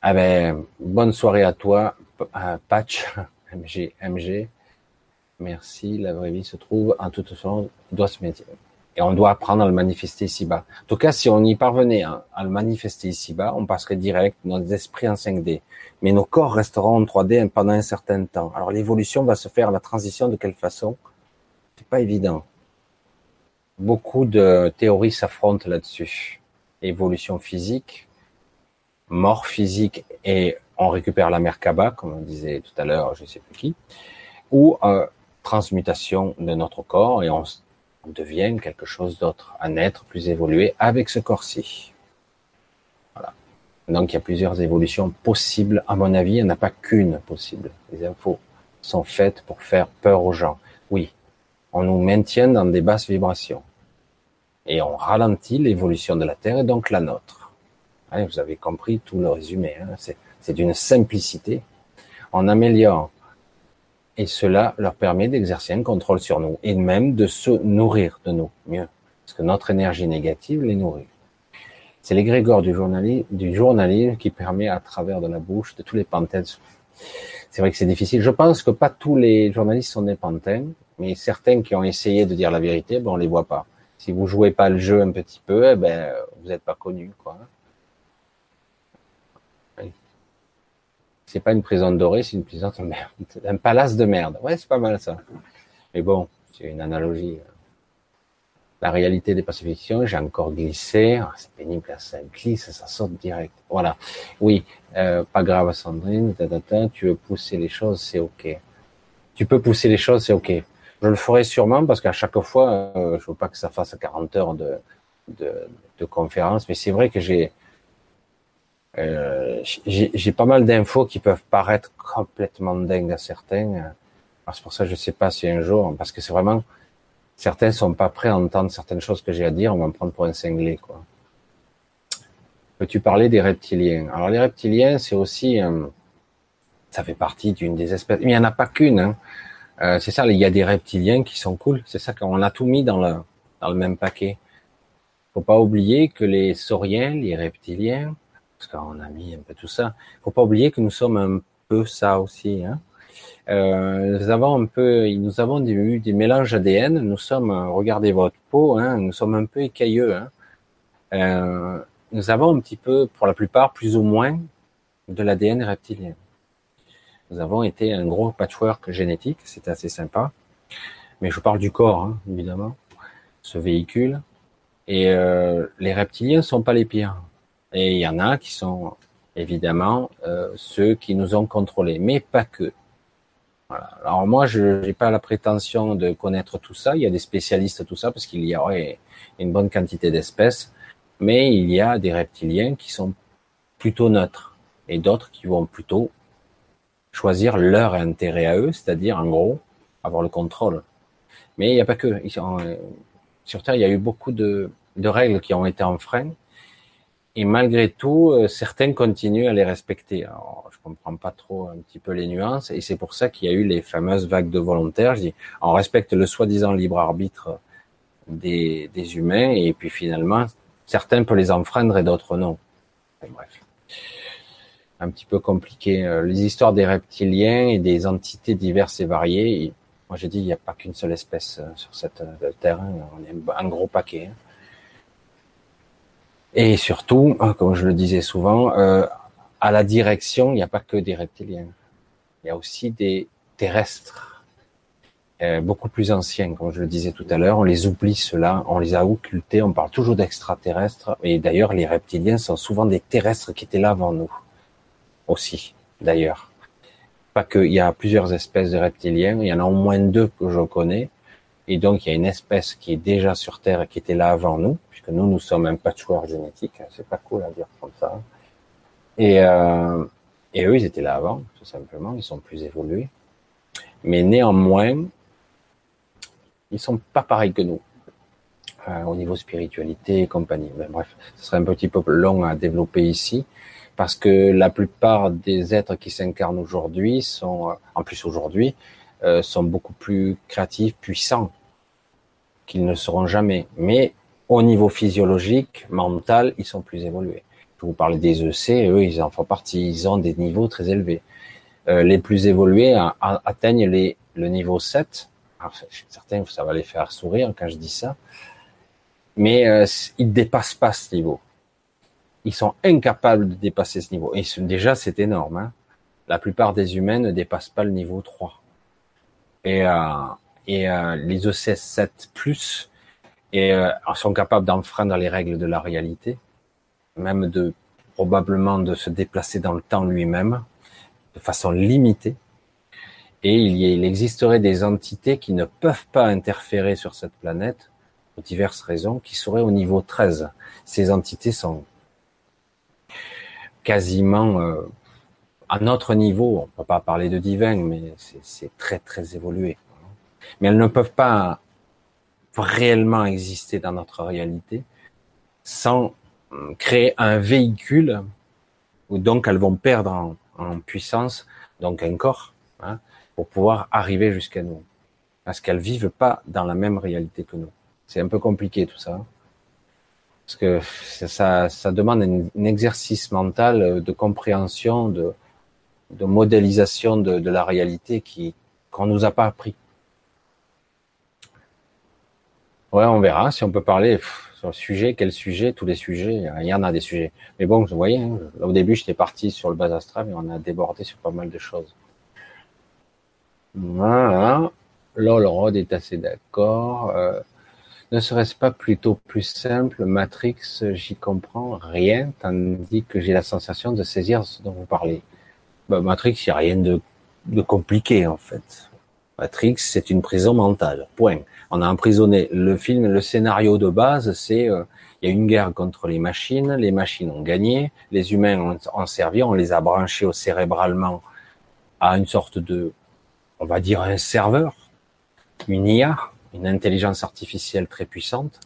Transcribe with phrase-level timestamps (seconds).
[0.00, 1.96] Ah ben, bonne soirée à toi,
[2.68, 3.04] Patch,
[3.52, 4.48] MG, MG.
[5.38, 8.42] Merci, la vraie vie se trouve en toute façon, doit se mettre.
[8.96, 10.64] Et on doit apprendre à le manifester ici-bas.
[10.84, 14.72] En tout cas, si on y parvenait à, le manifester ici-bas, on passerait direct notre
[14.72, 15.60] esprit en 5D.
[16.00, 18.50] Mais nos corps resteront en 3D pendant un certain temps.
[18.56, 20.96] Alors l'évolution va se faire, la transition de quelle façon?
[21.76, 22.46] C'est pas évident.
[23.78, 26.40] Beaucoup de théories s'affrontent là-dessus.
[26.80, 28.08] Évolution physique,
[29.10, 33.40] mort physique et on récupère la Merkaba, comme on disait tout à l'heure, je sais
[33.40, 33.74] plus qui,
[34.50, 35.06] ou euh,
[35.46, 37.44] transmutation de notre corps et on
[38.04, 41.92] devient quelque chose d'autre, un être plus évolué avec ce corps-ci.
[43.14, 43.32] Voilà.
[43.86, 45.84] Donc il y a plusieurs évolutions possibles.
[45.86, 47.70] À mon avis, il n'y en a pas qu'une possible.
[47.92, 48.40] Les infos
[48.82, 50.58] sont faites pour faire peur aux gens.
[50.90, 51.12] Oui,
[51.72, 53.62] on nous maintient dans des basses vibrations.
[54.66, 57.52] Et on ralentit l'évolution de la Terre et donc la nôtre.
[58.10, 59.76] vous avez compris tout le résumé.
[59.80, 59.94] Hein.
[60.40, 61.62] C'est d'une simplicité.
[62.32, 63.10] On améliore
[64.16, 68.32] et cela leur permet d'exercer un contrôle sur nous et même de se nourrir de
[68.32, 68.88] nous mieux.
[69.24, 71.06] Parce que notre énergie négative les nourrit.
[72.00, 75.96] C'est l'égrégore du journalisme, du journalisme qui permet à travers de la bouche de tous
[75.96, 76.42] les pantins.
[77.50, 78.22] C'est vrai que c'est difficile.
[78.22, 80.64] Je pense que pas tous les journalistes sont des pantins,
[80.98, 83.66] mais certains qui ont essayé de dire la vérité, ben on les voit pas.
[83.98, 87.10] Si vous jouez pas le jeu un petit peu, eh ben vous n'êtes pas connu,
[87.22, 87.38] quoi.
[91.26, 93.10] C'est pas une prison dorée, c'est une prison de merde.
[93.44, 94.38] Un palace de merde.
[94.42, 95.16] Ouais, c'est pas mal ça.
[95.92, 97.38] Mais bon, c'est une analogie.
[98.80, 101.16] La réalité des pacifications, j'ai encore glissé.
[101.16, 103.52] Ah, c'est pénible ça glisse, ça saute direct.
[103.68, 103.96] Voilà.
[104.40, 104.64] Oui,
[104.96, 106.34] euh, pas grave, Sandrine.
[106.92, 108.60] tu veux pousser les choses, c'est ok.
[109.34, 110.52] Tu peux pousser les choses, c'est ok.
[111.02, 113.96] Je le ferai sûrement parce qu'à chaque fois, euh, je veux pas que ça fasse
[114.00, 114.78] 40 heures de,
[115.28, 117.52] de, de conférence, mais c'est vrai que j'ai
[118.98, 123.92] euh, j'ai pas mal d'infos qui peuvent paraître complètement dingues à certains.
[124.52, 126.62] C'est pour ça que je sais pas si un jour, parce que c'est vraiment
[127.36, 129.92] certains sont pas prêts à entendre certaines choses que j'ai à dire, on va me
[129.92, 131.04] prendre pour un cinglé, quoi.
[132.78, 134.08] Peux-tu parler des reptiliens?
[134.12, 135.86] Alors les reptiliens, c'est aussi, euh,
[136.90, 138.18] ça fait partie d'une des espèces.
[138.20, 139.00] Mais il n'y en a pas qu'une.
[139.00, 139.16] Hein.
[139.80, 141.82] Euh, c'est ça, il y a des reptiliens qui sont cool.
[141.86, 143.16] C'est ça qu'on a tout mis dans le
[143.62, 144.36] dans le même paquet.
[145.32, 148.14] Faut pas oublier que les sauriens, les reptiliens,
[148.58, 149.94] parce qu'on a mis un peu tout ça.
[150.22, 152.64] Faut pas oublier que nous sommes un peu ça aussi.
[152.64, 152.80] Hein.
[153.48, 156.98] Euh, nous avons un peu, nous avons eu des mélanges ADN.
[157.00, 160.14] Nous sommes, regardez votre peau, hein, nous sommes un peu écailleux.
[160.14, 160.30] Hein.
[161.12, 161.78] Euh,
[162.12, 164.38] nous avons un petit peu, pour la plupart, plus ou moins,
[165.08, 166.14] de l'ADN reptilien.
[167.30, 170.32] Nous avons été un gros patchwork génétique, c'est assez sympa.
[171.20, 172.76] Mais je parle du corps, évidemment,
[173.42, 174.20] ce véhicule.
[174.88, 177.16] Et euh, les reptiliens sont pas les pires.
[177.76, 178.96] Et il y en a qui sont
[179.36, 182.72] évidemment euh, ceux qui nous ont contrôlés, mais pas que.
[183.68, 183.90] Voilà.
[184.04, 186.96] Alors moi, je n'ai pas la prétention de connaître tout ça.
[186.96, 188.98] Il y a des spécialistes tout ça parce qu'il y aurait
[189.38, 190.72] une bonne quantité d'espèces
[191.20, 193.14] mais il y a des reptiliens qui sont
[193.78, 194.56] plutôt neutres
[194.88, 196.10] et d'autres qui vont plutôt
[197.12, 199.58] choisir leur intérêt à eux, c'est-à-dire en gros
[200.04, 200.82] avoir le contrôle.
[201.56, 202.08] Mais il n'y a pas que.
[202.08, 202.76] Euh,
[203.44, 206.36] sur Terre, il y a eu beaucoup de, de règles qui ont été enfreintes
[207.36, 210.24] et malgré tout, euh, certains continuent à les respecter.
[210.24, 213.48] Alors, je comprends pas trop un petit peu les nuances, et c'est pour ça qu'il
[213.48, 215.14] y a eu les fameuses vagues de volontaires.
[215.14, 217.60] Je dis, on respecte le soi-disant libre arbitre
[218.26, 220.46] des, des humains, et puis finalement,
[220.86, 222.58] Certains peuvent les enfreindre et d'autres non.
[223.20, 223.60] bref.
[225.00, 226.06] Un petit peu compliqué.
[226.06, 229.72] Euh, les histoires des reptiliens et des entités diverses et variées.
[230.08, 232.22] Moi, j'ai dit, il n'y a pas qu'une seule espèce euh, sur cette
[232.60, 232.80] terre.
[232.80, 232.94] Hein.
[233.18, 234.30] On est un gros paquet.
[234.30, 234.34] Hein.
[236.56, 240.96] Et surtout, comme je le disais souvent, à la direction, il n'y a pas que
[240.96, 241.66] des reptiliens.
[242.42, 244.44] Il y a aussi des terrestres
[245.42, 247.58] euh, beaucoup plus anciens, comme je le disais tout à l'heure.
[247.58, 249.60] On les oublie cela, on les a occultés.
[249.60, 251.18] On parle toujours d'extraterrestres.
[251.22, 254.30] Et d'ailleurs, les reptiliens sont souvent des terrestres qui étaient là avant nous
[255.26, 255.74] aussi.
[256.00, 256.50] D'ailleurs,
[257.34, 259.38] pas qu'il y a plusieurs espèces de reptiliens.
[259.42, 261.10] Il y en a au moins deux que je connais.
[261.68, 264.14] Et donc, il y a une espèce qui est déjà sur Terre et qui était
[264.14, 264.78] là avant nous,
[265.12, 266.82] nous, nous sommes un patchwork génétique.
[266.90, 268.20] C'est pas cool à dire comme ça.
[269.18, 270.04] Et, euh,
[270.52, 272.14] et eux, ils étaient là avant, tout simplement.
[272.14, 273.08] Ils sont plus évolués.
[274.04, 275.04] Mais néanmoins,
[276.70, 277.80] ils sont pas pareils que nous
[278.88, 280.70] euh, au niveau spiritualité et compagnie.
[280.76, 283.44] Mais bref, ce serait un petit peu long à développer ici
[283.96, 288.74] parce que la plupart des êtres qui s'incarnent aujourd'hui sont, en plus aujourd'hui,
[289.24, 291.50] euh, sont beaucoup plus créatifs, puissants
[292.66, 293.66] qu'ils ne seront jamais.
[293.76, 294.12] Mais
[294.48, 297.42] au niveau physiologique, mental, ils sont plus évolués.
[297.80, 299.88] Je vous parle des EC, eux, ils en font partie.
[299.88, 301.22] Ils ont des niveaux très élevés.
[301.88, 305.28] Euh, les plus évolués atteignent les, le niveau 7,
[305.58, 305.72] alors,
[306.08, 308.16] certains, ça va les faire sourire quand je dis ça,
[309.36, 309.86] mais euh,
[310.18, 311.40] ils dépassent pas ce niveau.
[312.44, 314.34] Ils sont incapables de dépasser ce niveau.
[314.34, 315.56] Et déjà, c'est énorme.
[315.56, 315.72] Hein.
[316.28, 318.62] La plupart des humains ne dépassent pas le niveau 3.
[319.64, 319.92] Et, euh,
[320.66, 322.90] et euh, les ECS 7 plus
[323.52, 326.38] et, euh, sont capables d'enfreindre les règles de la réalité,
[327.16, 327.74] même de
[328.14, 330.64] probablement de se déplacer dans le temps lui-même
[331.34, 332.36] de façon limitée
[333.48, 337.92] et il, existerait des entités qui ne peuvent pas interférer sur cette planète,
[338.34, 340.50] pour diverses raisons, qui seraient au niveau 13.
[340.84, 341.84] Ces entités sont
[343.84, 344.82] quasiment euh,
[345.68, 349.78] à notre niveau, on peut pas parler de divin, mais c'est très très évolué.
[350.60, 351.60] Mais elles ne peuvent pas
[352.64, 354.84] réellement exister dans notre réalité
[355.64, 356.14] sans
[356.52, 358.22] euh, créer un véhicule
[359.08, 361.46] où donc elles vont perdre en, en puissance,
[361.80, 362.98] donc un corps, hein,
[363.34, 364.82] pour pouvoir arriver jusqu'à nous.
[365.44, 367.70] Parce qu'elles vivent pas dans la même réalité que nous.
[368.06, 369.24] C'est un peu compliqué tout ça.
[370.46, 370.80] Parce que
[371.26, 375.32] ça, ça demande un, exercice mental de compréhension, de,
[376.10, 378.54] de modélisation de, de la réalité qui
[378.90, 379.74] qu'on nous a pas appris.
[382.96, 384.18] Ouais, on verra si on peut parler
[384.54, 386.44] sur le sujet, quel sujet, tous les sujets.
[386.62, 387.30] Il y en a des sujets.
[387.58, 390.48] Mais bon, vous voyez, hein, au début, j'étais parti sur le bas astral, mais on
[390.48, 391.94] a débordé sur pas mal de choses.
[393.74, 394.70] Voilà.
[395.14, 397.10] Rod est assez d'accord.
[397.14, 397.38] Euh,
[398.12, 403.92] ne serait-ce pas plutôt plus simple Matrix, j'y comprends rien, tandis que j'ai la sensation
[403.92, 405.20] de saisir ce dont vous parlez.
[405.90, 407.02] Bah, Matrix, il n'y a rien de,
[407.60, 408.90] compliqué en fait.
[409.38, 411.08] Matrix, c'est une prison mentale.
[411.14, 411.40] Point.
[411.70, 412.48] On a emprisonné.
[412.52, 414.84] Le film, le scénario de base, c'est euh,
[415.20, 419.06] il y a une guerre contre les machines, les machines ont gagné, les humains ont,
[419.06, 421.22] servi, on les a branchés au cérébralement
[422.00, 422.92] à une sorte de,
[423.58, 424.74] on va dire un serveur,
[425.68, 426.16] une IA,
[426.54, 428.60] une intelligence artificielle très puissante,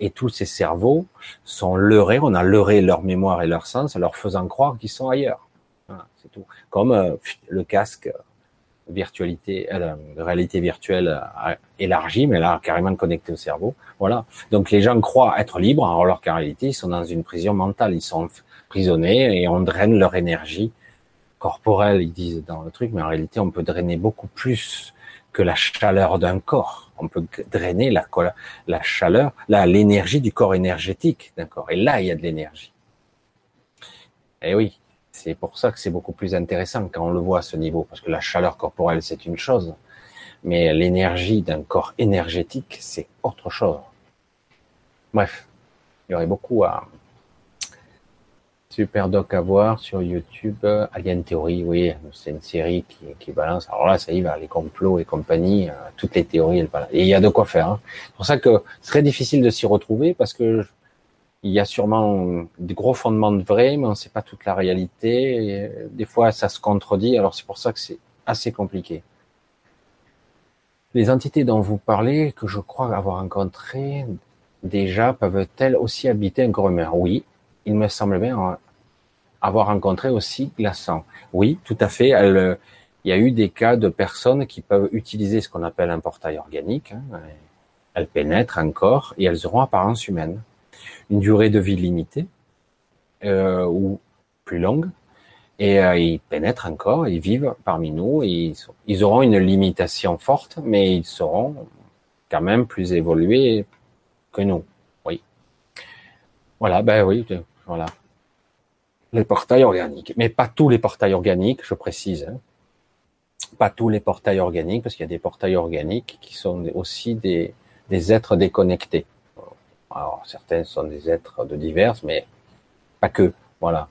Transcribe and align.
et 0.00 0.10
tous 0.10 0.28
ces 0.28 0.46
cerveaux 0.46 1.06
sont 1.44 1.76
leurrés, 1.76 2.18
on 2.20 2.34
a 2.34 2.42
leurré 2.42 2.80
leur 2.80 3.02
mémoire 3.02 3.42
et 3.42 3.46
leur 3.46 3.66
sens 3.66 3.94
en 3.94 4.00
leur 4.00 4.16
faisant 4.16 4.46
croire 4.48 4.76
qu'ils 4.78 4.90
sont 4.90 5.08
ailleurs. 5.08 5.48
c'est 6.20 6.30
tout. 6.30 6.44
Comme 6.70 6.92
euh, 6.92 7.14
le 7.48 7.62
casque 7.62 8.12
virtualité, 8.88 9.72
euh, 9.72 9.94
réalité 10.16 10.60
virtuelle 10.60 11.08
euh, 11.08 11.54
élargie, 11.78 12.26
mais 12.26 12.40
là 12.40 12.60
carrément 12.62 12.94
connecté 12.96 13.32
au 13.32 13.36
cerveau. 13.36 13.74
Voilà. 13.98 14.24
Donc 14.50 14.70
les 14.70 14.82
gens 14.82 15.00
croient 15.00 15.40
être 15.40 15.58
libres, 15.60 15.86
alors 15.86 16.20
qu'en 16.20 16.36
réalité 16.36 16.68
ils 16.68 16.74
sont 16.74 16.88
dans 16.88 17.04
une 17.04 17.24
prison 17.24 17.54
mentale, 17.54 17.94
ils 17.94 18.00
sont 18.00 18.28
prisonniers 18.68 19.42
et 19.42 19.48
on 19.48 19.60
draine 19.60 19.98
leur 19.98 20.14
énergie 20.14 20.72
corporelle, 21.38 22.02
ils 22.02 22.12
disent 22.12 22.44
dans 22.44 22.62
le 22.62 22.70
truc, 22.70 22.90
mais 22.92 23.02
en 23.02 23.08
réalité 23.08 23.40
on 23.40 23.50
peut 23.50 23.62
drainer 23.62 23.96
beaucoup 23.96 24.28
plus 24.28 24.94
que 25.32 25.42
la 25.42 25.54
chaleur 25.54 26.18
d'un 26.18 26.38
corps. 26.38 26.90
On 26.98 27.08
peut 27.08 27.24
drainer 27.50 27.90
la, 27.90 28.06
la 28.66 28.82
chaleur, 28.82 29.32
l'énergie 29.48 30.20
du 30.20 30.32
corps 30.32 30.54
énergétique 30.54 31.32
d'un 31.36 31.46
corps. 31.46 31.70
Et 31.70 31.76
là, 31.76 32.00
il 32.00 32.06
y 32.06 32.10
a 32.10 32.14
de 32.14 32.22
l'énergie. 32.22 32.72
Eh 34.42 34.54
oui, 34.54 34.78
c'est 35.22 35.34
pour 35.34 35.58
ça 35.58 35.70
que 35.72 35.78
c'est 35.78 35.90
beaucoup 35.90 36.12
plus 36.12 36.34
intéressant 36.34 36.88
quand 36.88 37.06
on 37.06 37.12
le 37.12 37.20
voit 37.20 37.40
à 37.40 37.42
ce 37.42 37.56
niveau, 37.56 37.84
parce 37.88 38.00
que 38.00 38.10
la 38.10 38.20
chaleur 38.20 38.56
corporelle, 38.56 39.02
c'est 39.02 39.26
une 39.26 39.38
chose, 39.38 39.74
mais 40.44 40.72
l'énergie 40.74 41.42
d'un 41.42 41.62
corps 41.62 41.94
énergétique, 41.98 42.78
c'est 42.80 43.06
autre 43.22 43.50
chose. 43.50 43.78
Bref, 45.14 45.46
il 46.08 46.12
y 46.12 46.14
aurait 46.14 46.26
beaucoup 46.26 46.64
à, 46.64 46.88
Super 48.72 49.10
doc 49.10 49.34
à 49.34 49.42
voir 49.42 49.78
sur 49.80 50.00
YouTube. 50.00 50.64
Alien 50.94 51.22
Theory, 51.24 51.62
oui, 51.62 51.92
c'est 52.14 52.30
une 52.30 52.40
série 52.40 52.86
qui, 53.20 53.30
balance. 53.30 53.68
Alors 53.68 53.86
là, 53.86 53.98
ça 53.98 54.12
y 54.12 54.22
va, 54.22 54.38
les 54.38 54.48
complots 54.48 54.98
et 54.98 55.04
compagnie, 55.04 55.68
euh, 55.68 55.74
toutes 55.98 56.14
les 56.14 56.24
théories, 56.24 56.60
elles. 56.60 56.70
Et 56.90 57.02
il 57.02 57.06
y 57.06 57.12
a 57.12 57.20
de 57.20 57.28
quoi 57.28 57.44
faire. 57.44 57.68
Hein. 57.68 57.80
C'est 58.06 58.14
pour 58.14 58.24
ça 58.24 58.38
que 58.38 58.62
c'est 58.80 58.92
très 58.92 59.02
difficile 59.02 59.42
de 59.42 59.50
s'y 59.50 59.66
retrouver 59.66 60.14
parce 60.14 60.32
que 60.32 60.64
il 61.42 61.50
y 61.50 61.58
a 61.58 61.64
sûrement 61.64 62.44
des 62.58 62.74
gros 62.74 62.94
fondements 62.94 63.32
de 63.32 63.42
vrai, 63.42 63.76
mais 63.76 63.86
on 63.86 63.90
ne 63.90 63.94
sait 63.94 64.10
pas 64.10 64.22
toute 64.22 64.44
la 64.44 64.54
réalité. 64.54 65.70
Des 65.90 66.04
fois, 66.04 66.30
ça 66.30 66.48
se 66.48 66.60
contredit. 66.60 67.18
Alors 67.18 67.34
c'est 67.34 67.46
pour 67.46 67.58
ça 67.58 67.72
que 67.72 67.80
c'est 67.80 67.98
assez 68.26 68.52
compliqué. 68.52 69.02
Les 70.94 71.10
entités 71.10 71.44
dont 71.44 71.60
vous 71.60 71.78
parlez, 71.78 72.32
que 72.32 72.46
je 72.46 72.60
crois 72.60 72.94
avoir 72.94 73.16
rencontrées 73.16 74.06
déjà, 74.62 75.12
peuvent-elles 75.14 75.76
aussi 75.76 76.08
habiter 76.08 76.44
un 76.44 76.52
corps 76.52 76.68
humain 76.68 76.90
Oui, 76.92 77.24
il 77.64 77.74
me 77.74 77.88
semble 77.88 78.20
bien 78.20 78.58
avoir 79.40 79.66
rencontré 79.66 80.10
aussi 80.10 80.52
Glaçant. 80.56 81.04
Oui, 81.32 81.58
tout 81.64 81.76
à 81.80 81.88
fait. 81.88 82.10
Il 82.10 83.08
y 83.08 83.12
a 83.12 83.18
eu 83.18 83.32
des 83.32 83.48
cas 83.48 83.76
de 83.76 83.88
personnes 83.88 84.46
qui 84.46 84.60
peuvent 84.60 84.88
utiliser 84.92 85.40
ce 85.40 85.48
qu'on 85.48 85.64
appelle 85.64 85.90
un 85.90 85.98
portail 85.98 86.38
organique. 86.38 86.92
Hein, 86.92 87.18
elles 87.94 88.06
pénètrent 88.06 88.58
un 88.58 88.70
corps 88.70 89.14
et 89.18 89.24
elles 89.24 89.44
auront 89.46 89.60
apparence 89.60 90.06
humaine. 90.06 90.40
Une 91.10 91.20
durée 91.20 91.50
de 91.50 91.58
vie 91.58 91.76
limitée 91.76 92.26
euh, 93.24 93.64
ou 93.66 94.00
plus 94.44 94.58
longue. 94.58 94.88
Et 95.58 95.78
euh, 95.78 95.96
ils 95.96 96.18
pénètrent 96.18 96.66
un 96.66 96.74
corps, 96.74 97.06
ils 97.06 97.20
vivent 97.20 97.54
parmi 97.64 97.90
nous. 97.90 98.22
Ils, 98.22 99.04
auront 99.04 99.22
une 99.22 99.38
limitation 99.38 100.18
forte, 100.18 100.58
mais 100.62 100.96
ils 100.96 101.04
seront 101.04 101.54
quand 102.30 102.40
même 102.40 102.66
plus 102.66 102.92
évolués 102.92 103.64
que 104.32 104.42
nous. 104.42 104.64
Oui. 105.04 105.22
Voilà, 106.58 106.82
ben 106.82 107.04
oui, 107.04 107.24
voilà. 107.66 107.86
Les 109.12 109.24
portails 109.24 109.62
organiques. 109.62 110.14
Mais 110.16 110.30
pas 110.30 110.48
tous 110.48 110.68
les 110.68 110.78
portails 110.78 111.12
organiques, 111.12 111.60
je 111.64 111.74
précise. 111.74 112.26
Hein. 112.28 112.38
Pas 113.58 113.68
tous 113.70 113.90
les 113.90 114.00
portails 114.00 114.40
organiques, 114.40 114.82
parce 114.82 114.94
qu'il 114.96 115.04
y 115.04 115.06
a 115.06 115.08
des 115.08 115.18
portails 115.18 115.56
organiques 115.56 116.18
qui 116.22 116.34
sont 116.34 116.64
aussi 116.74 117.14
des, 117.14 117.54
des 117.90 118.12
êtres 118.12 118.36
déconnectés. 118.36 119.04
Alors, 119.94 120.22
certains 120.24 120.64
sont 120.64 120.84
des 120.84 121.10
êtres 121.10 121.44
de 121.44 121.56
divers, 121.56 121.96
mais 122.04 122.26
pas 123.00 123.08
que. 123.08 123.32
Voilà. 123.60 123.88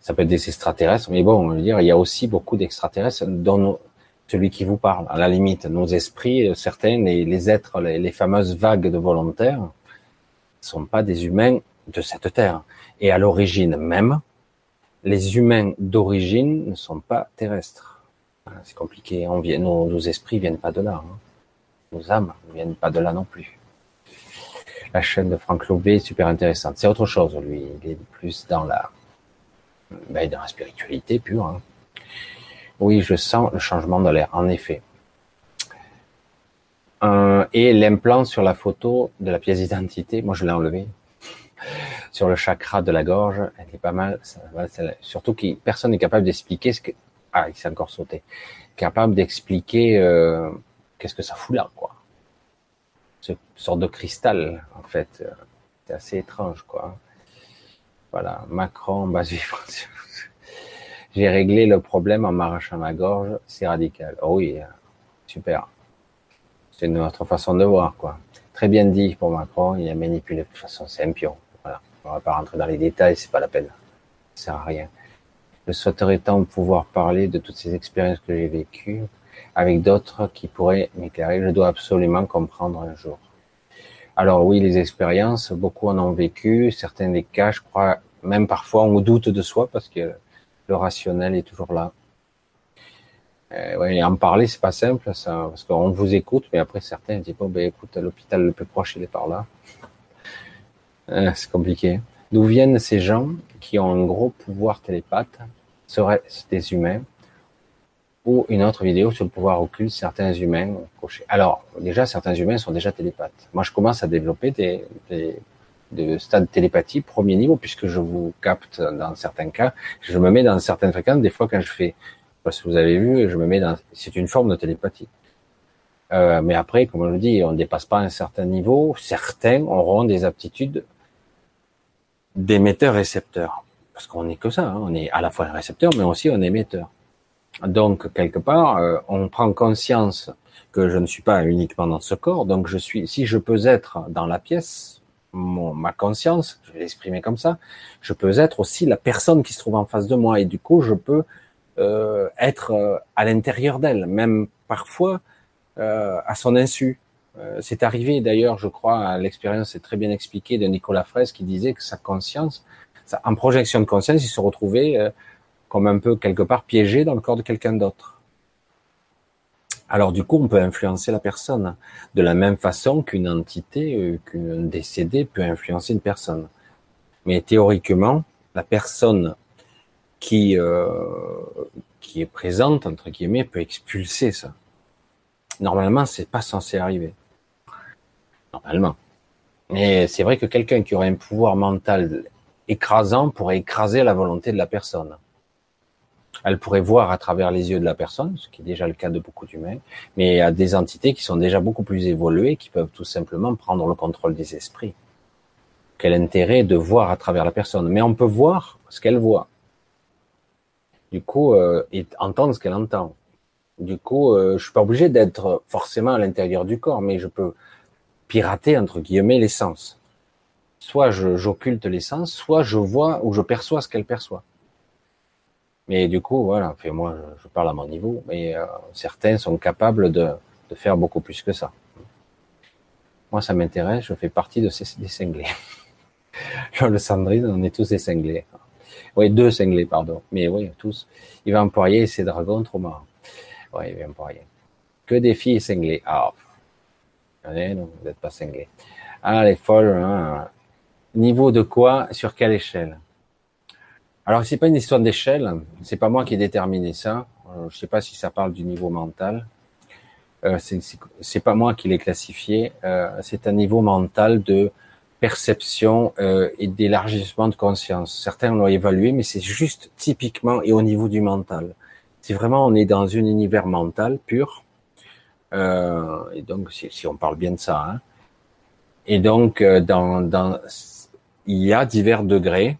Ça 0.00 0.14
peut 0.14 0.22
être 0.22 0.28
des 0.28 0.48
extraterrestres, 0.48 1.10
mais 1.10 1.22
bon, 1.22 1.34
on 1.34 1.48
veut 1.48 1.62
dire, 1.62 1.80
il 1.80 1.86
y 1.86 1.90
a 1.90 1.96
aussi 1.96 2.26
beaucoup 2.26 2.56
d'extraterrestres 2.56 3.24
dont 3.26 3.78
celui 4.26 4.50
qui 4.50 4.64
vous 4.64 4.76
parle. 4.76 5.06
À 5.10 5.18
la 5.18 5.28
limite, 5.28 5.66
nos 5.66 5.86
esprits, 5.86 6.50
certains, 6.56 6.98
les, 7.04 7.50
êtres, 7.50 7.80
les, 7.80 8.12
fameuses 8.12 8.56
vagues 8.56 8.90
de 8.90 8.98
volontaires, 8.98 9.68
sont 10.60 10.86
pas 10.86 11.02
des 11.02 11.26
humains 11.26 11.58
de 11.88 12.00
cette 12.00 12.32
terre. 12.32 12.62
Et 13.00 13.12
à 13.12 13.18
l'origine 13.18 13.76
même, 13.76 14.20
les 15.04 15.36
humains 15.36 15.72
d'origine 15.78 16.70
ne 16.70 16.74
sont 16.74 17.00
pas 17.00 17.28
terrestres. 17.36 18.02
C'est 18.64 18.74
compliqué. 18.74 19.26
Nos, 19.26 19.88
nos, 19.88 20.00
esprits 20.00 20.38
viennent 20.38 20.58
pas 20.58 20.72
de 20.72 20.80
là. 20.80 21.02
Hein. 21.04 21.18
Nos 21.92 22.10
âmes 22.10 22.32
ne 22.48 22.54
viennent 22.54 22.74
pas 22.74 22.90
de 22.90 22.98
là 22.98 23.12
non 23.12 23.24
plus. 23.24 23.58
La 24.94 25.00
chaîne 25.00 25.30
de 25.30 25.36
Franck 25.36 25.68
Lobé 25.68 25.96
est 25.96 25.98
super 26.00 26.26
intéressante. 26.26 26.76
C'est 26.76 26.86
autre 26.86 27.06
chose, 27.06 27.36
lui. 27.36 27.64
Il 27.82 27.90
est 27.90 27.98
plus 28.12 28.46
dans 28.46 28.64
la, 28.64 28.90
ben, 30.10 30.28
dans 30.28 30.40
la 30.40 30.46
spiritualité 30.46 31.18
pure. 31.18 31.46
Hein. 31.46 31.60
Oui, 32.78 33.00
je 33.00 33.16
sens 33.16 33.50
le 33.52 33.58
changement 33.58 34.00
de 34.00 34.10
l'air, 34.10 34.28
en 34.32 34.48
effet. 34.48 34.82
Euh, 37.02 37.46
et 37.52 37.72
l'implant 37.72 38.24
sur 38.24 38.42
la 38.42 38.54
photo 38.54 39.10
de 39.18 39.30
la 39.30 39.38
pièce 39.38 39.58
d'identité, 39.58 40.22
moi 40.22 40.36
je 40.36 40.44
l'ai 40.44 40.52
enlevé 40.52 40.86
sur 42.12 42.28
le 42.28 42.36
chakra 42.36 42.80
de 42.80 42.92
la 42.92 43.02
gorge, 43.02 43.40
elle 43.58 43.66
est 43.74 43.78
pas 43.78 43.92
mal. 43.92 44.20
surtout 45.00 45.34
que 45.34 45.54
personne 45.54 45.90
n'est 45.90 45.98
capable 45.98 46.24
d'expliquer 46.24 46.72
ce 46.72 46.80
que. 46.80 46.92
Ah, 47.32 47.48
il 47.48 47.56
s'est 47.56 47.68
encore 47.68 47.90
sauté. 47.90 48.22
Capable 48.76 49.14
d'expliquer 49.14 49.98
euh, 49.98 50.50
qu'est-ce 50.98 51.14
que 51.14 51.22
ça 51.22 51.34
fout 51.34 51.56
là, 51.56 51.70
quoi. 51.74 51.94
Ce 53.22 53.32
sorte 53.54 53.78
de 53.78 53.86
cristal, 53.86 54.64
en 54.74 54.82
fait, 54.82 55.08
euh, 55.20 55.30
c'est 55.86 55.94
assez 55.94 56.18
étrange, 56.18 56.62
quoi. 56.62 56.98
Voilà, 58.10 58.44
Macron, 58.48 59.06
base 59.06 59.30
vibration. 59.30 59.88
J'ai 61.14 61.28
réglé 61.28 61.66
le 61.66 61.80
problème 61.80 62.24
en 62.24 62.32
m'arrachant 62.32 62.78
ma 62.78 62.92
gorge, 62.92 63.38
c'est 63.46 63.66
radical. 63.66 64.16
Oh 64.22 64.36
oui, 64.36 64.58
super. 65.26 65.68
C'est 66.72 66.86
une 66.86 66.98
autre 66.98 67.24
façon 67.24 67.54
de 67.54 67.64
voir, 67.64 67.94
quoi. 67.96 68.18
Très 68.52 68.66
bien 68.66 68.86
dit 68.86 69.14
pour 69.14 69.30
Macron, 69.30 69.76
il 69.76 69.88
a 69.88 69.94
manipulé 69.94 70.40
de 70.40 70.48
toute 70.48 70.58
façon, 70.58 70.88
c'est 70.88 71.04
un 71.04 71.12
pion. 71.12 71.36
On 72.04 72.10
va 72.10 72.20
pas 72.20 72.36
rentrer 72.36 72.58
dans 72.58 72.66
les 72.66 72.78
détails, 72.78 73.16
c'est 73.16 73.30
pas 73.30 73.38
la 73.38 73.46
peine. 73.46 73.68
Ça 74.34 74.46
sert 74.46 74.54
à 74.56 74.64
rien. 74.64 74.88
Je 75.68 75.72
souhaiterais 75.72 76.18
tant 76.18 76.42
pouvoir 76.42 76.86
parler 76.86 77.28
de 77.28 77.38
toutes 77.38 77.56
ces 77.56 77.72
expériences 77.72 78.18
que 78.26 78.34
j'ai 78.34 78.48
vécues 78.48 79.04
avec 79.54 79.82
d'autres 79.82 80.30
qui 80.32 80.48
pourraient 80.48 80.90
m'éclairer. 80.94 81.42
Je 81.42 81.50
dois 81.50 81.68
absolument 81.68 82.26
comprendre 82.26 82.80
un 82.80 82.94
jour. 82.94 83.18
Alors 84.16 84.44
oui, 84.44 84.60
les 84.60 84.78
expériences, 84.78 85.52
beaucoup 85.52 85.88
en 85.88 85.98
ont 85.98 86.12
vécu. 86.12 86.70
Certains 86.70 87.08
des 87.08 87.22
cas, 87.22 87.50
je 87.50 87.60
crois, 87.60 87.98
même 88.22 88.46
parfois, 88.46 88.84
on 88.84 89.00
doute 89.00 89.28
de 89.28 89.42
soi 89.42 89.68
parce 89.72 89.88
que 89.88 90.12
le 90.66 90.76
rationnel 90.76 91.34
est 91.34 91.42
toujours 91.42 91.72
là. 91.72 91.92
Euh, 93.52 94.02
en 94.02 94.16
parler, 94.16 94.46
c'est 94.46 94.60
pas 94.60 94.72
simple, 94.72 95.14
ça, 95.14 95.46
parce 95.48 95.64
qu'on 95.64 95.90
vous 95.90 96.14
écoute, 96.14 96.48
mais 96.52 96.58
après 96.58 96.80
certains 96.80 97.18
disent 97.18 97.34
bon, 97.38 97.48
ben 97.48 97.68
écoute, 97.68 97.96
l'hôpital 97.96 98.42
le 98.42 98.52
plus 98.52 98.64
proche, 98.64 98.96
il 98.96 99.02
est 99.02 99.06
par 99.06 99.28
là. 99.28 99.46
Euh, 101.10 101.30
c'est 101.34 101.50
compliqué. 101.50 102.00
D'où 102.30 102.44
viennent 102.44 102.78
ces 102.78 103.00
gens 103.00 103.28
qui 103.60 103.78
ont 103.78 103.92
un 103.92 104.06
gros 104.06 104.30
pouvoir 104.30 104.80
télépathe? 104.80 105.38
Seraient-ce 105.86 106.44
des 106.48 106.72
humains? 106.72 107.02
Ou 108.24 108.46
une 108.48 108.62
autre 108.62 108.84
vidéo 108.84 109.10
sur 109.10 109.24
le 109.24 109.30
pouvoir 109.30 109.60
occulte, 109.60 109.90
certains 109.90 110.32
humains 110.32 110.74
Alors, 111.28 111.64
déjà, 111.80 112.06
certains 112.06 112.34
humains 112.34 112.56
sont 112.56 112.70
déjà 112.70 112.92
télépathes. 112.92 113.48
Moi, 113.52 113.64
je 113.64 113.72
commence 113.72 114.04
à 114.04 114.06
développer 114.06 114.52
des, 114.52 114.84
des, 115.90 116.18
stades 116.20 116.44
de 116.44 116.48
télépathie 116.48 117.00
premier 117.00 117.34
niveau, 117.34 117.56
puisque 117.56 117.88
je 117.88 117.98
vous 117.98 118.32
capte 118.40 118.80
dans 118.80 119.16
certains 119.16 119.50
cas. 119.50 119.74
Je 120.02 120.18
me 120.18 120.30
mets 120.30 120.44
dans 120.44 120.58
certaines 120.60 120.92
fréquences. 120.92 121.20
Des 121.20 121.30
fois, 121.30 121.48
quand 121.48 121.60
je 121.60 121.70
fais, 121.70 121.94
parce 122.44 122.62
que 122.62 122.68
vous 122.68 122.76
avez 122.76 122.96
vu, 122.96 123.28
je 123.28 123.36
me 123.36 123.46
mets 123.46 123.58
dans... 123.58 123.76
C'est 123.92 124.14
une 124.14 124.28
forme 124.28 124.50
de 124.50 124.56
télépathie. 124.56 125.08
Euh, 126.12 126.42
mais 126.42 126.54
après, 126.54 126.86
comme 126.86 127.04
je 127.06 127.12
le 127.12 127.18
dis, 127.18 127.42
on 127.44 127.52
ne 127.52 127.56
dépasse 127.56 127.86
pas 127.86 127.98
un 127.98 128.08
certain 128.08 128.44
niveau. 128.44 128.94
Certains 128.98 129.62
auront 129.62 130.04
des 130.04 130.24
aptitudes 130.24 130.84
d'émetteur-récepteur. 132.36 133.64
Parce 133.94 134.06
qu'on 134.06 134.24
n'est 134.24 134.36
que 134.36 134.50
ça, 134.50 134.62
hein. 134.62 134.78
on 134.80 134.94
est 134.94 135.10
à 135.10 135.20
la 135.20 135.30
fois 135.30 135.46
un 135.46 135.52
récepteur, 135.52 135.90
mais 135.96 136.04
aussi 136.04 136.28
un 136.28 136.40
émetteur. 136.40 136.88
Donc, 137.66 138.12
quelque 138.12 138.38
part, 138.38 138.78
euh, 138.78 138.98
on 139.08 139.28
prend 139.28 139.52
conscience 139.52 140.30
que 140.72 140.88
je 140.88 140.98
ne 140.98 141.06
suis 141.06 141.22
pas 141.22 141.44
uniquement 141.44 141.86
dans 141.86 142.00
ce 142.00 142.14
corps, 142.14 142.46
donc 142.46 142.66
je 142.66 142.78
suis, 142.78 143.06
si 143.06 143.26
je 143.26 143.36
peux 143.38 143.66
être 143.66 144.08
dans 144.08 144.26
la 144.26 144.38
pièce, 144.38 145.02
mon, 145.32 145.74
ma 145.74 145.92
conscience, 145.92 146.60
je 146.64 146.72
vais 146.72 146.80
l'exprimer 146.80 147.20
comme 147.20 147.36
ça, 147.36 147.58
je 148.00 148.14
peux 148.14 148.38
être 148.38 148.60
aussi 148.60 148.86
la 148.86 148.96
personne 148.96 149.42
qui 149.42 149.52
se 149.52 149.58
trouve 149.58 149.74
en 149.74 149.84
face 149.84 150.06
de 150.06 150.16
moi, 150.16 150.40
et 150.40 150.46
du 150.46 150.58
coup, 150.58 150.80
je 150.80 150.94
peux 150.94 151.24
euh, 151.78 152.28
être 152.38 152.72
euh, 152.72 152.96
à 153.16 153.24
l'intérieur 153.26 153.78
d'elle, 153.78 154.06
même 154.06 154.48
parfois 154.66 155.20
euh, 155.78 156.20
à 156.26 156.34
son 156.34 156.54
insu. 156.54 156.98
Euh, 157.38 157.58
c'est 157.62 157.82
arrivé 157.82 158.20
d'ailleurs, 158.20 158.58
je 158.58 158.68
crois, 158.68 159.16
l'expérience 159.16 159.74
est 159.74 159.80
très 159.80 159.96
bien 159.96 160.10
expliquée 160.10 160.58
de 160.58 160.66
Nicolas 160.66 161.04
Fraisse 161.04 161.32
qui 161.32 161.44
disait 161.44 161.72
que 161.72 161.82
sa 161.82 161.96
conscience, 161.96 162.64
en 163.24 163.34
projection 163.34 163.80
de 163.80 163.86
conscience, 163.86 164.22
il 164.22 164.28
se 164.28 164.40
retrouvait 164.40 164.98
euh, 164.98 165.08
comme 165.72 165.86
un 165.86 165.98
peu 165.98 166.16
quelque 166.16 166.42
part 166.42 166.64
piégé 166.64 167.06
dans 167.06 167.14
le 167.14 167.22
corps 167.22 167.36
de 167.36 167.40
quelqu'un 167.40 167.72
d'autre. 167.72 168.20
Alors 169.88 170.12
du 170.12 170.22
coup, 170.22 170.38
on 170.38 170.46
peut 170.46 170.60
influencer 170.60 171.10
la 171.10 171.18
personne 171.18 171.76
de 172.14 172.20
la 172.20 172.34
même 172.34 172.58
façon 172.58 173.02
qu'une 173.02 173.26
entité, 173.26 173.96
euh, 173.96 174.18
qu'un 174.30 174.64
décédé 174.64 175.24
peut 175.24 175.40
influencer 175.40 175.94
une 175.94 176.00
personne. 176.00 176.46
Mais 177.24 177.40
théoriquement, 177.40 178.22
la 178.54 178.62
personne 178.62 179.34
qui 180.20 180.58
qui 182.00 182.20
est 182.20 182.26
présente 182.26 182.86
entre 182.86 183.08
guillemets 183.08 183.44
peut 183.44 183.60
expulser 183.60 184.30
ça. 184.30 184.52
Normalement, 185.58 186.04
c'est 186.04 186.28
pas 186.28 186.42
censé 186.42 186.76
arriver 186.76 187.14
normalement. 188.52 188.96
Mais 189.70 190.06
c'est 190.06 190.22
vrai 190.22 190.36
que 190.36 190.44
quelqu'un 190.44 190.82
qui 190.82 190.94
aurait 190.94 191.08
un 191.08 191.14
pouvoir 191.14 191.56
mental 191.56 192.24
écrasant 192.68 193.30
pourrait 193.30 193.56
écraser 193.56 194.02
la 194.02 194.12
volonté 194.12 194.52
de 194.52 194.58
la 194.58 194.66
personne. 194.66 195.16
Elle 196.44 196.58
pourrait 196.58 196.80
voir 196.80 197.10
à 197.10 197.18
travers 197.18 197.50
les 197.50 197.70
yeux 197.70 197.78
de 197.78 197.84
la 197.84 197.94
personne, 197.94 198.36
ce 198.36 198.48
qui 198.48 198.62
est 198.62 198.64
déjà 198.64 198.86
le 198.86 198.94
cas 198.94 199.10
de 199.10 199.20
beaucoup 199.20 199.46
d'humains, 199.46 199.78
mais 200.16 200.40
a 200.40 200.50
des 200.50 200.74
entités 200.74 201.14
qui 201.14 201.22
sont 201.22 201.36
déjà 201.36 201.60
beaucoup 201.60 201.84
plus 201.84 202.06
évoluées, 202.06 202.56
qui 202.56 202.70
peuvent 202.70 202.90
tout 202.92 203.04
simplement 203.04 203.54
prendre 203.54 203.86
le 203.86 203.94
contrôle 203.94 204.34
des 204.34 204.56
esprits. 204.56 204.94
Quel 205.98 206.14
intérêt 206.14 206.64
de 206.64 206.74
voir 206.74 207.10
à 207.10 207.16
travers 207.16 207.44
la 207.44 207.52
personne 207.52 207.88
Mais 207.88 208.02
on 208.02 208.14
peut 208.14 208.24
voir 208.24 208.78
ce 208.88 209.00
qu'elle 209.00 209.18
voit. 209.18 209.46
Du 211.12 211.22
coup, 211.22 211.54
euh, 211.54 211.84
et 211.92 212.06
entendre 212.18 212.54
ce 212.54 212.58
qu'elle 212.58 212.74
entend. 212.74 213.14
Du 213.78 213.98
coup, 213.98 214.34
euh, 214.34 214.58
je 214.58 214.64
suis 214.64 214.72
pas 214.72 214.82
obligé 214.82 215.08
d'être 215.08 215.62
forcément 215.66 216.12
à 216.12 216.18
l'intérieur 216.18 216.64
du 216.64 216.80
corps, 216.80 217.02
mais 217.02 217.18
je 217.18 217.28
peux 217.28 217.54
pirater 218.26 218.78
entre 218.78 219.00
guillemets 219.00 219.38
l'essence. 219.38 219.98
Soit 220.78 221.10
j'occulte 221.10 221.84
l'essence, 221.86 222.32
soit 222.32 222.62
je 222.62 222.78
vois 222.78 223.20
ou 223.22 223.32
je 223.32 223.42
perçois 223.42 223.80
ce 223.80 223.88
qu'elle 223.88 224.04
perçoit. 224.04 224.42
Mais 225.88 226.08
du 226.08 226.20
coup, 226.20 226.44
voilà, 226.44 226.74
fait, 226.78 226.90
moi 226.90 227.16
je, 227.42 227.48
parle 227.48 227.68
à 227.68 227.72
mon 227.72 227.86
niveau, 227.86 228.22
mais 228.26 228.54
euh, 228.56 228.64
certains 228.92 229.36
sont 229.38 229.56
capables 229.56 230.12
de, 230.12 230.30
de, 230.70 230.74
faire 230.74 230.96
beaucoup 230.96 231.20
plus 231.20 231.42
que 231.42 231.52
ça. 231.52 231.72
Moi, 233.30 233.42
ça 233.42 233.54
m'intéresse, 233.54 234.04
je 234.04 234.14
fais 234.14 234.28
partie 234.28 234.60
de 234.60 234.68
ces 234.68 234.84
des 234.98 235.08
cinglés. 235.08 235.46
le 236.80 236.98
Sandrine, 236.98 237.46
on 237.46 237.62
est 237.62 237.74
tous 237.74 237.88
des 237.88 237.98
cinglés. 237.98 238.44
Oui, 239.16 239.30
deux 239.30 239.50
cinglés, 239.50 239.86
pardon. 239.86 240.22
Mais 240.30 240.48
oui, 240.48 240.70
tous. 240.78 241.06
Il 241.44 241.52
va 241.52 241.62
employer 241.62 242.06
ses 242.06 242.24
dragons, 242.24 242.62
trop 242.62 242.78
marrant. 242.78 243.06
Oui, 243.72 243.84
il 243.88 243.96
va 243.96 244.08
employer. 244.08 244.42
Que 245.06 245.16
des 245.16 245.34
filles 245.34 245.60
cinglées. 245.60 246.02
Ah, 246.06 246.32
Allez, 247.44 247.74
non, 247.74 247.90
vous 247.98 248.06
n'êtes 248.06 248.18
pas 248.18 248.30
cinglé. 248.30 248.68
Ah, 249.22 249.44
les 249.44 249.56
folles, 249.56 249.96
hein. 249.96 250.48
Niveau 251.14 251.50
de 251.50 251.62
quoi 251.62 252.08
Sur 252.12 252.34
quelle 252.34 252.52
échelle? 252.52 252.98
Alors, 254.24 254.44
c'est 254.44 254.56
pas 254.56 254.68
une 254.68 254.76
histoire 254.76 255.00
d'échelle. 255.00 255.52
C'est 255.82 255.96
pas 255.96 256.08
moi 256.08 256.24
qui 256.24 256.34
ai 256.34 256.36
déterminé 256.36 256.92
ça. 256.92 257.26
Euh, 257.48 257.68
je 257.70 257.78
sais 257.78 257.86
pas 257.86 258.00
si 258.00 258.14
ça 258.14 258.30
parle 258.30 258.52
du 258.52 258.62
niveau 258.62 258.88
mental. 258.88 259.46
Euh, 260.44 260.58
c'est 261.20 261.40
pas 261.40 261.54
moi 261.54 261.74
qui 261.74 261.88
l'ai 261.88 261.98
classifié. 261.98 262.72
Euh, 262.84 263.10
c'est 263.22 263.46
un 263.46 263.52
niveau 263.52 263.80
mental 263.80 264.42
de 264.42 264.70
perception 265.20 266.12
euh, 266.18 266.50
et 266.58 266.66
d'élargissement 266.66 267.48
de 267.48 267.54
conscience. 267.54 268.20
Certains 268.22 268.52
l'ont 268.52 268.66
évalué, 268.66 269.12
mais 269.12 269.22
c'est 269.22 269.40
juste 269.40 269.90
typiquement 269.96 270.62
et 270.62 270.72
au 270.72 270.82
niveau 270.82 271.08
du 271.08 271.20
mental. 271.20 271.74
Si 272.20 272.32
vraiment 272.32 272.66
on 272.66 272.74
est 272.74 272.84
dans 272.84 273.04
un 273.04 273.24
univers 273.36 273.66
mental 273.66 274.18
pur, 274.26 274.64
euh, 275.52 276.24
et 276.34 276.42
donc, 276.42 276.72
si, 276.72 276.88
si, 276.90 277.06
on 277.06 277.16
parle 277.16 277.36
bien 277.36 277.52
de 277.52 277.58
ça. 277.58 277.84
Hein. 277.88 278.00
Et 279.06 279.18
donc, 279.18 279.60
euh, 279.60 279.80
dans, 279.80 280.22
dans, 280.22 280.58
il 281.46 281.58
y 281.58 281.72
a 281.72 281.84
divers 281.84 282.24
degrés. 282.24 282.78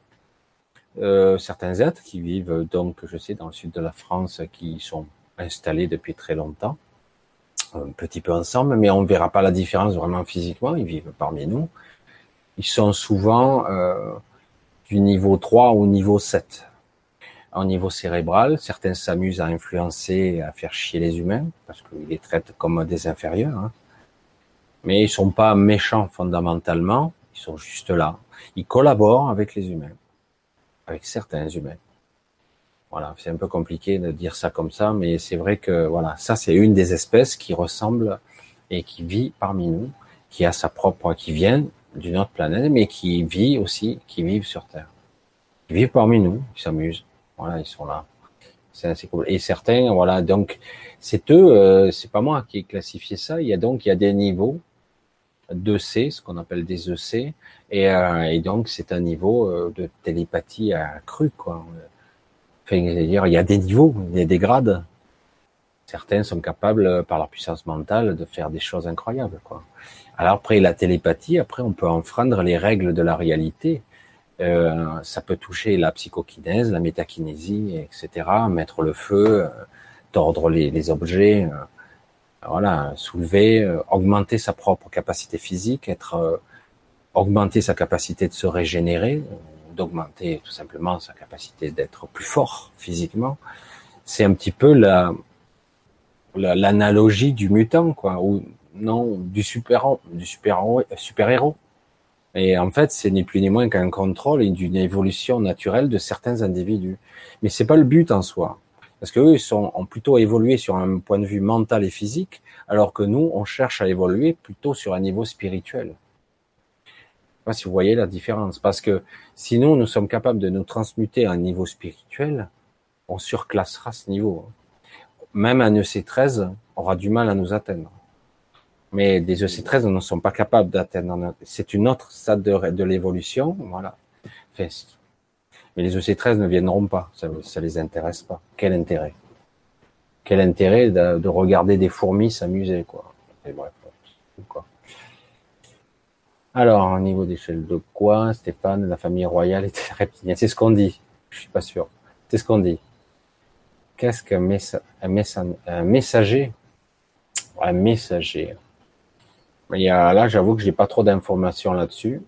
Euh, 1.01 1.39
certains 1.39 1.75
êtres 1.81 2.03
qui 2.03 2.21
vivent 2.21 2.67
donc, 2.71 3.05
je 3.05 3.17
sais, 3.17 3.35
dans 3.35 3.47
le 3.47 3.53
sud 3.53 3.71
de 3.71 3.81
la 3.81 3.93
France, 3.93 4.43
qui 4.53 4.79
sont 4.79 5.07
installés 5.39 5.87
depuis 5.87 6.15
très 6.15 6.35
longtemps, 6.35 6.77
un 7.75 7.91
petit 7.93 8.21
peu 8.21 8.33
ensemble, 8.33 8.77
mais 8.77 8.91
on 8.91 9.03
ne 9.03 9.07
verra 9.07 9.31
pas 9.31 9.43
la 9.43 9.51
différence 9.51 9.95
vraiment 9.95 10.25
physiquement. 10.25 10.77
Ils 10.77 10.85
vivent 10.85 11.13
parmi 11.19 11.47
nous. 11.47 11.69
Ils 12.59 12.67
sont 12.67 12.93
souvent 12.93 13.67
euh, 13.67 14.13
du 14.87 15.01
niveau 15.01 15.37
3 15.39 15.71
au 15.71 15.87
niveau 15.87 16.19
7 16.19 16.67
au 17.55 17.65
niveau 17.65 17.91
cérébral. 17.91 18.59
Certains 18.59 18.95
s'amusent 18.95 19.41
à 19.41 19.47
influencer, 19.47 20.41
à 20.41 20.53
faire 20.53 20.73
chier 20.73 21.01
les 21.01 21.19
humains, 21.19 21.47
parce 21.67 21.83
qu'ils 21.83 22.07
les 22.09 22.19
traitent 22.19 22.55
comme 22.59 22.85
des 22.85 23.07
inférieurs. 23.07 23.57
Hein. 23.57 23.73
Mais 24.85 25.03
ils 25.03 25.09
sont 25.09 25.31
pas 25.31 25.55
méchants 25.55 26.09
fondamentalement, 26.09 27.13
ils 27.35 27.41
sont 27.41 27.57
juste 27.57 27.91
là. 27.91 28.19
Ils 28.57 28.65
collaborent 28.65 29.31
avec 29.31 29.55
les 29.55 29.71
humains, 29.71 29.93
avec 30.87 31.05
certains 31.05 31.49
humains. 31.49 31.77
Voilà, 32.91 33.15
c'est 33.17 33.31
un 33.31 33.37
peu 33.37 33.49
compliqué 33.49 33.99
de 33.99 34.11
dire 34.13 34.35
ça 34.35 34.51
comme 34.51 34.71
ça, 34.71 34.93
mais 34.93 35.19
c'est 35.19 35.37
vrai 35.37 35.57
que 35.57 35.87
voilà, 35.87 36.15
ça 36.19 36.37
c'est 36.37 36.55
une 36.55 36.75
des 36.75 36.93
espèces 36.93 37.37
qui 37.37 37.55
ressemble 37.55 38.21
et 38.71 38.83
qui 38.83 39.03
vit 39.03 39.33
parmi 39.39 39.67
nous, 39.67 39.91
qui 40.29 40.45
a 40.45 40.53
sa 40.53 40.69
propre, 40.69 41.15
qui 41.15 41.33
vient 41.33 41.65
d'une 41.95 42.19
autre 42.19 42.31
planète, 42.31 42.71
mais 42.71 42.87
qui 42.87 43.23
vit 43.25 43.59
aussi, 43.59 43.99
qui 44.07 44.23
vivent 44.23 44.47
sur 44.47 44.67
Terre. 44.67 44.89
Ils 45.71 45.77
vivent 45.77 45.89
parmi 45.89 46.21
nous, 46.21 46.43
ils 46.55 46.61
s'amusent. 46.61 47.05
Voilà, 47.39 47.61
ils 47.61 47.67
sont 47.67 47.87
là. 47.87 48.05
C'est 48.73 48.89
assez 48.89 49.07
cool. 49.07 49.25
Et 49.27 49.39
certains, 49.39 49.93
voilà, 49.93 50.23
donc 50.23 50.59
c'est 51.01 51.31
eux, 51.31 51.51
euh, 51.51 51.91
c'est 51.91 52.11
pas 52.11 52.21
moi 52.21 52.45
qui 52.47 52.59
ai 52.59 52.63
classifié 52.63 53.17
ça. 53.17 53.41
Il 53.41 53.49
y 53.49 53.55
a 53.55 53.57
donc 53.57 53.87
il 53.87 53.89
y 53.89 53.93
a 53.93 53.97
des 53.97 54.13
niveaux 54.13 54.61
de 55.55 55.79
C, 55.79 56.11
ce 56.11 56.23
qu'on 56.23 56.37
appelle 56.37 56.65
des 56.65 56.91
EC, 56.91 57.35
et, 57.71 57.89
euh, 57.91 58.23
et 58.25 58.41
donc 58.41 58.69
c'est 58.69 58.93
un 58.93 59.01
niveau 59.01 59.49
euh, 59.49 59.73
de 59.77 59.89
télépathie. 60.03 60.73
Enfin, 60.75 61.65
dire, 62.71 63.27
il 63.27 63.33
y 63.33 63.37
a 63.37 63.43
des 63.43 63.59
niveaux, 63.59 63.95
il 64.13 64.19
y 64.19 64.23
a 64.23 64.27
des 64.27 64.39
grades. 64.39 64.85
Certains 65.87 66.23
sont 66.23 66.41
capables, 66.41 67.05
par 67.05 67.19
leur 67.19 67.29
puissance 67.29 67.67
mentale, 67.67 68.17
de 68.17 68.25
faire 68.25 68.51
des 68.51 68.61
choses 68.61 68.89
incroyables. 68.89 69.39
Alors 70.17 70.35
après 70.35 70.61
la 70.61 70.73
télépathie, 70.75 71.39
après 71.39 71.63
on 71.63 71.73
peut 71.73 71.89
enfreindre 71.89 72.43
les 72.43 72.57
règles 72.57 72.95
de 72.95 73.03
la 73.03 73.17
réalité 73.17 73.83
euh, 74.43 75.01
ça 75.03 75.21
peut 75.21 75.37
toucher 75.37 75.77
la 75.77 75.93
psychokinèse, 75.93 76.73
la 76.73 76.81
métakinésie, 76.81 77.77
etc. 77.77 78.27
Mettre 78.51 78.83
le 78.83 78.93
feu, 78.93 79.45
euh, 79.45 79.49
tordre 80.11 80.51
les, 80.51 80.91
objets, 80.91 81.45
euh, 81.45 81.57
voilà, 82.49 82.93
soulever, 82.97 83.65
augmenter 83.91 84.39
sa 84.39 84.53
propre 84.53 84.91
capacité 84.91 85.39
physique, 85.39 85.89
être, 85.89 86.41
augmenter 87.15 87.61
sa 87.61 87.75
capacité 87.75 88.29
de 88.29 88.33
se 88.33 88.47
régénérer, 88.47 89.23
d'augmenter 89.77 90.41
tout 90.45 90.51
simplement 90.51 90.99
sa 91.01 91.13
capacité 91.13 91.71
d'être 91.71 92.07
plus 92.09 92.25
fort 92.25 92.73
physiquement. 92.77 93.39
C'est 94.05 94.25
un 94.25 94.35
petit 94.35 94.51
peu 94.51 94.73
la 94.73 95.13
l'analogie 96.35 97.33
du 97.33 97.49
mutant, 97.51 97.93
quoi, 97.93 98.21
ou 98.23 98.43
non, 98.75 99.19
du 99.19 99.43
super 99.43 99.87
du 100.11 100.27
super 100.27 100.63
super 100.97 101.29
héros. 101.31 101.57
Et 102.35 102.57
en 102.57 102.71
fait, 102.71 102.93
c'est 102.93 103.11
ni 103.11 103.25
plus 103.25 103.41
ni 103.43 103.51
moins 103.51 103.69
qu'un 103.69 103.91
contrôle 103.91 104.43
et 104.43 104.51
d'une 104.51 104.77
évolution 104.77 105.41
naturelle 105.41 105.89
de 105.91 105.99
certains 105.99 106.41
individus. 106.43 106.97
Mais 107.43 107.51
c'est 107.51 107.67
pas 107.67 107.77
le 107.77 107.85
but 107.85 108.11
en 108.11 108.23
soi. 108.23 108.59
Parce 109.03 109.11
qu'eux, 109.11 109.35
ils 109.35 109.41
sont, 109.41 109.73
ont 109.75 109.85
plutôt 109.85 110.17
évolué 110.17 110.57
sur 110.57 110.77
un 110.77 111.01
point 111.01 111.19
de 111.19 111.27
vue 111.27 111.41
mental 111.41 111.83
et 111.83 111.91
physique, 111.91 112.41
alors 112.69 112.93
que 112.93 113.03
nous, 113.03 113.33
on 113.35 113.45
cherche 113.45 113.81
à 113.81 113.89
évoluer 113.89 114.33
plutôt 114.33 114.75
sur 114.75 114.95
un 114.95 115.01
niveau 115.01 115.25
spirituel. 115.25 115.97
Je 116.87 116.91
sais 116.93 117.45
pas 117.45 117.53
si 117.53 117.65
vous 117.65 117.73
voyez 117.73 117.97
la 117.97 118.07
différence. 118.07 118.61
Parce 118.61 118.81
que 118.81 119.03
sinon, 119.35 119.75
nous 119.75 119.89
sommes 119.89 120.07
capables 120.07 120.39
de 120.39 120.49
nous 120.51 120.63
transmuter 120.63 121.27
à 121.27 121.33
un 121.33 121.37
niveau 121.37 121.67
spirituel, 121.67 122.49
on 123.09 123.19
surclassera 123.19 123.91
ce 123.91 124.09
niveau. 124.09 124.47
Même 125.35 125.63
un 125.63 125.75
EC13 125.75 126.53
aura 126.77 126.95
du 126.95 127.11
mal 127.11 127.29
à 127.29 127.35
nous 127.35 127.53
atteindre. 127.53 127.91
Mais 128.93 129.21
des 129.21 129.45
EC13 129.45 129.89
ne 129.89 129.99
sont 129.99 130.21
pas 130.21 130.31
capables 130.31 130.71
d'atteindre. 130.71 131.35
C'est 131.43 131.75
une 131.75 131.89
autre 131.89 132.13
stade 132.13 132.41
de, 132.41 132.71
de 132.71 132.85
l'évolution, 132.85 133.57
voilà. 133.59 133.97
Mais 135.77 135.83
les 135.83 135.97
EC13 135.97 136.37
ne 136.37 136.47
viendront 136.47 136.87
pas. 136.87 137.11
Ça, 137.15 137.29
ça 137.43 137.61
les 137.61 137.79
intéresse 137.79 138.23
pas. 138.23 138.41
Quel 138.57 138.73
intérêt? 138.73 139.15
Quel 140.25 140.41
intérêt 140.41 140.91
de, 140.91 141.29
regarder 141.29 141.77
des 141.77 141.89
fourmis 141.89 142.31
s'amuser, 142.31 142.85
quoi? 142.85 143.13
Alors, 146.55 146.93
au 146.93 147.01
niveau 147.01 147.25
d'échelle 147.25 147.67
de 147.67 147.81
quoi, 147.95 148.35
Stéphane, 148.35 148.89
la 148.89 148.97
famille 148.97 149.27
royale 149.27 149.65
était 149.65 149.93
reptilienne 149.99 150.37
C'est 150.37 150.49
ce 150.49 150.55
qu'on 150.55 150.71
dit. 150.71 151.01
Je 151.31 151.41
suis 151.41 151.49
pas 151.49 151.63
sûr. 151.63 151.89
C'est 152.29 152.39
ce 152.39 152.45
qu'on 152.45 152.59
dit. 152.59 152.79
Qu'est-ce 153.97 154.23
qu'un 154.23 154.37
un 154.39 155.83
messager? 155.83 156.53
Un 157.61 157.73
messager 157.73 158.57
là, 159.79 160.29
j'avoue 160.29 160.55
que 160.55 160.63
j'ai 160.63 160.73
pas 160.73 160.87
trop 160.87 161.03
d'informations 161.03 161.73
là-dessus. 161.73 162.21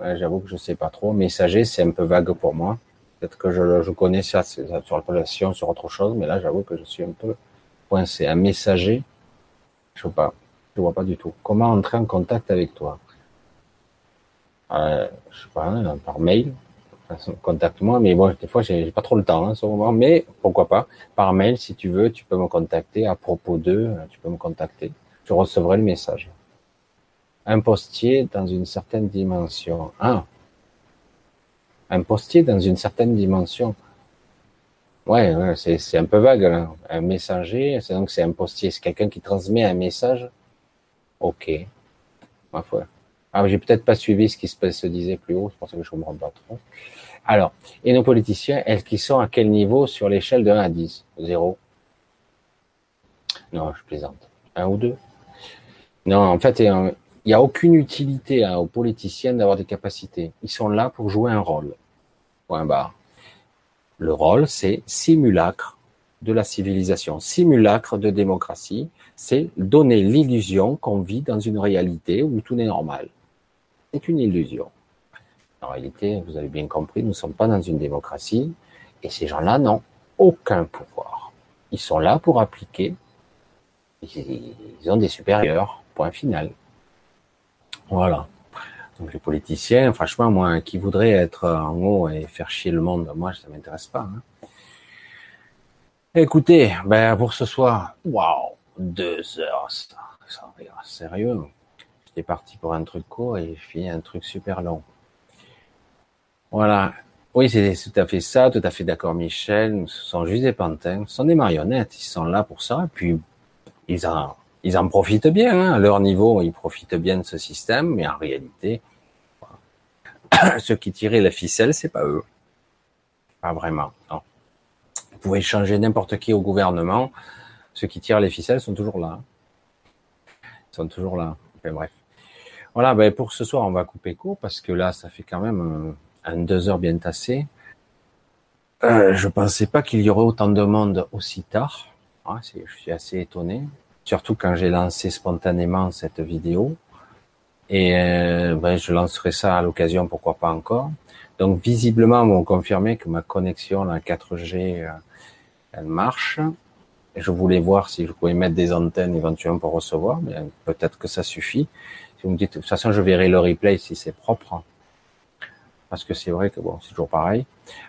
J'avoue 0.00 0.40
que 0.40 0.48
je 0.48 0.56
sais 0.56 0.74
pas 0.74 0.90
trop. 0.90 1.12
Messager, 1.12 1.64
c'est 1.64 1.82
un 1.82 1.90
peu 1.90 2.04
vague 2.04 2.32
pour 2.32 2.54
moi. 2.54 2.78
Peut-être 3.20 3.38
que 3.38 3.50
je, 3.50 3.82
je 3.82 3.90
connais 3.90 4.22
ça 4.22 4.42
sur 4.42 4.64
la 4.96 5.00
relation, 5.06 5.52
sur 5.54 5.68
autre 5.68 5.88
chose, 5.88 6.14
mais 6.16 6.26
là, 6.26 6.40
j'avoue 6.40 6.62
que 6.62 6.76
je 6.76 6.84
suis 6.84 7.04
un 7.04 7.12
peu 7.12 7.34
coincé. 7.88 8.26
Un 8.26 8.34
messager. 8.34 9.02
Je 9.94 10.02
vois 10.02 10.12
pas. 10.12 10.34
Je 10.76 10.80
vois 10.80 10.92
pas 10.92 11.04
du 11.04 11.16
tout. 11.16 11.32
Comment 11.42 11.66
entrer 11.70 11.98
en 11.98 12.04
contact 12.04 12.50
avec 12.50 12.74
toi? 12.74 12.98
Euh, 14.72 15.06
Je 15.30 15.42
sais 15.42 15.48
pas, 15.52 15.66
hein, 15.66 15.96
par 16.04 16.18
mail. 16.18 16.52
Contacte-moi, 17.42 18.00
mais 18.00 18.14
bon, 18.14 18.34
des 18.40 18.46
fois, 18.46 18.62
j'ai 18.62 18.90
pas 18.90 19.02
trop 19.02 19.16
le 19.16 19.24
temps 19.24 19.46
hein, 19.46 19.54
ce 19.54 19.66
moment. 19.66 19.92
Mais 19.92 20.24
pourquoi 20.40 20.66
pas 20.66 20.86
Par 21.14 21.34
mail, 21.34 21.58
si 21.58 21.74
tu 21.74 21.90
veux, 21.90 22.10
tu 22.10 22.24
peux 22.24 22.36
me 22.38 22.48
contacter. 22.48 23.06
À 23.06 23.14
propos 23.14 23.58
d'eux, 23.58 23.90
tu 24.10 24.18
peux 24.18 24.30
me 24.30 24.38
contacter. 24.38 24.90
Je 25.26 25.32
recevrai 25.34 25.76
le 25.76 25.82
message. 25.82 26.30
Un 27.46 27.60
postier 27.60 28.28
dans 28.32 28.46
une 28.46 28.66
certaine 28.66 29.08
dimension. 29.08 29.92
Ah, 29.98 30.24
un 31.90 32.02
postier 32.02 32.42
dans 32.42 32.58
une 32.58 32.76
certaine 32.76 33.14
dimension. 33.14 33.74
Ouais, 35.06 35.34
c'est 35.56 35.98
un 35.98 36.04
peu 36.04 36.18
vague. 36.18 36.68
Un 36.88 37.00
messager, 37.00 37.78
c'est 37.80 37.92
donc 37.92 38.10
c'est 38.10 38.22
un 38.22 38.32
postier, 38.32 38.70
c'est 38.70 38.80
quelqu'un 38.80 39.08
qui 39.08 39.20
transmet 39.20 39.64
un 39.64 39.74
message. 39.74 40.30
Ok, 41.20 41.50
ma 42.52 42.62
foi. 42.62 42.86
Ah, 43.32 43.46
j'ai 43.48 43.58
peut-être 43.58 43.84
pas 43.84 43.94
suivi 43.94 44.28
ce 44.28 44.36
qui 44.36 44.48
se, 44.48 44.86
disait 44.86 45.16
plus 45.16 45.34
haut, 45.34 45.50
c'est 45.50 45.58
pour 45.58 45.68
ça 45.68 45.76
que 45.76 45.82
je 45.82 45.90
comprends 45.90 46.14
pas 46.14 46.32
trop. 46.46 46.58
Alors, 47.26 47.52
et 47.84 47.92
nos 47.92 48.02
politiciens, 48.02 48.62
est-ce 48.66 48.84
qu'ils 48.84 48.98
sont 48.98 49.20
à 49.20 49.28
quel 49.28 49.50
niveau 49.50 49.86
sur 49.86 50.08
l'échelle 50.08 50.44
de 50.44 50.50
1 50.50 50.58
à 50.58 50.68
10 50.68 51.04
Zéro. 51.20 51.58
Non, 53.52 53.72
je 53.74 53.84
plaisante. 53.84 54.28
Un 54.56 54.66
ou 54.66 54.76
deux? 54.76 54.96
Non, 56.04 56.20
en 56.20 56.38
fait, 56.38 56.62
il 57.24 57.28
n'y 57.28 57.34
a 57.34 57.42
aucune 57.42 57.74
utilité 57.74 58.44
hein, 58.44 58.56
aux 58.56 58.66
politiciens 58.66 59.34
d'avoir 59.34 59.56
des 59.56 59.64
capacités. 59.64 60.32
Ils 60.42 60.50
sont 60.50 60.68
là 60.68 60.90
pour 60.90 61.08
jouer 61.08 61.30
un 61.30 61.40
rôle. 61.40 61.74
Point 62.48 62.64
barre. 62.64 62.94
Le 63.98 64.12
rôle, 64.12 64.48
c'est 64.48 64.82
simulacre 64.86 65.78
de 66.22 66.32
la 66.32 66.44
civilisation, 66.44 67.20
simulacre 67.20 67.98
de 67.98 68.10
démocratie, 68.10 68.88
c'est 69.16 69.48
donner 69.56 70.02
l'illusion 70.02 70.76
qu'on 70.76 71.00
vit 71.00 71.20
dans 71.20 71.40
une 71.40 71.58
réalité 71.58 72.22
où 72.22 72.40
tout 72.40 72.58
est 72.58 72.66
normal. 72.66 73.08
C'est 73.92 74.08
une 74.08 74.18
illusion. 74.18 74.70
En 75.60 75.68
réalité, 75.68 76.22
vous 76.26 76.36
avez 76.36 76.48
bien 76.48 76.66
compris, 76.66 77.02
nous 77.02 77.08
ne 77.08 77.14
sommes 77.14 77.32
pas 77.32 77.48
dans 77.48 77.60
une 77.60 77.78
démocratie 77.78 78.52
et 79.02 79.10
ces 79.10 79.26
gens-là 79.26 79.58
n'ont 79.58 79.82
aucun 80.18 80.64
pouvoir. 80.64 81.32
Ils 81.72 81.78
sont 81.78 81.98
là 81.98 82.18
pour 82.18 82.40
appliquer. 82.40 82.94
Ils 84.02 84.90
ont 84.90 84.96
des 84.96 85.08
supérieurs. 85.08 85.82
Point 85.94 86.10
final. 86.10 86.50
Voilà. 87.92 88.26
Donc 88.98 89.12
les 89.12 89.18
politiciens, 89.18 89.92
franchement, 89.92 90.30
moi, 90.30 90.62
qui 90.62 90.78
voudrais 90.78 91.10
être 91.10 91.46
en 91.46 91.74
haut 91.74 92.08
et 92.08 92.22
faire 92.26 92.48
chier 92.48 92.70
le 92.70 92.80
monde, 92.80 93.12
moi, 93.14 93.34
ça 93.34 93.48
m'intéresse 93.50 93.86
pas. 93.86 94.08
Hein. 94.08 94.48
Écoutez, 96.14 96.74
ben 96.86 97.14
pour 97.18 97.34
ce 97.34 97.44
soir, 97.44 97.94
waouh, 98.06 98.52
deux 98.78 99.20
heures, 99.40 99.66
ça, 99.68 99.96
ça 100.26 100.50
sérieux. 100.84 101.38
J'étais 102.06 102.22
parti 102.22 102.56
pour 102.56 102.72
un 102.72 102.82
truc 102.84 103.06
court 103.10 103.36
et 103.36 103.56
je 103.56 103.60
finis 103.60 103.90
un 103.90 104.00
truc 104.00 104.24
super 104.24 104.62
long. 104.62 104.82
Voilà. 106.50 106.94
Oui, 107.34 107.50
c'est 107.50 107.74
tout 107.74 108.00
à 108.00 108.06
fait 108.06 108.20
ça, 108.20 108.50
tout 108.50 108.60
à 108.64 108.70
fait 108.70 108.84
d'accord, 108.84 109.12
Michel. 109.12 109.84
Ce 109.86 110.02
sont 110.04 110.24
juste 110.24 110.44
des 110.44 110.52
pantins, 110.54 111.04
ce 111.06 111.16
sont 111.16 111.24
des 111.24 111.34
marionnettes. 111.34 111.98
Ils 111.98 112.04
sont 112.04 112.24
là 112.24 112.42
pour 112.42 112.62
ça. 112.62 112.84
Et 112.84 112.88
puis, 112.88 113.20
ils 113.88 114.06
en, 114.06 114.36
ils 114.64 114.78
en 114.78 114.88
profitent 114.88 115.28
bien. 115.28 115.58
Hein. 115.58 115.72
À 115.72 115.78
leur 115.78 116.00
niveau, 116.00 116.42
ils 116.42 116.52
profitent 116.52 116.94
bien 116.94 117.18
de 117.18 117.22
ce 117.22 117.38
système. 117.38 117.94
Mais 117.94 118.06
en 118.06 118.16
réalité, 118.16 118.80
ceux 120.58 120.76
qui 120.76 120.92
tiraient 120.92 121.20
la 121.20 121.30
ficelle, 121.30 121.74
c'est 121.74 121.88
pas 121.88 122.04
eux. 122.04 122.24
Pas 123.40 123.52
vraiment. 123.52 123.92
Vous 124.10 125.18
pouvez 125.20 125.40
changer 125.40 125.78
n'importe 125.78 126.18
qui 126.18 126.32
au 126.32 126.40
gouvernement. 126.40 127.12
Ceux 127.74 127.86
qui 127.86 128.00
tirent 128.00 128.20
les 128.20 128.30
ficelles 128.30 128.60
sont 128.60 128.74
toujours 128.74 128.98
là. 128.98 129.20
Ils 130.44 130.76
sont 130.76 130.88
toujours 130.88 131.16
là. 131.16 131.36
Bref. 131.64 131.90
Voilà, 132.74 132.94
ben 132.94 133.12
pour 133.12 133.32
ce 133.32 133.44
soir, 133.44 133.66
on 133.66 133.72
va 133.72 133.84
couper 133.84 134.14
court 134.14 134.38
parce 134.38 134.60
que 134.60 134.72
là, 134.72 134.92
ça 134.92 135.10
fait 135.10 135.22
quand 135.22 135.40
même 135.40 135.90
euh, 135.90 135.92
un 136.24 136.38
deux 136.38 136.68
heures 136.68 136.78
bien 136.78 136.96
tassé. 136.96 137.46
Euh, 138.82 139.14
je 139.14 139.28
pensais 139.28 139.66
pas 139.66 139.82
qu'il 139.82 140.00
y 140.00 140.10
aurait 140.10 140.24
autant 140.24 140.48
de 140.48 140.62
monde 140.62 141.06
aussi 141.12 141.42
tard. 141.42 141.86
Ah, 142.24 142.40
je 142.42 142.72
suis 142.80 142.90
assez 142.90 143.20
étonné, 143.20 143.62
surtout 144.04 144.34
quand 144.34 144.54
j'ai 144.54 144.68
lancé 144.68 145.10
spontanément 145.10 145.90
cette 145.90 146.20
vidéo. 146.20 146.76
Et 147.68 147.96
euh, 147.96 148.54
ben, 148.56 148.76
je 148.76 148.92
lancerai 148.92 149.32
ça 149.32 149.56
à 149.58 149.62
l'occasion, 149.62 150.06
pourquoi 150.06 150.34
pas 150.34 150.50
encore. 150.50 150.90
Donc 151.38 151.62
visiblement, 151.62 152.22
on 152.22 152.44
confirmé 152.44 152.96
que 152.96 153.08
ma 153.08 153.22
connexion, 153.22 153.84
la 153.84 153.98
4G, 153.98 154.84
euh, 154.84 154.90
elle 155.72 155.84
marche. 155.84 156.40
Et 157.14 157.20
je 157.20 157.30
voulais 157.30 157.60
voir 157.60 157.88
si 157.88 158.06
je 158.06 158.12
pouvais 158.12 158.34
mettre 158.34 158.54
des 158.54 158.72
antennes 158.72 159.14
éventuellement 159.14 159.58
pour 159.58 159.72
recevoir, 159.72 160.20
mais 160.22 160.34
peut-être 160.64 160.98
que 160.98 161.08
ça 161.08 161.22
suffit. 161.22 161.68
Si 162.16 162.22
vous 162.24 162.30
me 162.30 162.36
dites, 162.36 162.54
de 162.54 162.60
toute 162.60 162.68
façon, 162.68 162.92
je 162.92 163.02
verrai 163.02 163.28
le 163.28 163.38
replay 163.38 163.76
si 163.78 163.94
c'est 163.94 164.14
propre 164.14 164.62
parce 165.92 166.04
que 166.04 166.14
c'est 166.14 166.30
vrai 166.30 166.48
que 166.48 166.58
bon, 166.58 166.78
c'est 166.80 166.88
toujours 166.88 167.10
pareil. 167.10 167.44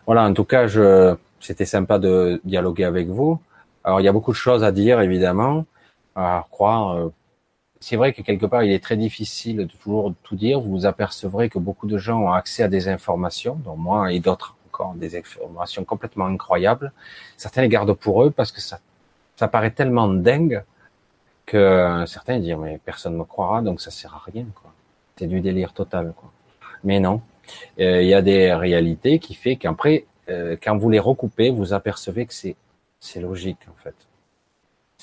Voilà, 0.05 0.25
en 0.25 0.33
tout 0.33 0.43
cas, 0.43 0.67
je, 0.67 1.15
c'était 1.39 1.63
sympa 1.63 1.99
de 1.99 2.41
dialoguer 2.43 2.83
avec 2.83 3.07
vous. 3.07 3.39
Alors, 3.81 4.01
il 4.01 4.03
y 4.03 4.09
a 4.09 4.11
beaucoup 4.11 4.33
de 4.33 4.35
choses 4.35 4.61
à 4.61 4.73
dire, 4.73 4.99
évidemment, 4.99 5.65
à 6.15 6.47
croire. 6.51 6.95
Euh, 6.95 7.09
c'est 7.79 7.97
vrai 7.97 8.13
que 8.13 8.21
quelque 8.21 8.45
part, 8.45 8.63
il 8.63 8.71
est 8.71 8.83
très 8.83 8.97
difficile 8.97 9.57
de 9.57 9.63
toujours 9.65 10.13
tout 10.23 10.35
dire. 10.35 10.59
Vous 10.59 10.71
vous 10.71 10.85
apercevrez 10.85 11.49
que 11.49 11.59
beaucoup 11.59 11.87
de 11.87 11.97
gens 11.97 12.21
ont 12.21 12.31
accès 12.31 12.63
à 12.63 12.67
des 12.67 12.87
informations, 12.87 13.55
dont 13.55 13.75
moi 13.75 14.13
et 14.13 14.19
d'autres 14.19 14.55
encore, 14.67 14.93
des 14.95 15.17
informations 15.17 15.83
complètement 15.83 16.25
incroyables. 16.25 16.93
Certains 17.37 17.61
les 17.61 17.69
gardent 17.69 17.93
pour 17.93 18.23
eux 18.23 18.31
parce 18.31 18.51
que 18.51 18.61
ça, 18.61 18.79
ça 19.35 19.47
paraît 19.47 19.71
tellement 19.71 20.07
dingue 20.07 20.63
que 21.45 22.03
certains 22.07 22.39
disent 22.39 22.55
mais 22.55 22.79
personne 22.85 23.13
ne 23.13 23.19
me 23.19 23.25
croira, 23.25 23.61
donc 23.61 23.81
ça 23.81 23.91
sert 23.91 24.13
à 24.15 24.21
rien, 24.31 24.45
quoi. 24.55 24.71
C'est 25.17 25.27
du 25.27 25.41
délire 25.41 25.73
total, 25.73 26.13
quoi. 26.15 26.31
Mais 26.83 26.99
non, 26.99 27.21
euh, 27.79 28.01
il 28.01 28.07
y 28.07 28.13
a 28.13 28.21
des 28.21 28.53
réalités 28.53 29.19
qui 29.19 29.33
fait 29.33 29.57
qu'après, 29.57 30.05
euh, 30.29 30.55
quand 30.61 30.77
vous 30.77 30.89
les 30.89 30.99
recoupez, 30.99 31.49
vous 31.49 31.73
apercevez 31.73 32.25
que 32.25 32.33
c'est 32.33 32.55
c'est 32.99 33.19
logique 33.19 33.59
en 33.69 33.75
fait. 33.83 33.95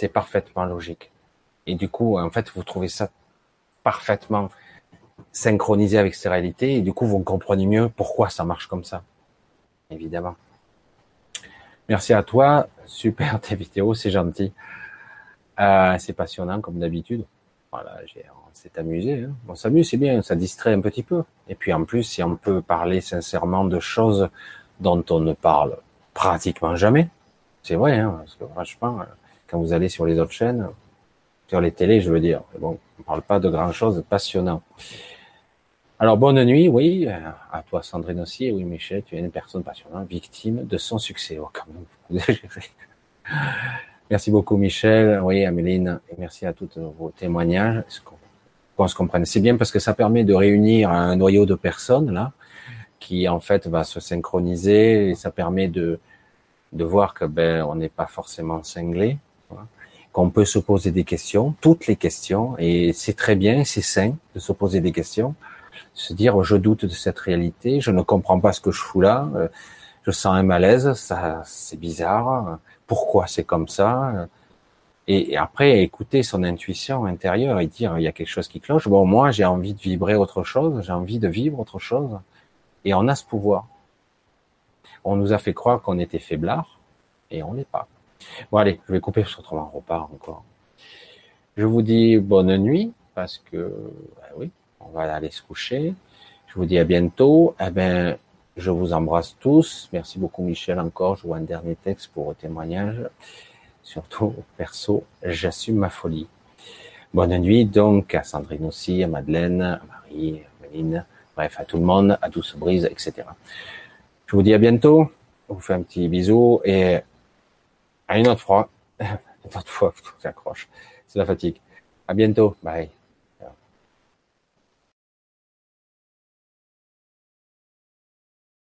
C'est 0.01 0.09
parfaitement 0.09 0.65
logique. 0.65 1.11
Et 1.67 1.75
du 1.75 1.91
coup, 1.91 2.19
en 2.19 2.31
fait, 2.31 2.49
vous 2.55 2.65
trouvez 2.65 2.89
ça 2.89 3.11
parfaitement 3.83 4.49
synchronisé 5.31 5.99
avec 5.99 6.15
ces 6.15 6.31
réalités 6.31 6.77
et 6.77 6.81
du 6.81 6.95
coup, 6.95 7.05
vous 7.05 7.19
comprenez 7.19 7.67
mieux 7.67 7.91
pourquoi 7.91 8.31
ça 8.31 8.43
marche 8.43 8.67
comme 8.67 8.83
ça. 8.83 9.03
Évidemment. 9.91 10.37
Merci 11.87 12.15
à 12.15 12.23
toi. 12.23 12.67
Super 12.87 13.39
tes 13.43 13.57
vidéos, 13.57 13.93
c'est 13.93 14.11
gentil. 14.11 14.55
Euh, 15.61 15.97
c'est 15.99 16.15
passionnant 16.15 16.63
comme 16.63 16.79
d'habitude. 16.79 17.27
Voilà, 17.71 17.99
j'ai 18.07 18.25
c'est 18.55 18.79
amusé. 18.79 19.25
Hein. 19.25 19.35
On 19.49 19.55
s'amuse, 19.55 19.91
c'est 19.91 19.99
bien, 19.99 20.23
ça 20.23 20.35
distrait 20.35 20.73
un 20.73 20.81
petit 20.81 21.03
peu. 21.03 21.25
Et 21.47 21.55
puis 21.55 21.75
en 21.75 21.85
plus, 21.85 22.05
si 22.05 22.23
on 22.23 22.37
peut 22.37 22.63
parler 22.63 23.03
sincèrement 23.03 23.67
de 23.67 23.79
choses 23.81 24.31
dont 24.81 25.05
on 25.11 25.21
ne 25.21 25.35
parle 25.35 25.77
pratiquement 26.15 26.75
jamais, 26.75 27.11
c'est 27.63 27.75
vrai, 27.75 27.99
hein, 27.99 28.15
parce 28.19 28.37
que 28.37 28.47
franchement, 28.47 29.01
quand 29.51 29.59
vous 29.59 29.73
allez 29.73 29.89
sur 29.89 30.07
les 30.07 30.19
autres 30.19 30.33
chaînes, 30.33 30.69
sur 31.49 31.61
les 31.61 31.73
télés, 31.73 32.01
je 32.01 32.13
veux 32.13 32.21
dire, 32.21 32.43
bon, 32.59 32.79
on 32.99 33.03
parle 33.03 33.23
pas 33.23 33.41
de 33.41 33.49
grand 33.49 33.73
chose 33.73 33.97
de 33.97 34.01
passionnant. 34.01 34.63
Alors 35.99 36.17
bonne 36.17 36.43
nuit, 36.45 36.69
oui, 36.69 37.09
à 37.09 37.63
toi 37.69 37.83
Sandrine 37.83 38.21
aussi, 38.21 38.51
oui 38.51 38.65
Michel, 38.65 39.03
tu 39.03 39.17
es 39.17 39.19
une 39.19 39.31
personne 39.31 39.63
passionnante, 39.63 40.09
victime 40.09 40.65
de 40.65 40.79
son 40.79 40.99
succès. 40.99 41.39
Oh, 41.39 41.51
quand 41.53 41.67
même. 42.11 42.23
merci 44.11 44.31
beaucoup 44.31 44.57
Michel, 44.57 45.21
oui 45.23 45.45
Améline, 45.45 46.01
et 46.11 46.15
merci 46.17 46.47
à 46.47 46.53
tous 46.55 46.71
vos 46.77 47.11
témoignages 47.11 47.83
qu'on 48.77 48.89
se 48.89 48.95
comprenne. 48.95 49.27
C'est 49.27 49.41
bien 49.41 49.57
parce 49.57 49.71
que 49.71 49.79
ça 49.79 49.93
permet 49.93 50.25
de 50.25 50.33
réunir 50.33 50.91
un 50.91 51.17
noyau 51.17 51.45
de 51.45 51.55
personnes 51.55 52.13
là, 52.13 52.33
qui 52.99 53.29
en 53.29 53.41
fait 53.41 53.67
va 53.67 53.85
se 53.85 54.01
synchroniser 54.01 55.11
et 55.11 55.15
ça 55.15 55.31
permet 55.31 55.69
de 55.69 55.99
de 56.73 56.85
voir 56.85 57.15
que 57.15 57.25
ben 57.25 57.65
on 57.65 57.75
n'est 57.75 57.89
pas 57.89 58.07
forcément 58.07 58.63
cinglé, 58.63 59.19
qu'on 60.13 60.31
peut 60.31 60.45
se 60.45 60.59
poser 60.59 60.91
des 60.91 61.05
questions, 61.05 61.55
toutes 61.61 61.87
les 61.87 61.97
questions, 61.97 62.57
et 62.59 62.93
c'est 62.93 63.15
très 63.15 63.37
bien, 63.37 63.65
c'est 63.65 63.83
sain 63.83 64.15
de 64.35 64.41
se 64.41 64.53
poser 64.53 64.81
des 64.81 64.93
questions, 64.93 65.35
se 65.95 66.13
dire 66.13 66.43
je 66.43 66.57
doute 66.57 66.85
de 66.85 66.91
cette 66.91 67.19
réalité, 67.19 67.81
je 67.81 67.91
ne 67.91 68.03
comprends 68.03 68.41
pas 68.41 68.53
ce 68.53 68.61
que 68.61 68.73
je 68.73 68.81
fous 68.81 69.01
là, 69.01 69.29
euh, 69.37 69.49
je 70.03 70.11
sens 70.11 70.35
un 70.35 70.43
malaise, 70.43 70.95
ça 70.95 71.43
c'est 71.45 71.79
bizarre, 71.79 72.59
pourquoi 72.87 73.27
c'est 73.27 73.45
comme 73.45 73.69
ça, 73.69 74.29
et, 75.07 75.37
après 75.37 75.83
écouter 75.83 76.23
son 76.23 76.43
intuition 76.43 77.05
intérieure 77.05 77.61
et 77.61 77.67
dire 77.67 77.99
il 77.99 78.03
y 78.03 78.09
a 78.09 78.13
quelque 78.13 78.29
chose 78.29 78.49
qui 78.49 78.61
cloche. 78.61 78.89
Bon, 78.89 79.05
moi 79.07 79.31
j'ai 79.31 79.45
envie 79.45 79.75
de 79.75 79.81
vibrer 79.81 80.15
autre 80.15 80.43
chose, 80.45 80.83
j'ai 80.85 80.93
envie 80.93 81.19
de 81.19 81.29
vivre 81.29 81.59
autre 81.61 81.79
chose, 81.79 82.19
et 82.85 82.95
on 82.95 83.09
a 83.09 83.15
ce 83.15 83.25
pouvoir. 83.25 83.67
On 85.05 85.17
nous 85.17 85.33
a 85.33 85.39
fait 85.39 85.55
croire 85.55 85.81
qu'on 85.83 85.99
était 85.99 86.19
faiblard, 86.19 86.79
et 87.31 87.43
on 87.43 87.53
l'est 87.53 87.69
pas. 87.69 87.89
Bon, 88.51 88.59
allez, 88.59 88.81
je 88.87 88.93
vais 88.93 89.01
couper, 89.01 89.23
parce 89.23 89.35
qu'autrement, 89.35 89.71
on 89.73 89.77
repart 89.79 90.11
encore. 90.13 90.45
Je 91.57 91.65
vous 91.65 91.83
dis 91.83 92.17
bonne 92.19 92.57
nuit, 92.57 92.93
parce 93.15 93.39
que, 93.39 93.57
ben 94.17 94.29
oui, 94.37 94.51
on 94.81 94.89
va 94.89 95.15
aller 95.15 95.31
se 95.31 95.43
coucher. 95.43 95.95
Je 96.47 96.55
vous 96.55 96.65
dis 96.65 96.79
à 96.79 96.85
bientôt. 96.85 97.55
Eh 97.61 97.71
ben, 97.71 98.17
je 98.57 98.71
vous 98.71 98.93
embrasse 98.93 99.37
tous. 99.41 99.89
Merci 99.93 100.19
beaucoup, 100.19 100.43
Michel, 100.43 100.81
encore. 100.81 101.17
Je 101.17 101.27
vois 101.27 101.37
un 101.37 101.43
dernier 101.43 101.77
texte 101.77 102.09
pour 102.13 102.31
le 102.31 102.35
témoignage. 102.35 103.01
Surtout, 103.83 104.35
perso, 104.57 105.05
j'assume 105.23 105.77
ma 105.77 105.91
folie. 105.91 106.29
Bonne 107.13 107.37
nuit, 107.39 107.65
donc, 107.65 108.15
à 108.15 108.23
Sandrine 108.23 108.67
aussi, 108.67 109.03
à 109.03 109.09
Madeleine, 109.09 109.63
à 109.63 109.81
Marie, 109.89 110.41
à 110.41 110.67
Méline, 110.67 111.05
bref, 111.35 111.57
à 111.59 111.65
tout 111.65 111.77
le 111.77 111.85
monde, 111.85 112.19
à 112.23 112.29
Douce 112.29 112.55
Brise, 112.57 112.85
etc. 112.85 113.27
Je 114.27 114.37
vous 114.37 114.43
dis 114.43 114.55
à 114.55 114.59
bientôt. 114.59 115.11
Je 115.49 115.55
vous 115.55 115.61
fais 115.61 115.75
un 115.75 115.83
petit 115.83 116.07
bisou 116.07 116.61
et 116.65 117.01
à 118.11 118.19
une 118.19 118.27
autre 118.27 118.41
fois. 118.41 118.69
une 119.01 119.57
autre 119.57 119.69
fois, 119.69 119.95
j'accroche. 120.21 120.69
C'est 121.07 121.21
la 121.21 121.25
fatigue. 121.25 121.61
À 122.09 122.13
bientôt. 122.13 122.57
Bye. 122.61 122.91